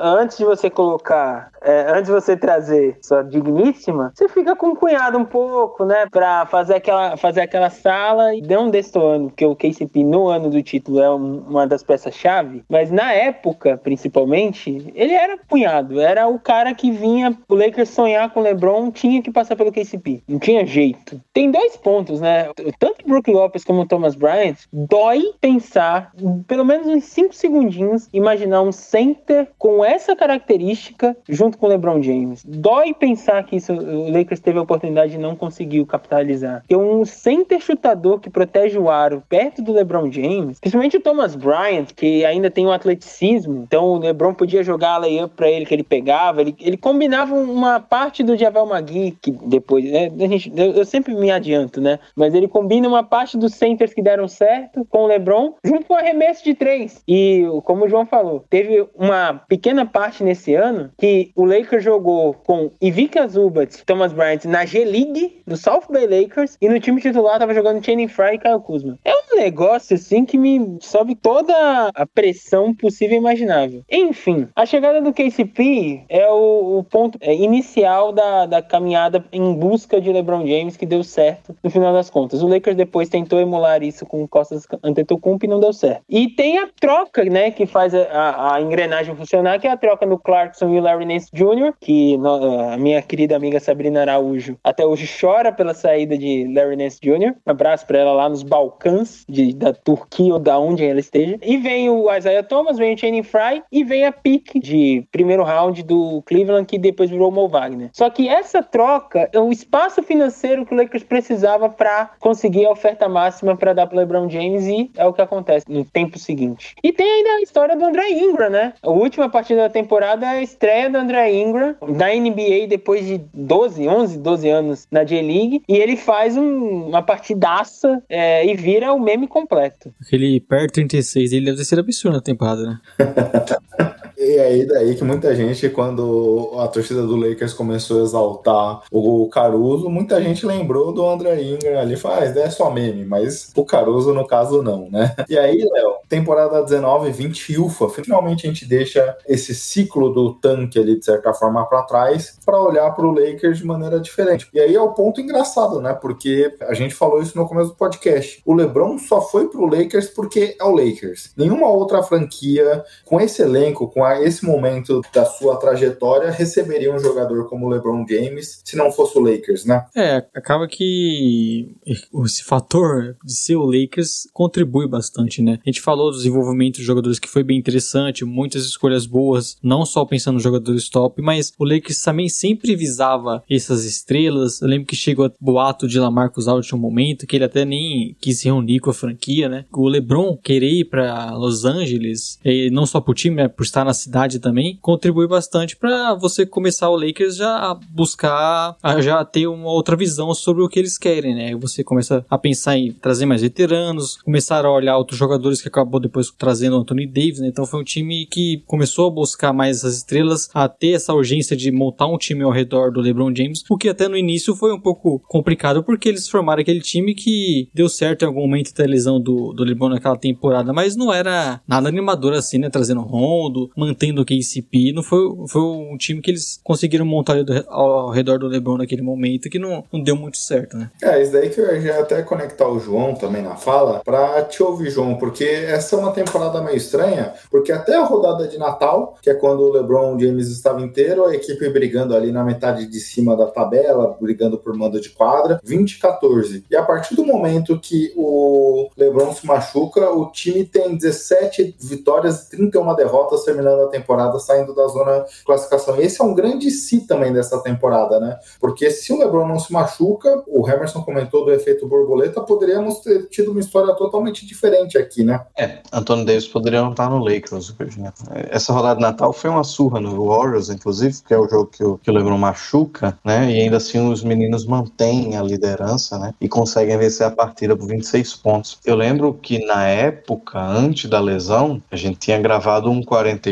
Antes 0.00 0.38
de 0.38 0.44
você 0.44 0.70
colocar, 0.70 1.50
é, 1.62 1.90
antes 1.90 2.06
de 2.06 2.12
você 2.12 2.36
trazer 2.36 2.98
sua 3.02 3.22
digníssima, 3.22 4.12
você 4.14 4.28
fica 4.28 4.56
com 4.56 4.68
o 4.68 4.76
cunhado 4.76 5.18
um 5.18 5.24
pouco, 5.24 5.84
né? 5.84 6.06
Pra 6.10 6.46
fazer 6.46 6.76
aquela, 6.76 7.16
fazer 7.16 7.42
aquela 7.42 7.70
sala 7.70 8.34
e 8.34 8.40
deu 8.40 8.60
um 8.60 8.70
ano, 9.00 9.28
porque 9.28 9.46
o 9.46 9.56
KCP 9.56 10.04
no 10.04 10.28
ano 10.28 10.50
do 10.50 10.62
título 10.62 11.00
é 11.00 11.10
uma 11.10 11.66
das 11.66 11.82
peças-chave, 11.82 12.33
mas 12.68 12.90
na 12.90 13.12
época, 13.12 13.76
principalmente, 13.76 14.92
ele 14.94 15.12
era 15.12 15.38
cunhado, 15.38 16.00
era 16.00 16.26
o 16.26 16.38
cara 16.38 16.74
que 16.74 16.90
vinha, 16.90 17.36
o 17.48 17.54
Lakers 17.54 17.90
sonhar 17.90 18.30
com 18.30 18.40
o 18.40 18.42
LeBron, 18.42 18.90
tinha 18.90 19.22
que 19.22 19.30
passar 19.30 19.56
pelo 19.56 19.72
KCP, 19.72 20.22
não 20.28 20.38
tinha 20.38 20.64
jeito. 20.66 21.20
Tem 21.32 21.50
dois 21.50 21.76
pontos, 21.76 22.20
né? 22.20 22.48
Tanto 22.78 23.04
o 23.04 23.08
Brook 23.08 23.30
Lopes 23.30 23.64
como 23.64 23.82
o 23.82 23.86
Thomas 23.86 24.14
Bryant, 24.14 24.56
dói 24.72 25.32
pensar, 25.40 26.12
pelo 26.46 26.64
menos 26.64 26.86
uns 26.86 27.04
5 27.04 27.34
segundinhos, 27.34 28.08
imaginar 28.12 28.62
um 28.62 28.72
center 28.72 29.48
com 29.58 29.84
essa 29.84 30.16
característica 30.16 31.16
junto 31.28 31.58
com 31.58 31.66
o 31.66 31.68
LeBron 31.68 32.02
James. 32.02 32.44
Dói 32.44 32.94
pensar 32.94 33.44
que 33.44 33.56
isso, 33.56 33.72
o 33.72 34.10
Lakers 34.10 34.40
teve 34.40 34.58
a 34.58 34.62
oportunidade 34.62 35.14
e 35.14 35.18
não 35.18 35.36
conseguiu 35.36 35.86
capitalizar. 35.86 36.62
Ter 36.66 36.76
um 36.76 37.04
center 37.04 37.60
chutador 37.60 38.20
que 38.20 38.30
protege 38.30 38.78
o 38.78 38.90
aro 38.90 39.22
perto 39.28 39.62
do 39.62 39.72
LeBron 39.72 40.10
James, 40.10 40.60
principalmente 40.60 40.96
o 40.96 41.00
Thomas 41.00 41.34
Bryant, 41.34 41.86
que 41.94 42.23
ainda 42.24 42.50
tem 42.50 42.66
um 42.66 42.72
atleticismo, 42.72 43.62
então 43.62 43.84
o 43.84 43.98
LeBron 43.98 44.34
podia 44.34 44.62
jogar 44.62 44.94
a 44.94 44.98
layup 44.98 45.34
pra 45.34 45.48
ele 45.48 45.64
que 45.64 45.74
ele 45.74 45.84
pegava, 45.84 46.40
ele, 46.40 46.54
ele 46.60 46.76
combinava 46.76 47.34
uma 47.34 47.78
parte 47.78 48.22
do 48.22 48.36
Javel 48.36 48.66
Magui, 48.66 49.16
que 49.22 49.30
depois, 49.30 49.84
né, 49.84 50.10
a 50.12 50.28
gente, 50.28 50.52
eu, 50.56 50.72
eu, 50.72 50.84
sempre 50.84 51.14
me 51.14 51.30
adianto, 51.30 51.80
né, 51.80 51.98
mas 52.16 52.34
ele 52.34 52.48
combina 52.48 52.88
uma 52.88 53.02
parte 53.02 53.38
dos 53.38 53.54
centers 53.54 53.94
que 53.94 54.02
deram 54.02 54.26
certo 54.26 54.84
com 54.90 55.04
o 55.04 55.06
LeBron, 55.06 55.54
junto 55.64 55.86
com 55.86 55.94
o 55.94 55.96
arremesso 55.96 56.42
de 56.42 56.54
três, 56.54 57.02
e 57.06 57.44
como 57.64 57.84
o 57.84 57.88
João 57.88 58.06
falou, 58.06 58.44
teve 58.50 58.86
uma 58.96 59.34
pequena 59.48 59.86
parte 59.86 60.24
nesse 60.24 60.54
ano 60.54 60.90
que 60.98 61.30
o 61.36 61.44
o 61.44 61.46
Lakers 61.46 61.84
jogou 61.84 62.32
com 62.32 62.70
Ivica 62.80 63.28
Zubat 63.28 63.84
Thomas 63.84 64.12
Bryant 64.12 64.44
na 64.46 64.64
G-League, 64.64 65.42
do 65.46 65.56
South 65.56 65.84
Bay 65.90 66.06
Lakers, 66.06 66.56
e 66.60 66.68
no 66.68 66.80
time 66.80 67.00
titular 67.00 67.38
tava 67.38 67.54
jogando 67.54 67.84
Channing 67.84 68.08
Frye 68.08 68.36
e 68.36 68.38
Kyle 68.38 68.60
Kuzma. 68.60 68.98
É 69.04 69.12
um 69.12 69.36
negócio, 69.36 69.94
assim, 69.94 70.24
que 70.24 70.38
me 70.38 70.78
sobe 70.80 71.14
toda 71.14 71.54
a 71.94 72.06
pressão 72.14 72.74
possível 72.74 73.16
e 73.16 73.18
imaginável. 73.18 73.82
Enfim, 73.90 74.48
a 74.54 74.64
chegada 74.64 75.00
do 75.00 75.12
KCP 75.12 76.04
é 76.08 76.28
o, 76.30 76.78
o 76.78 76.84
ponto 76.84 77.18
é, 77.20 77.34
inicial 77.34 78.12
da, 78.12 78.46
da 78.46 78.62
caminhada 78.62 79.24
em 79.32 79.54
busca 79.54 80.00
de 80.00 80.12
LeBron 80.12 80.46
James, 80.46 80.76
que 80.76 80.86
deu 80.86 81.02
certo 81.02 81.54
no 81.62 81.70
final 81.70 81.92
das 81.92 82.08
contas. 82.08 82.42
O 82.42 82.48
Lakers 82.48 82.76
depois 82.76 83.08
tentou 83.08 83.40
emular 83.40 83.82
isso 83.82 84.06
com 84.06 84.26
Costas 84.28 84.66
Antetokounmpo 84.82 85.44
e 85.44 85.48
não 85.48 85.60
deu 85.60 85.72
certo. 85.72 86.02
E 86.08 86.28
tem 86.28 86.58
a 86.58 86.68
troca, 86.80 87.24
né, 87.24 87.50
que 87.50 87.66
faz 87.66 87.94
a, 87.94 88.54
a 88.54 88.60
engrenagem 88.60 89.14
funcionar, 89.16 89.58
que 89.58 89.66
é 89.66 89.70
a 89.70 89.76
troca 89.76 90.06
do 90.06 90.18
Clarkson 90.18 90.72
e 90.74 90.80
Larry 90.80 91.06
Nance 91.06 91.28
Jr., 91.32 91.74
que 91.80 92.16
no, 92.16 92.60
a 92.70 92.76
minha 92.76 93.02
querida 93.02 93.36
amiga 93.36 93.58
Sabrina 93.58 94.02
Araújo 94.02 94.56
até 94.62 94.86
hoje 94.86 95.08
chora 95.20 95.52
pela 95.52 95.74
saída 95.74 96.16
de 96.16 96.50
Larry 96.54 96.76
Nance 96.76 96.98
Jr. 97.00 97.34
Um 97.46 97.50
abraço 97.50 97.86
para 97.86 97.98
ela 97.98 98.12
lá 98.12 98.28
nos 98.28 98.42
Balcãs 98.42 99.24
de, 99.28 99.54
da 99.54 99.72
Turquia 99.72 100.34
ou 100.34 100.38
da 100.38 100.58
onde 100.58 100.84
ela 100.84 101.00
esteja. 101.00 101.38
E 101.42 101.56
vem 101.56 101.88
o 101.88 102.03
Isaiah 102.12 102.42
Thomas, 102.42 102.78
vem 102.78 102.94
o 102.94 102.98
Channing 102.98 103.22
Fry 103.22 103.62
e 103.70 103.82
vem 103.82 104.06
a 104.06 104.12
pick 104.12 104.58
de 104.60 105.06
primeiro 105.10 105.42
round 105.42 105.82
do 105.82 106.22
Cleveland, 106.22 106.66
que 106.66 106.78
depois 106.78 107.10
virou 107.10 107.28
o 107.28 107.32
Mo 107.32 107.48
Wagner. 107.48 107.90
Só 107.92 108.10
que 108.10 108.28
essa 108.28 108.62
troca 108.62 109.28
é 109.32 109.40
o 109.40 109.50
espaço 109.50 110.02
financeiro 110.02 110.66
que 110.66 110.74
o 110.74 110.76
Lakers 110.76 111.04
precisava 111.04 111.68
para 111.68 112.10
conseguir 112.20 112.66
a 112.66 112.70
oferta 112.70 113.08
máxima 113.08 113.56
para 113.56 113.72
dar 113.72 113.86
para 113.86 113.98
LeBron 113.98 114.28
James 114.28 114.66
e 114.66 114.90
é 114.96 115.06
o 115.06 115.12
que 115.12 115.22
acontece 115.22 115.66
no 115.68 115.84
tempo 115.84 116.18
seguinte. 116.18 116.74
E 116.82 116.92
tem 116.92 117.10
ainda 117.10 117.30
a 117.30 117.42
história 117.42 117.76
do 117.76 117.84
André 117.84 118.10
Ingram, 118.10 118.50
né? 118.50 118.74
A 118.82 118.90
última 118.90 119.28
partida 119.28 119.62
da 119.62 119.70
temporada 119.70 120.26
é 120.26 120.38
a 120.38 120.42
estreia 120.42 120.90
do 120.90 120.98
André 120.98 121.32
Ingram 121.32 121.76
na 121.88 122.14
NBA 122.14 122.66
depois 122.68 123.06
de 123.06 123.20
12, 123.32 123.88
11, 123.88 124.18
12 124.18 124.48
anos 124.48 124.86
na 124.90 125.04
J-League 125.04 125.62
e 125.68 125.76
ele 125.76 125.96
faz 125.96 126.36
um, 126.36 126.88
uma 126.88 127.02
partidaça 127.02 128.02
é, 128.08 128.46
e 128.46 128.54
vira 128.54 128.92
o 128.92 129.00
meme 129.00 129.26
completo. 129.26 129.92
Aquele 130.00 130.40
per 130.40 130.70
36, 130.70 131.32
ele 131.32 131.46
deve 131.46 131.64
ser 131.64 131.78
absurdo 131.78 131.93
na 132.12 132.20
temporada, 132.20 132.62
né? 132.66 132.80
E 134.16 134.38
aí, 134.38 134.66
daí 134.66 134.94
que 134.94 135.04
muita 135.04 135.34
gente, 135.34 135.68
quando 135.68 136.52
a 136.58 136.68
torcida 136.68 137.02
do 137.02 137.16
Lakers 137.16 137.52
começou 137.52 138.00
a 138.00 138.04
exaltar 138.04 138.82
o 138.90 139.28
Caruso, 139.28 139.88
muita 139.88 140.22
gente 140.22 140.46
lembrou 140.46 140.92
do 140.92 141.06
André 141.06 141.42
Ingram 141.42 141.78
ali, 141.78 141.96
faz, 141.96 142.36
ah, 142.36 142.40
é 142.40 142.50
só 142.50 142.70
meme, 142.70 143.04
mas 143.04 143.50
o 143.56 143.64
Caruso, 143.64 144.12
no 144.12 144.26
caso, 144.26 144.62
não, 144.62 144.88
né? 144.90 145.14
E 145.28 145.38
aí, 145.38 145.68
Léo, 145.72 145.94
temporada 146.08 146.62
19, 146.62 147.10
20, 147.10 147.58
ufa, 147.58 147.88
finalmente 147.88 148.46
a 148.46 148.50
gente 148.50 148.66
deixa 148.66 149.16
esse 149.26 149.54
ciclo 149.54 150.10
do 150.10 150.34
tanque 150.34 150.78
ali, 150.78 150.98
de 150.98 151.04
certa 151.04 151.32
forma, 151.32 151.66
para 151.66 151.82
trás, 151.82 152.38
para 152.44 152.60
olhar 152.60 152.90
para 152.92 153.06
o 153.06 153.12
Lakers 153.12 153.58
de 153.58 153.66
maneira 153.66 153.98
diferente. 154.00 154.48
E 154.52 154.60
aí 154.60 154.74
é 154.74 154.80
o 154.80 154.92
ponto 154.92 155.20
engraçado, 155.20 155.80
né? 155.80 155.92
Porque 155.92 156.54
a 156.62 156.74
gente 156.74 156.94
falou 156.94 157.20
isso 157.20 157.36
no 157.36 157.48
começo 157.48 157.70
do 157.70 157.76
podcast. 157.76 158.42
O 158.44 158.54
LeBron 158.54 158.98
só 158.98 159.20
foi 159.20 159.48
pro 159.48 159.66
Lakers 159.66 160.08
porque 160.08 160.56
é 160.60 160.64
o 160.64 160.70
Lakers. 160.70 161.32
Nenhuma 161.36 161.68
outra 161.68 162.02
franquia 162.02 162.84
com 163.04 163.20
esse 163.20 163.42
elenco, 163.42 163.88
com 163.88 164.03
a 164.04 164.22
esse 164.22 164.44
momento 164.44 165.00
da 165.12 165.24
sua 165.24 165.56
trajetória, 165.56 166.30
receberia 166.30 166.94
um 166.94 166.98
jogador 166.98 167.48
como 167.48 167.66
o 167.66 167.68
LeBron 167.68 168.04
James 168.08 168.60
se 168.64 168.76
não 168.76 168.90
fosse 168.92 169.18
o 169.18 169.20
Lakers, 169.20 169.64
né? 169.64 169.84
É, 169.96 170.24
acaba 170.34 170.66
que 170.68 171.76
esse 172.24 172.44
fator 172.44 173.16
de 173.24 173.34
ser 173.34 173.56
o 173.56 173.64
Lakers 173.64 174.28
contribui 174.32 174.88
bastante, 174.88 175.42
né? 175.42 175.58
A 175.64 175.68
gente 175.68 175.80
falou 175.80 176.10
do 176.10 176.16
desenvolvimento 176.16 176.76
dos 176.76 176.84
jogadores 176.84 177.18
que 177.18 177.28
foi 177.28 177.42
bem 177.42 177.58
interessante, 177.58 178.24
muitas 178.24 178.64
escolhas 178.64 179.06
boas, 179.06 179.56
não 179.62 179.84
só 179.84 180.04
pensando 180.04 180.34
nos 180.34 180.42
jogadores 180.42 180.88
top, 180.88 181.22
mas 181.22 181.52
o 181.58 181.64
Lakers 181.64 182.02
também 182.02 182.28
sempre 182.28 182.76
visava 182.76 183.42
essas 183.50 183.84
estrelas. 183.84 184.60
Eu 184.60 184.68
lembro 184.68 184.86
que 184.86 184.96
chegou 184.96 185.32
boato 185.40 185.88
de 185.88 185.98
Lamarcus 185.98 186.48
Aldridge 186.48 186.74
um 186.74 186.78
momento 186.78 187.26
que 187.26 187.36
ele 187.36 187.44
até 187.44 187.64
nem 187.64 188.16
quis 188.20 188.40
se 188.40 188.46
reunir 188.46 188.80
com 188.80 188.90
a 188.90 188.94
franquia, 188.94 189.48
né? 189.48 189.64
O 189.72 189.88
LeBron 189.88 190.36
querer 190.36 190.70
ir 190.70 190.84
para 190.84 191.34
Los 191.36 191.64
Angeles, 191.64 192.38
e 192.44 192.70
não 192.70 192.86
só 192.86 193.00
pro 193.00 193.14
time, 193.14 193.36
né, 193.36 193.48
por 193.48 193.62
estar 193.62 193.84
na 193.84 193.93
cidade 193.94 194.38
também, 194.38 194.78
contribui 194.80 195.26
bastante 195.26 195.76
para 195.76 196.14
você 196.14 196.44
começar 196.44 196.90
o 196.90 196.96
Lakers 196.96 197.36
já 197.36 197.56
a 197.70 197.74
buscar, 197.74 198.76
a 198.82 199.00
já 199.00 199.24
ter 199.24 199.46
uma 199.46 199.70
outra 199.70 199.96
visão 199.96 200.34
sobre 200.34 200.62
o 200.62 200.68
que 200.68 200.78
eles 200.78 200.98
querem, 200.98 201.34
né? 201.34 201.56
Você 201.56 201.82
começa 201.82 202.24
a 202.28 202.38
pensar 202.38 202.76
em 202.76 202.92
trazer 202.92 203.26
mais 203.26 203.42
veteranos, 203.42 204.16
começar 204.22 204.64
a 204.64 204.70
olhar 204.70 204.96
outros 204.96 205.18
jogadores 205.18 205.62
que 205.62 205.68
acabou 205.68 206.00
depois 206.00 206.30
trazendo 206.36 206.76
o 206.76 206.80
Anthony 206.80 207.06
Davis, 207.06 207.40
né? 207.40 207.48
Então 207.48 207.66
foi 207.66 207.80
um 207.80 207.84
time 207.84 208.26
que 208.26 208.62
começou 208.66 209.08
a 209.08 209.10
buscar 209.10 209.52
mais 209.52 209.78
essas 209.78 209.96
estrelas, 209.96 210.50
a 210.52 210.68
ter 210.68 210.92
essa 210.92 211.14
urgência 211.14 211.56
de 211.56 211.70
montar 211.70 212.06
um 212.06 212.18
time 212.18 212.42
ao 212.42 212.50
redor 212.50 212.90
do 212.90 213.00
LeBron 213.00 213.34
James, 213.34 213.62
o 213.70 213.76
que 213.76 213.88
até 213.88 214.08
no 214.08 214.16
início 214.16 214.54
foi 214.54 214.72
um 214.72 214.80
pouco 214.80 215.20
complicado 215.28 215.82
porque 215.82 216.08
eles 216.08 216.28
formaram 216.28 216.60
aquele 216.60 216.80
time 216.80 217.14
que 217.14 217.68
deu 217.72 217.88
certo 217.88 218.22
em 218.22 218.26
algum 218.26 218.40
momento 218.40 218.74
da 218.74 218.84
lesão 218.84 219.20
do, 219.20 219.52
do 219.52 219.64
LeBron 219.64 219.88
naquela 219.88 220.16
temporada, 220.16 220.72
mas 220.72 220.96
não 220.96 221.12
era 221.12 221.60
nada 221.66 221.88
animador 221.88 222.32
assim, 222.34 222.58
né? 222.58 222.68
Trazendo 222.68 223.00
Rondo, 223.00 223.70
mantendo 223.84 224.22
o 224.22 224.24
KCP. 224.24 224.92
Não 224.92 225.02
foi, 225.02 225.20
foi 225.48 225.62
um 225.62 225.96
time 225.96 226.20
que 226.20 226.30
eles 226.30 226.60
conseguiram 226.62 227.04
montar 227.04 227.36
ao 227.68 228.10
redor 228.10 228.38
do 228.38 228.46
LeBron 228.46 228.78
naquele 228.78 229.02
momento 229.02 229.50
que 229.50 229.58
não, 229.58 229.84
não 229.92 230.00
deu 230.00 230.16
muito 230.16 230.38
certo, 230.38 230.76
né? 230.76 230.90
É, 231.02 231.22
isso 231.22 231.32
daí 231.32 231.50
que 231.50 231.60
eu 231.60 231.82
ia 231.82 232.00
até 232.00 232.22
conectar 232.22 232.68
o 232.68 232.78
João 232.78 233.14
também 233.14 233.42
na 233.42 233.56
fala 233.56 234.00
pra 234.04 234.42
te 234.42 234.62
ouvir, 234.62 234.90
João, 234.90 235.16
porque 235.16 235.44
essa 235.44 235.96
é 235.96 235.98
uma 235.98 236.12
temporada 236.12 236.62
meio 236.62 236.76
estranha, 236.76 237.32
porque 237.50 237.72
até 237.72 237.96
a 237.96 238.04
rodada 238.04 238.46
de 238.46 238.58
Natal, 238.58 239.18
que 239.22 239.30
é 239.30 239.34
quando 239.34 239.60
o 239.60 239.72
LeBron 239.72 240.18
James 240.18 240.48
estava 240.48 240.82
inteiro, 240.82 241.26
a 241.26 241.34
equipe 241.34 241.68
brigando 241.70 242.14
ali 242.14 242.30
na 242.30 242.44
metade 242.44 242.86
de 242.86 243.00
cima 243.00 243.36
da 243.36 243.46
tabela, 243.46 244.16
brigando 244.20 244.58
por 244.58 244.76
mando 244.76 245.00
de 245.00 245.10
quadra, 245.10 245.60
20 245.64 245.98
14. 245.98 246.64
E 246.70 246.76
a 246.76 246.82
partir 246.82 247.14
do 247.14 247.24
momento 247.24 247.78
que 247.78 248.12
o 248.16 248.88
LeBron 248.96 249.32
se 249.32 249.46
machuca, 249.46 250.10
o 250.10 250.30
time 250.30 250.64
tem 250.64 250.96
17 250.96 251.76
vitórias 251.80 252.42
e 252.42 252.50
31 252.50 252.94
derrotas 252.94 253.44
terminando 253.44 253.73
a 253.82 253.88
temporada, 253.88 254.38
saindo 254.38 254.74
da 254.74 254.86
zona 254.86 255.20
de 255.20 255.44
classificação. 255.44 256.00
E 256.00 256.04
esse 256.04 256.20
é 256.20 256.24
um 256.24 256.34
grande 256.34 256.70
si 256.70 257.00
também 257.00 257.32
dessa 257.32 257.58
temporada, 257.58 258.20
né? 258.20 258.38
Porque 258.60 258.90
se 258.90 259.12
o 259.12 259.18
LeBron 259.18 259.46
não 259.46 259.58
se 259.58 259.72
machuca, 259.72 260.42
o 260.46 260.68
Emerson 260.68 261.02
comentou 261.02 261.44
do 261.44 261.52
efeito 261.52 261.86
borboleta, 261.86 262.40
poderíamos 262.40 262.98
ter 263.00 263.26
tido 263.28 263.50
uma 263.50 263.60
história 263.60 263.94
totalmente 263.94 264.46
diferente 264.46 264.96
aqui, 264.98 265.24
né? 265.24 265.40
É, 265.56 265.78
Antônio 265.92 266.24
Davis 266.24 266.46
poderia 266.46 266.82
não 266.82 266.90
estar 266.90 267.08
no 267.08 267.18
Lakers 267.18 267.74
hoje, 267.78 268.00
né? 268.00 268.12
Essa 268.50 268.72
rodada 268.72 268.96
de 268.96 269.02
Natal 269.02 269.32
foi 269.32 269.50
uma 269.50 269.64
surra 269.64 270.00
no 270.00 270.26
Warriors, 270.26 270.70
inclusive, 270.70 271.16
que 271.26 271.34
é 271.34 271.38
o 271.38 271.48
jogo 271.48 271.66
que 271.66 271.84
o, 271.84 271.98
que 271.98 272.10
o 272.10 272.14
LeBron 272.14 272.38
machuca, 272.38 273.18
né? 273.24 273.50
E 273.50 273.60
ainda 273.60 273.76
assim 273.76 274.10
os 274.10 274.22
meninos 274.22 274.66
mantêm 274.66 275.36
a 275.36 275.42
liderança, 275.42 276.18
né? 276.18 276.34
E 276.40 276.48
conseguem 276.48 276.96
vencer 276.96 277.26
a 277.26 277.30
partida 277.30 277.76
por 277.76 277.86
26 277.86 278.34
pontos. 278.36 278.78
Eu 278.84 278.96
lembro 278.96 279.34
que 279.34 279.64
na 279.64 279.86
época, 279.86 280.60
antes 280.60 281.08
da 281.08 281.20
lesão, 281.20 281.82
a 281.90 281.96
gente 281.96 282.18
tinha 282.18 282.40
gravado 282.40 282.90
um 282.90 283.02
48 283.02 283.50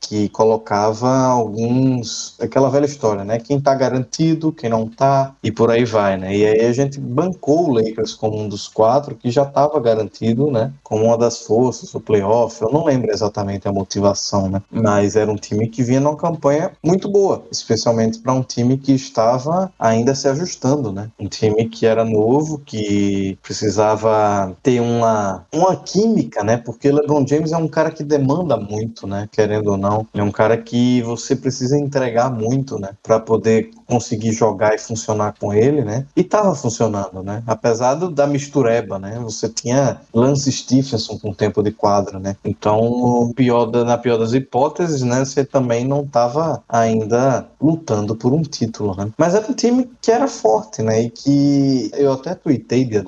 que 0.00 0.28
colocava 0.28 1.08
alguns. 1.10 2.36
aquela 2.40 2.70
velha 2.70 2.86
história, 2.86 3.24
né? 3.24 3.38
Quem 3.38 3.60
tá 3.60 3.74
garantido, 3.74 4.52
quem 4.52 4.70
não 4.70 4.88
tá, 4.88 5.34
e 5.42 5.50
por 5.50 5.70
aí 5.70 5.84
vai, 5.84 6.16
né? 6.16 6.36
E 6.36 6.44
aí 6.44 6.60
a 6.66 6.72
gente 6.72 6.98
bancou 7.00 7.68
o 7.68 7.72
Lakers 7.74 8.14
como 8.14 8.38
um 8.38 8.48
dos 8.48 8.68
quatro 8.68 9.14
que 9.14 9.30
já 9.30 9.42
estava 9.42 9.78
garantido, 9.80 10.50
né? 10.50 10.72
Como 10.82 11.04
uma 11.04 11.18
das 11.18 11.42
forças, 11.42 11.94
o 11.94 12.00
playoff. 12.00 12.60
Eu 12.62 12.70
não 12.70 12.84
lembro 12.84 13.10
exatamente 13.10 13.68
a 13.68 13.72
motivação, 13.72 14.48
né? 14.48 14.62
Mas 14.70 15.16
era 15.16 15.30
um 15.30 15.36
time 15.36 15.68
que 15.68 15.82
vinha 15.82 16.00
numa 16.00 16.16
campanha 16.16 16.72
muito 16.82 17.08
boa, 17.08 17.44
especialmente 17.50 18.18
para 18.18 18.32
um 18.32 18.42
time 18.42 18.78
que 18.78 18.92
estava 18.92 19.72
ainda 19.78 20.14
se 20.14 20.28
ajustando, 20.28 20.92
né? 20.92 21.10
Um 21.18 21.28
time 21.28 21.68
que 21.68 21.86
era 21.86 22.04
novo, 22.04 22.58
que 22.58 23.38
precisava 23.42 24.56
ter 24.62 24.80
uma, 24.80 25.44
uma 25.52 25.76
química, 25.76 26.42
né? 26.42 26.56
Porque 26.56 26.90
LeBron 26.90 27.26
James 27.26 27.52
é 27.52 27.56
um 27.56 27.68
cara 27.68 27.90
que 27.90 28.02
demanda 28.02 28.56
muito, 28.56 29.06
né? 29.06 29.28
Querendo 29.34 29.72
ou 29.72 29.76
não. 29.76 30.06
É 30.12 30.22
um 30.22 30.30
cara 30.30 30.56
que 30.56 31.02
você 31.02 31.36
precisa 31.36 31.78
entregar 31.78 32.30
muito, 32.30 32.78
né? 32.78 32.90
Para 33.02 33.20
poder 33.20 33.70
conseguir 33.86 34.32
jogar 34.32 34.74
e 34.74 34.78
funcionar 34.78 35.34
com 35.38 35.52
ele, 35.52 35.82
né? 35.82 36.06
E 36.16 36.24
tava 36.24 36.54
funcionando, 36.54 37.22
né? 37.22 37.42
Apesar 37.46 37.94
do, 37.94 38.10
da 38.10 38.26
mistureba, 38.26 38.98
né? 38.98 39.18
Você 39.22 39.48
tinha 39.48 40.00
Lance 40.12 40.50
Stephenson 40.50 41.18
com 41.18 41.32
tempo 41.32 41.62
de 41.62 41.70
quadra, 41.70 42.18
né? 42.18 42.36
Então, 42.44 43.32
pior 43.34 43.66
da, 43.66 43.84
na 43.84 43.98
pior 43.98 44.18
das 44.18 44.32
hipóteses, 44.32 45.02
né? 45.02 45.24
Você 45.24 45.44
também 45.44 45.84
não 45.84 46.06
tava 46.06 46.62
ainda 46.68 47.46
lutando 47.60 48.16
por 48.16 48.32
um 48.32 48.42
título, 48.42 48.94
né? 48.96 49.10
Mas 49.16 49.34
era 49.34 49.50
um 49.50 49.54
time 49.54 49.90
que 50.00 50.10
era 50.10 50.28
forte, 50.28 50.82
né? 50.82 51.02
E 51.02 51.10
que 51.10 51.90
eu 51.94 52.12
até 52.12 52.34
tuitei 52.34 52.84
dia. 52.84 53.04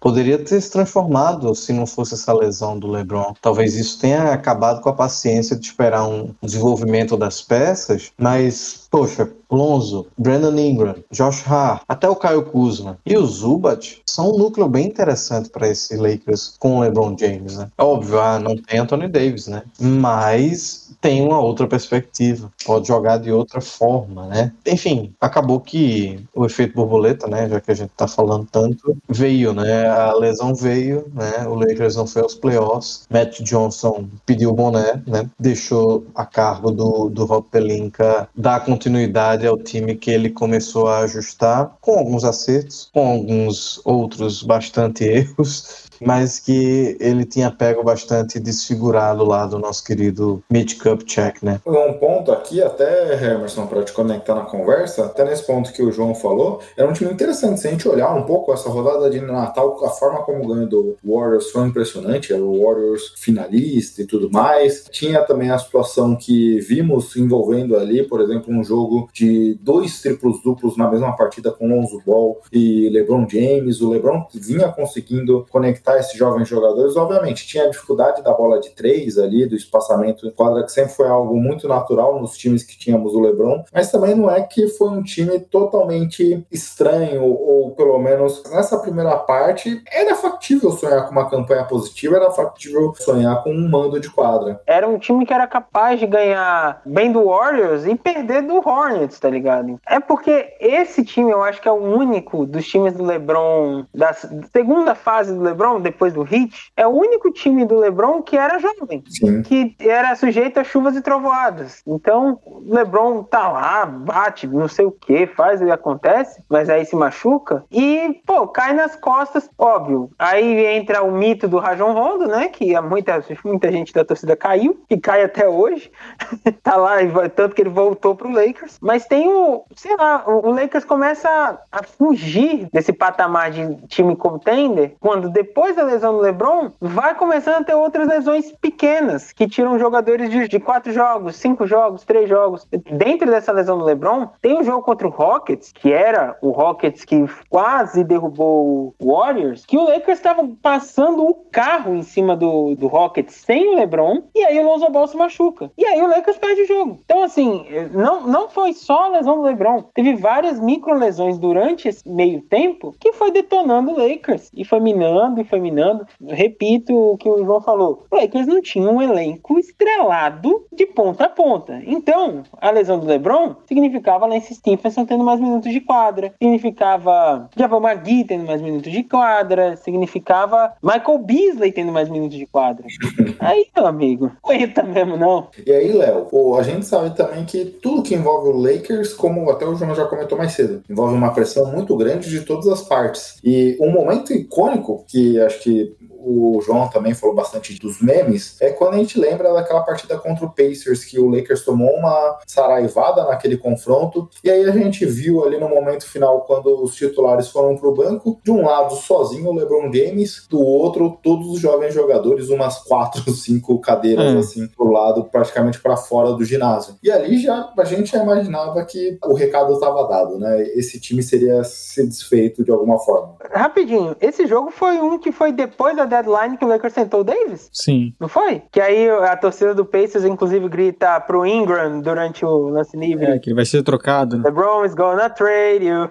Poderia 0.00 0.38
ter 0.38 0.60
se 0.60 0.70
transformado 0.70 1.54
se 1.54 1.72
não 1.72 1.86
fosse 1.86 2.14
essa 2.14 2.32
lesão 2.32 2.78
do 2.78 2.88
LeBron. 2.88 3.34
Talvez 3.40 3.76
isso 3.76 3.98
tenha 3.98 4.32
acabado 4.32 4.80
com 4.80 4.88
a 4.88 4.92
paciência 4.92 5.56
de 5.56 5.67
esperar 5.68 6.06
um 6.06 6.34
desenvolvimento 6.42 7.16
das 7.16 7.42
peças, 7.42 8.12
mas 8.18 8.86
poxa, 8.90 9.30
Lonzo, 9.50 10.06
Brandon 10.16 10.58
Ingram, 10.58 10.94
Josh 11.10 11.44
Hart, 11.46 11.82
até 11.88 12.08
o 12.08 12.16
Caio 12.16 12.44
Kuzma 12.44 12.98
e 13.04 13.16
o 13.16 13.24
Zubat 13.24 14.02
são 14.06 14.30
um 14.32 14.38
núcleo 14.38 14.68
bem 14.68 14.86
interessante 14.86 15.48
para 15.48 15.68
esse 15.68 15.96
Lakers 15.96 16.54
com 16.58 16.76
o 16.76 16.80
LeBron 16.80 17.16
James, 17.18 17.56
né? 17.56 17.68
Óbvio, 17.78 18.20
ah, 18.20 18.38
não 18.38 18.56
tem 18.56 18.80
Anthony 18.80 19.08
Davis, 19.08 19.46
né? 19.46 19.62
Mas 19.80 20.87
tem 21.00 21.22
uma 21.22 21.40
outra 21.40 21.66
perspectiva, 21.66 22.50
pode 22.64 22.88
jogar 22.88 23.18
de 23.18 23.30
outra 23.30 23.60
forma, 23.60 24.26
né? 24.26 24.52
Enfim, 24.66 25.14
acabou 25.20 25.60
que 25.60 26.24
o 26.34 26.44
efeito 26.44 26.74
borboleta, 26.74 27.26
né, 27.26 27.48
já 27.48 27.60
que 27.60 27.70
a 27.70 27.74
gente 27.74 27.90
tá 27.96 28.08
falando 28.08 28.46
tanto, 28.50 28.96
veio, 29.08 29.52
né? 29.52 29.86
A 29.88 30.12
lesão 30.14 30.54
veio, 30.54 31.10
né? 31.14 31.46
O 31.46 31.54
Lakers 31.54 31.96
não 31.96 32.06
foi 32.06 32.22
aos 32.22 32.34
playoffs. 32.34 33.06
Matt 33.10 33.40
Johnson 33.42 34.08
pediu 34.26 34.50
o 34.50 34.54
boné, 34.54 35.02
né? 35.06 35.28
Deixou 35.38 36.06
a 36.14 36.26
cargo 36.26 36.70
do, 36.70 37.08
do 37.08 37.24
Rob 37.24 37.46
Pelinka 37.50 38.28
dar 38.36 38.64
continuidade 38.64 39.46
ao 39.46 39.58
time 39.58 39.94
que 39.94 40.10
ele 40.10 40.30
começou 40.30 40.88
a 40.88 41.00
ajustar, 41.00 41.76
com 41.80 41.98
alguns 41.98 42.24
acertos, 42.24 42.90
com 42.92 43.08
alguns 43.08 43.80
outros 43.84 44.42
bastante 44.42 45.04
erros 45.08 45.87
mas 46.04 46.38
que 46.38 46.96
ele 47.00 47.24
tinha 47.24 47.50
pego 47.50 47.82
bastante 47.82 48.38
desfigurado 48.38 49.24
lá 49.24 49.46
do 49.46 49.58
nosso 49.58 49.84
querido 49.84 50.42
Mitch 50.50 50.78
Kupchak, 50.78 51.44
né? 51.44 51.60
Um 51.66 51.94
ponto 51.94 52.32
aqui, 52.32 52.62
até, 52.62 53.14
Emerson, 53.14 53.66
para 53.66 53.82
te 53.82 53.92
conectar 53.92 54.34
na 54.34 54.42
conversa, 54.42 55.06
até 55.06 55.24
nesse 55.24 55.46
ponto 55.46 55.72
que 55.72 55.82
o 55.82 55.92
João 55.92 56.14
falou, 56.14 56.60
era 56.76 56.88
um 56.88 56.92
time 56.92 57.12
interessante. 57.12 57.60
Se 57.60 57.68
a 57.68 57.70
gente 57.70 57.88
olhar 57.88 58.14
um 58.14 58.24
pouco 58.24 58.52
essa 58.52 58.68
rodada 58.68 59.10
de 59.10 59.20
Natal, 59.20 59.84
a 59.84 59.90
forma 59.90 60.22
como 60.22 60.46
ganhou 60.46 60.68
do 60.68 60.96
Warriors 61.04 61.50
foi 61.50 61.66
impressionante, 61.66 62.32
era 62.32 62.42
o 62.42 62.62
Warriors 62.64 63.14
finalista 63.16 64.02
e 64.02 64.06
tudo 64.06 64.30
mais. 64.30 64.84
Tinha 64.90 65.22
também 65.22 65.50
a 65.50 65.58
situação 65.58 66.16
que 66.16 66.58
vimos 66.60 67.16
envolvendo 67.16 67.76
ali, 67.76 68.02
por 68.02 68.20
exemplo, 68.20 68.52
um 68.52 68.62
jogo 68.62 69.08
de 69.12 69.58
dois 69.62 70.00
triplos 70.00 70.42
duplos 70.42 70.76
na 70.76 70.90
mesma 70.90 71.16
partida 71.16 71.50
com 71.50 71.68
Lonzo 71.68 72.00
Ball 72.04 72.40
e 72.52 72.88
LeBron 72.90 73.26
James. 73.28 73.80
O 73.80 73.90
LeBron 73.90 74.26
vinha 74.34 74.68
conseguindo 74.68 75.46
conectar 75.50 75.87
esses 75.96 76.12
jovens 76.12 76.48
jogadores, 76.48 76.96
obviamente, 76.96 77.46
tinha 77.46 77.64
a 77.64 77.70
dificuldade 77.70 78.22
da 78.22 78.32
bola 78.32 78.60
de 78.60 78.70
três 78.70 79.18
ali, 79.18 79.46
do 79.46 79.56
espaçamento 79.56 80.26
em 80.26 80.30
quadra, 80.30 80.64
que 80.64 80.72
sempre 80.72 80.92
foi 80.92 81.08
algo 81.08 81.36
muito 81.36 81.68
natural 81.68 82.20
nos 82.20 82.36
times 82.36 82.62
que 82.62 82.78
tínhamos 82.78 83.14
o 83.14 83.20
LeBron, 83.20 83.64
mas 83.72 83.90
também 83.90 84.14
não 84.14 84.30
é 84.30 84.42
que 84.42 84.68
foi 84.68 84.88
um 84.88 85.02
time 85.02 85.38
totalmente 85.40 86.46
estranho, 86.50 87.24
ou 87.24 87.70
pelo 87.72 87.98
menos 87.98 88.42
nessa 88.50 88.78
primeira 88.78 89.16
parte, 89.16 89.82
era 89.90 90.14
factível 90.14 90.70
sonhar 90.72 91.06
com 91.06 91.12
uma 91.12 91.28
campanha 91.28 91.64
positiva, 91.64 92.16
era 92.16 92.30
factível 92.30 92.92
sonhar 92.96 93.42
com 93.42 93.50
um 93.50 93.68
mando 93.68 94.00
de 94.00 94.10
quadra. 94.10 94.60
Era 94.66 94.88
um 94.88 94.98
time 94.98 95.24
que 95.24 95.32
era 95.32 95.46
capaz 95.46 96.00
de 96.00 96.06
ganhar 96.06 96.82
bem 96.84 97.12
do 97.12 97.26
Warriors 97.26 97.86
e 97.86 97.94
perder 97.94 98.42
do 98.42 98.56
Hornets, 98.56 99.18
tá 99.18 99.28
ligado? 99.28 99.78
É 99.88 100.00
porque 100.00 100.54
esse 100.60 101.04
time 101.04 101.30
eu 101.30 101.42
acho 101.42 101.60
que 101.60 101.68
é 101.68 101.72
o 101.72 101.76
único 101.76 102.46
dos 102.46 102.66
times 102.66 102.94
do 102.94 103.04
LeBron, 103.04 103.84
da 103.94 104.12
segunda 104.12 104.94
fase 104.94 105.34
do 105.34 105.42
LeBron, 105.42 105.77
depois 105.80 106.12
do 106.12 106.22
Heat, 106.22 106.72
é 106.76 106.86
o 106.86 106.90
único 106.90 107.30
time 107.30 107.64
do 107.64 107.78
LeBron 107.78 108.22
que 108.22 108.36
era 108.36 108.58
jovem, 108.58 109.02
Sim. 109.08 109.42
que 109.42 109.76
era 109.80 110.14
sujeito 110.16 110.60
a 110.60 110.64
chuvas 110.64 110.96
e 110.96 111.00
trovoadas. 111.00 111.82
Então, 111.86 112.38
o 112.44 112.62
LeBron 112.66 113.22
tá 113.22 113.48
lá, 113.48 113.86
bate, 113.86 114.46
não 114.46 114.68
sei 114.68 114.86
o 114.86 114.92
que, 114.92 115.26
faz 115.26 115.60
e 115.60 115.70
acontece, 115.70 116.42
mas 116.48 116.68
aí 116.68 116.84
se 116.84 116.96
machuca 116.96 117.64
e, 117.70 118.20
pô, 118.26 118.46
cai 118.48 118.72
nas 118.72 118.96
costas, 118.96 119.48
óbvio. 119.58 120.10
Aí 120.18 120.66
entra 120.66 121.02
o 121.02 121.12
mito 121.12 121.48
do 121.48 121.58
Rajon 121.58 121.92
Rondo, 121.92 122.26
né, 122.26 122.48
que 122.48 122.78
muita, 122.80 123.24
muita 123.44 123.70
gente 123.70 123.92
da 123.92 124.04
torcida 124.04 124.36
caiu, 124.36 124.80
e 124.88 124.96
cai 124.96 125.22
até 125.22 125.48
hoje. 125.48 125.90
tá 126.62 126.76
lá, 126.76 126.96
tanto 127.34 127.54
que 127.54 127.62
ele 127.62 127.70
voltou 127.70 128.14
pro 128.14 128.30
Lakers. 128.30 128.78
Mas 128.80 129.06
tem 129.06 129.28
o, 129.28 129.64
sei 129.74 129.96
lá, 129.96 130.24
o 130.26 130.50
Lakers 130.50 130.84
começa 130.84 131.58
a 131.70 131.82
fugir 131.82 132.68
desse 132.72 132.92
patamar 132.92 133.50
de 133.50 133.76
time 133.86 134.16
contender 134.16 134.96
quando 135.00 135.28
depois 135.28 135.67
depois 135.68 135.76
da 135.76 135.84
lesão 135.84 136.14
do 136.14 136.20
LeBron, 136.20 136.70
vai 136.80 137.14
começando 137.14 137.56
a 137.56 137.64
ter 137.64 137.74
outras 137.74 138.08
lesões 138.08 138.52
pequenas 138.52 139.32
que 139.32 139.46
tiram 139.46 139.78
jogadores 139.78 140.30
de, 140.30 140.48
de 140.48 140.60
quatro 140.60 140.92
jogos, 140.92 141.36
cinco 141.36 141.66
jogos, 141.66 142.04
três 142.04 142.28
jogos. 142.28 142.66
Dentro 142.90 143.30
dessa 143.30 143.52
lesão 143.52 143.78
do 143.78 143.84
LeBron, 143.84 144.28
tem 144.40 144.58
um 144.58 144.64
jogo 144.64 144.82
contra 144.82 145.06
o 145.06 145.10
Rockets, 145.10 145.72
que 145.72 145.92
era 145.92 146.36
o 146.40 146.50
Rockets 146.50 147.04
que 147.04 147.24
quase 147.50 148.02
derrubou 148.02 148.94
o 148.98 149.12
Warriors, 149.12 149.66
que 149.66 149.76
o 149.76 149.84
Lakers 149.84 150.18
estava 150.18 150.48
passando 150.62 151.26
o 151.26 151.34
carro 151.34 151.94
em 151.94 152.02
cima 152.02 152.36
do, 152.36 152.74
do 152.74 152.86
Rockets 152.86 153.34
sem 153.34 153.68
o 153.68 153.76
LeBron, 153.76 154.22
e 154.34 154.44
aí 154.44 154.58
o 154.58 154.64
Lonzo 154.64 154.88
Ball 154.90 155.06
se 155.06 155.16
machuca. 155.16 155.70
E 155.76 155.84
aí 155.84 156.00
o 156.00 156.08
Lakers 156.08 156.38
perde 156.38 156.62
o 156.62 156.66
jogo. 156.66 156.98
Então, 157.04 157.22
assim, 157.22 157.66
não, 157.92 158.26
não 158.26 158.48
foi 158.48 158.72
só 158.72 159.04
a 159.04 159.08
lesão 159.08 159.36
do 159.36 159.42
LeBron, 159.42 159.82
teve 159.94 160.14
várias 160.16 160.58
micro 160.58 160.94
lesões 160.94 161.38
durante 161.38 161.88
esse 161.88 162.08
meio 162.08 162.40
tempo 162.42 162.94
que 162.98 163.12
foi 163.12 163.30
detonando 163.30 163.92
o 163.92 163.98
Lakers 163.98 164.50
e 164.54 164.64
foi 164.64 164.80
minando 164.80 165.40
e 165.40 165.44
foi 165.44 165.57
terminando, 165.58 166.06
repito 166.26 166.94
o 166.94 167.16
que 167.16 167.28
o 167.28 167.44
João 167.44 167.60
falou. 167.60 168.06
O 168.10 168.16
Lakers 168.16 168.46
não 168.46 168.62
tinha 168.62 168.88
um 168.88 169.02
elenco 169.02 169.58
estrelado 169.58 170.64
de 170.72 170.86
ponta 170.86 171.24
a 171.24 171.28
ponta. 171.28 171.82
Então, 171.84 172.44
a 172.60 172.70
lesão 172.70 172.98
do 172.98 173.06
LeBron 173.06 173.56
significava 173.66 174.26
Lance 174.26 174.54
Stephenson 174.54 175.04
tendo 175.04 175.24
mais 175.24 175.40
minutos 175.40 175.72
de 175.72 175.80
quadra, 175.80 176.32
significava 176.40 177.48
Javal 177.56 177.82
McGee 177.82 178.24
tendo 178.24 178.46
mais 178.46 178.62
minutos 178.62 178.92
de 178.92 179.02
quadra, 179.02 179.76
significava 179.76 180.72
Michael 180.82 181.18
Beasley 181.18 181.72
tendo 181.72 181.92
mais 181.92 182.08
minutos 182.08 182.38
de 182.38 182.46
quadra. 182.46 182.86
Aí, 183.40 183.66
meu 183.74 183.86
amigo, 183.86 184.30
aguenta 184.42 184.82
mesmo 184.82 185.16
não. 185.16 185.48
E 185.64 185.72
aí, 185.72 185.92
Léo, 185.92 186.56
a 186.56 186.62
gente 186.62 186.86
sabe 186.86 187.14
também 187.14 187.44
que 187.44 187.64
tudo 187.64 188.02
que 188.02 188.14
envolve 188.14 188.48
o 188.48 188.56
Lakers, 188.56 189.12
como 189.12 189.50
até 189.50 189.64
o 189.64 189.74
João 189.74 189.94
já 189.94 190.06
comentou 190.06 190.36
mais 190.36 190.52
cedo, 190.52 190.82
envolve 190.88 191.14
uma 191.14 191.32
pressão 191.32 191.70
muito 191.70 191.96
grande 191.96 192.28
de 192.28 192.40
todas 192.40 192.66
as 192.68 192.82
partes. 192.82 193.38
E 193.44 193.76
um 193.80 193.90
momento 193.90 194.32
icônico 194.32 195.04
que 195.06 195.38
acho 195.48 195.60
que 195.60 195.94
o 196.28 196.60
João 196.60 196.88
também 196.88 197.14
falou 197.14 197.34
bastante 197.34 197.78
dos 197.78 198.00
memes, 198.02 198.56
é 198.60 198.70
quando 198.70 198.94
a 198.94 198.98
gente 198.98 199.18
lembra 199.18 199.52
daquela 199.52 199.80
partida 199.80 200.18
contra 200.18 200.44
o 200.44 200.50
Pacers, 200.50 201.04
que 201.04 201.18
o 201.18 201.28
Lakers 201.28 201.64
tomou 201.64 201.90
uma 201.90 202.38
saraivada 202.46 203.24
naquele 203.24 203.56
confronto, 203.56 204.28
e 204.44 204.50
aí 204.50 204.64
a 204.64 204.72
gente 204.72 205.06
viu 205.06 205.44
ali 205.44 205.58
no 205.58 205.68
momento 205.68 206.06
final, 206.06 206.42
quando 206.42 206.82
os 206.82 206.94
titulares 206.94 207.48
foram 207.48 207.76
pro 207.76 207.94
banco, 207.94 208.38
de 208.44 208.50
um 208.50 208.64
lado 208.64 208.94
sozinho 208.94 209.50
o 209.50 209.54
LeBron 209.54 209.92
James, 209.92 210.46
do 210.48 210.60
outro 210.60 211.18
todos 211.22 211.48
os 211.48 211.60
jovens 211.60 211.94
jogadores, 211.94 212.48
umas 212.48 212.78
quatro, 212.78 213.30
cinco 213.32 213.80
cadeiras 213.80 214.34
hum. 214.34 214.38
assim, 214.38 214.68
pro 214.68 214.90
lado, 214.90 215.24
praticamente 215.24 215.80
para 215.80 215.96
fora 215.96 216.32
do 216.32 216.44
ginásio. 216.44 216.96
E 217.02 217.10
ali 217.10 217.38
já 217.38 217.72
a 217.76 217.84
gente 217.84 218.12
já 218.12 218.22
imaginava 218.22 218.84
que 218.84 219.18
o 219.24 219.34
recado 219.34 219.72
estava 219.74 220.06
dado, 220.06 220.38
né? 220.38 220.62
Esse 220.74 221.00
time 221.00 221.22
seria 221.22 221.64
se 221.64 222.06
desfeito 222.06 222.64
de 222.64 222.70
alguma 222.70 222.98
forma. 222.98 223.36
Rapidinho, 223.50 224.16
esse 224.20 224.46
jogo 224.46 224.70
foi 224.70 224.98
um 224.98 225.18
que 225.18 225.32
foi 225.32 225.52
depois 225.52 225.96
da 225.96 226.04
deadline 226.22 226.56
que 226.56 226.64
o 226.64 226.68
Lakers 226.68 226.92
sentou 226.92 227.20
o 227.20 227.24
Davis? 227.24 227.68
Sim. 227.72 228.14
Não 228.20 228.28
foi? 228.28 228.62
Que 228.70 228.80
aí 228.80 229.08
a 229.08 229.36
torcida 229.36 229.74
do 229.74 229.84
Pacers, 229.84 230.24
inclusive, 230.24 230.68
grita 230.68 231.20
pro 231.20 231.46
Ingram 231.46 232.00
durante 232.00 232.44
o 232.44 232.68
lance 232.68 232.96
livre. 232.96 233.26
É, 233.26 233.38
que 233.38 233.50
ele 233.50 233.56
vai 233.56 233.64
ser 233.64 233.82
trocado. 233.82 234.38
Né? 234.38 234.44
LeBron 234.44 234.84
is 234.84 234.94
gonna 234.94 235.30
trade 235.30 235.84
you. 235.84 236.08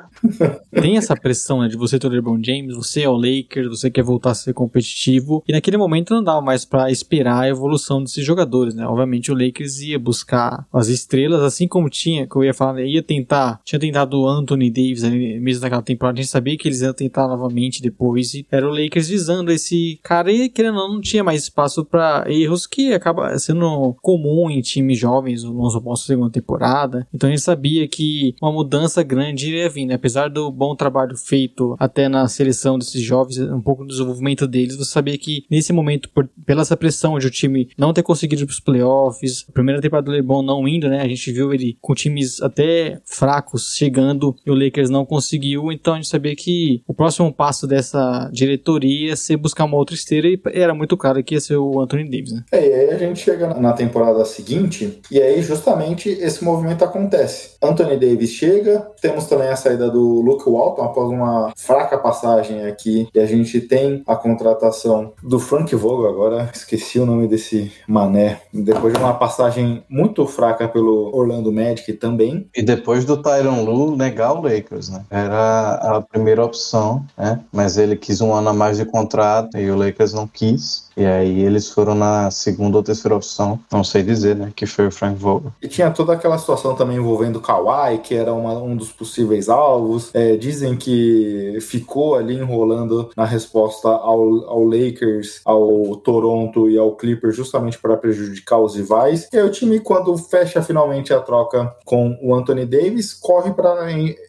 Tem 0.81 0.97
essa 0.97 1.15
pressão, 1.15 1.61
né, 1.61 1.67
de 1.67 1.77
você 1.77 1.99
ter 1.99 2.07
o 2.07 2.09
LeBron 2.09 2.39
James, 2.43 2.75
você 2.75 3.03
é 3.03 3.09
o 3.09 3.15
Lakers, 3.15 3.67
você 3.67 3.89
quer 3.89 4.03
voltar 4.03 4.31
a 4.31 4.35
ser 4.35 4.53
competitivo. 4.53 5.43
E 5.47 5.51
naquele 5.51 5.77
momento 5.77 6.13
não 6.13 6.23
dava 6.23 6.41
mais 6.41 6.65
para 6.65 6.91
esperar 6.91 7.41
a 7.41 7.49
evolução 7.49 8.01
desses 8.01 8.23
jogadores, 8.25 8.75
né? 8.75 8.85
Obviamente 8.85 9.31
o 9.31 9.35
Lakers 9.35 9.79
ia 9.81 9.99
buscar 9.99 10.65
as 10.73 10.88
estrelas, 10.88 11.41
assim 11.41 11.67
como 11.67 11.89
tinha, 11.89 12.27
que 12.27 12.35
eu 12.35 12.43
ia 12.43 12.53
falar, 12.53 12.73
né, 12.73 12.85
ia 12.85 13.03
tentar, 13.03 13.59
tinha 13.63 13.79
tentado 13.79 14.19
o 14.19 14.27
Anthony 14.27 14.69
Davis 14.69 15.03
ali, 15.03 15.39
mesmo 15.39 15.63
naquela 15.63 15.81
temporada, 15.81 16.19
a 16.19 16.21
gente 16.21 16.31
sabia 16.31 16.57
que 16.57 16.67
eles 16.67 16.81
iam 16.81 16.93
tentar 16.93 17.27
novamente 17.27 17.81
depois. 17.81 18.34
E 18.34 18.45
era 18.51 18.67
o 18.67 18.71
Lakers 18.71 19.09
visando 19.09 19.51
esse 19.51 19.86
cara, 20.03 20.31
e 20.31 20.49
querendo 20.49 20.77
ou 20.77 20.88
não, 20.88 20.93
não 20.95 21.01
tinha 21.01 21.23
mais 21.23 21.43
espaço 21.43 21.85
para 21.85 22.26
erros 22.27 22.68
que 22.68 22.93
acaba 22.93 23.38
sendo 23.39 23.95
comum 24.01 24.49
em 24.49 24.61
times 24.61 24.99
jovens, 24.99 25.43
o 25.43 25.51
Lonzo 25.51 25.80
Ball 25.80 25.95
segunda 25.95 26.31
temporada. 26.31 27.07
Então 27.14 27.27
a 27.27 27.31
gente 27.31 27.41
sabia 27.41 27.88
que 27.88 28.35
uma 28.41 28.51
mudança 28.51 29.03
grande 29.03 29.47
iria 29.47 29.69
vir, 29.69 29.85
né? 29.85 29.95
Apesar 29.95 30.30
do 30.30 30.51
bom 30.51 30.76
trabalho 30.76 31.15
feito 31.18 31.76
até 31.80 32.07
na 32.07 32.27
seleção 32.27 32.77
desses 32.77 33.01
jovens, 33.01 33.39
um 33.39 33.61
pouco 33.61 33.84
do 33.84 33.89
desenvolvimento 33.89 34.47
deles, 34.47 34.76
você 34.76 34.91
sabia 34.91 35.18
que 35.18 35.45
nesse 35.49 35.73
momento, 35.73 36.09
por, 36.09 36.30
pela 36.45 36.61
essa 36.61 36.77
pressão 36.77 37.18
de 37.18 37.27
o 37.27 37.31
time 37.31 37.69
não 37.77 37.93
ter 37.93 38.03
conseguido 38.03 38.43
ir 38.43 38.45
pros 38.45 38.59
playoffs, 38.59 39.45
a 39.47 39.51
primeira 39.51 39.81
temporada 39.81 40.05
do 40.05 40.11
LeBron 40.11 40.41
não 40.41 40.68
indo, 40.68 40.89
né? 40.89 41.01
A 41.01 41.07
gente 41.07 41.31
viu 41.31 41.53
ele 41.53 41.77
com 41.81 41.93
times 41.93 42.41
até 42.41 43.01
fracos 43.05 43.76
chegando 43.76 44.35
e 44.45 44.51
o 44.51 44.55
Lakers 44.55 44.89
não 44.89 45.05
conseguiu, 45.05 45.72
então 45.72 45.93
a 45.93 45.97
gente 45.97 46.09
sabia 46.09 46.35
que 46.35 46.81
o 46.88 46.93
próximo 46.93 47.31
passo 47.31 47.68
dessa 47.68 48.30
diretoria 48.34 49.07
ia 49.09 49.15
ser 49.15 49.38
buscar 49.38 49.65
uma 49.65 49.76
outra 49.77 49.95
esteira 49.95 50.27
e 50.27 50.39
era 50.53 50.73
muito 50.73 50.97
claro 50.97 51.23
que 51.23 51.35
ia 51.35 51.41
ser 51.41 51.57
o 51.57 51.79
Anthony 51.79 52.09
Davis, 52.09 52.33
né? 52.33 52.43
É, 52.51 52.67
e 52.67 52.73
aí 52.73 52.89
a 52.91 52.97
gente 52.97 53.19
chega 53.19 53.53
na 53.53 53.73
temporada 53.73 54.23
seguinte 54.25 55.01
e 55.11 55.21
aí 55.21 55.41
justamente 55.41 56.09
esse 56.09 56.43
movimento 56.43 56.83
acontece. 56.83 57.51
Anthony 57.61 57.97
Davis 57.97 58.31
chega, 58.31 58.87
temos 59.01 59.25
também 59.25 59.49
a 59.49 59.55
saída 59.55 59.89
do 59.89 59.97
do 59.97 60.21
Luke 60.21 60.47
Walton 60.47 60.83
após 60.83 61.09
uma 61.09 61.51
fraca 61.57 61.97
passagem 61.97 62.65
aqui. 62.65 63.07
E 63.13 63.19
a 63.19 63.25
gente 63.25 63.59
tem 63.59 64.03
a 64.07 64.15
contratação 64.15 65.13
do 65.23 65.39
Frank 65.39 65.75
Vogel, 65.75 66.09
agora 66.09 66.49
esqueci 66.53 66.99
o 66.99 67.05
nome 67.05 67.27
desse 67.27 67.71
mané. 67.87 68.41
Depois 68.53 68.93
de 68.93 68.99
uma 68.99 69.15
passagem 69.15 69.83
muito 69.89 70.25
fraca 70.27 70.67
pelo 70.67 71.15
Orlando 71.15 71.51
Magic 71.51 71.91
também. 71.93 72.47
E 72.55 72.61
depois 72.61 73.05
do 73.05 73.17
Tyron 73.17 73.63
Lu 73.63 73.95
negar 73.95 74.33
o 74.33 74.41
Lakers, 74.41 74.89
né? 74.89 75.03
Era 75.09 75.73
a 75.73 76.01
primeira 76.01 76.45
opção, 76.45 77.03
né? 77.17 77.39
Mas 77.51 77.77
ele 77.77 77.95
quis 77.95 78.21
um 78.21 78.33
ano 78.33 78.49
a 78.49 78.53
mais 78.53 78.77
de 78.77 78.85
contrato 78.85 79.57
e 79.57 79.66
o 79.69 79.77
Lakers 79.77 80.14
não 80.14 80.27
quis. 80.27 80.88
E 80.98 81.06
aí 81.06 81.44
eles 81.44 81.69
foram 81.69 81.94
na 81.94 82.31
segunda 82.31 82.77
ou 82.77 82.84
terceira 82.84 83.15
opção, 83.15 83.60
não 83.72 83.84
sei 83.84 84.02
dizer, 84.02 84.35
né? 84.35 84.52
Que 84.56 84.65
foi 84.65 84.88
o 84.88 84.91
Frank 84.91 85.15
Vogel. 85.19 85.53
E 85.61 85.68
tinha 85.68 85.91
toda 85.91 86.14
aquela 86.14 86.39
situação 86.39 86.73
também 86.73 86.98
envolvendo 86.98 87.35
o 87.35 87.41
Kawhi, 87.41 87.99
que 87.99 88.15
era 88.15 88.34
uma, 88.34 88.57
um 88.57 88.76
dos 88.76 88.91
possíveis 88.91 89.48
alvos. 89.48 90.10
É, 90.14 90.35
dizem 90.35 90.76
que 90.76 91.60
ficou 91.61 92.15
ali 92.15 92.35
enrolando 92.35 93.11
na 93.15 93.26
resposta 93.26 93.88
ao, 93.88 94.49
ao 94.49 94.64
Lakers, 94.64 95.41
ao 95.45 95.95
Toronto 95.98 96.68
e 96.68 96.77
ao 96.80 96.95
Clippers, 96.95 97.35
justamente 97.35 97.77
para 97.77 97.95
prejudicar 97.95 98.57
os 98.57 98.76
rivais. 98.76 99.30
E 99.31 99.38
aí 99.38 99.44
o 99.44 99.52
time, 99.52 99.80
quando 99.80 100.18
fecha 100.18 100.64
finalmente 100.64 101.14
a 101.14 101.19
troca 101.19 101.76
com 101.85 102.18
o 102.23 102.34
Anthony 102.34 102.65
Davis, 102.65 103.14
corre 103.14 103.53
para 103.53 103.85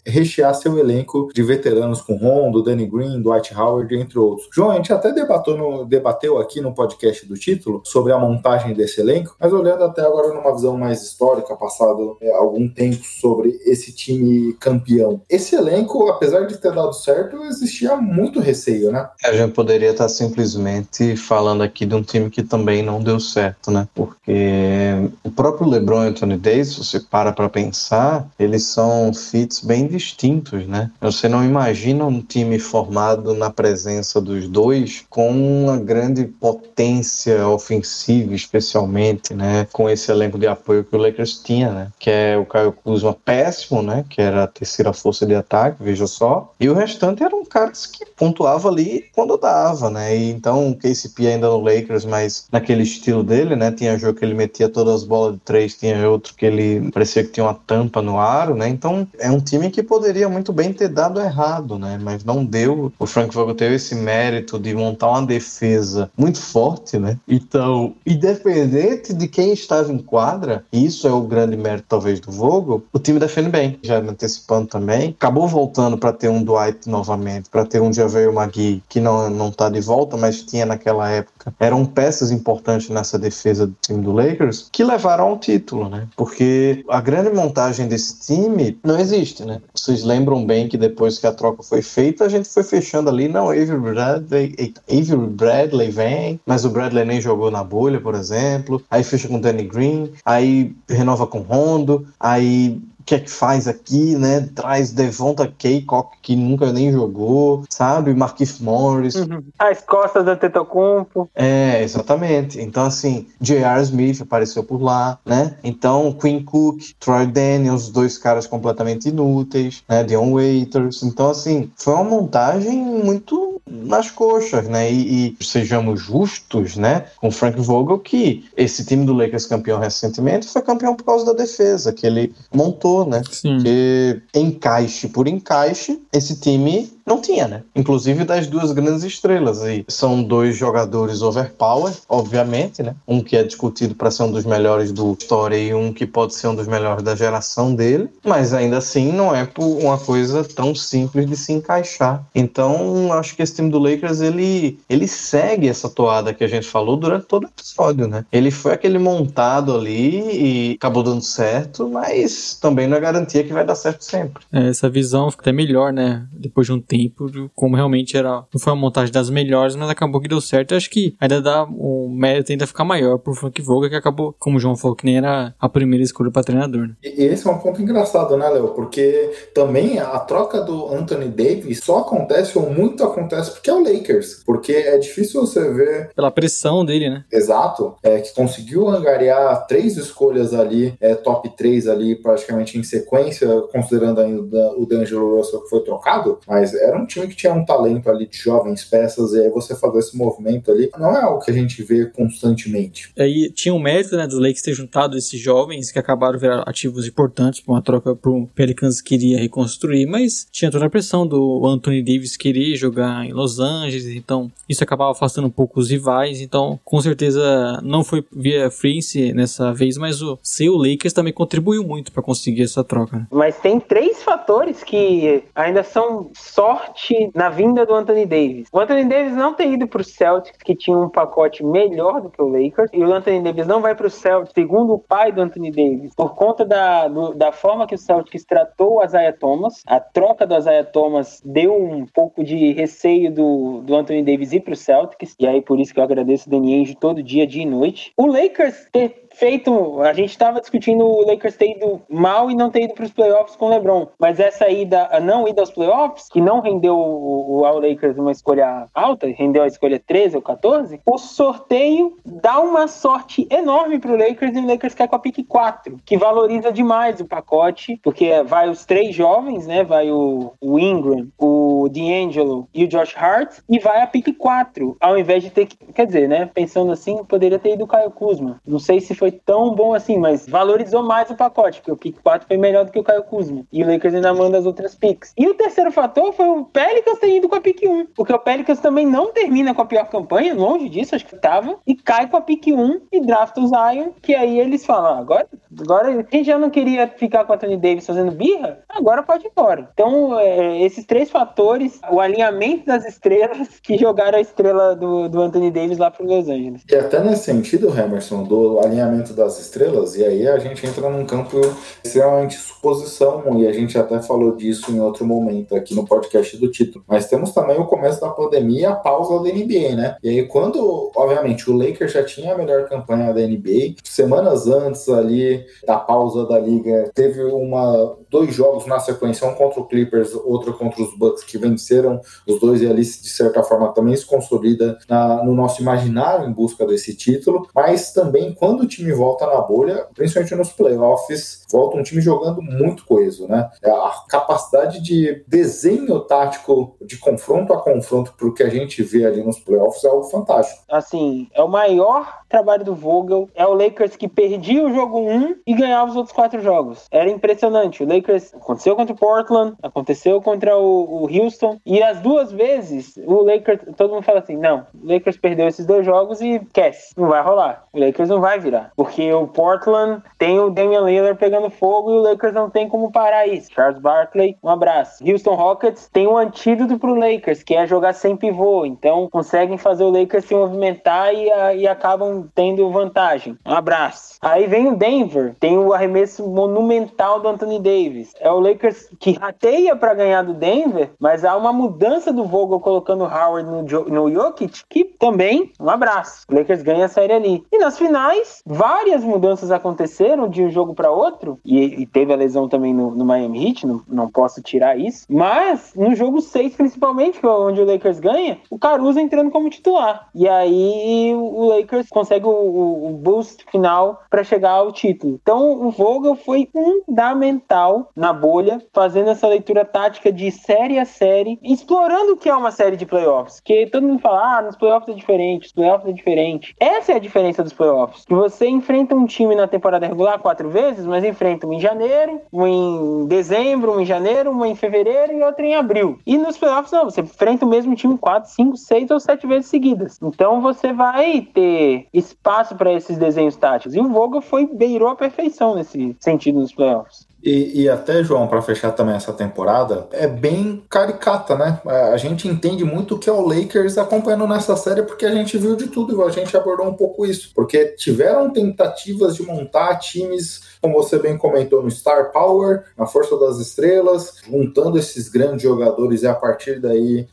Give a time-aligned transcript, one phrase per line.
[0.07, 4.49] rechear seu elenco de veteranos com Rondo, Danny Green, Dwight Howard, entre outros.
[4.53, 8.75] João, a gente até debateu, no, debateu aqui no podcast do título sobre a montagem
[8.75, 13.51] desse elenco, mas olhando até agora numa visão mais histórica, passado é, algum tempo sobre
[13.67, 15.21] esse time campeão.
[15.29, 19.09] Esse elenco, apesar de ter dado certo, existia muito receio, né?
[19.25, 23.71] A gente poderia estar simplesmente falando aqui de um time que também não deu certo,
[23.71, 23.87] né?
[23.95, 29.61] Porque o próprio LeBron e Anthony Davis, se você para para pensar, eles são fits
[29.61, 30.91] bem distintos, né?
[31.01, 38.37] Você não imagina um time formado na presença dos dois com uma grande potência ofensiva,
[38.37, 39.67] especialmente, né?
[39.73, 41.89] Com esse elenco de apoio que o Lakers tinha, né?
[41.99, 44.05] Que é o Caio Kuzma péssimo, né?
[44.09, 46.55] Que era a terceira força de ataque, veja só.
[46.61, 50.17] E o restante eram caras que pontuava ali quando dava, né?
[50.17, 53.73] E então o KCP ainda no Lakers, mas naquele estilo dele, né?
[53.73, 57.25] Tinha jogo que ele metia todas as bolas de três, tinha outro que ele parecia
[57.25, 58.69] que tinha uma tampa no aro, né?
[58.69, 61.99] Então é um time que poderia muito bem ter dado errado, né?
[62.01, 62.93] Mas não deu.
[63.01, 67.19] O Frank Vogel teve esse mérito de montar uma defesa muito forte, né?
[67.27, 72.31] Então, independente de quem estava em quadra, e isso é o grande mérito talvez do
[72.31, 73.79] Vogel, o time defende bem.
[73.83, 78.83] Já antecipando também, acabou voltando para ter um Dwight novamente, para ter um Javel Magui
[78.89, 81.38] que não não tá de volta, mas tinha naquela época.
[81.59, 86.07] Eram peças importantes nessa defesa do time do Lakers que levaram ao título, né?
[86.17, 89.61] Porque a grande montagem desse time não existe, né?
[89.75, 93.29] Vocês lembram bem que depois que a troca foi feita, a gente foi fechando ali,
[93.29, 98.83] não, Avery Bradley, Avery Bradley vem, mas o Bradley nem jogou na bolha, por exemplo.
[98.91, 104.15] Aí fecha com Danny Green, aí renova com Rondo, aí que é que faz aqui,
[104.17, 104.47] né?
[104.55, 108.13] Traz Devonta Kaycock, que nunca nem jogou, sabe?
[108.13, 109.15] Marquise Morris.
[109.15, 109.43] Uhum.
[109.59, 111.31] As costas da Tetocumpo.
[111.35, 112.61] É, exatamente.
[112.61, 113.81] Então, assim, J.R.
[113.81, 115.55] Smith apareceu por lá, né?
[115.65, 120.05] Então, Quinn Cook, Troy Daniels, dois caras completamente inúteis, né?
[120.05, 121.03] Dion Waiters.
[121.03, 124.93] Então, assim, foi uma montagem muito nas coxas, né?
[124.93, 127.07] E, e, sejamos justos, né?
[127.17, 131.33] Com Frank Vogel, que esse time do Lakers campeão recentemente foi campeão por causa da
[131.33, 133.23] defesa que ele montou, né?
[133.31, 133.57] Sim.
[133.57, 137.63] Porque encaixe por encaixe, esse time não tinha, né?
[137.75, 139.85] Inclusive das duas grandes estrelas aí.
[139.89, 142.95] São dois jogadores overpower, obviamente, né?
[143.07, 146.35] Um que é discutido para ser um dos melhores do história e um que pode
[146.35, 150.45] ser um dos melhores da geração dele, mas ainda assim não é por uma coisa
[150.45, 152.25] tão simples de se encaixar.
[152.35, 156.67] Então, acho que esse time do Lakers ele ele segue essa toada que a gente
[156.67, 158.25] falou durante todo o episódio, né?
[158.33, 163.53] Ele foi aquele montado ali e acabou dando certo, mas também não é garantia que
[163.53, 164.45] vai dar certo sempre.
[164.53, 166.27] É, essa visão fica até melhor, né?
[166.33, 168.45] Depois de um tempo tempo, como realmente era.
[168.53, 170.73] Não foi uma montagem das melhores, mas acabou que deu certo.
[170.73, 174.35] Eu acho que ainda dá o mérito ainda ficar maior pro Frank Vogel, que acabou,
[174.39, 176.89] como o João falou, que nem era a primeira escolha para treinador.
[176.89, 176.95] Né?
[177.03, 178.69] E esse é um ponto engraçado, né, Léo?
[178.69, 183.83] Porque também a troca do Anthony Davis só acontece, ou muito acontece, porque é o
[183.83, 184.43] Lakers.
[184.45, 186.11] Porque é difícil você ver.
[186.15, 187.25] Pela pressão dele, né?
[187.31, 187.97] Exato.
[188.03, 194.21] É, que conseguiu angariar três escolhas ali, é, top 3 ali, praticamente em sequência, considerando
[194.21, 197.65] ainda o D'Angelo Russell que foi trocado, mas é era um time que tinha um
[197.65, 201.45] talento ali de jovens peças, e aí você fazer esse movimento ali não é algo
[201.45, 203.13] que a gente vê constantemente.
[203.19, 207.07] Aí tinha um mérito, né, dos Lakers ter juntado esses jovens que acabaram virar ativos
[207.07, 211.27] importantes para uma troca para o Pelicans que queria reconstruir, mas tinha toda a pressão
[211.27, 215.91] do Anthony Davis querer jogar em Los Angeles, então isso acabava afastando um pouco os
[215.91, 221.33] rivais, então com certeza não foi via Freeze nessa vez, mas o seu Lakers também
[221.33, 223.19] contribuiu muito para conseguir essa troca.
[223.19, 223.27] Né?
[223.33, 228.69] Mas tem três fatores que ainda são só sorte na vinda do Anthony Davis.
[228.71, 232.43] O Anthony Davis não ter ido pro Celtics, que tinha um pacote melhor do que
[232.43, 235.71] o Lakers, e o Anthony Davis não vai pro Celtics, segundo o pai do Anthony
[235.71, 239.83] Davis, por conta da, do, da forma que o Celtics tratou o Isaiah Thomas.
[239.87, 244.61] A troca do Isaiah Thomas deu um pouco de receio do, do Anthony Davis ir
[244.61, 247.63] pro Celtics, e aí por isso que eu agradeço o Danny Ainge todo dia, dia
[247.63, 248.13] e noite.
[248.15, 250.03] O Lakers ter feito.
[250.03, 253.13] A gente estava discutindo o Lakers ter ido mal e não ter ido para os
[253.13, 254.09] playoffs com o LeBron.
[254.19, 258.19] Mas essa ida, a não ida aos playoffs, que não rendeu o, o, ao Lakers
[258.19, 263.99] uma escolha alta, rendeu a escolha 13 ou 14, o sorteio dá uma sorte enorme
[263.99, 268.01] para Lakers e o Lakers quer com a pick 4, que valoriza demais o pacote,
[268.03, 269.85] porque vai os três jovens, né?
[269.85, 274.97] Vai o, o Ingram, o D'Angelo e o Josh Hart, e vai a pick 4,
[275.01, 275.77] ao invés de ter que.
[275.93, 276.51] Quer dizer, né?
[276.53, 278.61] Pensando assim, poderia ter ido o Caio Kuzma.
[278.67, 281.97] Não sei se foi foi tão bom assim, mas valorizou mais o pacote, porque o
[281.97, 283.65] pick 4 foi melhor do que o Caio Kuzma.
[283.71, 285.33] E o Lakers ainda manda as outras picks.
[285.37, 288.39] E o terceiro fator foi o Pelicans ter ido com a pick 1, porque o
[288.39, 292.29] Pelicans também não termina com a pior campanha, longe disso, acho que tava, e cai
[292.29, 295.47] com a pick 1 e drafta o Zion, que aí eles falam, ah, agora,
[295.79, 299.47] agora a gente já não queria ficar com o Anthony Davis fazendo birra, agora pode
[299.47, 299.89] ir embora.
[299.93, 305.41] Então, é, esses três fatores, o alinhamento das estrelas que jogaram a estrela do, do
[305.41, 306.83] Anthony Davis lá pro Los Angeles.
[306.89, 311.27] E até nesse sentido, Emerson, do alinhamento das estrelas, e aí a gente entra num
[311.27, 311.61] campo
[312.03, 316.71] extremamente suposição, e a gente até falou disso em outro momento aqui no podcast do
[316.71, 317.05] título.
[317.07, 320.17] Mas temos também o começo da pandemia e a pausa da NBA, né?
[320.23, 325.09] E aí, quando, obviamente, o Lakers já tinha a melhor campanha da NBA, semanas antes
[325.09, 330.35] ali da pausa da liga, teve uma dois jogos na sequência, um contra o Clippers,
[330.35, 334.27] outro contra os Bucks, que venceram os dois, e ali, de certa forma, também se
[334.27, 337.69] consolida na, no nosso imaginário em busca desse título.
[337.75, 342.63] Mas também, quando o time volta na bolha, principalmente nos playoffs, volta um time jogando
[342.63, 343.69] muito coeso, né?
[343.85, 349.43] A capacidade de desenho tático de confronto a confronto pro que a gente vê ali
[349.43, 350.83] nos playoffs é algo fantástico.
[350.89, 355.57] Assim, é o maior trabalho do Vogel, é o Lakers que perdia o jogo 1
[355.67, 357.07] e ganhava os outros quatro jogos.
[357.11, 358.03] Era impressionante.
[358.03, 358.18] O Lakers
[358.55, 363.81] aconteceu contra o Portland, aconteceu contra o, o Houston, e as duas vezes o Lakers,
[363.97, 367.43] todo mundo fala assim: não, o Lakers perdeu esses dois jogos e esquece, não vai
[367.43, 367.85] rolar.
[367.93, 368.93] O Lakers não vai virar.
[368.97, 373.11] Porque o Portland tem o Damian Lillard pegando fogo e o Lakers não tem como
[373.11, 373.73] parar isso.
[373.73, 375.23] Charles Barkley, um abraço.
[375.25, 378.85] Houston Rockets tem um antídoto pro Lakers, que é jogar sem pivô.
[378.85, 383.57] Então conseguem fazer o Lakers se movimentar e, e acabam tendo vantagem.
[383.67, 384.39] Um abraço.
[384.41, 388.08] Aí vem o Denver, tem o arremesso monumental do Anthony Davis.
[388.41, 392.81] É o Lakers que rateia para ganhar do Denver, mas há uma mudança do Vogel
[392.81, 396.45] colocando o Howard no, no Jokic, que também, um abraço.
[396.51, 397.63] O Lakers ganha a série ali.
[397.73, 402.37] E nas finais, várias mudanças aconteceram de um jogo para outro, e, e, teve a
[402.37, 406.77] lesão também no, no Miami Heat, não, não posso tirar isso, mas no jogo 6,
[406.77, 410.29] principalmente, é onde o Lakers ganha, o Caruso entrando como titular.
[410.35, 415.39] E aí o Lakers consegue o, o, o boost final para chegar ao título.
[415.43, 421.59] Então o Vogel foi fundamental na bolha, fazendo essa leitura tática de série a série,
[421.63, 423.61] explorando o que é uma série de playoffs.
[423.61, 426.75] Que todo mundo fala, ah, nos playoffs é diferente, nos playoffs é diferente.
[426.79, 428.25] Essa é a diferença dos playoffs.
[428.25, 432.41] Que você enfrenta um time na temporada regular quatro vezes, mas enfrenta um em janeiro,
[432.53, 436.19] um em dezembro, um em janeiro, um em fevereiro e outro em abril.
[436.27, 439.71] E nos playoffs não, você enfrenta o mesmo time quatro, cinco, seis ou sete vezes
[439.71, 440.19] seguidas.
[440.23, 443.95] Então você vai ter espaço para esses desenhos táticos.
[443.95, 447.28] E o Vogel foi beirou a perfeição nesse sentido nos playoffs.
[447.43, 451.81] E, e, até, João, para fechar também essa temporada, é bem caricata, né?
[452.13, 455.57] A gente entende muito o que é o Lakers acompanhando nessa série porque a gente
[455.57, 457.53] viu de tudo, a gente abordou um pouco isso.
[457.55, 463.39] Porque tiveram tentativas de montar times, como você bem comentou, no Star Power, na Força
[463.39, 467.29] das Estrelas, juntando esses grandes jogadores e a partir daí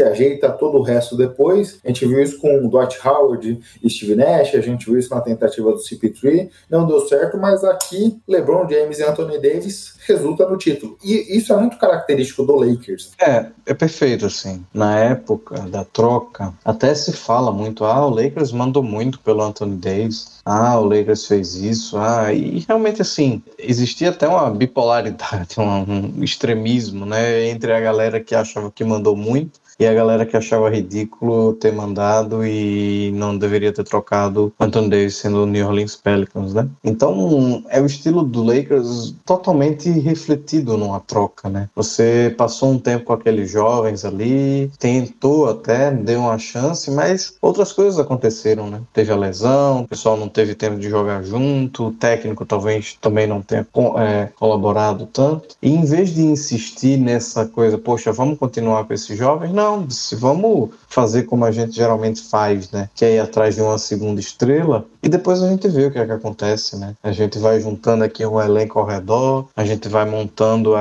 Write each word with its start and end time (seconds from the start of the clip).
se 0.00 0.02
ajeita 0.02 0.50
todo 0.50 0.78
o 0.78 0.82
resto 0.82 1.16
depois. 1.16 1.78
A 1.84 1.88
gente 1.88 2.06
viu 2.06 2.20
isso 2.20 2.38
com 2.38 2.68
Dwight 2.68 2.98
Howard 3.06 3.60
e 3.82 3.90
Steve 3.90 4.16
Nash, 4.16 4.54
a 4.54 4.60
gente 4.60 4.86
viu 4.86 4.98
isso 4.98 5.14
na 5.14 5.20
tentativa 5.20 5.70
do 5.70 5.78
CP3, 5.78 6.48
não 6.68 6.86
deu 6.86 7.00
certo, 7.06 7.36
mas 7.38 7.62
aqui 7.62 8.20
LeBron 8.26 8.68
James 8.68 8.98
e 8.98 9.02
Anthony 9.02 9.38
Davis 9.38 9.50
Davis 9.50 9.94
resulta 10.06 10.48
no 10.48 10.56
título. 10.56 10.96
E 11.04 11.36
isso 11.36 11.52
é 11.52 11.56
muito 11.56 11.76
característico 11.78 12.44
do 12.44 12.54
Lakers. 12.54 13.12
É, 13.20 13.46
é 13.66 13.74
perfeito, 13.74 14.26
assim. 14.26 14.64
Na 14.72 14.98
época 14.98 15.60
da 15.68 15.84
troca, 15.84 16.52
até 16.64 16.94
se 16.94 17.12
fala 17.12 17.52
muito, 17.52 17.84
ah, 17.84 18.06
o 18.06 18.10
Lakers 18.10 18.52
mandou 18.52 18.82
muito 18.82 19.20
pelo 19.20 19.42
Anthony 19.42 19.76
Davis, 19.76 20.40
ah, 20.44 20.78
o 20.78 20.84
Lakers 20.84 21.26
fez 21.26 21.54
isso, 21.56 21.98
ah, 21.98 22.32
e 22.32 22.64
realmente, 22.66 23.02
assim, 23.02 23.42
existia 23.58 24.10
até 24.10 24.26
uma 24.26 24.50
bipolaridade, 24.50 25.56
um, 25.60 26.18
um 26.20 26.24
extremismo, 26.24 27.04
né, 27.04 27.48
entre 27.48 27.72
a 27.72 27.80
galera 27.80 28.20
que 28.20 28.34
achava 28.34 28.70
que 28.70 28.84
mandou 28.84 29.16
muito 29.16 29.59
e 29.80 29.86
a 29.86 29.94
galera 29.94 30.26
que 30.26 30.36
achava 30.36 30.68
ridículo 30.68 31.54
ter 31.54 31.72
mandado 31.72 32.44
e 32.44 33.10
não 33.14 33.36
deveria 33.36 33.72
ter 33.72 33.82
trocado 33.82 34.52
Anthony 34.60 34.90
Davis 34.90 35.16
sendo 35.16 35.44
o 35.44 35.46
New 35.46 35.66
Orleans 35.66 35.96
Pelicans, 35.96 36.52
né? 36.52 36.68
Então 36.84 37.64
é 37.70 37.80
o 37.80 37.86
estilo 37.86 38.22
do 38.22 38.44
Lakers 38.44 39.14
totalmente 39.24 39.88
refletido 39.88 40.76
numa 40.76 41.00
troca, 41.00 41.48
né? 41.48 41.70
Você 41.74 42.34
passou 42.36 42.72
um 42.72 42.78
tempo 42.78 43.06
com 43.06 43.14
aqueles 43.14 43.50
jovens 43.50 44.04
ali, 44.04 44.70
tentou 44.78 45.48
até, 45.48 45.90
deu 45.90 46.20
uma 46.20 46.38
chance, 46.38 46.90
mas 46.90 47.36
outras 47.40 47.72
coisas 47.72 47.98
aconteceram, 47.98 48.68
né? 48.68 48.82
Teve 48.92 49.10
a 49.10 49.16
lesão, 49.16 49.82
o 49.82 49.88
pessoal 49.88 50.14
não 50.14 50.28
teve 50.28 50.54
tempo 50.54 50.78
de 50.78 50.90
jogar 50.90 51.22
junto, 51.22 51.86
o 51.86 51.92
técnico 51.92 52.44
talvez 52.44 52.98
também 53.00 53.26
não 53.26 53.40
tenha 53.40 53.66
é, 53.98 54.28
colaborado 54.38 55.06
tanto. 55.06 55.56
E 55.62 55.70
em 55.70 55.86
vez 55.86 56.12
de 56.12 56.20
insistir 56.20 56.98
nessa 56.98 57.46
coisa, 57.46 57.78
poxa, 57.78 58.12
vamos 58.12 58.38
continuar 58.38 58.84
com 58.84 58.92
esses 58.92 59.16
jovens, 59.16 59.52
não, 59.52 59.69
se 59.88 60.16
vamos 60.16 60.70
fazer 60.88 61.24
como 61.24 61.44
a 61.44 61.52
gente 61.52 61.74
geralmente 61.74 62.22
faz, 62.22 62.70
né? 62.70 62.88
Que 62.94 63.04
é 63.04 63.14
ir 63.16 63.20
atrás 63.20 63.54
de 63.54 63.62
uma 63.62 63.78
segunda 63.78 64.20
estrela 64.20 64.86
e 65.02 65.08
depois 65.08 65.42
a 65.42 65.48
gente 65.48 65.66
vê 65.68 65.86
o 65.86 65.90
que 65.90 65.98
é 65.98 66.04
que 66.04 66.12
acontece, 66.12 66.76
né? 66.76 66.94
A 67.02 67.12
gente 67.12 67.38
vai 67.38 67.60
juntando 67.60 68.04
aqui 68.04 68.24
um 68.24 68.40
elenco 68.40 68.78
ao 68.78 68.86
redor, 68.86 69.48
a 69.56 69.64
gente 69.64 69.88
vai 69.88 70.04
montando 70.04 70.72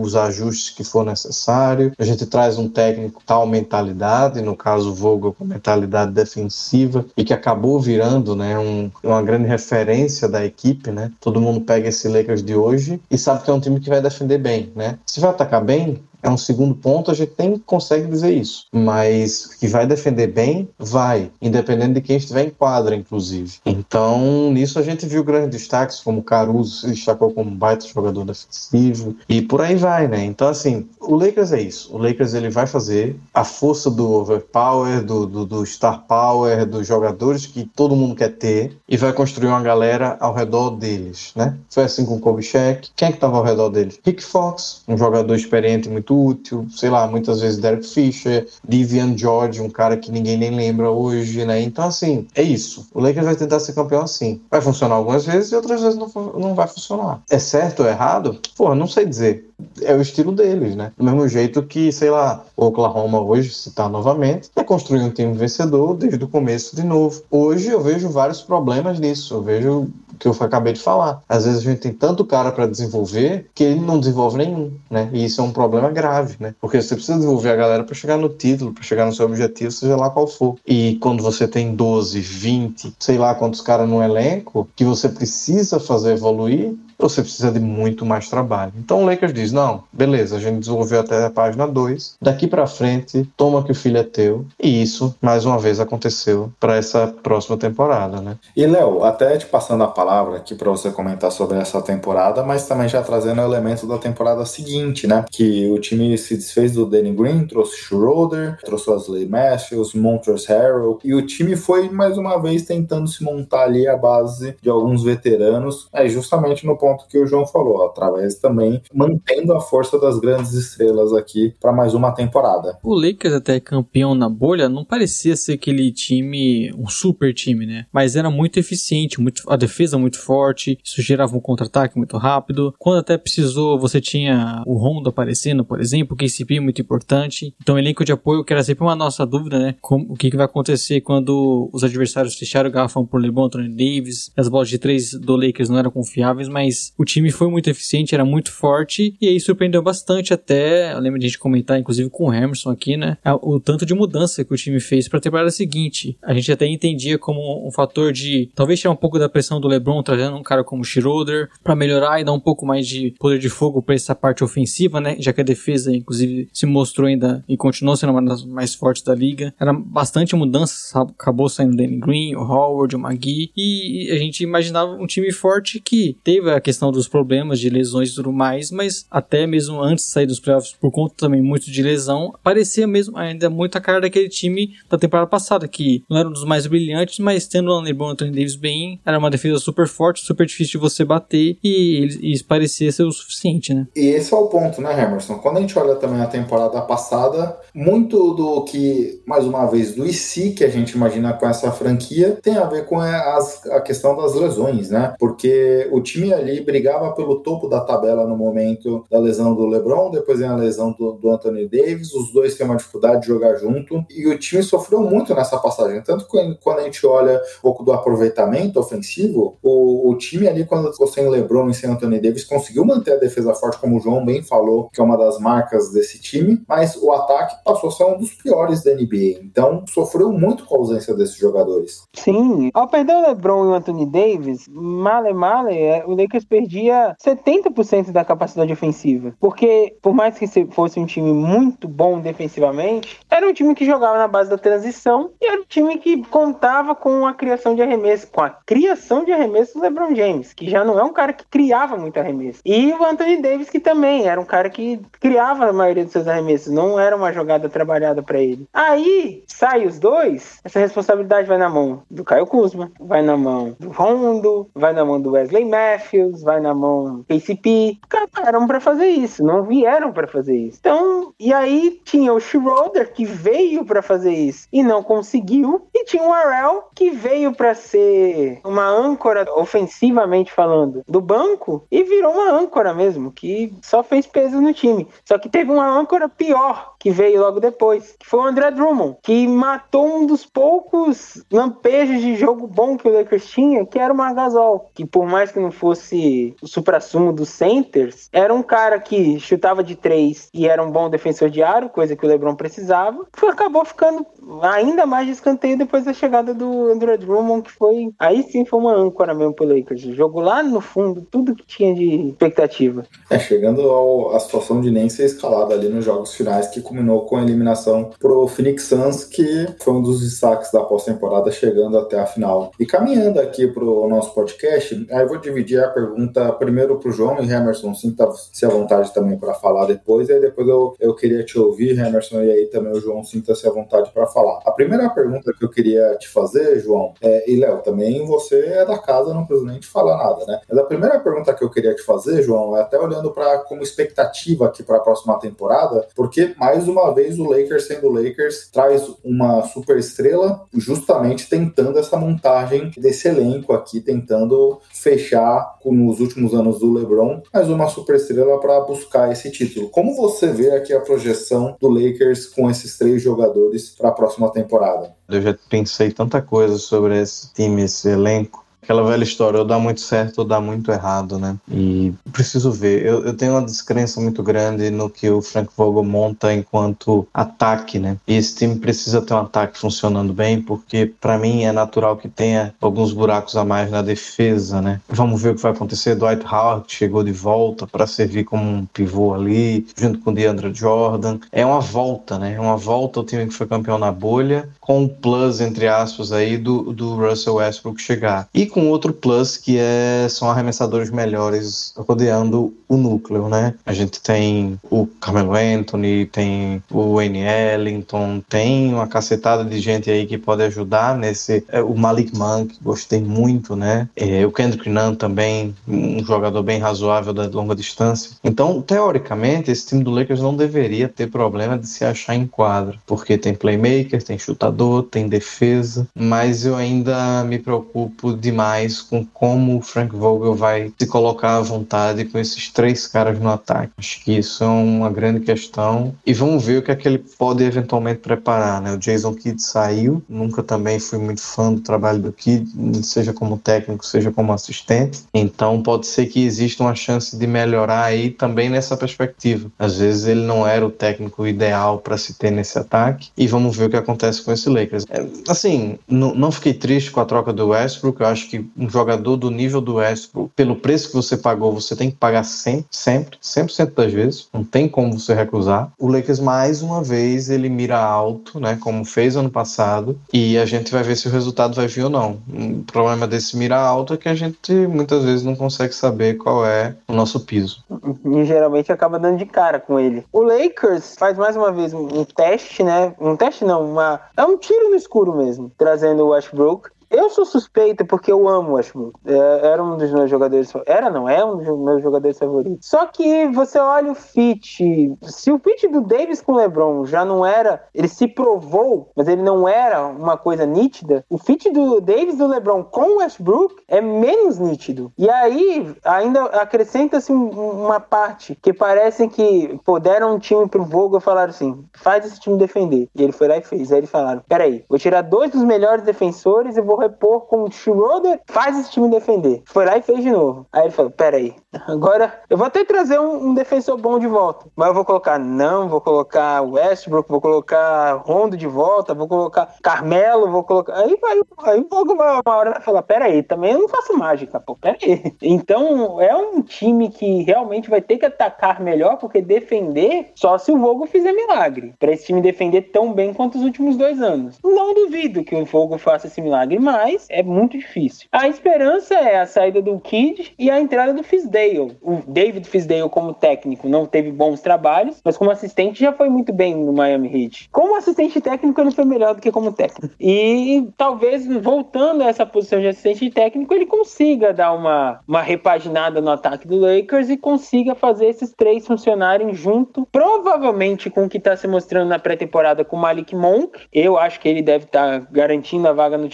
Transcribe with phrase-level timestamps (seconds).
[0.00, 5.32] os ajustes que for necessário, a gente traz um técnico tal mentalidade, no caso Vogel
[5.32, 11.12] com mentalidade defensiva e que acabou virando, né, um, uma grande referência da equipe, né?
[11.20, 14.00] Todo mundo pega esse Lakers de hoje e sabe que é um time que vai
[14.00, 14.98] defender bem, né?
[15.06, 18.66] Se vai atacar bem, é um segundo ponto, a gente nem consegue dizer isso.
[18.72, 23.58] Mas que vai defender bem, vai, independente de quem estiver em quadra, inclusive.
[23.64, 28.24] Então, nisso a gente viu grandes destaques, como Caruso se destacou como um baita jogador
[28.24, 30.24] defensivo, e por aí vai, né?
[30.24, 31.94] Então, assim, o Lakers é isso.
[31.94, 36.86] O Lakers ele vai fazer a força do overpower, do, do, do star power, dos
[36.86, 41.56] jogadores que todo mundo quer ter, e vai construir uma galera ao redor deles, né?
[41.70, 42.90] Foi assim com o Kobe Shaq.
[42.94, 43.98] Quem é que estava ao redor deles?
[44.04, 49.60] Rick Fox, um jogador experiente muito útil, sei lá, muitas vezes Derek Fisher, Vivian George,
[49.60, 51.60] um cara que ninguém nem lembra hoje, né?
[51.60, 52.88] Então, assim, é isso.
[52.92, 54.40] O Lakers vai tentar ser campeão assim.
[54.50, 57.22] Vai funcionar algumas vezes e outras vezes não, não vai funcionar.
[57.30, 58.38] É certo ou errado?
[58.56, 59.46] Pô, não sei dizer
[59.82, 60.92] é o estilo deles, né?
[60.96, 65.34] Do mesmo jeito que, sei lá, o Oklahoma hoje, citar novamente, é construir um time
[65.34, 67.22] vencedor desde o começo de novo.
[67.30, 69.34] Hoje eu vejo vários problemas nisso.
[69.34, 71.22] Eu vejo que eu acabei de falar.
[71.28, 75.10] Às vezes a gente tem tanto cara para desenvolver que ele não desenvolve nenhum, né?
[75.12, 76.54] E isso é um problema grave, né?
[76.60, 79.70] Porque você precisa desenvolver a galera para chegar no título, para chegar no seu objetivo,
[79.70, 80.56] seja lá qual for.
[80.66, 85.78] E quando você tem 12, 20, sei lá quantos caras no elenco que você precisa
[85.78, 88.72] fazer evoluir, você precisa de muito mais trabalho.
[88.76, 92.66] Então o Lakers diz: não, beleza, a gente desenvolveu até a página 2, daqui para
[92.66, 94.44] frente, toma que o filho é teu.
[94.60, 98.36] E isso, mais uma vez, aconteceu para essa próxima temporada, né?
[98.56, 102.66] E Léo, até te passando a palavra aqui para você comentar sobre essa temporada, mas
[102.66, 105.24] também já trazendo o elemento da temporada seguinte, né?
[105.30, 110.98] Que o time se desfez do Danny Green, trouxe Schroeder, trouxe Wesley Matthews, Montrezl Harrell,
[111.04, 115.02] e o time foi mais uma vez tentando se montar ali a base de alguns
[115.02, 120.18] veteranos, é justamente no ponto que o João falou, através também mantendo a força das
[120.18, 122.78] grandes estrelas aqui para mais uma temporada.
[122.82, 127.86] O Lakers até campeão na bolha não parecia ser aquele time, um super time, né?
[127.92, 132.74] Mas era muito eficiente, muito, a defesa muito forte, isso gerava um contra-ataque muito rápido.
[132.78, 137.54] Quando até precisou, você tinha o Rondo aparecendo, por exemplo, o KCP muito importante.
[137.60, 139.74] Então, elenco de apoio, que era sempre uma nossa dúvida, né?
[139.80, 143.68] Como, o que, que vai acontecer quando os adversários fecharam o garrafão por LeBron, Anthony
[143.68, 147.48] Davis, as bolas de três do Lakers não eram confiáveis, mas mas o time foi
[147.48, 151.38] muito eficiente, era muito forte, e aí surpreendeu bastante até, eu lembro de a gente
[151.38, 155.08] comentar, inclusive com o Emerson aqui, né, o tanto de mudança que o time fez
[155.08, 156.16] para a temporada seguinte.
[156.22, 159.68] A gente até entendia como um fator de talvez tirar um pouco da pressão do
[159.68, 163.38] LeBron, trazendo um cara como Schroeder, para melhorar e dar um pouco mais de poder
[163.38, 167.44] de fogo para essa parte ofensiva, né, já que a defesa, inclusive, se mostrou ainda
[167.48, 169.54] e continuou sendo uma das mais fortes da liga.
[169.58, 174.42] Era bastante mudança, acabou saindo o Danny Green, o Howard, o Magui, e a gente
[174.42, 179.06] imaginava um time forte que teve questão dos problemas de lesões e tudo mais, mas
[179.08, 183.16] até mesmo antes de sair dos playoffs, por conta também muito de lesão, parecia mesmo
[183.16, 186.66] ainda muito a cara daquele time da temporada passada, que não era um dos mais
[186.66, 190.72] brilhantes, mas tendo o LeBron Anthony Davis bem, era uma defesa super forte, super difícil
[190.72, 193.86] de você bater, e isso parecia ser o suficiente, né?
[193.94, 195.38] E esse é o ponto, né, Emerson?
[195.38, 200.04] Quando a gente olha também a temporada passada, muito do que, mais uma vez, do
[200.04, 204.16] IC que a gente imagina com essa franquia, tem a ver com as, a questão
[204.16, 205.14] das lesões, né?
[205.16, 210.10] Porque o time ali brigava pelo topo da tabela no momento da lesão do LeBron,
[210.10, 213.56] depois vem a lesão do, do Anthony Davis, os dois têm uma dificuldade de jogar
[213.56, 216.02] junto, e o time sofreu muito nessa passagem.
[216.02, 220.64] Tanto que quando a gente olha um pouco do aproveitamento ofensivo, o, o time ali,
[220.64, 224.00] quando ficou sem LeBron e sem Anthony Davis, conseguiu manter a defesa forte, como o
[224.00, 227.92] João bem falou, que é uma das marcas desse time, mas o ataque passou a
[227.92, 229.40] ser um dos piores da NBA.
[229.42, 232.02] Então, sofreu muito com a ausência desses jogadores.
[232.14, 237.16] Sim, ao perder o LeBron e o Anthony Davis, male male, é, o Lakers perdia
[237.24, 239.34] 70% da capacidade ofensiva.
[239.40, 244.18] Porque, por mais que fosse um time muito bom defensivamente, era um time que jogava
[244.18, 248.28] na base da transição e era um time que contava com a criação de arremesso,
[248.30, 251.46] com a criação de arremesso do LeBron James, que já não é um cara que
[251.46, 252.60] criava muito arremesso.
[252.64, 256.28] E o Anthony Davis, que também era um cara que criava a maioria dos seus
[256.28, 258.66] arremessos, não era uma jogada trabalhada para ele.
[258.72, 263.76] Aí sai os dois, essa responsabilidade vai na mão do Caio Kuzma, vai na mão
[263.78, 267.98] do Rondo, vai na mão do Wesley Matthews, vai na mão KCP.
[268.44, 270.78] Eram para fazer isso, não vieram para fazer isso.
[270.80, 276.04] Então, e aí tinha o Schroeder que veio para fazer isso e não conseguiu, e
[276.04, 282.32] tinha o Arel que veio para ser uma âncora ofensivamente falando do banco e virou
[282.32, 285.06] uma âncora mesmo, que só fez peso no time.
[285.24, 289.18] Só que teve uma âncora pior que veio logo depois, que foi o André Drummond,
[289.22, 294.12] que matou um dos poucos lampejos de jogo bom que o Lakers tinha, que era
[294.12, 298.98] o Margasol, que por mais que não fosse o supra-sumo dos centers, era um cara
[298.98, 302.56] que chutava de três e era um bom defensor de aro, coisa que o LeBron
[302.56, 304.26] precisava, acabou ficando
[304.62, 308.80] ainda mais de escanteio depois da chegada do André Drummond, que foi, aí sim foi
[308.80, 313.04] uma âncora mesmo pro Lakers, jogou lá no fundo tudo que tinha de expectativa.
[313.30, 317.36] É, chegando a situação de nem ser escalada ali nos jogos finais que culminou com
[317.36, 322.26] a eliminação pro Phoenix Suns, que foi um dos destaques da pós-temporada, chegando até a
[322.26, 322.72] final.
[322.80, 327.42] E caminhando aqui pro nosso podcast, aí eu vou dividir a pergunta primeiro pro João
[327.42, 331.44] e Emerson, sinta-se à vontade também para falar depois, e aí depois eu, eu queria
[331.44, 334.60] te ouvir, Emerson, e aí também o João sinta-se à vontade para falar.
[334.64, 338.86] A primeira pergunta que eu queria te fazer, João, é, e Léo, também você é
[338.86, 340.60] da casa, não precisa nem te falar nada, né?
[340.68, 343.82] Mas a primeira pergunta que eu queria te fazer, João, é até olhando para como
[343.82, 348.68] expectativa aqui para a próxima temporada, porque mais uma vez o Lakers sendo o Lakers
[348.72, 356.52] traz uma super estrela justamente tentando essa montagem desse elenco aqui, tentando fechar nos últimos
[356.52, 359.88] anos do LeBron, mais uma super estrela para buscar esse título.
[359.88, 364.50] Como você vê aqui a projeção do Lakers com esses três jogadores para a próxima
[364.50, 365.14] temporada?
[365.28, 369.78] Eu já pensei tanta coisa sobre esse time, esse elenco aquela velha história, ou dá
[369.78, 371.56] muito certo ou dá muito errado, né?
[371.68, 373.04] E preciso ver.
[373.04, 377.98] Eu, eu tenho uma descrença muito grande no que o Frank Vogel monta enquanto ataque,
[377.98, 378.16] né?
[378.26, 382.28] E esse time precisa ter um ataque funcionando bem, porque para mim é natural que
[382.28, 385.00] tenha alguns buracos a mais na defesa, né?
[385.08, 386.14] Vamos ver o que vai acontecer.
[386.14, 390.72] Dwight Howard chegou de volta para servir como um pivô ali, junto com o DeAndre
[390.72, 391.38] Jordan.
[391.50, 392.54] É uma volta, né?
[392.54, 396.30] É uma volta ao time que foi campeão na bolha, com um plus, entre aspas,
[396.30, 398.48] aí do, do Russell Westbrook chegar.
[398.54, 403.72] E com outro plus que é são arremessadores melhores rodeando o núcleo, né?
[403.86, 410.10] A gente tem o Carmelo Anthony, tem o Wayne Ellington, tem uma cacetada de gente
[410.10, 411.64] aí que pode ajudar nesse.
[411.68, 414.10] É, o Malik Monk, gostei muito, né?
[414.14, 418.32] É, o Kendrick Nunn também, um jogador bem razoável da longa distância.
[418.44, 422.98] Então, teoricamente, esse time do Lakers não deveria ter problema de se achar em quadro,
[423.06, 429.24] porque tem playmaker, tem chutador, tem defesa, mas eu ainda me preocupo demais mais com
[429.24, 433.92] como o Frank Vogel vai se colocar à vontade com esses três caras no ataque.
[433.96, 436.14] Acho que isso é uma grande questão.
[436.26, 438.82] E vamos ver o que é que ele pode eventualmente preparar.
[438.82, 438.92] Né?
[438.92, 442.68] O Jason Kidd saiu, nunca também fui muito fã do trabalho do Kidd,
[443.04, 445.20] seja como técnico, seja como assistente.
[445.32, 449.70] Então pode ser que exista uma chance de melhorar aí também nessa perspectiva.
[449.78, 453.28] Às vezes ele não era o técnico ideal para se ter nesse ataque.
[453.36, 455.04] E vamos ver o que acontece com esse Lakers.
[455.08, 458.20] É, assim, não fiquei triste com a troca do Westbrook.
[458.20, 461.72] Eu acho que que um jogador do nível do Westbrook, pelo preço que você pagou,
[461.72, 464.48] você tem que pagar sempre, sempre, 100% das vezes.
[464.52, 465.92] Não tem como você recusar.
[465.98, 468.78] O Lakers, mais uma vez, ele mira alto, né?
[468.80, 470.18] Como fez ano passado.
[470.32, 472.38] E a gente vai ver se o resultado vai vir ou não.
[472.48, 476.64] O problema desse mira alto é que a gente muitas vezes não consegue saber qual
[476.64, 477.84] é o nosso piso.
[478.24, 480.24] E geralmente acaba dando de cara com ele.
[480.32, 483.14] O Lakers faz mais uma vez um teste, né?
[483.20, 484.20] Um teste não, uma...
[484.36, 486.90] é um tiro no escuro mesmo, trazendo o Westbrook.
[487.10, 489.18] Eu sou suspeito porque eu amo o Westbrook.
[489.24, 490.72] É, era um dos meus jogadores.
[490.86, 492.88] Era, não é um dos meus jogadores favoritos.
[492.88, 495.16] Só que você olha o fit.
[495.22, 497.84] Se o fit do Davis com o LeBron já não era.
[497.94, 501.24] Ele se provou, mas ele não era uma coisa nítida.
[501.30, 505.12] O fit do Davis do LeBron com o Westbrook é menos nítido.
[505.16, 511.18] E aí ainda acrescenta-se uma parte que parece que pô, deram um time pro Vogel
[511.18, 513.08] e falaram assim: faz esse time defender.
[513.14, 513.92] E ele foi lá e fez.
[513.92, 517.64] Aí eles falaram: peraí, vou tirar dois dos melhores defensores e vou vou repor com
[517.64, 519.62] o Schroeder, faz esse time defender.
[519.66, 520.66] Foi lá e fez de novo.
[520.72, 521.54] Aí ele falou: peraí,
[521.86, 524.66] agora eu vou até trazer um, um defensor bom de volta.
[524.74, 529.74] Mas eu vou colocar, não, vou colocar Westbrook, vou colocar Rondo de volta, vou colocar
[529.82, 530.96] Carmelo, vou colocar.
[530.96, 534.16] Aí vai, aí o Vogel uma, uma hora vai falar: peraí, também eu não faço
[534.16, 535.34] mágica, pô, peraí.
[535.42, 540.72] Então é um time que realmente vai ter que atacar melhor, porque defender só se
[540.72, 541.94] o Vogel fizer milagre.
[541.98, 544.58] Para esse time defender tão bem quanto os últimos dois anos.
[544.64, 548.28] Não duvido que o Vogel faça esse milagre, mas é muito difícil.
[548.30, 551.96] A esperança é a saída do Kid e a entrada do Fisdale.
[552.00, 556.52] O David Fisdale, como técnico, não teve bons trabalhos, mas como assistente já foi muito
[556.52, 557.68] bem no Miami Heat.
[557.72, 560.14] Como assistente técnico, ele foi melhor do que como técnico.
[560.20, 566.20] E talvez voltando a essa posição de assistente técnico, ele consiga dar uma, uma repaginada
[566.20, 571.38] no ataque do Lakers e consiga fazer esses três funcionarem junto, provavelmente com o que
[571.38, 573.80] está se mostrando na pré-temporada com o Malik Monk.
[573.92, 576.28] Eu acho que ele deve estar tá garantindo a vaga no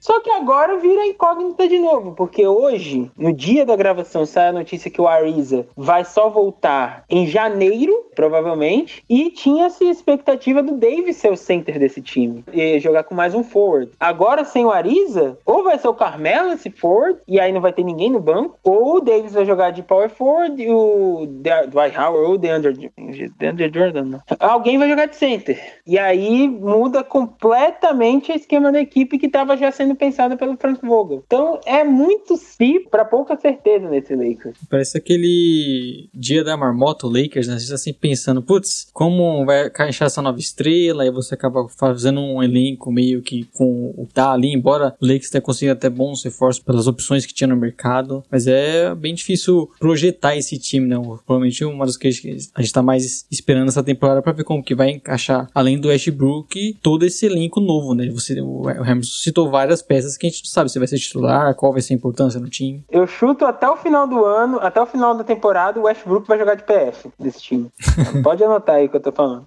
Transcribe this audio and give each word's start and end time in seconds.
Só 0.00 0.20
que 0.20 0.30
agora 0.30 0.78
vira 0.78 1.06
incógnita 1.06 1.68
de 1.68 1.78
novo, 1.78 2.12
porque 2.12 2.46
hoje, 2.46 3.10
no 3.16 3.32
dia 3.32 3.66
da 3.66 3.76
gravação, 3.76 4.24
sai 4.24 4.48
a 4.48 4.52
notícia 4.52 4.90
que 4.90 5.00
o 5.00 5.08
Ariza 5.08 5.66
vai 5.76 6.04
só 6.04 6.28
voltar 6.28 7.04
em 7.08 7.26
janeiro, 7.26 8.06
provavelmente, 8.14 9.02
e 9.08 9.30
tinha-se 9.30 9.84
expectativa 9.84 10.62
do 10.62 10.76
Davis 10.76 11.16
ser 11.16 11.32
o 11.32 11.36
center 11.36 11.78
desse 11.78 12.00
time 12.00 12.44
e 12.52 12.78
jogar 12.78 13.04
com 13.04 13.14
mais 13.14 13.34
um 13.34 13.42
forward. 13.42 13.90
Agora, 13.98 14.44
sem 14.44 14.64
o 14.64 14.70
Ariza, 14.70 15.38
ou 15.44 15.64
vai 15.64 15.78
ser 15.78 15.88
o 15.88 15.94
Carmelo 15.94 16.52
esse 16.52 16.70
forward, 16.70 17.18
e 17.26 17.40
aí 17.40 17.52
não 17.52 17.60
vai 17.60 17.72
ter 17.72 17.82
ninguém 17.82 18.10
no 18.10 18.20
banco, 18.20 18.58
ou 18.62 18.96
o 18.96 19.00
Davis 19.00 19.32
vai 19.32 19.44
jogar 19.44 19.70
de 19.70 19.82
power 19.82 20.10
forward 20.10 20.62
e 20.62 20.70
o 20.70 21.26
Dwight 21.26 21.98
Howard 21.98 22.26
ou 22.26 22.34
o 22.34 22.38
DeAndre, 22.38 22.90
DeAndre 23.38 23.70
Jordan, 23.72 24.04
não. 24.04 24.20
Alguém 24.38 24.78
vai 24.78 24.88
jogar 24.88 25.06
de 25.06 25.16
center. 25.16 25.58
E 25.86 25.98
aí 25.98 26.48
muda 26.48 27.02
completamente 27.02 28.30
o 28.30 28.34
esquema 28.34 28.70
da 28.70 28.80
equipe 28.80 29.18
que 29.18 29.26
estava 29.26 29.56
já 29.56 29.71
sendo 29.72 29.94
pensada 29.94 30.36
pelo 30.36 30.56
Frank 30.56 30.80
Vogel. 30.84 31.22
Então 31.26 31.60
é 31.66 31.84
muito 31.84 32.36
si 32.36 32.80
para 32.90 33.04
pouca 33.04 33.36
certeza 33.36 33.88
nesse 33.88 34.14
Lakers. 34.14 34.58
Parece 34.68 34.98
aquele 34.98 36.08
dia 36.14 36.44
da 36.44 36.56
marmota, 36.56 37.06
o 37.06 37.10
Lakers, 37.10 37.48
né? 37.48 37.58
Você 37.58 37.68
tá 37.68 37.74
assim 37.74 37.92
pensando, 37.92 38.42
putz, 38.42 38.88
como 38.92 39.44
vai 39.44 39.66
encaixar 39.66 40.06
essa 40.06 40.22
nova 40.22 40.38
estrela? 40.38 41.02
Aí 41.02 41.10
você 41.10 41.34
acaba 41.34 41.66
fazendo 41.68 42.20
um 42.20 42.42
elenco 42.42 42.92
meio 42.92 43.22
que 43.22 43.44
com 43.52 43.92
o 43.96 44.06
tá 44.12 44.32
ali, 44.32 44.52
embora 44.52 44.94
o 45.00 45.06
Lakers 45.06 45.30
tenha 45.30 45.42
conseguido 45.42 45.72
até 45.72 45.88
bons 45.88 46.22
reforços 46.24 46.62
pelas 46.62 46.86
opções 46.86 47.24
que 47.26 47.34
tinha 47.34 47.48
no 47.48 47.56
mercado. 47.56 48.22
Mas 48.30 48.46
é 48.46 48.94
bem 48.94 49.14
difícil 49.14 49.70
projetar 49.78 50.36
esse 50.36 50.58
time, 50.58 50.86
né? 50.86 50.96
Provavelmente 51.26 51.64
uma 51.64 51.86
das 51.86 51.96
coisas 51.96 52.20
que 52.20 52.36
a 52.54 52.60
gente 52.60 52.72
tá 52.72 52.82
mais 52.82 53.26
esperando 53.30 53.68
essa 53.68 53.82
temporada 53.82 54.22
para 54.22 54.32
ver 54.32 54.44
como 54.44 54.62
que 54.62 54.74
vai 54.74 54.90
encaixar, 54.90 55.48
além 55.54 55.78
do 55.78 55.88
Westbrook, 55.88 56.76
todo 56.82 57.04
esse 57.04 57.26
elenco 57.26 57.60
novo, 57.60 57.94
né? 57.94 58.08
Você, 58.10 58.40
o 58.40 58.68
Hamilton 58.68 59.02
citou 59.02 59.50
várias 59.62 59.80
peças 59.80 60.16
que 60.16 60.26
a 60.26 60.30
gente 60.30 60.42
não 60.44 60.50
sabe 60.50 60.70
se 60.70 60.78
vai 60.78 60.88
ser 60.88 60.98
titular, 60.98 61.54
qual 61.54 61.72
vai 61.72 61.80
ser 61.80 61.94
a 61.94 61.96
importância 61.96 62.40
no 62.40 62.48
time. 62.48 62.84
Eu 62.90 63.06
chuto 63.06 63.44
até 63.44 63.68
o 63.68 63.76
final 63.76 64.06
do 64.06 64.24
ano, 64.24 64.58
até 64.60 64.80
o 64.80 64.86
final 64.86 65.14
da 65.14 65.22
temporada, 65.22 65.78
o 65.78 65.84
Westbrook 65.84 66.26
vai 66.26 66.38
jogar 66.38 66.56
de 66.56 66.64
PF 66.64 67.10
desse 67.18 67.40
time. 67.40 67.70
Pode 68.22 68.42
anotar 68.42 68.76
aí 68.76 68.86
o 68.86 68.88
que 68.88 68.96
eu 68.96 69.00
tô 69.00 69.12
falando. 69.12 69.46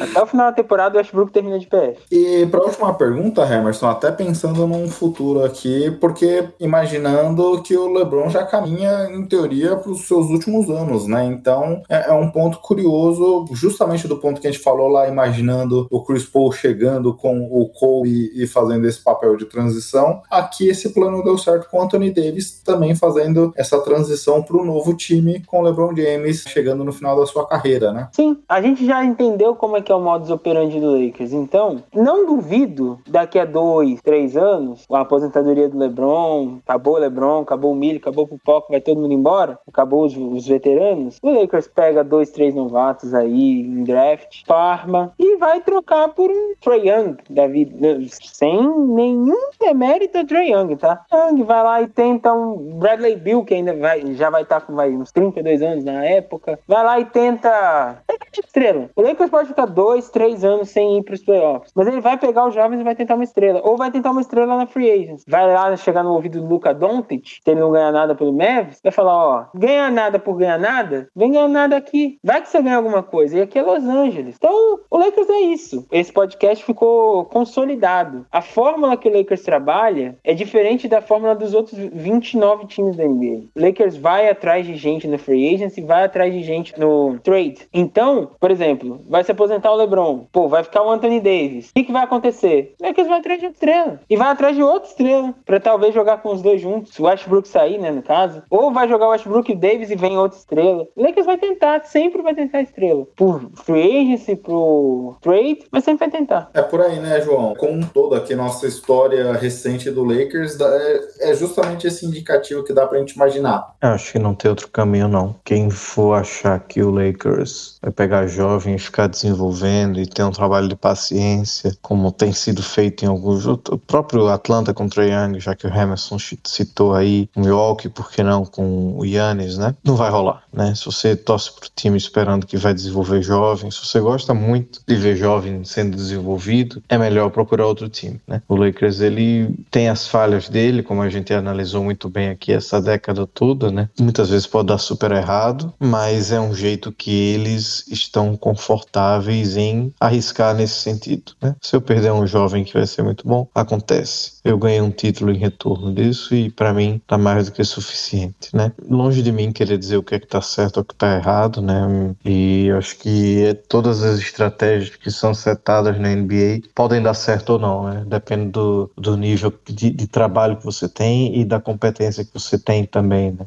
Até 0.00 0.22
o 0.22 0.26
final 0.26 0.46
da 0.46 0.52
temporada, 0.52 0.94
o 0.94 0.98
Westbrook 0.98 1.32
termina 1.32 1.58
de 1.58 1.66
PF. 1.66 2.02
E 2.12 2.46
pra 2.46 2.60
última 2.60 2.92
pergunta, 2.92 3.42
Emerson, 3.42 3.88
até 3.88 4.10
pensando 4.10 4.66
num 4.66 4.88
futuro 4.88 5.44
aqui, 5.44 5.90
porque 6.00 6.48
imaginando 6.60 7.62
que 7.62 7.76
o 7.76 7.92
LeBron 7.92 8.28
já 8.28 8.44
caminha, 8.44 9.08
em 9.10 9.24
teoria, 9.26 9.76
para 9.76 9.90
os 9.90 10.06
seus 10.06 10.26
últimos 10.28 10.68
anos, 10.68 11.06
né? 11.06 11.24
Então 11.24 11.82
é, 11.88 12.10
é, 12.10 12.12
um 12.12 12.30
ponto 12.30 12.58
curioso, 12.58 13.46
justamente 13.52 14.06
do 14.06 14.18
ponto 14.18 14.40
que 14.40 14.46
a 14.46 14.50
gente 14.50 14.62
falou 14.62 14.88
lá, 14.88 15.08
imaginando 15.08 15.86
o 15.90 16.02
Chris 16.02 16.24
Paul 16.24 16.52
chegando 16.52 17.14
com 17.16 17.48
o 17.50 17.68
Cole 17.68 18.30
e 18.34 18.46
fazendo 18.46 18.86
esse 18.86 19.02
papel 19.02 19.36
de 19.36 19.46
transição. 19.54 20.22
Aqui 20.30 20.68
esse 20.68 20.92
plano 20.92 21.22
deu 21.22 21.38
certo 21.38 21.68
com 21.70 21.80
Anthony 21.80 22.10
Davis 22.10 22.60
também 22.64 22.94
fazendo 22.94 23.52
essa 23.56 23.80
transição 23.80 24.42
para 24.42 24.56
o 24.56 24.64
novo 24.64 24.94
time 24.94 25.42
com 25.46 25.62
LeBron 25.62 25.94
James 25.96 26.44
chegando 26.48 26.84
no 26.84 26.92
final 26.92 27.18
da 27.18 27.26
sua 27.26 27.46
carreira, 27.46 27.92
né? 27.92 28.08
Sim, 28.12 28.38
a 28.48 28.60
gente 28.60 28.84
já 28.84 29.04
entendeu 29.04 29.54
como 29.54 29.76
é 29.76 29.82
que 29.82 29.92
é 29.92 29.94
o 29.94 30.00
modus 30.00 30.30
operandi 30.30 30.80
do 30.80 30.92
Lakers. 30.92 31.32
Então, 31.32 31.82
não 31.94 32.26
duvido 32.26 32.98
daqui 33.08 33.38
a 33.38 33.44
dois, 33.44 34.00
três 34.02 34.36
anos, 34.36 34.84
a 34.90 35.00
aposentadoria 35.00 35.68
do 35.68 35.78
LeBron, 35.78 36.58
acabou 36.66 36.94
o 36.94 36.98
LeBron, 36.98 37.42
acabou 37.42 37.72
o 37.72 37.76
Millie, 37.76 37.98
acabou 37.98 38.24
o 38.24 38.28
Pupoca, 38.28 38.68
vai 38.70 38.80
todo 38.80 39.00
mundo 39.00 39.12
embora, 39.12 39.58
acabou 39.68 40.04
os, 40.04 40.16
os 40.16 40.46
veteranos. 40.46 41.18
O 41.22 41.30
Lakers 41.30 41.68
pega 41.68 42.02
dois, 42.02 42.30
três 42.30 42.54
novatos 42.54 43.14
aí 43.14 43.60
em 43.60 43.84
draft, 43.84 44.42
farma 44.46 45.12
e 45.18 45.36
vai 45.36 45.60
trocar 45.60 46.08
por 46.08 46.30
um 46.30 46.54
Trae 46.60 46.88
Young 46.88 47.16
da 47.30 47.46
vida, 47.46 47.98
sem 48.10 48.56
nenhum 48.88 49.43
demérito 49.60 50.18
a 50.18 50.24
Trae 50.24 50.50
Young, 50.50 50.76
tá? 50.76 51.04
Young 51.12 51.42
vai 51.42 51.62
lá 51.62 51.82
e 51.82 51.88
tenta 51.88 52.32
um 52.32 52.78
Bradley 52.78 53.16
Bill, 53.16 53.44
que 53.44 53.54
ainda 53.54 53.74
vai, 53.74 54.14
já 54.14 54.30
vai 54.30 54.42
estar 54.42 54.60
tá 54.60 54.66
com 54.66 54.74
vai, 54.74 54.90
uns 54.90 55.12
32 55.12 55.62
anos 55.62 55.84
na 55.84 56.04
época, 56.04 56.58
vai 56.66 56.84
lá 56.84 57.00
e 57.00 57.04
tenta 57.04 58.02
estrela. 58.36 58.90
O 58.96 59.02
Lakers 59.02 59.30
pode 59.30 59.48
ficar 59.48 59.66
dois, 59.66 60.10
três 60.10 60.44
anos 60.44 60.70
sem 60.70 60.98
ir 60.98 61.02
para 61.02 61.14
os 61.14 61.22
playoffs, 61.22 61.72
mas 61.74 61.86
ele 61.86 62.00
vai 62.00 62.16
pegar 62.16 62.46
os 62.46 62.54
jovens 62.54 62.80
e 62.80 62.84
vai 62.84 62.94
tentar 62.94 63.14
uma 63.14 63.24
estrela, 63.24 63.60
ou 63.64 63.76
vai 63.76 63.90
tentar 63.90 64.10
uma 64.10 64.20
estrela 64.20 64.56
na 64.56 64.66
free 64.66 64.90
agents. 64.90 65.24
Vai 65.26 65.52
lá 65.52 65.76
chegar 65.76 66.02
no 66.02 66.12
ouvido 66.12 66.40
do 66.40 66.46
Luca 66.46 66.74
Doncic, 66.74 67.40
se 67.42 67.50
ele 67.50 67.60
não 67.60 67.70
ganhar 67.70 67.92
nada 67.92 68.14
pelo 68.14 68.32
Mavs, 68.32 68.80
vai 68.82 68.92
falar, 68.92 69.14
ó, 69.14 69.46
ganhar 69.54 69.90
nada 69.90 70.18
por 70.18 70.34
ganhar 70.36 70.58
nada, 70.58 71.08
vem 71.14 71.32
ganhar 71.32 71.48
nada 71.48 71.76
aqui. 71.76 72.18
Vai 72.22 72.42
que 72.42 72.48
você 72.48 72.60
ganha 72.60 72.76
alguma 72.76 73.02
coisa. 73.02 73.38
E 73.38 73.42
aqui 73.42 73.58
é 73.58 73.62
Los 73.62 73.84
Angeles. 73.84 74.36
Então, 74.36 74.80
o 74.90 74.98
Lakers 74.98 75.28
é 75.28 75.40
isso. 75.40 75.86
Esse 75.90 76.12
podcast 76.12 76.64
ficou 76.64 77.24
consolidado. 77.26 78.26
A 78.30 78.42
fórmula 78.42 78.96
que 78.96 79.08
o 79.08 79.12
Lakers 79.12 79.23
trabalha 79.44 80.16
é 80.24 80.34
diferente 80.34 80.88
da 80.88 81.00
fórmula 81.00 81.34
dos 81.34 81.54
outros 81.54 81.78
29 81.78 82.66
times 82.66 82.96
da 82.96 83.04
NBA. 83.04 83.44
O 83.54 83.60
Lakers 83.60 83.96
vai 83.96 84.28
atrás 84.28 84.66
de 84.66 84.74
gente 84.76 85.06
no 85.06 85.18
free 85.18 85.54
agency, 85.54 85.80
vai 85.80 86.04
atrás 86.04 86.32
de 86.32 86.42
gente 86.42 86.78
no 86.78 87.18
trade. 87.22 87.68
Então, 87.72 88.30
por 88.38 88.50
exemplo, 88.50 89.00
vai 89.08 89.24
se 89.24 89.32
aposentar 89.32 89.72
o 89.72 89.76
LeBron. 89.76 90.26
Pô, 90.32 90.48
vai 90.48 90.62
ficar 90.62 90.82
o 90.82 90.90
Anthony 90.90 91.20
Davis. 91.20 91.70
O 91.70 91.74
que, 91.74 91.84
que 91.84 91.92
vai 91.92 92.04
acontecer? 92.04 92.74
O 92.80 92.86
Lakers 92.86 93.08
vai 93.08 93.18
atrás 93.18 93.40
de 93.40 93.46
estrela. 93.46 94.00
E 94.08 94.16
vai 94.16 94.28
atrás 94.28 94.56
de 94.56 94.62
outra 94.62 94.88
estrela. 94.88 95.34
Pra 95.44 95.60
talvez 95.60 95.94
jogar 95.94 96.18
com 96.18 96.32
os 96.32 96.42
dois 96.42 96.60
juntos. 96.60 96.98
O 96.98 97.04
Westbrook 97.04 97.48
sair, 97.48 97.78
né, 97.78 97.90
no 97.90 98.02
caso. 98.02 98.42
Ou 98.50 98.72
vai 98.72 98.88
jogar 98.88 99.06
o 99.06 99.10
Westbrook 99.10 99.50
e 99.50 99.54
Davis 99.54 99.90
e 99.90 99.96
vem 99.96 100.18
outra 100.18 100.38
estrela. 100.38 100.86
O 100.96 101.02
Lakers 101.02 101.26
vai 101.26 101.38
tentar, 101.38 101.84
sempre 101.84 102.22
vai 102.22 102.34
tentar 102.34 102.62
estrela. 102.62 103.06
Por 103.16 103.50
free 103.64 104.00
agency, 104.00 104.36
pro 104.36 105.16
trade, 105.20 105.64
mas 105.70 105.84
sempre 105.84 106.08
vai 106.08 106.18
tentar. 106.18 106.50
É 106.54 106.62
por 106.62 106.80
aí, 106.80 106.98
né, 106.98 107.20
João? 107.20 107.54
Como 107.54 107.72
um 107.72 107.82
todo 107.82 108.14
aqui, 108.14 108.34
nossa 108.34 108.66
história 108.66 109.13
recente 109.40 109.90
do 109.90 110.04
Lakers 110.04 110.58
é, 110.60 111.30
é 111.30 111.34
justamente 111.34 111.86
esse 111.86 112.06
indicativo 112.06 112.64
que 112.64 112.72
dá 112.72 112.86
pra 112.86 112.98
gente 112.98 113.12
imaginar. 113.12 113.74
Acho 113.80 114.12
que 114.12 114.18
não 114.18 114.34
tem 114.34 114.48
outro 114.48 114.68
caminho, 114.68 115.08
não. 115.08 115.36
Quem 115.44 115.70
for 115.70 116.14
achar 116.14 116.58
que 116.60 116.82
o 116.82 116.90
Lakers 116.90 117.78
vai 117.82 117.90
pegar 117.90 118.26
jovem 118.26 118.74
e 118.74 118.78
ficar 118.78 119.06
desenvolvendo 119.06 120.00
e 120.00 120.06
ter 120.06 120.22
um 120.22 120.30
trabalho 120.30 120.68
de 120.68 120.76
paciência, 120.76 121.76
como 121.82 122.10
tem 122.12 122.32
sido 122.32 122.62
feito 122.62 123.04
em 123.04 123.08
alguns. 123.08 123.46
O 123.46 123.58
próprio 123.78 124.28
Atlanta 124.28 124.72
com 124.72 124.86
o 124.86 124.88
Trae 124.88 125.10
Young, 125.10 125.40
já 125.40 125.54
que 125.54 125.66
o 125.66 125.70
Emerson 125.74 126.18
citou 126.44 126.94
aí, 126.94 127.28
o 127.34 127.40
Milwaukee, 127.40 127.88
por 127.88 128.10
que 128.10 128.22
não, 128.22 128.44
com 128.44 128.96
o 128.96 129.04
Yannis, 129.04 129.58
né? 129.58 129.74
Não 129.84 129.96
vai 129.96 130.10
rolar, 130.10 130.42
né? 130.52 130.74
Se 130.74 130.86
você 130.86 131.14
torce 131.16 131.52
pro 131.52 131.68
time 131.74 131.96
esperando 131.96 132.46
que 132.46 132.56
vai 132.56 132.74
desenvolver 132.74 133.22
jovem, 133.22 133.70
se 133.70 133.84
você 133.84 134.00
gosta 134.00 134.34
muito 134.34 134.80
de 134.86 134.94
ver 134.94 135.16
jovem 135.16 135.64
sendo 135.64 135.96
desenvolvido, 135.96 136.82
é 136.88 136.96
melhor 136.96 137.30
procurar 137.30 137.66
outro 137.66 137.88
time, 137.88 138.20
né? 138.26 138.42
O 138.48 138.56
Lakers, 138.56 139.00
ele 139.04 139.54
tem 139.70 139.88
as 139.88 140.06
falhas 140.06 140.48
dele, 140.48 140.82
como 140.82 141.02
a 141.02 141.08
gente 141.08 141.32
analisou 141.32 141.84
muito 141.84 142.08
bem 142.08 142.30
aqui 142.30 142.52
essa 142.52 142.80
década 142.80 143.26
toda, 143.26 143.70
né? 143.70 143.88
Muitas 144.00 144.30
vezes 144.30 144.46
pode 144.46 144.68
dar 144.68 144.78
super 144.78 145.12
errado, 145.12 145.72
mas 145.78 146.32
é 146.32 146.40
um 146.40 146.54
jeito 146.54 146.92
que 146.92 147.34
eles 147.34 147.86
estão 147.88 148.36
confortáveis 148.36 149.56
em 149.56 149.92
arriscar 150.00 150.54
nesse 150.54 150.74
sentido. 150.74 151.32
Né? 151.40 151.54
Se 151.60 151.76
eu 151.76 151.80
perder 151.80 152.12
um 152.12 152.26
jovem 152.26 152.64
que 152.64 152.74
vai 152.74 152.86
ser 152.86 153.02
muito 153.02 153.26
bom, 153.26 153.48
acontece. 153.54 154.34
Eu 154.44 154.58
ganhei 154.58 154.80
um 154.80 154.90
título 154.90 155.30
em 155.30 155.38
retorno 155.38 155.92
disso 155.92 156.34
e 156.34 156.50
para 156.50 156.72
mim 156.74 157.00
tá 157.06 157.16
mais 157.16 157.46
do 157.46 157.52
que 157.52 157.64
suficiente, 157.64 158.54
né? 158.54 158.72
Longe 158.88 159.22
de 159.22 159.32
mim 159.32 159.52
querer 159.52 159.78
dizer 159.78 159.96
o 159.96 160.02
que 160.02 160.14
é 160.14 160.18
que 160.18 160.26
tá 160.26 160.40
certo 160.40 160.78
ou 160.78 160.82
o 160.82 160.86
que 160.86 160.94
tá 160.94 161.16
errado, 161.16 161.62
né? 161.62 162.14
E 162.24 162.66
eu 162.66 162.78
acho 162.78 162.98
que 162.98 163.44
é 163.44 163.54
todas 163.54 164.02
as 164.02 164.18
estratégias 164.18 164.96
que 164.96 165.10
são 165.10 165.34
setadas 165.34 165.98
na 165.98 166.14
NBA 166.14 166.68
podem 166.74 167.02
dar 167.02 167.14
certo 167.14 167.54
ou 167.54 167.58
não, 167.58 167.84
né? 167.84 168.04
Depende 168.06 168.50
do, 168.50 168.90
do 168.96 169.16
nível 169.16 169.52
de, 169.66 169.90
de 169.90 170.06
trabalho 170.06 170.56
que 170.56 170.64
você 170.64 170.88
tem 170.88 171.38
e 171.38 171.44
da 171.44 171.60
competência 171.60 172.24
que 172.24 172.32
você 172.32 172.58
tem 172.58 172.84
também, 172.84 173.32
né? 173.32 173.46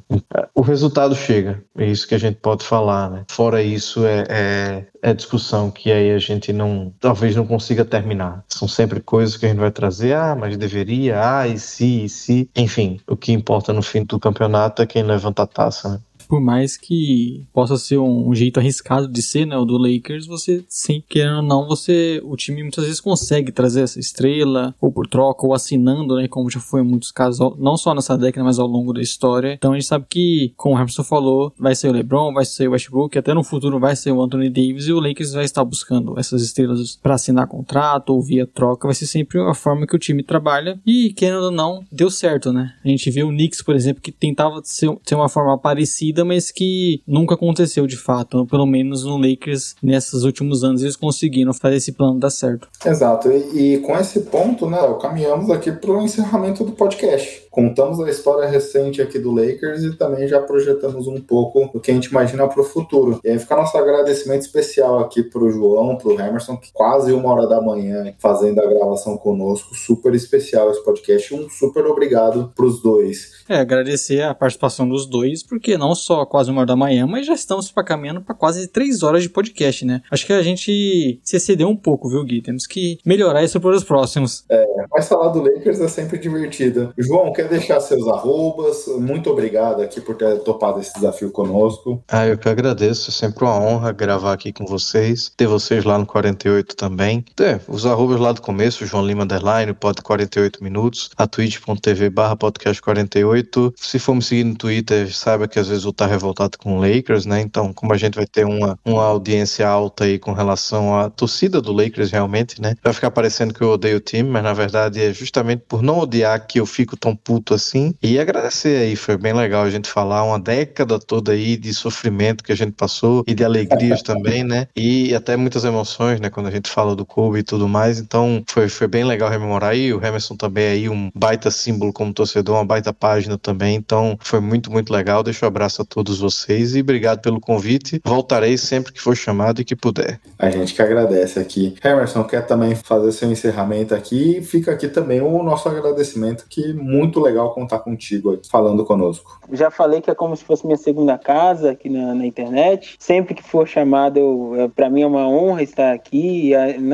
O 0.54 0.62
resultado 0.62 1.16
chega, 1.16 1.64
é 1.78 1.86
isso 1.86 2.08
que 2.08 2.16
a 2.16 2.18
gente 2.18 2.38
pode 2.38 2.64
falar, 2.64 3.10
né? 3.10 3.26
Fora 3.30 3.62
isso, 3.62 4.06
é, 4.06 4.26
é, 4.30 4.86
é 5.02 5.14
discussão 5.14 5.72
que 5.72 5.92
aí 5.92 6.12
a 6.12 6.20
gente 6.20 6.52
não, 6.52 6.94
talvez 7.00 7.36
não 7.36 7.46
consiga 7.46 7.86
terminar. 7.86 8.44
São 8.48 8.68
sempre 8.68 9.00
coisas 9.00 9.38
que 9.38 9.46
a 9.46 9.50
gente 9.50 9.60
vai 9.60 9.72
trazer, 9.72 10.14
ah, 10.16 10.36
mas 10.36 10.58
deveria, 10.58 11.22
ah, 11.22 11.48
e 11.48 11.58
se, 11.58 12.06
e 12.06 12.10
se. 12.10 12.50
Enfim, 12.56 13.00
o 13.08 13.16
que 13.16 13.32
importa 13.32 13.72
no 13.72 13.82
fim 13.82 14.04
do 14.04 14.20
campeonato 14.20 14.82
é 14.82 14.86
quem 14.86 15.04
levanta 15.04 15.44
a 15.44 15.48
taça, 15.48 15.90
né? 15.90 16.00
Por 16.28 16.42
mais 16.42 16.78
que 16.78 17.46
possa 17.54 17.78
ser 17.78 17.98
um, 17.98 18.34
jeito 18.36 18.60
arriscado 18.60 19.08
de 19.08 19.22
ser, 19.22 19.46
né, 19.46 19.58
o 19.58 19.66
do 19.66 19.78
Lakers, 19.78 20.28
você 20.28 20.64
sim, 20.68 21.04
querendo 21.08 21.38
ou 21.38 21.42
não, 21.42 21.68
você, 21.68 22.22
o 22.24 22.36
time 22.36 22.62
muitas 22.62 22.84
vezes 22.86 23.00
consegue 23.00 23.52
trazer 23.52 23.82
essa 23.82 24.00
estrela, 24.00 24.76
ou 24.80 24.92
por 24.92 25.08
troca, 25.08 25.46
ou 25.46 25.54
assinando, 25.54 26.16
né, 26.16 26.28
como 26.28 26.50
já 26.50 26.60
foi 26.60 26.82
em 26.82 26.86
muitos 26.86 27.12
casos, 27.12 27.40
não 27.58 27.78
só 27.78 27.94
nessa 27.94 28.18
década, 28.18 28.44
mas 28.44 28.60
ao 28.60 28.68
longo 28.68 28.94
da 28.94 29.02
história. 29.02 29.54
Então 29.54 29.72
a 29.72 29.76
gente 29.76 29.88
sabe 29.88 30.06
que, 30.10 30.54
como 30.56 30.76
o 30.76 30.78
Hamilton 30.78 31.04
falou, 31.04 31.54
vai 31.58 31.76
ser 31.76 31.90
o 31.90 31.92
LeBron, 31.92 32.34
vai 32.34 32.46
ser 32.46 32.68
o 32.68 32.72
Westbrook, 32.72 33.18
até 33.18 33.34
no 33.34 33.44
futuro 33.44 33.80
vai 33.80 33.96
ser 33.96 34.12
o 34.12 34.22
Anthony 34.22 34.50
Davis, 34.50 34.88
e 34.88 34.94
o 34.94 35.00
Lakers 35.00 35.34
vai 35.34 35.46
estar 35.46 35.64
buscando 35.64 36.20
essas 36.20 36.42
estrelas 36.42 36.96
para 37.02 37.16
assinar 37.16 37.48
contrato 37.48 38.12
ou 38.12 38.22
via 38.22 38.46
troca, 38.46 38.88
vai 38.88 38.96
ser 38.96 39.08
sempre 39.08 39.40
a 39.40 39.54
forma 39.54 39.88
que 39.88 39.96
o 39.96 40.00
time 40.00 40.24
trabalha, 40.24 40.80
e 40.86 41.14
querendo 41.14 41.46
ou 41.46 41.52
não, 41.52 41.84
deu 41.92 42.10
certo, 42.10 42.52
né? 42.52 42.74
A 42.84 42.88
gente 42.88 43.10
vê 43.10 43.24
o 43.24 43.30
Knicks, 43.30 43.62
por 43.62 43.76
exemplo, 43.76 44.02
que 44.02 44.12
tentava 44.12 44.62
ser 44.64 45.16
uma 45.16 45.30
forma 45.30 45.58
parecida 45.58 46.17
mas 46.24 46.52
que 46.52 47.02
nunca 47.08 47.36
aconteceu 47.36 47.88
de 47.88 47.98
fato. 47.98 48.46
Pelo 48.46 48.66
menos 48.66 49.04
no 49.04 49.18
Lakers, 49.18 49.76
nesses 49.82 50.24
últimos 50.24 50.64
anos, 50.64 50.82
eles 50.82 50.96
conseguiram 50.96 51.54
fazer 51.54 51.76
esse 51.76 51.92
plano 51.92 52.20
dar 52.20 52.30
certo. 52.30 52.68
Exato. 52.86 53.30
E, 53.32 53.76
e 53.76 53.78
com 53.80 53.98
esse 53.98 54.22
ponto, 54.22 54.70
né, 54.70 54.78
caminhamos 55.02 55.50
aqui 55.50 55.72
para 55.72 55.92
o 55.92 56.02
encerramento 56.02 56.64
do 56.64 56.72
podcast. 56.72 57.47
Contamos 57.58 58.00
a 58.00 58.08
história 58.08 58.48
recente 58.48 59.02
aqui 59.02 59.18
do 59.18 59.32
Lakers 59.32 59.82
e 59.82 59.98
também 59.98 60.28
já 60.28 60.40
projetamos 60.40 61.08
um 61.08 61.20
pouco 61.20 61.72
o 61.74 61.80
que 61.80 61.90
a 61.90 61.94
gente 61.96 62.06
imagina 62.06 62.48
para 62.48 62.62
o 62.62 62.64
futuro. 62.64 63.20
E 63.24 63.30
aí 63.32 63.40
fica 63.40 63.56
nosso 63.56 63.76
agradecimento 63.76 64.42
especial 64.42 65.00
aqui 65.00 65.24
para 65.24 65.42
o 65.42 65.50
João, 65.50 65.98
para 65.98 66.08
o 66.08 66.22
Emerson, 66.22 66.56
que 66.56 66.72
quase 66.72 67.12
uma 67.12 67.34
hora 67.34 67.48
da 67.48 67.60
manhã 67.60 68.14
fazendo 68.20 68.62
a 68.62 68.66
gravação 68.68 69.18
conosco. 69.18 69.74
Super 69.74 70.14
especial 70.14 70.70
esse 70.70 70.84
podcast. 70.84 71.34
Um 71.34 71.50
super 71.50 71.84
obrigado 71.88 72.54
para 72.56 72.64
os 72.64 72.80
dois. 72.80 73.44
É, 73.50 73.58
agradecer 73.58 74.22
a 74.22 74.36
participação 74.36 74.88
dos 74.88 75.08
dois, 75.08 75.42
porque 75.42 75.80
não 75.80 75.96
só 75.96 76.28
quase 76.28 76.52
uma 76.52 76.60
hora 76.60 76.68
da 76.68 76.76
manhã, 76.76 77.08
mas 77.08 77.26
já 77.26 77.34
estamos 77.34 77.72
para 77.72 77.84
caminhando 77.84 78.22
para 78.22 78.36
quase 78.36 78.68
três 78.68 79.02
horas 79.02 79.24
de 79.24 79.30
podcast, 79.30 79.84
né? 79.84 80.04
Acho 80.12 80.28
que 80.28 80.34
a 80.34 80.44
gente 80.44 81.20
se 81.24 81.36
excedeu 81.36 81.70
um 81.70 81.76
pouco, 81.76 82.08
viu, 82.08 82.24
Gui? 82.24 82.40
Temos 82.40 82.68
que 82.68 83.00
melhorar 83.04 83.44
isso 83.44 83.60
para 83.60 83.76
os 83.76 83.84
próximos. 83.84 84.46
É, 84.48 84.64
mas 84.92 85.08
falar 85.08 85.30
do 85.30 85.42
Lakers 85.42 85.82
é 85.82 85.88
sempre 85.88 86.20
divertido. 86.20 86.94
João, 86.96 87.34
quer 87.34 87.47
deixar 87.48 87.80
seus 87.80 88.08
arrobas? 88.08 88.86
Muito 89.00 89.30
obrigado 89.30 89.82
aqui 89.82 90.02
por 90.02 90.16
ter 90.16 90.40
topado 90.40 90.80
esse 90.80 90.94
desafio 90.94 91.32
conosco. 91.32 92.02
Ah, 92.08 92.28
eu 92.28 92.38
que 92.38 92.50
agradeço. 92.50 93.10
É 93.10 93.14
sempre 93.14 93.44
uma 93.44 93.60
honra 93.60 93.92
gravar 93.92 94.34
aqui 94.34 94.52
com 94.52 94.66
vocês. 94.66 95.32
Ter 95.36 95.48
vocês 95.48 95.84
lá 95.84 95.98
no 95.98 96.06
48 96.06 96.76
também. 96.76 97.24
É, 97.40 97.60
os 97.68 97.86
arrobas 97.86 98.20
lá 98.20 98.32
do 98.32 98.42
começo, 98.42 98.86
João 98.86 99.06
Lima 99.06 99.24
Underline, 99.24 99.74
pod 99.74 100.02
48 100.02 100.64
minutos, 100.64 101.10
a 101.18 101.28
twitch.tv 101.28 102.10
barra 102.10 102.36
podcast 102.36 102.82
48 102.82 103.74
se 103.78 104.00
for 104.00 104.16
me 104.16 104.22
seguir 104.22 104.44
no 104.44 104.56
Twitter, 104.56 105.14
saiba 105.14 105.48
que 105.48 105.60
às 105.60 105.68
vezes 105.68 105.84
eu 105.84 105.92
estar 105.92 106.08
revoltado 106.08 106.58
com 106.58 106.78
o 106.78 106.82
Lakers, 106.82 107.26
né? 107.26 107.42
Então, 107.42 107.74
como 107.74 107.94
a 107.94 107.98
gente 107.98 108.16
vai 108.16 108.26
ter 108.26 108.46
uma, 108.46 108.78
uma 108.86 109.04
audiência 109.04 109.68
alta 109.68 110.04
aí 110.04 110.20
com 110.20 110.34
relação 110.34 110.98
à 110.98 111.10
torcida 111.10 111.62
do 111.62 111.72
Lakers 111.72 112.12
realmente, 112.12 112.62
né? 112.62 112.76
Vai 112.84 112.94
ficar 112.94 113.12
parecendo 113.12 113.54
que 113.54 113.62
eu 113.62 113.70
odeio 113.70 113.98
o 113.98 114.02
time, 114.02 114.30
mas 114.30 114.44
na 114.44 114.54
verdade 114.54 115.02
é 115.02 115.14
justamente 115.14 115.64
por 115.68 115.82
não 115.82 116.00
odiar 116.00 116.46
que 116.46 116.60
eu 116.60 116.66
fico 116.66 116.98
tão 116.98 117.16
puto 117.16 117.37
assim. 117.54 117.94
E 118.02 118.20
agradecer 118.20 118.78
aí, 118.78 118.96
foi 118.96 119.18
bem 119.18 119.34
legal 119.34 119.64
a 119.64 119.70
gente 119.70 119.90
falar 119.90 120.24
uma 120.24 120.40
década 120.40 121.00
toda 121.00 121.32
aí 121.32 121.58
de 121.58 121.74
sofrimento 121.74 122.44
que 122.44 122.52
a 122.52 122.56
gente 122.56 122.74
passou 122.74 123.24
e 123.28 123.34
de 123.34 123.44
alegrias 123.44 124.02
também, 124.04 124.44
né? 124.44 124.68
E 124.76 125.14
até 125.14 125.36
muitas 125.36 125.64
emoções, 125.64 126.20
né? 126.20 126.30
Quando 126.30 126.48
a 126.48 126.52
gente 126.52 126.70
fala 126.70 126.96
do 126.96 127.06
Kobe 127.06 127.40
e 127.40 127.44
tudo 127.44 127.68
mais. 127.68 128.00
Então, 128.00 128.44
foi, 128.48 128.70
foi 128.70 128.88
bem 128.88 129.04
legal 129.04 129.30
rememorar 129.30 129.72
aí. 129.72 129.94
O 129.94 130.06
Emerson 130.06 130.36
também 130.36 130.68
aí, 130.68 130.90
um 130.90 131.10
baita 131.14 131.52
símbolo 131.52 131.92
como 131.92 132.14
torcedor, 132.14 132.56
uma 132.56 132.66
baita 132.66 132.94
página 132.94 133.18
página 133.18 133.38
também. 133.38 133.76
Então 133.76 134.18
foi 134.20 134.40
muito, 134.40 134.72
muito 134.72 134.92
legal. 134.92 135.24
Deixo 135.24 135.46
um 135.46 135.48
abraço 135.48 135.82
a 135.82 135.86
todos 135.86 136.20
vocês 136.20 136.76
e 136.76 136.82
obrigado 136.82 137.22
pelo 137.22 137.40
convite. 137.40 138.02
Voltarei 138.04 138.58
sempre 138.58 138.94
que 138.94 139.02
for 139.02 139.16
chamado 139.16 139.62
e 139.62 139.66
que 139.66 139.76
puder. 139.76 140.20
A 140.38 140.50
gente 140.50 140.74
que 140.74 140.82
agradece 140.82 141.40
aqui. 141.40 141.76
Emerson, 141.84 142.24
quer 142.24 142.46
também 142.46 142.76
fazer 142.76 143.12
seu 143.12 143.32
encerramento 143.32 143.94
aqui? 143.96 144.42
Fica 144.42 144.72
aqui 144.72 144.88
também 144.88 145.22
o 145.22 145.44
nosso 145.44 145.68
agradecimento, 145.68 146.46
que 146.50 146.74
muito 146.74 147.17
legal 147.20 147.54
contar 147.54 147.80
contigo 147.80 148.34
aqui, 148.34 148.50
falando 148.50 148.86
conosco. 148.86 149.40
Já 149.52 149.70
falei 149.70 150.02
que 150.02 150.12
é 150.12 150.16
como 150.16 150.36
se 150.36 150.44
fosse 150.44 150.66
minha 150.66 150.78
segunda 150.78 151.18
casa 151.18 151.72
aqui 151.72 151.90
na, 151.90 152.14
na 152.14 152.26
internet. 152.26 152.96
Sempre 153.00 153.34
que 153.34 153.44
for 153.44 153.68
chamado, 153.68 154.56
é, 154.56 154.68
para 154.68 154.90
mim 154.90 155.02
é 155.02 155.08
uma 155.08 155.28
honra 155.28 155.64
estar 155.64 155.94
aqui. 155.94 156.54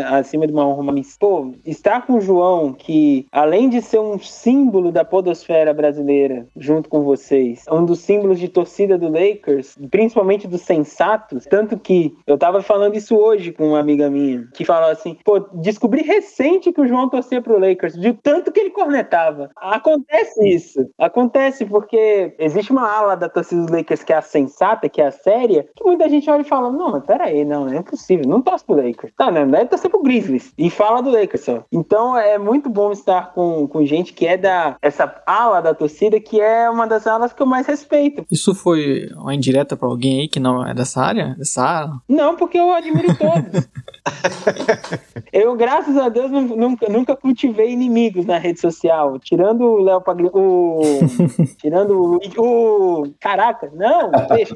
acima 0.09 0.47
de 0.47 0.53
uma 0.53 0.67
honra, 0.67 0.91
missão. 0.91 1.17
Pô, 1.19 1.51
estar 1.65 2.05
com 2.05 2.13
o 2.15 2.21
João, 2.21 2.73
que 2.73 3.27
além 3.31 3.69
de 3.69 3.81
ser 3.81 3.99
um 3.99 4.19
símbolo 4.19 4.91
da 4.91 5.05
podosfera 5.05 5.73
brasileira, 5.73 6.47
junto 6.55 6.89
com 6.89 7.01
vocês. 7.03 7.65
Um 7.69 7.85
dos 7.85 7.99
símbolos 7.99 8.39
de 8.39 8.47
torcida 8.47 8.97
do 8.97 9.09
Lakers, 9.09 9.77
principalmente 9.89 10.47
dos 10.47 10.61
sensatos, 10.61 11.45
tanto 11.45 11.77
que 11.77 12.15
eu 12.25 12.37
tava 12.37 12.61
falando 12.61 12.95
isso 12.95 13.15
hoje 13.15 13.51
com 13.51 13.69
uma 13.69 13.79
amiga 13.79 14.09
minha, 14.09 14.47
que 14.53 14.65
falou 14.65 14.89
assim: 14.89 15.17
pô, 15.23 15.39
descobri 15.53 16.01
recente 16.01 16.71
que 16.71 16.81
o 16.81 16.87
João 16.87 17.09
torcia 17.09 17.41
pro 17.41 17.59
Lakers, 17.59 17.93
de 17.93 18.13
tanto 18.13 18.51
que 18.51 18.59
ele 18.59 18.69
cornetava. 18.69 19.49
Acontece 19.55 20.12
isso. 20.41 20.87
Acontece 20.99 21.65
porque 21.65 22.35
existe 22.39 22.71
uma 22.71 22.89
ala 22.89 23.15
da 23.15 23.29
torcida 23.29 23.65
do 23.65 23.73
Lakers 23.73 24.03
que 24.03 24.13
é 24.13 24.17
a 24.17 24.21
sensata, 24.21 24.89
que 24.89 25.01
é 25.01 25.07
a 25.07 25.11
séria, 25.11 25.67
que 25.75 25.83
muita 25.83 26.09
gente 26.09 26.29
olha 26.29 26.41
e 26.41 26.47
fala: 26.47 26.71
não, 26.71 26.91
mas 26.91 27.03
peraí, 27.05 27.45
não, 27.45 27.65
não 27.65 27.73
é 27.73 27.81
possível, 27.81 28.27
não 28.27 28.41
torce 28.41 28.65
pro 28.65 28.75
Lakers. 28.75 29.13
Tá, 29.17 29.31
né? 29.31 29.45
Deve 29.45 29.65
torcer 29.65 29.89
pro 29.89 30.03
Grizzlies. 30.03 30.53
E 30.57 30.69
fala 30.69 31.01
do 31.01 31.11
Lakers 31.11 31.43
só. 31.43 31.63
Então 31.71 32.17
é 32.17 32.37
muito 32.37 32.69
bom 32.69 32.91
estar 32.91 33.33
com, 33.33 33.67
com 33.67 33.85
gente 33.85 34.13
que 34.13 34.25
é 34.25 34.37
da 34.37 34.77
essa 34.81 35.21
ala 35.25 35.61
da 35.61 35.73
torcida 35.73 36.19
que 36.19 36.39
é 36.39 36.69
uma 36.69 36.87
das 36.87 37.07
aulas 37.07 37.33
que 37.33 37.41
eu 37.41 37.45
mais 37.45 37.67
respeito. 37.67 38.25
Isso 38.31 38.53
foi 38.53 39.09
uma 39.15 39.33
indireta 39.33 39.75
para 39.75 39.87
alguém 39.87 40.21
aí 40.21 40.27
que 40.27 40.39
não 40.39 40.65
é 40.65 40.73
dessa 40.73 41.01
área? 41.01 41.35
Dessa 41.37 41.61
área? 41.63 41.93
Não, 42.07 42.35
porque 42.35 42.57
eu 42.57 42.71
admiro 42.71 43.15
todos. 43.17 43.67
eu, 45.31 45.55
graças 45.55 45.95
a 45.97 46.09
Deus, 46.09 46.29
nunca, 46.31 46.89
nunca 46.89 47.15
cultivei 47.15 47.71
inimigos 47.71 48.25
na 48.25 48.37
rede 48.37 48.59
social. 48.59 49.19
Tirando 49.19 49.61
o 49.61 49.81
Léo 49.81 50.01
O 50.33 50.81
Tirando 51.59 52.19
o... 52.37 53.01
o... 53.01 53.13
Caraca, 53.19 53.71
não. 53.73 54.11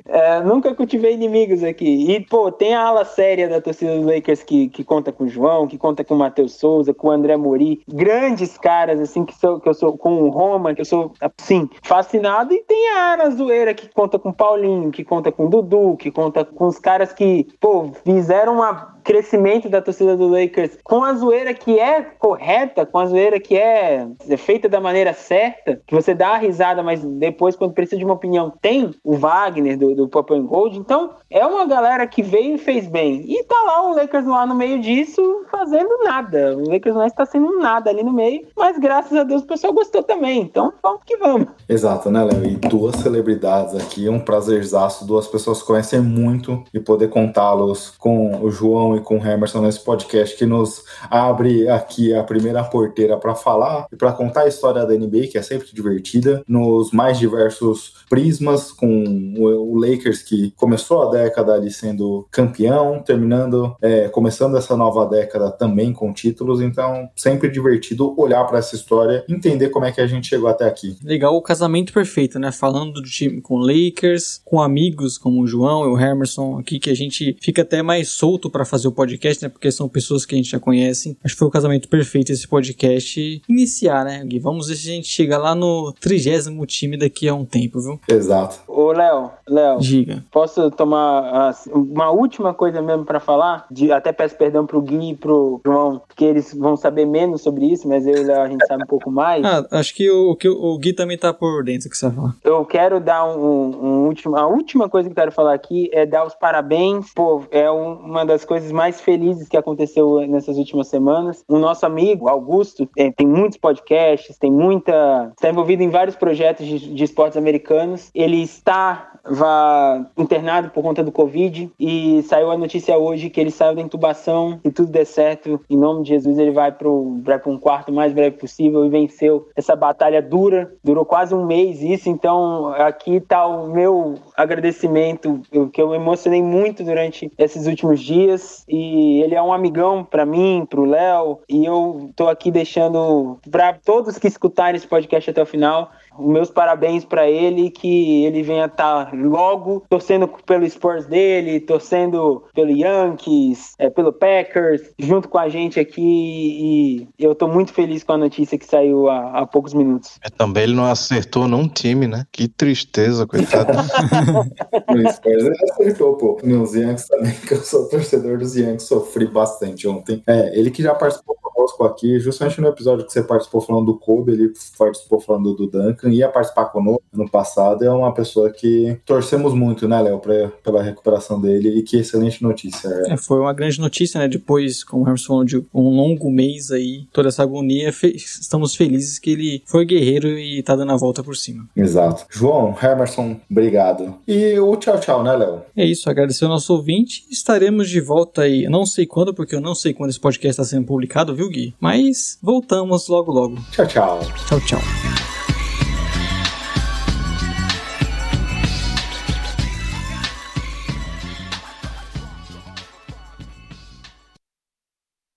É, 0.07 0.41
nunca 0.41 0.73
cultivei 0.73 1.13
inimigos 1.13 1.63
aqui. 1.63 2.11
E, 2.11 2.19
pô, 2.19 2.51
tem 2.51 2.75
a 2.75 2.83
ala 2.83 3.05
séria 3.05 3.47
da 3.47 3.61
torcida 3.61 3.97
do 3.97 4.05
Lakers 4.05 4.43
que, 4.43 4.69
que 4.69 4.83
conta 4.83 5.11
com 5.11 5.25
o 5.25 5.29
João, 5.29 5.67
que 5.67 5.77
conta 5.77 6.03
com 6.03 6.15
o 6.15 6.17
Matheus 6.17 6.53
Souza, 6.53 6.93
com 6.93 7.07
o 7.07 7.11
André 7.11 7.37
Mori. 7.37 7.81
Grandes 7.87 8.57
caras, 8.57 8.99
assim, 8.99 9.25
que, 9.25 9.35
sou, 9.35 9.59
que 9.59 9.69
eu 9.69 9.73
sou 9.73 9.97
com 9.97 10.23
o 10.23 10.29
Roma, 10.29 10.73
que 10.73 10.81
eu 10.81 10.85
sou 10.85 11.11
sim, 11.37 11.69
fascinado. 11.83 12.53
E 12.53 12.63
tem 12.63 12.89
a 12.93 13.13
Ana 13.13 13.29
Zoeira, 13.29 13.73
que 13.73 13.87
conta 13.93 14.19
com 14.19 14.29
o 14.29 14.33
Paulinho, 14.33 14.91
que 14.91 15.03
conta 15.03 15.31
com 15.31 15.45
o 15.45 15.49
Dudu, 15.49 15.95
que 15.97 16.11
conta 16.11 16.43
com 16.43 16.65
os 16.65 16.79
caras 16.79 17.13
que, 17.13 17.47
pô, 17.59 17.91
fizeram 18.03 18.55
uma 18.55 18.96
crescimento 19.07 19.69
da 19.69 19.81
torcida 19.81 20.17
do 20.17 20.27
Lakers 20.27 20.77
com 20.83 21.01
a 21.01 21.13
zoeira 21.13 21.53
que 21.53 21.79
é 21.79 22.01
correta, 22.01 22.85
com 22.85 22.99
a 22.99 23.05
zoeira 23.05 23.39
que 23.39 23.55
é 23.55 24.05
feita 24.37 24.67
da 24.67 24.81
maneira 24.81 25.13
certa, 25.13 25.81
que 25.87 25.95
você 25.95 26.13
dá 26.13 26.31
a 26.31 26.37
risada, 26.37 26.83
mas 26.83 27.01
depois, 27.01 27.55
quando 27.55 27.71
precisa 27.71 27.97
de 27.97 28.03
uma 28.03 28.15
opinião, 28.15 28.51
tem 28.61 28.91
o 29.05 29.15
Wagner 29.15 29.77
do, 29.77 29.95
do 29.95 30.09
Pop 30.09 30.33
and 30.33 30.45
Gold. 30.45 30.77
Então, 30.77 31.11
é 31.29 31.45
uma 31.45 31.65
galera 31.65 32.05
que 32.05 32.21
veio 32.21 32.55
e 32.55 32.57
fez 32.57 32.85
bem. 32.85 33.23
E 33.25 33.45
tá 33.45 33.55
lá 33.65 33.89
o 33.89 33.95
Lakers 33.95 34.25
lá 34.25 34.45
no 34.45 34.53
meio 34.53 34.81
disso, 34.81 35.21
fazendo 35.49 36.03
nada. 36.03 36.57
O 36.57 36.69
Lakers 36.69 36.95
não 36.95 37.05
está 37.05 37.25
sendo 37.25 37.59
nada 37.59 37.89
ali 37.89 38.03
no 38.03 38.11
meio, 38.11 38.45
mas 38.57 38.77
graças 38.77 39.17
a 39.17 39.23
Deus 39.23 39.41
o 39.43 39.47
pessoal 39.47 39.71
gostou 39.71 40.03
também. 40.03 40.41
Então, 40.41 40.73
vamos 40.83 41.01
que 41.05 41.15
vamos. 41.15 41.47
Exato, 41.69 42.11
né, 42.11 42.25
Léo? 42.25 42.45
E 42.45 42.55
duas 42.55 42.97
celebridades 42.97 43.73
aqui, 43.73 44.09
um 44.09 44.19
prazerzaço, 44.19 45.07
duas 45.07 45.27
pessoas 45.27 45.61
que 45.61 45.67
conhecem 45.67 46.01
muito 46.01 46.61
e 46.73 46.79
poder 46.79 47.07
contá-los 47.07 47.91
com 47.97 48.43
o 48.43 48.51
João 48.51 48.96
e 48.97 49.01
com 49.01 49.19
o 49.19 49.25
Emerson 49.25 49.61
nesse 49.61 49.79
podcast 49.79 50.35
que 50.35 50.45
nos 50.45 50.83
abre 51.09 51.69
aqui 51.69 52.13
a 52.13 52.23
primeira 52.23 52.63
porteira 52.63 53.17
para 53.17 53.35
falar 53.35 53.87
e 53.91 53.95
para 53.95 54.11
contar 54.11 54.41
a 54.41 54.47
história 54.47 54.85
da 54.85 54.93
NBA, 54.93 55.27
que 55.31 55.37
é 55.37 55.41
sempre 55.41 55.67
divertida, 55.73 56.43
nos 56.47 56.91
mais 56.91 57.17
diversos 57.17 57.93
prismas, 58.09 58.71
com 58.71 59.33
o 59.37 59.79
Lakers 59.79 60.21
que 60.21 60.51
começou 60.55 61.07
a 61.07 61.11
década 61.11 61.53
ali 61.53 61.71
sendo 61.71 62.27
campeão, 62.31 63.01
terminando, 63.03 63.75
é, 63.81 64.07
começando 64.09 64.57
essa 64.57 64.75
nova 64.75 65.05
década 65.05 65.51
também 65.51 65.93
com 65.93 66.13
títulos, 66.13 66.61
então 66.61 67.09
sempre 67.15 67.49
divertido 67.49 68.13
olhar 68.19 68.43
para 68.45 68.59
essa 68.59 68.75
história, 68.75 69.23
entender 69.29 69.69
como 69.69 69.85
é 69.85 69.91
que 69.91 70.01
a 70.01 70.07
gente 70.07 70.27
chegou 70.27 70.49
até 70.49 70.65
aqui. 70.65 70.97
Legal 71.03 71.35
o 71.35 71.41
casamento 71.41 71.93
perfeito, 71.93 72.39
né? 72.39 72.51
Falando 72.51 72.93
do 72.93 73.03
time 73.03 73.41
com 73.41 73.57
Lakers, 73.57 74.41
com 74.43 74.61
amigos 74.61 75.17
como 75.17 75.41
o 75.41 75.47
João 75.47 75.85
e 75.85 75.87
o 75.87 75.99
Hermerson 75.99 76.59
aqui, 76.59 76.79
que 76.79 76.89
a 76.89 76.95
gente 76.95 77.37
fica 77.41 77.61
até 77.61 77.81
mais 77.81 78.09
solto 78.09 78.49
para 78.49 78.65
fazer 78.65 78.86
o 78.87 78.91
podcast, 78.91 79.43
né? 79.43 79.49
Porque 79.49 79.71
são 79.71 79.87
pessoas 79.87 80.25
que 80.25 80.35
a 80.35 80.37
gente 80.37 80.49
já 80.49 80.59
conhece. 80.59 81.17
Acho 81.23 81.35
que 81.35 81.39
foi 81.39 81.47
o 81.47 81.51
casamento 81.51 81.87
perfeito 81.87 82.31
esse 82.31 82.47
podcast 82.47 83.41
iniciar, 83.47 84.05
né, 84.05 84.23
Gui? 84.25 84.39
Vamos 84.39 84.67
ver 84.67 84.75
se 84.75 84.89
a 84.89 84.93
gente 84.93 85.07
chega 85.07 85.37
lá 85.37 85.53
no 85.55 85.93
trigésimo 85.99 86.65
time 86.65 86.97
daqui 86.97 87.27
a 87.27 87.33
um 87.33 87.45
tempo, 87.45 87.79
viu? 87.79 87.99
Exato. 88.09 88.59
Ô, 88.67 88.91
Léo, 88.91 89.31
Léo, 89.47 89.79
Diga. 89.79 90.23
posso 90.31 90.69
tomar 90.71 91.49
assim, 91.49 91.71
uma 91.71 92.09
última 92.11 92.53
coisa 92.53 92.81
mesmo 92.81 93.05
para 93.05 93.19
falar? 93.19 93.65
De, 93.71 93.91
até 93.91 94.11
peço 94.11 94.35
perdão 94.35 94.65
pro 94.65 94.81
Gui 94.81 95.11
e 95.11 95.15
pro 95.15 95.61
João, 95.65 96.01
porque 96.07 96.25
eles 96.25 96.53
vão 96.53 96.75
saber 96.75 97.05
menos 97.05 97.41
sobre 97.41 97.65
isso, 97.65 97.87
mas 97.87 98.05
eu 98.05 98.15
e 98.15 98.19
o 98.19 98.27
Léo 98.27 98.41
a 98.41 98.47
gente 98.47 98.65
sabe 98.65 98.83
um 98.83 98.87
pouco 98.87 99.11
mais. 99.11 99.43
Ah, 99.43 99.65
acho 99.71 99.93
que 99.93 100.09
o, 100.09 100.35
que 100.35 100.49
o 100.49 100.77
Gui 100.77 100.93
também 100.93 101.17
tá 101.17 101.33
por 101.33 101.63
dentro 101.63 101.89
que 101.89 101.97
você 101.97 102.07
vai 102.07 102.15
falar. 102.15 102.35
Eu 102.43 102.65
quero 102.65 102.99
dar 102.99 103.25
um, 103.25 103.69
um 103.75 104.05
último. 104.05 104.35
A 104.35 104.47
última 104.47 104.89
coisa 104.89 105.07
que 105.07 105.13
eu 105.13 105.15
quero 105.15 105.31
falar 105.31 105.53
aqui 105.53 105.89
é 105.93 106.05
dar 106.05 106.25
os 106.25 106.33
parabéns. 106.33 107.13
Pô, 107.13 107.43
é 107.51 107.69
um, 107.71 107.93
uma 107.93 108.25
das 108.25 108.45
coisas 108.45 108.66
mais 108.71 109.01
felizes 109.01 109.47
que 109.47 109.57
aconteceu 109.57 110.25
nessas 110.27 110.57
últimas 110.57 110.87
semanas. 110.87 111.43
O 111.47 111.57
nosso 111.57 111.85
amigo, 111.85 112.27
Augusto, 112.27 112.85
tem, 112.85 113.11
tem 113.11 113.27
muitos 113.27 113.57
podcasts, 113.57 114.37
tem 114.37 114.51
muita. 114.51 115.31
está 115.35 115.49
envolvido 115.49 115.83
em 115.83 115.89
vários 115.89 116.15
projetos 116.15 116.65
de, 116.65 116.93
de 116.93 117.03
esportes 117.03 117.37
americanos. 117.37 118.09
Ele 118.13 118.41
está 118.41 119.16
vá, 119.29 120.05
internado 120.17 120.69
por 120.69 120.81
conta 120.81 121.03
do 121.03 121.11
Covid 121.11 121.71
e 121.79 122.21
saiu 122.23 122.51
a 122.51 122.57
notícia 122.57 122.97
hoje 122.97 123.29
que 123.29 123.39
ele 123.39 123.51
saiu 123.51 123.75
da 123.75 123.81
intubação 123.81 124.59
e 124.63 124.71
tudo 124.71 124.91
der 124.91 125.05
certo. 125.05 125.59
Em 125.69 125.77
nome 125.77 126.03
de 126.03 126.09
Jesus, 126.09 126.37
ele 126.37 126.51
vai 126.51 126.71
para 126.71 126.89
um 126.89 127.57
quarto 127.59 127.91
mais 127.91 128.13
breve 128.13 128.37
possível 128.37 128.85
e 128.85 128.89
venceu 128.89 129.47
essa 129.55 129.75
batalha 129.75 130.21
dura. 130.21 130.73
Durou 130.83 131.05
quase 131.05 131.33
um 131.33 131.45
mês 131.45 131.81
isso, 131.81 132.09
então 132.09 132.67
aqui 132.73 133.15
está 133.15 133.45
o 133.45 133.67
meu 133.67 134.15
agradecimento, 134.35 135.41
que 135.71 135.81
eu 135.81 135.93
emocionei 135.93 136.41
muito 136.41 136.83
durante 136.83 137.31
esses 137.37 137.67
últimos 137.67 137.99
dias. 137.99 138.63
E 138.67 139.21
ele 139.21 139.35
é 139.35 139.41
um 139.41 139.53
amigão 139.53 140.03
para 140.03 140.25
mim, 140.25 140.65
para 140.69 140.79
o 140.79 140.85
Léo, 140.85 141.39
e 141.49 141.65
eu 141.65 142.11
tô 142.15 142.27
aqui 142.27 142.51
deixando 142.51 143.39
para 143.49 143.73
todos 143.73 144.17
que 144.17 144.27
escutarem 144.27 144.75
esse 144.75 144.87
podcast 144.87 145.29
até 145.29 145.41
o 145.41 145.45
final 145.45 145.91
meus 146.19 146.49
parabéns 146.49 147.05
para 147.05 147.29
ele, 147.29 147.69
que 147.69 148.25
ele 148.25 148.43
venha 148.43 148.65
estar 148.65 149.05
tá 149.05 149.11
logo 149.15 149.83
torcendo 149.89 150.27
pelo 150.45 150.69
Spurs 150.69 151.05
dele, 151.05 151.59
torcendo 151.59 152.43
pelo 152.53 152.71
Yankees, 152.71 153.73
é, 153.77 153.89
pelo 153.89 154.13
Packers, 154.13 154.81
junto 154.97 155.27
com 155.27 155.37
a 155.37 155.49
gente 155.49 155.79
aqui. 155.79 156.01
E 156.01 157.07
eu 157.19 157.35
tô 157.35 157.47
muito 157.47 157.73
feliz 157.73 158.03
com 158.03 158.13
a 158.13 158.17
notícia 158.17 158.57
que 158.57 158.65
saiu 158.65 159.09
há, 159.09 159.39
há 159.39 159.45
poucos 159.45 159.73
minutos. 159.73 160.19
É, 160.23 160.29
também 160.29 160.63
ele 160.63 160.75
não 160.75 160.85
acertou 160.85 161.47
num 161.47 161.67
time, 161.67 162.07
né? 162.07 162.25
Que 162.31 162.47
tristeza, 162.47 163.25
coitado. 163.25 163.71
o 163.77 165.13
Spurs 165.13 165.43
ele 165.43 165.55
acertou, 165.71 166.15
pô. 166.15 166.39
Nos 166.43 166.73
Yankees 166.73 167.07
também, 167.07 167.33
que 167.33 167.53
eu 167.53 167.61
sou 167.61 167.87
torcedor 167.89 168.37
dos 168.37 168.55
Yankees, 168.55 168.83
sofri 168.83 169.27
bastante 169.27 169.87
ontem. 169.87 170.23
É, 170.27 170.57
ele 170.57 170.71
que 170.71 170.81
já 170.81 170.93
participou 170.93 171.35
conosco 171.57 171.83
aqui, 171.83 172.19
justamente 172.19 172.61
no 172.61 172.67
episódio 172.67 173.05
que 173.05 173.11
você 173.11 173.23
participou 173.23 173.61
falando 173.61 173.87
do 173.87 173.99
Kobe, 173.99 174.31
ele 174.31 174.53
participou 174.77 175.19
falando 175.19 175.53
do 175.53 175.67
Duncan, 175.67 176.06
ia 176.09 176.29
participar 176.29 176.65
conosco 176.65 177.03
no 177.13 177.29
passado, 177.29 177.83
é 177.83 177.89
uma 177.89 178.13
pessoa 178.13 178.49
que 178.51 178.97
torcemos 179.05 179.53
muito, 179.53 179.87
né, 179.87 180.01
Léo, 180.01 180.21
pela 180.63 180.81
recuperação 180.81 181.39
dele, 181.39 181.79
e 181.79 181.83
que 181.83 181.97
excelente 181.97 182.43
notícia. 182.43 182.89
É, 183.07 183.17
foi 183.17 183.39
uma 183.39 183.53
grande 183.53 183.79
notícia, 183.79 184.19
né, 184.19 184.27
depois, 184.27 184.83
como 184.83 185.03
o 185.03 185.07
Hermes 185.07 185.25
falou, 185.25 185.43
de 185.43 185.57
um 185.73 185.89
longo 185.89 186.29
mês 186.29 186.71
aí, 186.71 187.05
toda 187.11 187.29
essa 187.29 187.43
agonia, 187.43 187.91
fe 187.91 188.15
estamos 188.15 188.75
felizes 188.75 189.19
que 189.19 189.31
ele 189.31 189.63
foi 189.65 189.85
guerreiro 189.85 190.27
e 190.27 190.61
tá 190.63 190.75
dando 190.75 190.91
a 190.91 190.97
volta 190.97 191.23
por 191.23 191.35
cima. 191.35 191.67
Exato. 191.75 192.25
João, 192.29 192.75
Hermerson, 192.81 193.39
obrigado. 193.49 194.15
E 194.27 194.57
o 194.59 194.75
tchau, 194.75 194.99
tchau, 194.99 195.23
né, 195.23 195.35
Léo? 195.35 195.61
É 195.75 195.85
isso, 195.85 196.09
agradecer 196.09 196.45
ao 196.45 196.51
nosso 196.51 196.73
ouvinte, 196.73 197.25
estaremos 197.29 197.89
de 197.89 197.99
volta 197.99 198.43
aí, 198.43 198.67
não 198.67 198.85
sei 198.85 199.05
quando, 199.05 199.33
porque 199.33 199.55
eu 199.55 199.61
não 199.61 199.75
sei 199.75 199.93
quando 199.93 200.09
esse 200.09 200.19
podcast 200.19 200.59
está 200.59 200.63
sendo 200.63 200.85
publicado, 200.85 201.35
viu, 201.35 201.49
Gui? 201.49 201.73
Mas 201.79 202.37
voltamos 202.41 203.07
logo 203.07 203.31
logo. 203.31 203.57
Tchau, 203.71 203.87
tchau. 203.87 204.19
Tchau, 204.47 204.59
tchau. 204.61 205.36